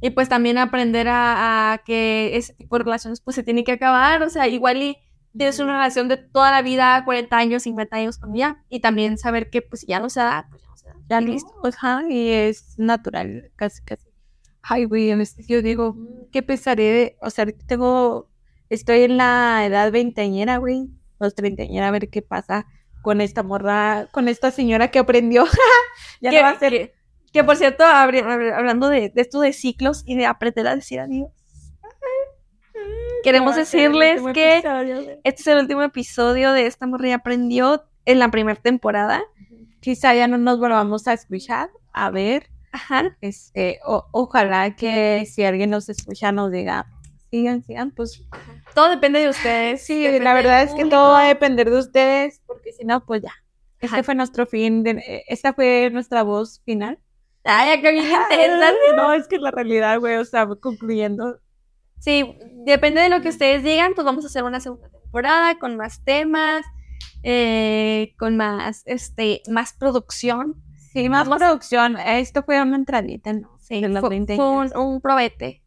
y, 0.00 0.10
pues 0.10 0.28
también 0.28 0.58
aprender 0.58 1.08
a, 1.08 1.72
a, 1.72 1.78
que 1.78 2.36
ese 2.36 2.54
tipo 2.54 2.78
de 2.78 2.84
relaciones 2.84 3.20
pues 3.20 3.34
se 3.34 3.42
tiene 3.42 3.64
que 3.64 3.72
acabar 3.72 4.22
o 4.22 4.30
sea 4.30 4.46
igual 4.48 4.82
y 4.82 4.96
tienes 5.36 5.58
una 5.58 5.72
relación 5.74 6.08
de 6.08 6.16
toda 6.16 6.50
la 6.50 6.62
vida 6.62 7.02
40 7.04 7.36
años 7.36 7.62
50 7.64 7.96
años 7.96 8.18
con 8.18 8.34
ella 8.34 8.62
y 8.68 8.80
también 8.80 9.18
saber 9.18 9.50
que 9.50 9.62
pues 9.62 9.84
ya 9.86 10.00
no 10.00 10.08
se 10.10 10.20
da 10.20 10.46
pues 10.50 10.62
ya 10.62 10.68
no 10.68 10.76
se 10.76 10.88
da 10.88 10.94
Ya 11.08 11.20
listo, 11.20 11.52
ajá, 11.64 12.02
y 12.08 12.28
es 12.30 12.78
natural, 12.78 13.50
casi, 13.56 13.82
casi. 13.82 14.06
Ay, 14.62 14.84
güey, 14.84 15.10
en 15.10 15.20
este- 15.20 15.44
yo 15.44 15.62
digo, 15.62 15.96
qué 16.32 16.42
pesaré, 16.42 16.84
de- 16.92 17.16
o 17.20 17.30
sea, 17.30 17.46
tengo, 17.66 18.28
estoy 18.68 19.02
en 19.02 19.16
la 19.16 19.64
edad 19.64 19.92
veinteañera, 19.92 20.56
güey, 20.56 20.88
los 21.20 21.34
treintañera, 21.34 21.88
a 21.88 21.90
ver 21.92 22.08
qué 22.10 22.22
pasa 22.22 22.66
con 23.02 23.20
esta 23.20 23.42
morra, 23.44 24.08
con 24.10 24.26
esta 24.28 24.50
señora 24.50 24.90
que 24.90 24.98
aprendió. 24.98 25.44
ya 26.20 26.32
no 26.32 26.42
va 26.42 26.50
a 26.50 26.58
ser 26.58 26.72
que, 26.72 26.94
que, 27.32 27.44
por 27.44 27.56
cierto 27.56 27.84
hablando 27.84 28.88
de, 28.88 29.10
de 29.10 29.20
esto 29.22 29.40
de 29.40 29.52
ciclos 29.52 30.02
y 30.06 30.16
de 30.16 30.26
aprender 30.26 30.66
a 30.66 30.74
decir 30.74 30.98
adiós 31.00 31.28
queremos 33.26 33.56
decirles 33.56 34.22
que 34.34 34.58
episodio, 34.58 35.00
este 35.24 35.42
es 35.42 35.46
el 35.48 35.58
último 35.58 35.82
episodio 35.82 36.52
de 36.52 36.66
esta 36.66 36.86
morrilla 36.86 37.16
aprendió 37.16 37.84
en 38.04 38.18
la 38.18 38.30
primera 38.30 38.60
temporada 38.60 39.22
quizá 39.80 40.14
ya 40.14 40.26
no 40.28 40.38
nos 40.38 40.58
volvamos 40.58 41.06
a 41.06 41.12
escuchar, 41.12 41.70
a 41.92 42.10
ver, 42.10 42.48
Ajá. 42.72 43.16
este, 43.20 43.78
o- 43.84 44.04
ojalá 44.12 44.74
que 44.74 45.24
si 45.26 45.44
alguien 45.44 45.70
nos 45.70 45.88
escucha 45.88 46.32
nos 46.32 46.50
diga, 46.50 46.86
sigan, 47.30 47.62
sigan, 47.62 47.90
pues 47.92 48.24
Todo 48.74 48.88
depende 48.90 49.20
de 49.20 49.28
ustedes. 49.28 49.84
Sí, 49.84 50.00
depende 50.02 50.24
la 50.24 50.34
verdad 50.34 50.62
es 50.62 50.74
que 50.74 50.84
todo 50.86 51.10
va 51.12 51.24
a 51.24 51.28
depender 51.28 51.70
de 51.70 51.78
ustedes, 51.78 52.42
porque 52.46 52.72
si 52.72 52.84
no, 52.84 53.04
pues 53.04 53.22
ya. 53.22 53.32
Este 53.78 54.02
fue 54.02 54.14
nuestro 54.14 54.46
fin, 54.46 54.82
de, 54.82 54.90
eh, 55.06 55.24
esta 55.28 55.52
fue 55.52 55.88
nuestra 55.92 56.22
voz 56.22 56.60
final. 56.64 56.98
Ay, 57.44 57.78
acá 57.78 57.90
bien. 57.90 58.06
No, 58.96 59.12
es 59.12 59.28
que 59.28 59.38
la 59.38 59.50
realidad, 59.52 60.00
güey, 60.00 60.16
o 60.16 60.24
sea, 60.24 60.46
concluyendo. 60.60 61.38
Sí, 61.98 62.38
depende 62.64 63.00
de 63.00 63.08
lo 63.08 63.20
que 63.22 63.28
ustedes 63.30 63.62
digan, 63.62 63.92
pues 63.94 64.04
vamos 64.04 64.24
a 64.24 64.28
hacer 64.28 64.44
una 64.44 64.60
segunda 64.60 64.88
temporada 64.90 65.58
con 65.58 65.76
más 65.76 66.04
temas, 66.04 66.64
eh, 67.22 68.14
con 68.18 68.36
más, 68.36 68.82
este, 68.86 69.42
más 69.48 69.72
producción. 69.72 70.62
Sí, 70.92 71.08
más 71.08 71.26
Vamos- 71.28 71.38
producción. 71.42 71.96
Esto 71.98 72.42
fue 72.42 72.60
una 72.62 72.76
entradita, 72.76 73.32
¿no? 73.32 73.58
Sí, 73.60 73.82
fue, 74.00 74.08
20 74.08 74.36
fue 74.36 74.44
años. 74.46 74.72
un, 74.74 74.80
un 74.94 75.00
probete, 75.00 75.62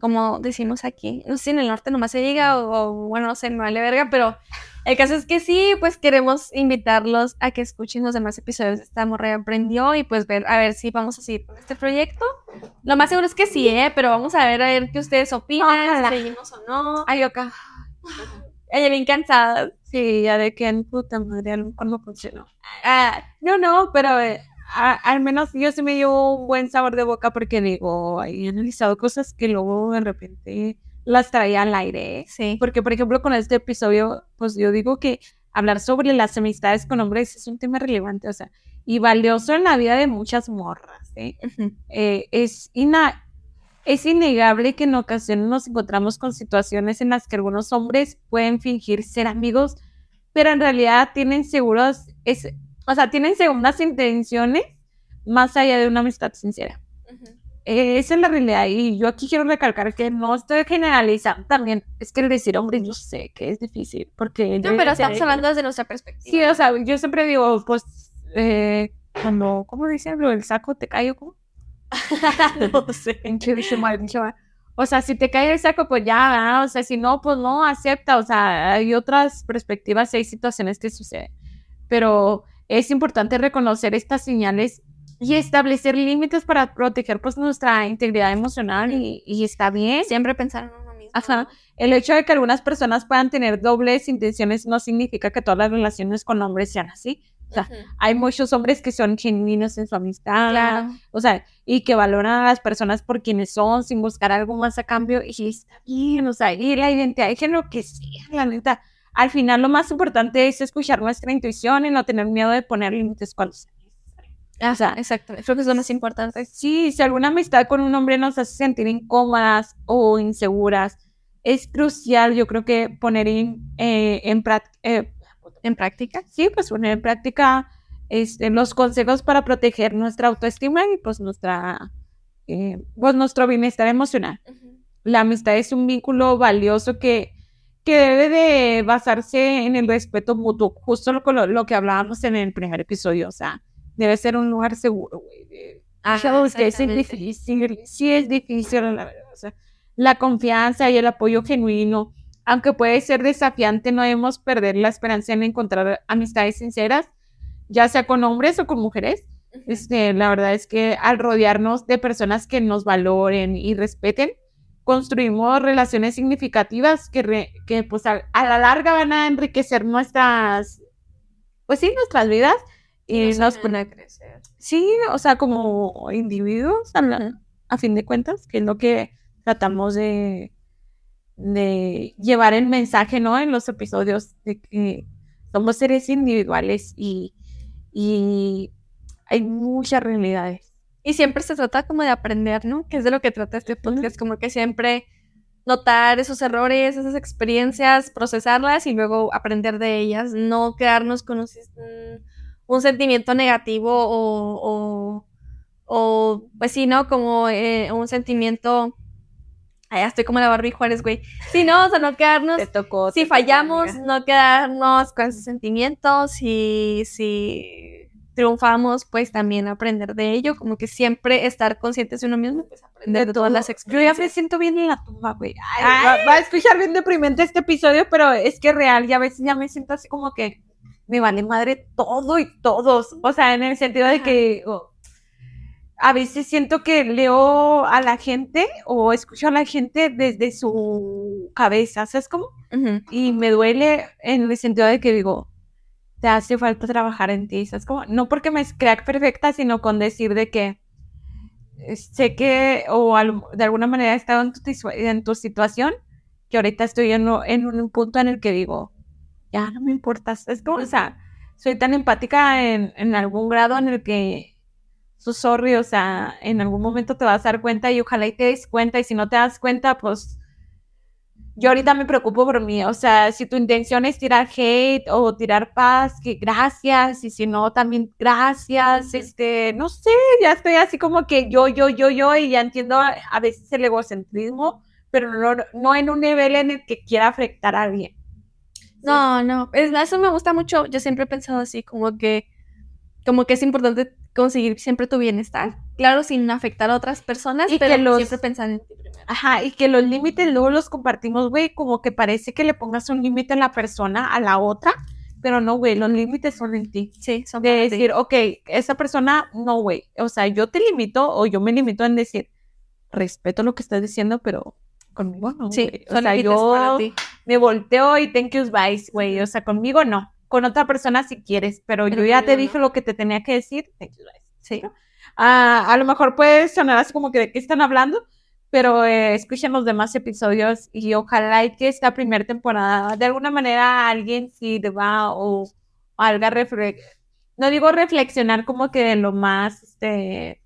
como 0.00 0.38
decimos 0.40 0.84
aquí. 0.84 1.22
No 1.26 1.36
sé 1.36 1.44
si 1.44 1.50
en 1.50 1.58
el 1.58 1.68
norte 1.68 1.90
nomás 1.90 2.10
se 2.10 2.18
diga, 2.18 2.58
o, 2.58 2.70
o, 2.70 2.92
bueno, 3.08 3.26
no 3.26 3.34
sé, 3.34 3.50
no 3.50 3.62
vale 3.62 3.80
verga, 3.80 4.08
pero 4.10 4.36
el 4.84 4.96
caso 4.96 5.14
es 5.14 5.26
que 5.26 5.40
sí, 5.40 5.72
pues 5.80 5.96
queremos 5.96 6.54
invitarlos 6.54 7.36
a 7.40 7.50
que 7.50 7.60
escuchen 7.60 8.04
los 8.04 8.14
demás 8.14 8.38
episodios 8.38 8.78
de 8.78 8.84
esta 8.84 9.04
morra 9.04 9.34
aprendió 9.34 9.94
y 9.94 10.04
pues 10.04 10.26
ver, 10.28 10.46
a 10.46 10.58
ver 10.58 10.74
si 10.74 10.90
vamos 10.92 11.18
a 11.18 11.22
seguir 11.22 11.44
con 11.44 11.58
este 11.58 11.74
proyecto. 11.74 12.24
Lo 12.84 12.96
más 12.96 13.08
seguro 13.08 13.26
es 13.26 13.34
que 13.34 13.46
sí, 13.46 13.68
¿eh? 13.68 13.92
Pero 13.94 14.10
vamos 14.10 14.34
a 14.34 14.46
ver, 14.46 14.62
a 14.62 14.66
ver 14.66 14.90
qué 14.92 15.00
ustedes 15.00 15.32
opinan, 15.32 15.88
Ojalá. 15.88 16.08
si 16.10 16.16
seguimos 16.18 16.52
o 16.52 16.62
no. 16.68 17.04
Ay, 17.08 17.22
acá. 17.22 17.52
Ella 18.70 18.88
bien 18.88 19.04
cansada. 19.04 19.70
Sí, 19.82 20.22
ya 20.22 20.38
de 20.38 20.54
que 20.54 20.68
en 20.68 20.84
puta 20.84 21.18
madre, 21.20 21.52
a 21.52 21.56
lo 21.56 21.66
mejor 21.66 21.86
no 21.86 21.98
funcionó. 21.98 22.46
Ah, 22.84 23.22
no, 23.40 23.58
no, 23.58 23.90
pero 23.92 24.20
eh, 24.20 24.40
a- 24.74 24.94
al 24.94 25.20
menos 25.20 25.50
yo 25.54 25.70
sí 25.72 25.82
me 25.82 25.94
dio 25.94 26.32
un 26.34 26.46
buen 26.46 26.70
sabor 26.70 26.96
de 26.96 27.02
boca 27.04 27.30
porque 27.32 27.60
digo, 27.60 28.22
he 28.24 28.48
analizado 28.48 28.96
cosas 28.96 29.32
que 29.34 29.48
luego 29.48 29.92
de 29.92 30.00
repente 30.00 30.78
las 31.04 31.30
traía 31.30 31.62
al 31.62 31.74
aire. 31.74 32.24
Sí. 32.28 32.56
Porque, 32.58 32.82
por 32.82 32.92
ejemplo, 32.92 33.22
con 33.22 33.32
este 33.32 33.56
episodio, 33.56 34.24
pues 34.36 34.56
yo 34.56 34.72
digo 34.72 34.98
que 34.98 35.20
hablar 35.52 35.80
sobre 35.80 36.12
las 36.12 36.36
amistades 36.36 36.84
con 36.86 37.00
hombres 37.00 37.36
es 37.36 37.46
un 37.46 37.58
tema 37.58 37.78
relevante, 37.78 38.28
o 38.28 38.32
sea, 38.32 38.50
y 38.84 38.98
valioso 38.98 39.54
en 39.54 39.64
la 39.64 39.76
vida 39.76 39.96
de 39.96 40.06
muchas 40.06 40.48
morras. 40.48 41.12
¿eh? 41.16 41.36
Eh, 41.88 42.26
es, 42.30 42.70
ina- 42.74 43.24
es 43.84 44.04
innegable 44.04 44.74
que 44.74 44.84
en 44.84 44.94
ocasiones 44.96 45.46
nos 45.46 45.66
encontramos 45.68 46.18
con 46.18 46.32
situaciones 46.32 47.00
en 47.00 47.10
las 47.10 47.26
que 47.28 47.36
algunos 47.36 47.72
hombres 47.72 48.18
pueden 48.28 48.60
fingir 48.60 49.02
ser 49.04 49.26
amigos, 49.28 49.76
pero 50.32 50.50
en 50.50 50.60
realidad 50.60 51.10
tienen 51.14 51.44
seguros, 51.44 52.14
es, 52.24 52.48
o 52.86 52.94
sea, 52.94 53.10
tienen 53.10 53.36
segundas 53.36 53.80
intenciones 53.80 54.64
más 55.26 55.56
allá 55.56 55.78
de 55.78 55.88
una 55.88 56.00
amistad 56.00 56.32
sincera. 56.32 56.80
Eh, 57.64 57.98
esa 57.98 58.14
es 58.14 58.20
la 58.20 58.28
realidad 58.28 58.66
y 58.68 58.96
yo 58.96 59.08
aquí 59.08 59.28
quiero 59.28 59.42
recalcar 59.42 59.92
que 59.92 60.08
no 60.08 60.36
estoy 60.36 60.62
generalizando 60.64 61.46
también. 61.48 61.82
Es 61.98 62.12
que 62.12 62.20
el 62.20 62.28
decir 62.28 62.56
hombre 62.56 62.80
yo 62.80 62.92
sé 62.92 63.32
que 63.34 63.50
es 63.50 63.58
difícil 63.58 64.12
porque... 64.14 64.60
No, 64.60 64.76
pero 64.76 64.92
estamos 64.92 65.20
hablando 65.20 65.48
desde 65.48 65.64
nuestra 65.64 65.84
perspectiva. 65.84 66.30
Sí, 66.30 66.44
o 66.44 66.54
sea, 66.54 66.72
yo 66.84 66.96
siempre 66.96 67.26
digo, 67.26 67.64
pues, 67.66 68.12
eh, 68.36 68.94
cuando, 69.20 69.64
¿cómo 69.66 69.88
dicen? 69.88 70.16
Del 70.18 70.44
saco 70.44 70.76
te 70.76 70.86
cae 70.86 71.10
o 71.10 71.16
cómo? 71.16 71.34
no 72.72 72.92
sé. 72.92 73.20
O 74.76 74.86
sea, 74.86 75.02
si 75.02 75.16
te 75.16 75.30
cae 75.30 75.52
el 75.52 75.58
saco, 75.58 75.88
pues 75.88 76.04
ya, 76.04 76.30
¿verdad? 76.30 76.64
o 76.64 76.68
sea, 76.68 76.84
si 76.84 76.96
no, 76.96 77.20
pues 77.20 77.36
no, 77.38 77.64
acepta, 77.64 78.18
o 78.18 78.22
sea, 78.22 78.74
hay 78.74 78.94
otras 78.94 79.42
perspectivas, 79.42 80.14
hay 80.14 80.22
situaciones 80.22 80.78
que 80.78 80.90
suceden, 80.90 81.32
pero 81.88 82.44
es 82.68 82.90
importante 82.90 83.38
reconocer 83.38 83.94
estas 83.94 84.24
señales 84.24 84.82
y 85.18 85.34
establecer 85.34 85.96
límites 85.96 86.44
para 86.44 86.74
proteger, 86.74 87.20
pues, 87.20 87.36
nuestra 87.38 87.86
integridad 87.86 88.32
emocional 88.32 88.92
y, 88.92 89.22
y 89.26 89.44
está 89.44 89.70
bien. 89.70 90.04
Siempre 90.04 90.34
pensar 90.34 90.64
en 90.64 90.70
uno 90.82 90.92
mismo. 90.94 91.10
Ajá. 91.14 91.48
El 91.78 91.92
hecho 91.94 92.14
de 92.14 92.24
que 92.24 92.32
algunas 92.32 92.60
personas 92.60 93.06
puedan 93.06 93.30
tener 93.30 93.60
dobles 93.62 94.08
intenciones 94.08 94.66
no 94.66 94.78
significa 94.78 95.30
que 95.30 95.40
todas 95.42 95.58
las 95.58 95.70
relaciones 95.70 96.22
con 96.24 96.42
hombres 96.42 96.70
sean 96.72 96.90
así. 96.90 97.22
O 97.48 97.54
sea, 97.54 97.62
Ujú. 97.62 97.74
hay 97.98 98.14
muchos 98.16 98.52
hombres 98.52 98.82
que 98.82 98.90
son 98.90 99.16
genuinos 99.16 99.78
en 99.78 99.86
su 99.86 99.94
amistad, 99.94 100.50
Claro. 100.50 100.90
o 101.12 101.20
sea, 101.20 101.44
y 101.64 101.82
que 101.82 101.94
valoran 101.94 102.42
a 102.42 102.44
las 102.44 102.58
personas 102.60 103.02
por 103.02 103.22
quienes 103.22 103.52
son 103.54 103.84
sin 103.84 104.02
buscar 104.02 104.32
algo 104.32 104.56
más 104.56 104.78
a 104.78 104.82
cambio 104.82 105.22
y 105.24 105.48
está 105.48 105.80
bien, 105.86 106.26
o 106.26 106.32
sea, 106.32 106.52
y 106.52 106.74
la 106.74 106.90
identidad 106.90 107.28
de 107.28 107.36
género 107.36 107.70
que 107.70 107.84
sea, 107.84 108.02
la 108.32 108.46
neta. 108.46 108.82
Al 109.16 109.30
final 109.30 109.62
lo 109.62 109.68
más 109.70 109.90
importante 109.90 110.46
es 110.46 110.60
escuchar 110.60 111.00
nuestra 111.00 111.32
intuición 111.32 111.86
y 111.86 111.90
no 111.90 112.04
tener 112.04 112.26
miedo 112.26 112.50
de 112.50 112.62
poner 112.62 112.92
límites 112.92 113.34
cuando 113.34 113.54
sea 113.54 113.72
necesario. 113.72 114.32
O 114.60 114.74
sea, 114.74 114.94
exacto. 114.98 115.34
Creo 115.42 115.56
que 115.56 115.62
es 115.62 115.66
lo 115.66 115.74
más 115.74 115.90
importante. 115.90 116.44
Sí, 116.44 116.92
si 116.92 117.02
alguna 117.02 117.28
amistad 117.28 117.66
con 117.66 117.80
un 117.80 117.94
hombre 117.94 118.18
nos 118.18 118.36
hace 118.38 118.54
sentir 118.54 118.86
incómodas 118.86 119.74
o 119.86 120.18
inseguras, 120.18 120.98
es 121.44 121.66
crucial, 121.66 122.34
yo 122.34 122.46
creo 122.46 122.64
que 122.64 122.90
poner 122.90 123.26
en, 123.28 123.62
eh, 123.78 124.20
en 124.24 124.42
práctica, 124.42 125.08
En 125.62 125.76
práctica. 125.76 126.22
sí, 126.28 126.50
pues 126.52 126.68
poner 126.68 126.92
en 126.92 127.00
práctica 127.02 127.68
este, 128.10 128.50
los 128.50 128.74
consejos 128.74 129.22
para 129.22 129.44
proteger 129.44 129.94
nuestra 129.94 130.28
autoestima 130.28 130.82
y 130.84 130.98
pues 130.98 131.20
nuestra, 131.20 131.92
eh, 132.48 132.82
pues 132.96 133.14
nuestro 133.14 133.46
bienestar 133.46 133.88
emocional. 133.88 134.40
La 135.04 135.20
amistad 135.20 135.56
es 135.56 135.72
un 135.72 135.86
vínculo 135.86 136.36
valioso 136.36 136.98
que, 136.98 137.32
que 137.86 137.96
debe 137.96 138.28
de 138.28 138.82
basarse 138.82 139.64
en 139.64 139.76
el 139.76 139.86
respeto 139.86 140.34
mutuo, 140.34 140.74
justo 140.74 141.12
lo, 141.12 141.22
lo, 141.24 141.46
lo 141.46 141.66
que 141.66 141.76
hablábamos 141.76 142.24
en 142.24 142.34
el 142.34 142.52
primer 142.52 142.80
episodio, 142.80 143.28
o 143.28 143.32
sea, 143.32 143.62
debe 143.94 144.16
ser 144.16 144.36
un 144.36 144.50
lugar 144.50 144.74
seguro, 144.74 145.20
güey. 145.20 145.82
es 146.64 146.78
difícil, 146.78 147.78
sí 147.84 148.12
es 148.12 148.28
difícil, 148.28 148.82
la 148.82 149.04
verdad. 149.04 149.22
O 149.32 149.36
sea, 149.36 149.54
la 149.94 150.16
confianza 150.16 150.90
y 150.90 150.96
el 150.96 151.06
apoyo 151.06 151.44
genuino, 151.44 152.12
aunque 152.44 152.72
puede 152.72 153.00
ser 153.00 153.22
desafiante, 153.22 153.92
no 153.92 154.02
debemos 154.02 154.40
perder 154.40 154.76
la 154.76 154.88
esperanza 154.88 155.32
en 155.32 155.44
encontrar 155.44 156.00
amistades 156.08 156.58
sinceras, 156.58 157.08
ya 157.68 157.88
sea 157.88 158.04
con 158.04 158.24
hombres 158.24 158.58
o 158.58 158.66
con 158.66 158.80
mujeres. 158.80 159.24
Este, 159.68 160.12
la 160.12 160.28
verdad 160.28 160.54
es 160.54 160.66
que 160.66 160.98
al 161.00 161.20
rodearnos 161.20 161.86
de 161.86 161.98
personas 161.98 162.48
que 162.48 162.60
nos 162.60 162.82
valoren 162.82 163.56
y 163.56 163.74
respeten, 163.74 164.32
construimos 164.86 165.60
relaciones 165.60 166.14
significativas 166.14 167.10
que, 167.10 167.22
re- 167.22 167.52
que 167.66 167.82
pues 167.82 168.06
a, 168.06 168.22
a 168.32 168.44
la 168.48 168.58
larga 168.58 168.92
van 168.92 169.12
a 169.12 169.26
enriquecer 169.26 169.84
nuestras, 169.84 170.80
pues 171.66 171.80
sí, 171.80 171.92
nuestras 171.94 172.28
vidas 172.28 172.54
y 173.04 173.26
Nos 173.30 173.38
nos, 173.40 173.56
ayudan 173.56 173.74
a 173.76 173.90
crecer. 173.90 174.40
Sí, 174.58 174.88
o 175.12 175.18
sea, 175.18 175.36
como 175.38 176.08
individuos, 176.12 176.92
a, 176.94 177.02
la- 177.02 177.40
a 177.68 177.78
fin 177.78 177.96
de 177.96 178.04
cuentas, 178.04 178.46
que 178.46 178.58
es 178.58 178.64
lo 178.64 178.78
que 178.78 179.10
tratamos 179.42 179.94
de, 179.94 180.52
de 181.36 182.14
llevar 182.18 182.54
el 182.54 182.66
mensaje, 182.66 183.18
¿no? 183.18 183.36
En 183.40 183.50
los 183.50 183.68
episodios 183.68 184.36
de 184.44 184.60
que 184.60 185.04
somos 185.50 185.76
seres 185.78 186.08
individuales 186.08 186.94
y, 186.96 187.34
y 187.92 188.70
hay 189.26 189.42
muchas 189.42 190.00
realidades. 190.00 190.75
Y 191.08 191.12
siempre 191.14 191.40
se 191.44 191.54
trata 191.54 191.86
como 191.86 192.02
de 192.02 192.08
aprender, 192.08 192.64
¿no? 192.64 192.88
Que 192.88 192.96
es 192.96 193.04
de 193.04 193.12
lo 193.12 193.20
que 193.20 193.30
trata 193.30 193.56
este 193.58 193.76
podcast, 193.76 194.18
como 194.18 194.38
que 194.38 194.50
siempre 194.50 195.06
notar 195.64 196.18
esos 196.18 196.42
errores, 196.42 196.96
esas 196.96 197.14
experiencias, 197.14 198.10
procesarlas 198.10 198.88
y 198.88 198.92
luego 198.92 199.32
aprender 199.32 199.78
de 199.78 199.98
ellas, 199.98 200.32
no 200.34 200.74
quedarnos 200.76 201.22
con 201.22 201.38
un, 201.38 201.46
sis- 201.46 201.70
un- 202.66 202.82
sentimiento 202.82 203.34
negativo 203.34 203.88
o, 203.92 204.58
o, 204.60 205.26
o, 205.84 206.48
pues 206.58 206.72
sí, 206.72 206.88
¿no? 206.88 207.06
Como 207.06 207.48
eh, 207.48 207.92
un 207.92 208.08
sentimiento... 208.08 208.96
Ay, 209.88 210.02
estoy 210.02 210.24
como 210.24 210.40
la 210.40 210.48
Barbie 210.48 210.72
Juárez, 210.72 211.02
güey. 211.02 211.22
Sí, 211.52 211.62
no, 211.62 211.86
o 211.86 211.88
sea, 211.88 212.00
no 212.00 212.16
quedarnos 212.16 212.60
tocó. 212.72 213.12
si 213.12 213.26
fallamos, 213.26 213.94
no 213.94 214.24
quedarnos 214.24 215.12
con 215.12 215.26
esos 215.26 215.44
sentimientos 215.44 216.42
y 216.42 217.04
si 217.06 217.95
triunfamos, 218.36 219.04
pues 219.04 219.32
también 219.32 219.66
aprender 219.66 220.14
de 220.14 220.30
ello, 220.32 220.56
como 220.56 220.76
que 220.76 220.86
siempre 220.86 221.46
estar 221.46 221.78
conscientes 221.78 222.20
de 222.20 222.28
uno 222.28 222.36
mismo, 222.36 222.68
pues 222.68 222.84
aprender 222.84 223.26
de, 223.26 223.32
todas 223.32 223.50
las 223.50 223.66
Yo 223.66 223.72
ya 223.72 223.72
me 223.72 223.72
experiencias. 223.72 224.32
siento 224.32 224.58
bien 224.58 224.78
en 224.78 224.88
la 224.88 225.02
tumba, 225.02 225.32
güey. 225.32 225.54
Va, 225.82 226.18
va 226.24 226.34
a 226.34 226.38
escuchar 226.38 226.78
bien 226.78 226.92
deprimente 226.92 227.42
este 227.42 227.60
episodio, 227.60 228.06
pero 228.08 228.30
es 228.32 228.60
que 228.60 228.72
real, 228.72 229.08
ya 229.08 229.16
a 229.16 229.20
veces 229.20 229.44
ya 229.44 229.56
me 229.56 229.68
siento 229.68 229.94
así 229.94 230.06
como 230.06 230.32
que 230.32 230.62
me 231.08 231.18
vale 231.18 231.42
madre 231.42 231.88
todo 231.96 232.38
y 232.38 232.60
todos. 232.60 233.16
O 233.22 233.32
sea, 233.32 233.54
en 233.54 233.62
el 233.62 233.76
sentido 233.76 234.06
de 234.06 234.22
que 234.22 234.62
oh, 234.66 234.92
a 235.98 236.12
veces 236.12 236.46
siento 236.46 236.82
que 236.82 237.04
leo 237.04 237.86
a 237.86 238.00
la 238.02 238.16
gente 238.18 238.66
o 238.84 239.12
escucho 239.12 239.48
a 239.48 239.50
la 239.50 239.64
gente 239.64 240.10
desde 240.10 240.52
su 240.52 241.50
cabeza, 241.54 242.06
¿sabes 242.06 242.28
cómo? 242.28 242.50
Y 243.10 243.32
me 243.32 243.50
duele 243.50 244.06
en 244.20 244.50
el 244.50 244.56
sentido 244.58 244.86
de 244.86 245.00
que 245.00 245.12
digo, 245.12 245.48
te 246.26 246.30
hace 246.30 246.58
falta 246.58 246.88
trabajar 246.88 247.30
en 247.30 247.46
ti, 247.46 247.66
¿sabes 247.66 247.86
cómo? 247.86 248.04
No 248.06 248.28
porque 248.28 248.50
me 248.50 248.64
crea 248.76 248.96
perfecta, 248.96 249.52
sino 249.52 249.80
con 249.80 250.00
decir 250.00 250.34
de 250.34 250.50
que 250.50 250.80
eh, 251.78 251.94
sé 251.94 252.34
que, 252.34 252.84
o 252.88 253.16
de 253.52 253.62
alguna 253.62 253.86
manera 253.86 254.12
he 254.12 254.16
estado 254.16 254.42
en 254.42 254.52
tu, 254.52 254.60
en 254.90 255.22
tu 255.22 255.36
situación, 255.36 255.94
que 256.50 256.56
ahorita 256.56 256.82
estoy 256.82 257.12
en, 257.12 257.28
en 257.46 257.66
un 257.68 257.90
punto 257.90 258.18
en 258.18 258.26
el 258.26 258.40
que 258.40 258.50
digo, 258.50 258.92
ya 259.52 259.70
no 259.70 259.80
me 259.80 259.92
importa, 259.92 260.32
es 260.32 260.62
como, 260.64 260.78
o 260.78 260.86
sea, 260.86 261.16
soy 261.54 261.78
tan 261.78 261.94
empática 261.94 262.74
en, 262.74 262.92
en 262.96 263.14
algún 263.14 263.48
grado 263.48 263.78
en 263.78 263.86
el 263.86 264.02
que, 264.02 264.56
so 265.18 265.32
sorry, 265.32 265.76
o 265.76 265.84
sea, 265.84 266.34
en 266.42 266.60
algún 266.60 266.82
momento 266.82 267.16
te 267.16 267.24
vas 267.24 267.46
a 267.46 267.52
dar 267.52 267.60
cuenta 267.60 267.92
y 267.92 268.00
ojalá 268.00 268.26
y 268.26 268.32
te 268.32 268.46
des 268.46 268.66
cuenta, 268.66 268.98
y 268.98 269.04
si 269.04 269.14
no 269.14 269.28
te 269.28 269.36
das 269.36 269.60
cuenta, 269.60 269.96
pues 269.98 270.40
yo 271.56 271.70
ahorita 271.70 271.94
me 271.94 272.04
preocupo 272.06 272.44
por 272.44 272.60
mí, 272.60 272.84
o 272.84 272.94
sea, 272.94 273.32
si 273.32 273.46
tu 273.46 273.56
intención 273.56 274.04
es 274.04 274.18
tirar 274.18 274.48
hate 274.56 275.08
o 275.10 275.36
tirar 275.36 275.72
paz, 275.74 276.14
que 276.22 276.34
gracias, 276.34 277.24
y 277.24 277.30
si 277.30 277.46
no, 277.46 277.72
también 277.72 278.14
gracias, 278.18 279.14
este, 279.14 279.72
no 279.74 279.88
sé, 279.88 280.10
ya 280.42 280.52
estoy 280.52 280.74
así 280.74 280.98
como 280.98 281.26
que 281.26 281.48
yo, 281.50 281.68
yo, 281.68 281.88
yo, 281.88 282.10
yo, 282.10 282.36
y 282.36 282.50
ya 282.50 282.60
entiendo 282.60 282.98
a 283.00 283.40
veces 283.40 283.72
el 283.72 283.84
egocentrismo, 283.86 284.82
pero 285.10 285.32
no, 285.32 285.62
no 285.74 285.94
en 285.94 286.10
un 286.10 286.20
nivel 286.20 286.56
en 286.56 286.70
el 286.72 286.86
que 286.86 287.02
quiera 287.04 287.28
afectar 287.28 287.74
a 287.74 287.82
alguien. 287.82 288.14
No, 289.02 289.42
no, 289.44 289.70
es- 289.72 289.92
eso 289.92 290.18
me 290.18 290.30
gusta 290.30 290.52
mucho, 290.52 290.86
yo 290.86 291.00
siempre 291.00 291.24
he 291.24 291.26
pensado 291.26 291.60
así, 291.60 291.82
como 291.82 292.18
que, 292.18 292.48
como 293.26 293.46
que 293.46 293.54
es 293.54 293.62
importante 293.62 294.14
conseguir 294.36 294.78
siempre 294.78 295.06
tu 295.08 295.18
bienestar, 295.18 295.78
claro, 295.96 296.22
sin 296.22 296.48
afectar 296.50 296.90
a 296.90 296.94
otras 296.96 297.22
personas, 297.22 297.68
Y 297.70 297.74
que 297.74 297.78
pero 297.80 297.96
los- 298.02 298.16
siempre 298.18 298.38
pensar 298.38 298.70
en 298.70 298.78
ti 298.80 298.94
primero. 299.00 299.16
Ajá, 299.26 299.64
y 299.64 299.72
que 299.72 299.88
los 299.88 300.04
límites 300.04 300.52
luego 300.52 300.70
los 300.70 300.88
compartimos, 300.88 301.50
güey, 301.50 301.74
como 301.74 302.00
que 302.02 302.12
parece 302.12 302.54
que 302.54 302.62
le 302.62 302.74
pongas 302.74 303.08
un 303.10 303.22
límite 303.22 303.54
en 303.54 303.60
la 303.60 303.72
persona 303.72 304.26
a 304.32 304.38
la 304.38 304.58
otra, 304.58 304.92
pero 305.42 305.60
no, 305.60 305.74
güey, 305.76 305.96
los 305.96 306.10
límites 306.10 306.54
son 306.54 306.74
en 306.76 306.90
ti. 306.90 307.12
Sí, 307.18 307.44
son 307.46 307.62
de 307.62 307.70
para 307.70 307.82
ti. 307.82 307.88
decir, 307.90 308.12
ok, 308.12 308.34
esa 308.66 308.94
persona, 308.94 309.50
no, 309.54 309.80
güey. 309.80 310.04
O 310.18 310.28
sea, 310.28 310.46
yo 310.46 310.68
te 310.68 310.78
limito 310.80 311.28
o 311.28 311.46
yo 311.46 311.60
me 311.60 311.72
limito 311.72 312.04
en 312.04 312.14
decir, 312.16 312.50
respeto 313.12 313.62
lo 313.62 313.74
que 313.74 313.82
estás 313.82 314.02
diciendo, 314.02 314.38
pero 314.40 314.76
conmigo 315.14 315.52
no. 315.52 315.72
Sí, 315.72 315.88
güey. 315.88 316.04
O 316.10 316.20
sea, 316.20 316.36
yo 316.36 316.96
ti. 316.98 317.14
me 317.46 317.56
volteo 317.56 318.18
y 318.18 318.32
thank 318.32 318.50
you, 318.50 318.70
bye, 318.70 319.02
güey. 319.12 319.40
O 319.40 319.46
sea, 319.46 319.64
conmigo 319.64 320.04
no. 320.04 320.32
Con 320.48 320.64
otra 320.64 320.86
persona 320.86 321.22
si 321.24 321.42
quieres, 321.42 321.82
pero, 321.86 322.08
Pero 322.08 322.22
yo 322.22 322.24
ya 322.24 322.42
te 322.44 322.52
no. 322.52 322.58
dije 322.58 322.78
lo 322.78 322.92
que 322.92 323.02
te 323.02 323.14
tenía 323.14 323.42
que 323.42 323.54
decir. 323.54 323.92
Sí. 324.60 324.82
Ah, 325.36 325.86
a 325.92 325.96
lo 325.96 326.04
mejor 326.04 326.34
puede 326.36 326.68
sonar 326.68 326.98
así 326.98 327.12
como 327.12 327.30
que 327.32 327.38
de 327.40 327.52
qué 327.52 327.58
están 327.58 327.80
hablando, 327.80 328.26
pero 328.70 329.04
eh, 329.04 329.34
escuchen 329.34 329.72
los 329.72 329.84
demás 329.84 330.14
episodios 330.14 330.88
y 330.92 331.14
ojalá 331.14 331.64
y 331.64 331.76
que 331.76 331.88
esta 331.88 332.14
primera 332.14 332.44
temporada 332.44 333.16
de 333.16 333.24
alguna 333.26 333.50
manera 333.50 334.08
alguien 334.08 334.50
sirva 334.52 335.32
o, 335.34 335.62
o 335.64 335.72
haga 336.16 336.50
refle- 336.50 336.96
no 337.56 337.70
digo 337.70 337.90
reflexionar 337.92 338.64
como 338.64 338.90
que 338.90 339.04
de 339.04 339.16
lo 339.16 339.32
más 339.32 339.82
este 339.82 340.62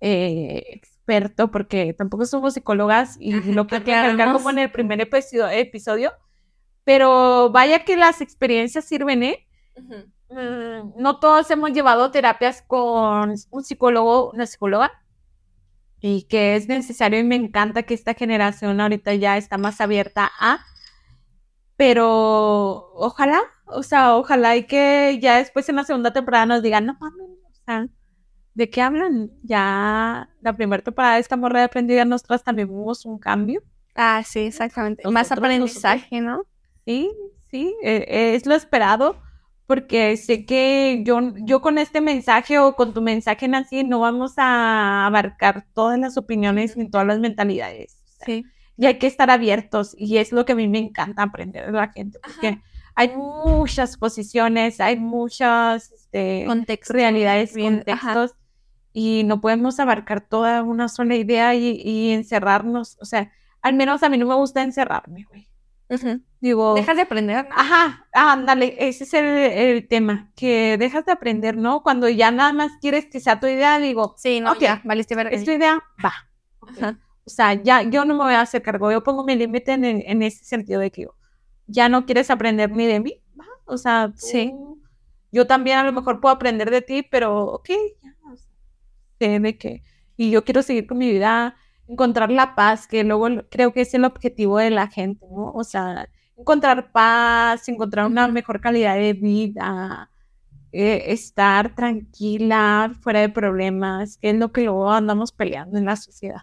eh, 0.00 0.64
experto 0.72 1.50
porque 1.50 1.94
tampoco 1.94 2.24
somos 2.26 2.54
psicólogas 2.54 3.16
y 3.20 3.32
lo 3.52 3.66
que 3.66 3.76
aclarar 3.76 4.10
aclaramos. 4.12 4.38
como 4.42 4.50
en 4.50 4.58
el 4.60 4.70
primer 4.72 5.00
episodio, 5.00 5.48
episodio 5.48 6.12
pero 6.84 7.50
vaya 7.50 7.84
que 7.84 7.96
las 7.96 8.20
experiencias 8.20 8.84
sirven 8.84 9.22
eh 9.22 9.46
Mm, 10.30 10.92
no 10.96 11.18
todos 11.18 11.50
hemos 11.50 11.72
llevado 11.72 12.10
terapias 12.12 12.62
con 12.62 13.34
un 13.50 13.64
psicólogo, 13.64 14.30
una 14.30 14.46
psicóloga, 14.46 14.92
y 16.00 16.22
que 16.28 16.54
es 16.56 16.68
necesario 16.68 17.18
y 17.18 17.24
me 17.24 17.34
encanta 17.34 17.82
que 17.82 17.94
esta 17.94 18.14
generación 18.14 18.80
ahorita 18.80 19.14
ya 19.14 19.36
está 19.36 19.58
más 19.58 19.80
abierta 19.80 20.30
a, 20.38 20.64
pero 21.76 22.92
ojalá, 22.94 23.40
o 23.66 23.82
sea, 23.82 24.16
ojalá 24.16 24.56
y 24.56 24.66
que 24.66 25.18
ya 25.20 25.38
después 25.38 25.68
en 25.68 25.76
la 25.76 25.84
segunda 25.84 26.12
temporada 26.12 26.46
nos 26.46 26.62
digan, 26.62 26.86
no 26.86 26.96
mames, 27.00 27.28
o 27.50 27.64
sea, 27.64 27.86
¿de 28.54 28.70
qué 28.70 28.82
hablan? 28.82 29.32
Ya 29.42 30.30
la 30.42 30.56
primera 30.56 30.82
temporada 30.82 31.14
de 31.14 31.20
esta 31.20 31.36
morra 31.36 31.60
de 31.60 31.64
aprendida 31.66 32.04
nosotras 32.04 32.44
también 32.44 32.68
vimos 32.68 33.04
un 33.04 33.18
cambio. 33.18 33.62
Ah, 33.96 34.22
sí, 34.24 34.40
exactamente. 34.40 35.02
Más 35.06 35.30
Nosotros, 35.30 35.38
aprendizaje, 35.38 36.20
¿no? 36.20 36.44
Sí, 36.90 37.10
sí, 37.50 37.76
eh, 37.84 38.34
es 38.34 38.46
lo 38.46 38.54
esperado, 38.56 39.16
porque 39.66 40.16
sé 40.16 40.44
que 40.44 41.02
yo, 41.06 41.20
yo 41.44 41.60
con 41.60 41.78
este 41.78 42.00
mensaje 42.00 42.58
o 42.58 42.74
con 42.74 42.92
tu 42.94 43.00
mensaje, 43.00 43.46
Nancy, 43.46 43.84
no 43.84 44.00
vamos 44.00 44.34
a 44.38 45.06
abarcar 45.06 45.66
todas 45.72 45.98
las 46.00 46.16
opiniones 46.16 46.76
ni 46.76 46.90
todas 46.90 47.06
las 47.06 47.20
mentalidades. 47.20 48.02
O 48.06 48.08
sea, 48.16 48.26
Sí. 48.26 48.44
Y 48.76 48.86
hay 48.86 48.98
que 48.98 49.06
estar 49.06 49.30
abiertos, 49.30 49.94
y 49.98 50.16
es 50.16 50.32
lo 50.32 50.44
que 50.44 50.52
a 50.52 50.56
mí 50.56 50.66
me 50.66 50.78
encanta 50.78 51.22
aprender 51.22 51.66
de 51.66 51.72
la 51.72 51.92
gente, 51.92 52.18
porque 52.24 52.60
hay 52.96 53.14
muchas 53.16 53.96
posiciones, 53.98 54.80
hay 54.80 54.96
muchas 54.98 55.92
este, 55.92 56.44
Contexto. 56.46 56.92
realidades, 56.94 57.54
bien, 57.54 57.84
ajá. 57.86 58.14
contextos, 58.14 58.36
y 58.92 59.22
no 59.24 59.40
podemos 59.40 59.78
abarcar 59.80 60.22
toda 60.22 60.62
una 60.62 60.88
sola 60.88 61.14
idea 61.14 61.54
y, 61.54 61.80
y 61.84 62.10
encerrarnos. 62.12 62.96
O 63.00 63.04
sea, 63.04 63.30
al 63.62 63.74
menos 63.74 64.02
a 64.02 64.08
mí 64.08 64.18
no 64.18 64.26
me 64.26 64.34
gusta 64.34 64.62
encerrarme, 64.62 65.24
güey. 65.28 65.49
Digo, 66.40 66.74
Dejas 66.74 66.96
de 66.96 67.02
aprender. 67.02 67.48
Ajá, 67.50 68.06
ándale, 68.12 68.76
ese 68.78 69.04
es 69.04 69.12
el, 69.14 69.24
el 69.26 69.88
tema, 69.88 70.30
que 70.36 70.76
dejas 70.78 71.04
de 71.04 71.12
aprender, 71.12 71.56
¿no? 71.56 71.82
Cuando 71.82 72.08
ya 72.08 72.30
nada 72.30 72.52
más 72.52 72.72
quieres 72.80 73.06
que 73.06 73.20
sea 73.20 73.40
tu 73.40 73.46
idea, 73.46 73.78
digo, 73.78 74.14
Sí, 74.16 74.40
no, 74.40 74.52
Ok. 74.52 74.60
ya, 74.60 74.80
valiste 74.84 75.14
verga. 75.16 75.30
es 75.36 75.44
tu 75.44 75.50
idea, 75.50 75.82
va. 76.04 76.12
Ajá. 76.62 76.98
O 77.26 77.30
sea, 77.30 77.54
ya 77.54 77.82
yo 77.82 78.04
no 78.04 78.14
me 78.14 78.24
voy 78.24 78.34
a 78.34 78.40
hacer 78.40 78.62
cargo, 78.62 78.90
yo 78.90 79.02
pongo 79.02 79.24
mi 79.24 79.36
límite 79.36 79.72
en, 79.72 79.84
en 79.84 80.22
ese 80.22 80.44
sentido 80.44 80.80
de 80.80 80.90
que 80.90 81.06
ya 81.66 81.88
no 81.88 82.06
quieres 82.06 82.30
aprender 82.30 82.70
ni 82.70 82.86
de 82.86 83.00
mí, 83.00 83.20
va. 83.38 83.46
O 83.66 83.76
sea, 83.76 84.08
tú- 84.08 84.26
Sí. 84.26 84.52
yo 85.32 85.46
también 85.46 85.78
a 85.78 85.84
lo 85.84 85.92
mejor 85.92 86.20
puedo 86.20 86.34
aprender 86.34 86.70
de 86.70 86.80
ti, 86.82 87.02
pero 87.02 87.44
ok, 87.46 87.68
ya, 88.02 88.14
o 88.32 88.36
sea, 88.36 88.48
sé 89.18 89.38
de 89.40 89.58
que, 89.58 89.82
y 90.16 90.30
yo 90.30 90.44
quiero 90.44 90.62
seguir 90.62 90.86
con 90.86 90.98
mi 90.98 91.10
vida, 91.10 91.56
encontrar 91.90 92.30
la 92.30 92.54
paz, 92.54 92.86
que 92.86 93.02
luego 93.04 93.28
creo 93.50 93.72
que 93.72 93.80
es 93.82 93.92
el 93.94 94.04
objetivo 94.04 94.58
de 94.58 94.70
la 94.70 94.86
gente, 94.88 95.26
¿no? 95.30 95.50
O 95.52 95.64
sea, 95.64 96.08
encontrar 96.36 96.92
paz, 96.92 97.68
encontrar 97.68 98.06
una 98.06 98.28
mejor 98.28 98.60
calidad 98.60 98.94
de 98.96 99.12
vida, 99.12 100.10
eh, 100.72 101.04
estar 101.08 101.74
tranquila, 101.74 102.92
fuera 103.00 103.20
de 103.20 103.28
problemas, 103.28 104.18
que 104.18 104.30
es 104.30 104.36
lo 104.36 104.52
que 104.52 104.62
luego 104.62 104.90
andamos 104.92 105.32
peleando 105.32 105.78
en 105.78 105.84
la 105.86 105.96
sociedad. 105.96 106.42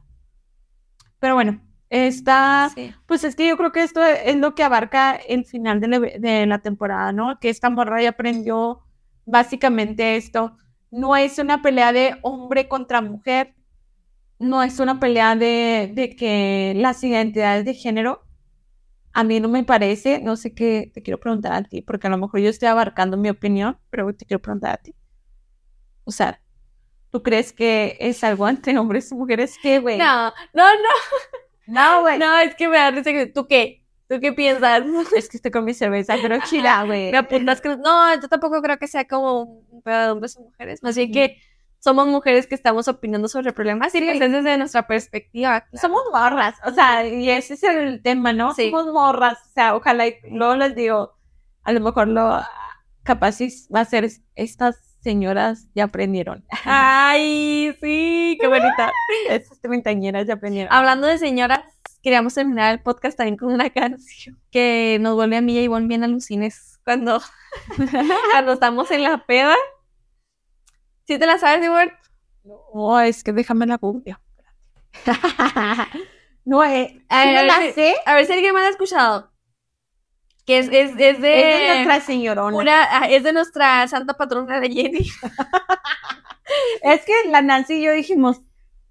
Pero 1.20 1.36
bueno, 1.36 1.62
está, 1.90 2.70
Sí. 2.76 2.94
pues 3.06 3.24
es 3.24 3.36
que 3.36 3.48
yo 3.48 3.58
creo 3.58 3.72
que 3.72 3.84
esto 3.84 4.04
es 4.04 4.36
lo 4.36 4.54
que 4.54 4.64
abarca 4.64 5.16
el 5.16 5.46
final 5.46 5.80
de 5.80 5.88
la, 5.88 6.00
de 6.00 6.46
la 6.46 6.60
temporada, 6.60 7.12
¿no? 7.14 7.40
Que 7.40 7.50
esta 7.50 7.70
morra 7.70 8.02
ya 8.02 8.10
aprendió 8.10 8.82
básicamente 9.26 10.18
esto. 10.18 10.58
No 10.92 11.16
es 11.16 11.40
una 11.40 11.62
pelea 11.62 11.92
de 11.94 12.18
hombre 12.22 12.68
contra 12.68 13.02
mujer, 13.02 13.56
no 14.40 14.64
es 14.64 14.80
una 14.80 15.00
pelea 15.00 15.36
de, 15.36 15.92
de 15.94 16.16
que 16.16 16.74
las 16.76 17.04
identidades 17.04 17.66
de 17.66 17.74
género, 17.74 18.24
a 19.14 19.24
mí 19.24 19.40
no 19.40 19.50
me 19.50 19.64
parece, 19.64 20.20
no 20.20 20.36
sé 20.36 20.54
qué, 20.54 20.92
te 20.94 21.02
quiero 21.02 21.20
preguntar 21.20 21.54
a 21.54 21.64
ti, 21.64 21.82
porque 21.82 22.08
a 22.08 22.10
lo 22.10 22.18
mejor 22.18 22.40
yo 22.40 22.50
estoy 22.50 22.68
abarcando 22.68 23.18
mi 23.18 23.30
opinión, 23.30 23.80
pero 23.90 24.14
te 24.14 24.26
quiero 24.26 24.42
preguntar 24.42 24.74
a 24.74 24.78
ti. 24.78 24.96
O 26.04 26.12
sea, 26.12 26.40
¿tú 27.12 27.24
crees 27.24 27.52
que 27.52 27.98
es 28.00 28.24
algo 28.24 28.48
entre 28.48 28.78
hombres 28.78 29.12
y 29.12 29.16
mujeres? 29.16 29.58
¿Qué, 29.62 29.80
güey? 29.80 29.98
No, 29.98 30.32
no, 30.54 30.64
no. 30.74 30.90
no, 31.68 32.02
güey. 32.02 32.20
No, 32.20 32.40
es 32.40 32.56
que 32.56 32.68
me 32.68 32.78
da 32.78 32.92
risa 32.92 33.12
que. 33.12 33.26
¿Tú 33.26 33.48
qué? 33.48 33.84
¿Tú 34.08 34.20
qué 34.22 34.32
piensas? 34.32 34.84
Es 35.16 35.28
que 35.28 35.38
estoy 35.38 35.52
con 35.52 35.66
mi 35.66 35.74
cerveza, 35.74 36.16
pero 36.22 36.38
chila, 36.46 36.84
güey. 36.86 37.12
Me 37.12 37.18
apuntas 37.18 37.60
que. 37.60 37.76
No, 37.76 38.14
yo 38.22 38.28
tampoco 38.30 38.62
creo 38.62 38.78
que 38.78 38.88
sea 38.88 39.06
como 39.06 39.42
un 39.44 39.82
pedo 39.82 40.02
de 40.02 40.12
hombres 40.12 40.38
o 40.38 40.42
mujeres. 40.42 40.82
Más 40.82 40.96
bien 40.96 41.12
que 41.12 41.38
somos 41.80 42.08
mujeres 42.08 42.48
que 42.48 42.56
estamos 42.56 42.88
opinando 42.88 43.28
sobre 43.28 43.54
problemas 43.54 43.94
y 43.96 44.02
pues, 44.02 44.20
desde 44.20 44.58
nuestra 44.58 44.88
perspectiva. 44.88 45.62
claro. 45.62 45.78
Somos 45.80 46.02
morras, 46.12 46.56
o 46.66 46.72
sea, 46.72 47.06
y 47.08 47.30
ese 47.30 47.54
es 47.54 47.64
el 47.64 48.02
tema, 48.02 48.34
¿no? 48.34 48.54
Sí. 48.54 48.70
Somos 48.72 48.92
morras, 48.94 49.38
o 49.50 49.54
sea, 49.54 49.76
ojalá, 49.76 50.08
y 50.08 50.16
luego 50.30 50.56
les 50.56 50.76
digo, 50.76 51.18
a 51.64 51.72
lo 51.72 51.80
mejor 51.80 52.08
lo 52.08 52.42
capaz 53.04 53.34
sí 53.34 53.50
va 53.74 53.82
a 53.82 53.86
ser 53.86 54.10
estas 54.36 54.88
señoras 55.00 55.68
ya 55.74 55.86
aprendieron. 55.86 56.44
Ay, 56.66 57.74
sí, 57.80 58.38
qué 58.40 58.48
bonita. 58.48 58.92
Estas 59.30 59.60
treintañeras 59.62 60.28
ya 60.28 60.34
aprendieron. 60.34 60.74
Hablando 60.74 61.08
de 61.08 61.18
señoras, 61.18 61.62
queríamos 62.04 62.34
terminar 62.34 62.74
el 62.74 62.82
podcast 62.82 63.18
también 63.18 63.38
con 63.38 63.54
una 63.54 63.70
canción 63.70 64.38
que 64.52 64.98
nos 65.00 65.16
vuelve 65.16 65.38
a 65.38 65.42
mí 65.42 65.58
y 65.58 65.64
Ivonne 65.64 65.88
bien 65.88 66.04
alucines 66.04 66.80
cuando, 66.84 67.22
cuando 68.32 68.54
estamos 68.54 68.92
en 68.92 69.04
la 69.04 69.26
peda. 69.26 69.56
¿Sí 71.08 71.18
te 71.18 71.26
la 71.26 71.38
sabes, 71.38 71.66
Ivonne? 71.66 71.94
No, 72.44 73.00
es 73.00 73.24
que 73.24 73.32
déjame 73.34 73.66
la 73.66 73.78
googleo. 73.78 74.20
no, 76.46 76.64
eh, 76.64 77.02
A 77.10 77.26
ver, 77.26 77.50
a 77.50 77.60
ver, 77.60 77.74
sé, 77.74 77.96
A 78.06 78.16
ver 78.16 78.26
si 78.26 78.34
alguien 78.34 78.54
más 78.54 78.64
la 78.64 78.68
ha 78.68 78.72
escuchado. 78.72 79.32
Que 80.46 80.60
es, 80.60 80.68
es, 80.68 80.92
es 80.92 81.00
es 81.00 81.22
de 81.22 81.28
de, 81.30 81.68
nuestra 81.68 82.00
señorona. 82.02 82.56
una, 82.58 82.84
ah, 82.90 83.08
es 83.10 83.24
de 83.24 83.34
nuestra 83.34 83.88
santa 83.88 84.14
patrona 84.16 84.60
de 84.60 84.70
Jenny. 84.70 85.08
Es 86.82 87.04
que 87.06 87.14
la 87.30 87.42
Nancy 87.42 87.76
y 87.76 87.84
yo 87.84 87.92
dijimos, 87.92 88.40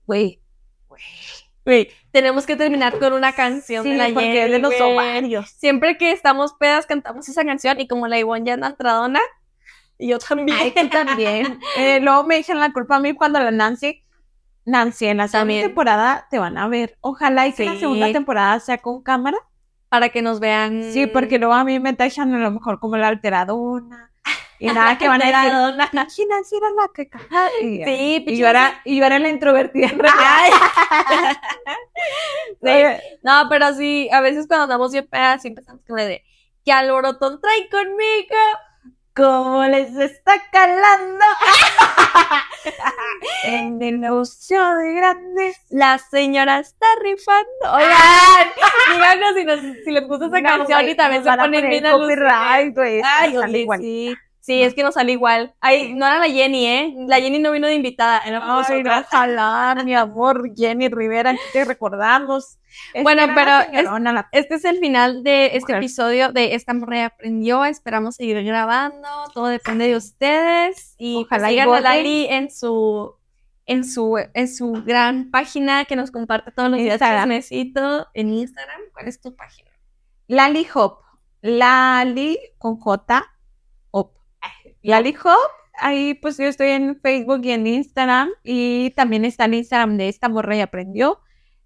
güey, 0.06 0.42
Güey, 1.64 1.90
tenemos 2.12 2.46
que 2.46 2.54
terminar 2.54 2.98
con 2.98 3.12
una 3.12 3.32
canción 3.34 3.82
sí, 3.82 3.90
de 3.90 3.96
la 3.96 4.04
porque 4.10 4.26
Jenny. 4.32 4.38
es 4.38 4.50
de 4.52 4.58
los 4.60 4.76
güey. 4.78 4.92
ovarios. 4.92 5.50
Siempre 5.50 5.98
que 5.98 6.12
estamos 6.12 6.52
pedas 6.54 6.86
cantamos 6.86 7.28
esa 7.28 7.44
canción 7.44 7.80
y 7.80 7.88
como 7.88 8.06
la 8.06 8.18
Ivonne 8.18 8.44
ya 8.46 8.54
anda 8.54 8.68
entradona, 8.68 9.20
y 9.98 10.08
yo 10.08 10.18
también. 10.18 10.58
Ay, 10.60 10.72
tú 10.72 10.88
también. 10.88 11.58
Eh, 11.76 12.00
luego 12.00 12.24
me 12.24 12.36
echan 12.38 12.58
la 12.60 12.72
culpa 12.72 12.96
a 12.96 13.00
mí 13.00 13.14
cuando 13.14 13.38
la 13.40 13.50
Nancy. 13.50 14.02
Nancy, 14.64 15.06
en 15.06 15.18
la 15.18 15.28
segunda 15.28 15.60
temporada 15.62 16.26
te 16.30 16.38
van 16.38 16.58
a 16.58 16.66
ver. 16.68 16.96
Ojalá 17.00 17.46
y 17.46 17.52
que 17.52 17.64
la 17.66 17.72
Sí. 17.74 17.80
segunda 17.80 18.10
temporada 18.12 18.58
sea 18.60 18.78
con 18.78 19.02
cámara. 19.02 19.38
para 19.88 20.08
que 20.08 20.20
nos 20.20 20.40
vean. 20.40 20.82
Sí, 20.92 21.06
porque 21.06 21.38
luego 21.38 21.54
a 21.54 21.62
mí 21.62 21.78
me 21.78 21.92
tachan 21.92 22.34
a 22.34 22.38
lo 22.38 22.50
mejor 22.50 22.80
como 22.80 22.96
la 22.96 23.06
alteradona. 23.08 24.10
Y 24.58 24.66
nada, 24.66 24.98
que 24.98 25.06
van 25.08 25.22
a 25.22 25.26
decir, 25.26 25.36
Alteradona. 25.36 25.88
"Pinche 25.90 26.26
Nancy 26.26 26.56
era 26.56 26.70
la 26.70 26.88
que 26.92 27.08
cagaba". 27.08 27.48
Y, 27.62 27.84
Sí, 27.84 28.24
y 28.26 28.36
yo 28.36 28.48
era, 28.48 28.80
y 28.84 28.98
yo 28.98 29.04
era 29.04 29.18
la 29.20 29.28
introvertida 29.28 29.86
en 29.92 29.98
realidad. 30.00 30.48
Sí. 32.62 33.16
No, 33.22 33.46
pero 33.48 33.72
sí, 33.74 34.08
a 34.12 34.20
veces 34.20 34.46
cuando 34.48 34.64
andamos 34.64 34.92
bien 34.92 35.06
pedas, 35.06 35.42
sí 35.42 35.48
empezamos 35.48 35.82
con 35.86 35.96
la 35.96 36.04
de 36.04 36.24
¿Qué 36.64 36.72
alborotón 36.72 37.40
trae 37.40 37.68
conmigo? 37.70 38.34
¿Cómo 39.16 39.64
les 39.64 39.96
está 39.96 40.34
calando? 40.52 41.24
en 43.44 43.80
el 43.80 44.00
negocio 44.00 44.74
de 44.76 44.92
grandes. 44.92 45.56
La 45.70 45.98
señora 45.98 46.58
está 46.58 46.86
rifando. 47.00 47.72
Oigan, 47.72 48.52
díganos 48.92 49.34
si, 49.34 49.44
nos, 49.44 49.60
si 49.84 49.90
les 49.90 50.06
gusta 50.06 50.26
esa 50.26 50.40
No, 50.40 50.48
canción 50.48 50.88
y 50.88 50.94
también 50.94 51.24
se 51.24 51.30
a 51.30 51.36
ponen 51.36 51.70
bien 51.70 51.86
güey. 52.72 53.00
Ay, 53.02 53.30
igual. 53.30 53.80
sí. 53.80 54.14
Sí, 54.46 54.62
es 54.62 54.74
que 54.74 54.84
nos 54.84 54.94
sale 54.94 55.10
igual. 55.10 55.54
Ay, 55.60 55.92
no 55.94 56.06
era 56.06 56.20
la 56.20 56.26
Jenny, 56.28 56.66
¿eh? 56.68 56.94
La 57.08 57.16
Jenny 57.18 57.40
no 57.40 57.50
vino 57.50 57.66
de 57.66 57.74
invitada. 57.74 58.22
Nosotras. 58.30 59.06
ojalá, 59.12 59.82
mi 59.84 59.92
amor, 59.92 60.52
Jenny 60.56 60.88
Rivera, 60.88 61.30
aquí 61.30 61.40
te 61.52 61.64
recordamos. 61.64 62.58
Es 62.94 63.02
Bueno, 63.02 63.22
pero 63.34 63.50
es- 63.72 63.84
la- 63.84 64.28
Este 64.30 64.54
es 64.54 64.64
el 64.64 64.78
final 64.78 65.24
de 65.24 65.46
este 65.46 65.60
Mujer. 65.60 65.76
episodio 65.78 66.32
de 66.32 66.54
Esta 66.54 66.74
Morra 66.74 66.96
ya 66.96 67.06
aprendió. 67.06 67.64
Esperamos 67.64 68.14
seguir 68.14 68.40
grabando. 68.44 69.08
Todo 69.34 69.46
depende 69.48 69.88
de 69.88 69.96
ustedes. 69.96 70.94
Y 70.96 71.24
Ojalá 71.24 71.48
ojalá 71.48 71.48
sigan 71.48 71.68
a. 71.74 71.80
Lali 71.80 72.26
en 72.30 72.48
su, 72.50 73.16
en 73.66 73.84
su, 73.84 74.16
en 74.32 74.46
su 74.46 74.80
gran 74.86 75.32
página 75.32 75.86
que 75.86 75.96
nos 75.96 76.12
comparte 76.12 76.52
todos 76.52 76.70
los 76.70 76.78
días 76.78 76.92
Instagram. 76.94 77.22
chismecito 77.30 78.06
en 78.14 78.32
Instagram. 78.32 78.80
¿Cuál 78.92 79.08
es 79.08 79.20
tu 79.20 79.34
página? 79.34 79.70
Lali 80.28 80.64
Hop. 80.74 80.98
Lali 81.42 82.38
con 82.58 82.76
J. 82.78 83.24
Hop. 84.86 84.90
Lali 84.90 85.14
Hop. 85.24 85.50
Ahí 85.78 86.14
pues 86.14 86.38
yo 86.38 86.44
estoy 86.46 86.68
en 86.68 87.00
Facebook 87.00 87.40
y 87.44 87.50
en 87.52 87.66
Instagram. 87.66 88.30
Y 88.42 88.90
también 88.90 89.24
está 89.24 89.44
el 89.44 89.54
Instagram 89.54 89.96
de 89.98 90.08
esta 90.08 90.28
morra 90.28 90.56
y 90.56 90.60
aprendió. 90.60 91.20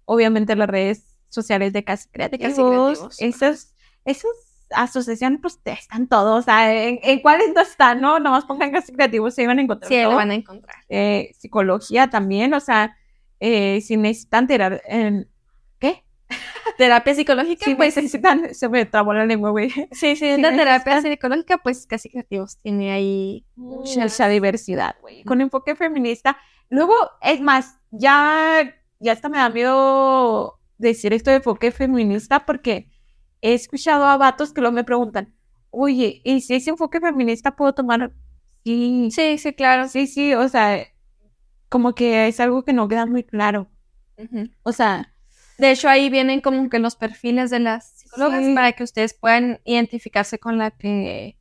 obviamente 0.05 0.55
las 0.55 0.67
redes 0.69 1.17
sociales 1.29 1.71
de 1.73 1.83
Casi 1.83 2.09
Creativos. 2.09 2.53
Creativos. 2.55 3.15
Esas, 3.21 3.75
esas 4.05 4.31
asociaciones, 4.71 5.39
pues 5.41 5.59
están 5.63 6.07
todos. 6.07 6.39
O 6.39 6.41
sea, 6.43 6.73
¿en, 6.73 6.99
en 7.03 7.19
cuáles 7.21 7.53
no 7.55 7.61
están, 7.61 8.01
no? 8.01 8.19
Nomás 8.19 8.45
pongan 8.45 8.71
Casi 8.71 8.91
Creativos, 8.91 9.33
se 9.33 9.47
van 9.47 9.59
a 9.59 9.61
encontrar. 9.61 9.87
Sí, 9.87 9.95
ahí 9.95 10.03
lo 10.03 10.09
todo. 10.09 10.17
van 10.17 10.31
a 10.31 10.35
encontrar. 10.35 10.75
Eh, 10.89 11.31
psicología 11.37 12.09
también, 12.09 12.53
o 12.53 12.59
sea, 12.59 12.97
eh, 13.39 13.81
si 13.81 13.97
necesitan 13.97 14.47
tirar 14.47 14.81
en. 14.85 15.30
Terapia 16.77 17.13
psicológica, 17.15 17.65
Si 17.65 17.75
pues 17.75 17.95
necesitan. 17.95 18.53
Se 18.55 18.69
me 18.69 18.85
trabó 18.85 19.13
la 19.13 19.25
lengua, 19.25 19.51
güey. 19.51 19.69
sí, 19.91 20.15
sí, 20.15 20.15
si 20.15 20.41
la 20.41 20.49
terapia 20.55 20.95
necesitan- 20.95 21.01
psicológica, 21.11 21.57
pues 21.59 21.85
casi 21.87 22.09
creativos. 22.09 22.57
Tiene 22.57 22.91
ahí 22.91 23.45
mucha 23.55 24.05
esa 24.05 24.27
diversidad, 24.27 24.95
güey. 25.01 25.23
Con 25.23 25.41
enfoque 25.41 25.75
feminista. 25.75 26.37
Luego, 26.69 26.93
es 27.21 27.41
más, 27.41 27.77
ya, 27.91 28.73
ya 28.99 29.11
hasta 29.11 29.29
me 29.29 29.37
da 29.37 29.49
miedo 29.49 30.59
decir 30.77 31.13
esto 31.13 31.29
de 31.29 31.37
enfoque 31.37 31.71
feminista 31.71 32.45
porque 32.45 32.89
he 33.41 33.53
escuchado 33.53 34.05
a 34.05 34.17
vatos 34.17 34.53
que 34.53 34.61
luego 34.61 34.73
me 34.73 34.83
preguntan, 34.83 35.33
oye, 35.69 36.21
¿y 36.23 36.41
si 36.41 36.55
ese 36.55 36.69
enfoque 36.71 36.99
feminista 36.99 37.55
puedo 37.55 37.73
tomar? 37.73 38.11
Sí, 38.63 39.09
Sí, 39.11 39.37
sí, 39.37 39.53
claro. 39.53 39.87
sí, 39.87 40.07
sí, 40.07 40.33
o 40.33 40.47
sea, 40.47 40.85
como 41.69 41.93
que 41.95 42.27
es 42.27 42.39
algo 42.39 42.63
que 42.63 42.73
no 42.73 42.87
queda 42.87 43.05
muy 43.05 43.23
claro. 43.23 43.67
Ujú. 44.17 44.49
O 44.63 44.71
sea, 44.71 45.13
De 45.61 45.71
hecho, 45.71 45.87
ahí 45.89 46.09
vienen 46.09 46.41
como 46.41 46.69
que 46.69 46.79
los 46.79 46.95
perfiles 46.95 47.51
de 47.51 47.59
las 47.59 47.91
psicólogas 47.91 48.43
Sí. 48.45 48.55
para 48.55 48.71
que 48.71 48.83
ustedes 48.83 49.13
puedan 49.13 49.59
identificarse 49.63 50.39
con 50.39 50.57
la 50.57 50.71
que... 50.71 51.37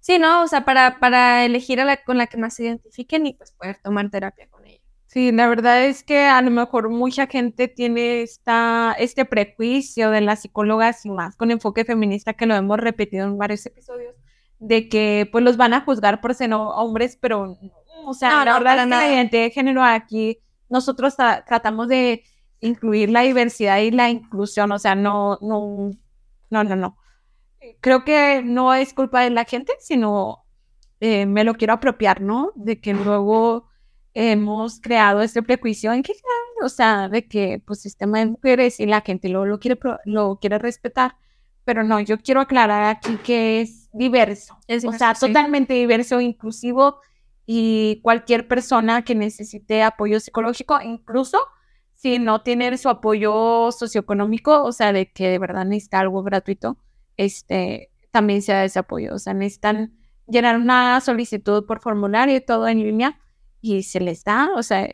Sí, 0.00 0.18
¿no? 0.18 0.42
O 0.42 0.46
sea, 0.48 0.66
para, 0.66 0.98
para 1.00 1.46
elegir 1.46 1.80
a 1.80 1.86
la 1.86 1.96
con 2.04 2.18
la 2.18 2.26
que 2.26 2.36
más 2.36 2.54
se 2.54 2.64
identifiquen 2.64 3.26
y 3.26 3.32
pues 3.32 3.52
poder 3.52 3.78
tomar 3.82 4.10
terapia 4.10 4.48
con 4.50 4.66
ella. 4.66 4.80
Sí, 5.06 5.32
la 5.32 5.46
verdad 5.48 5.82
es 5.84 6.02
que 6.04 6.18
a 6.26 6.42
lo 6.42 6.50
mejor 6.50 6.90
mucha 6.90 7.26
gente 7.26 7.68
tiene 7.68 8.20
esta, 8.20 8.94
este 8.98 9.24
prejuicio 9.24 10.10
de 10.10 10.20
las 10.20 10.42
psicólogas 10.42 11.06
y 11.06 11.10
más 11.10 11.34
con 11.36 11.50
enfoque 11.50 11.86
feminista 11.86 12.34
que 12.34 12.44
lo 12.44 12.54
hemos 12.54 12.78
repetido 12.78 13.24
en 13.26 13.38
varios 13.38 13.64
episodios, 13.64 14.14
de 14.58 14.88
que 14.90 15.26
pues 15.32 15.42
los 15.42 15.56
van 15.56 15.72
a 15.72 15.80
juzgar 15.80 16.20
por 16.20 16.34
ser 16.34 16.52
ho- 16.52 16.68
hombres, 16.74 17.16
pero 17.16 17.46
no, 17.46 17.72
o 18.10 18.12
sea, 18.12 18.30
No, 18.30 18.44
la 18.44 18.52
no, 18.52 18.58
verdad 18.58 18.74
es 18.76 18.82
que 18.84 18.90
nada. 18.90 19.06
la 19.06 19.14
identidad 19.14 19.42
de 19.44 19.50
género 19.52 19.82
aquí 19.82 20.38
nosotros 20.68 21.16
tra- 21.16 21.44
tratamos 21.46 21.88
de 21.88 22.24
incluir 22.64 23.10
la 23.10 23.20
diversidad 23.22 23.78
y 23.78 23.90
la 23.90 24.10
inclusión, 24.10 24.72
o 24.72 24.78
sea, 24.78 24.94
no, 24.94 25.38
no, 25.42 25.90
no, 26.50 26.64
no, 26.64 26.76
no. 26.76 26.98
Creo 27.80 28.04
que 28.04 28.42
no 28.44 28.74
es 28.74 28.94
culpa 28.94 29.22
de 29.22 29.30
la 29.30 29.44
gente, 29.44 29.72
sino 29.80 30.44
eh, 31.00 31.26
me 31.26 31.44
lo 31.44 31.54
quiero 31.54 31.74
apropiar, 31.74 32.20
¿no? 32.20 32.52
De 32.54 32.80
que 32.80 32.94
luego 32.94 33.68
hemos 34.14 34.80
creado 34.80 35.22
este 35.22 35.42
prejuicio 35.42 35.92
en 35.92 36.02
que, 36.02 36.12
o 36.62 36.68
sea, 36.68 37.08
de 37.08 37.26
que 37.26 37.62
pues 37.66 37.80
sistema 37.82 38.20
de 38.20 38.26
mujeres 38.26 38.80
y 38.80 38.86
la 38.86 39.00
gente 39.00 39.28
lo, 39.28 39.44
lo 39.44 39.58
quiere 39.58 39.78
lo 40.04 40.38
quiere 40.40 40.58
respetar, 40.58 41.16
pero 41.64 41.82
no, 41.82 42.00
yo 42.00 42.18
quiero 42.18 42.40
aclarar 42.40 42.84
aquí 42.84 43.16
que 43.18 43.60
es 43.60 43.88
diverso, 43.92 44.58
Es 44.68 44.84
o 44.84 44.88
diverso, 44.88 44.98
sea, 44.98 45.14
sí. 45.14 45.26
totalmente 45.26 45.74
diverso, 45.74 46.20
inclusivo 46.20 47.00
y 47.46 48.00
cualquier 48.02 48.46
persona 48.48 49.02
que 49.04 49.14
necesite 49.14 49.82
apoyo 49.82 50.20
psicológico, 50.20 50.80
incluso 50.80 51.38
si 52.04 52.18
no 52.18 52.42
tiene 52.42 52.76
su 52.76 52.90
apoyo 52.90 53.72
socioeconómico, 53.72 54.62
o 54.62 54.72
sea, 54.72 54.92
de 54.92 55.10
que 55.10 55.26
de 55.26 55.38
verdad 55.38 55.64
necesita 55.64 56.00
algo 56.00 56.22
gratuito, 56.22 56.76
este, 57.16 57.90
también 58.10 58.42
sea 58.42 58.62
ese 58.62 58.78
apoyo, 58.78 59.14
o 59.14 59.18
sea, 59.18 59.32
necesitan 59.32 59.96
llenar 60.26 60.58
una 60.58 61.00
solicitud 61.00 61.64
por 61.64 61.80
formulario 61.80 62.36
y 62.36 62.42
todo 62.42 62.68
en 62.68 62.80
línea 62.82 63.18
y 63.62 63.84
se 63.84 64.00
les 64.00 64.22
da, 64.22 64.50
o 64.54 64.62
sea, 64.62 64.90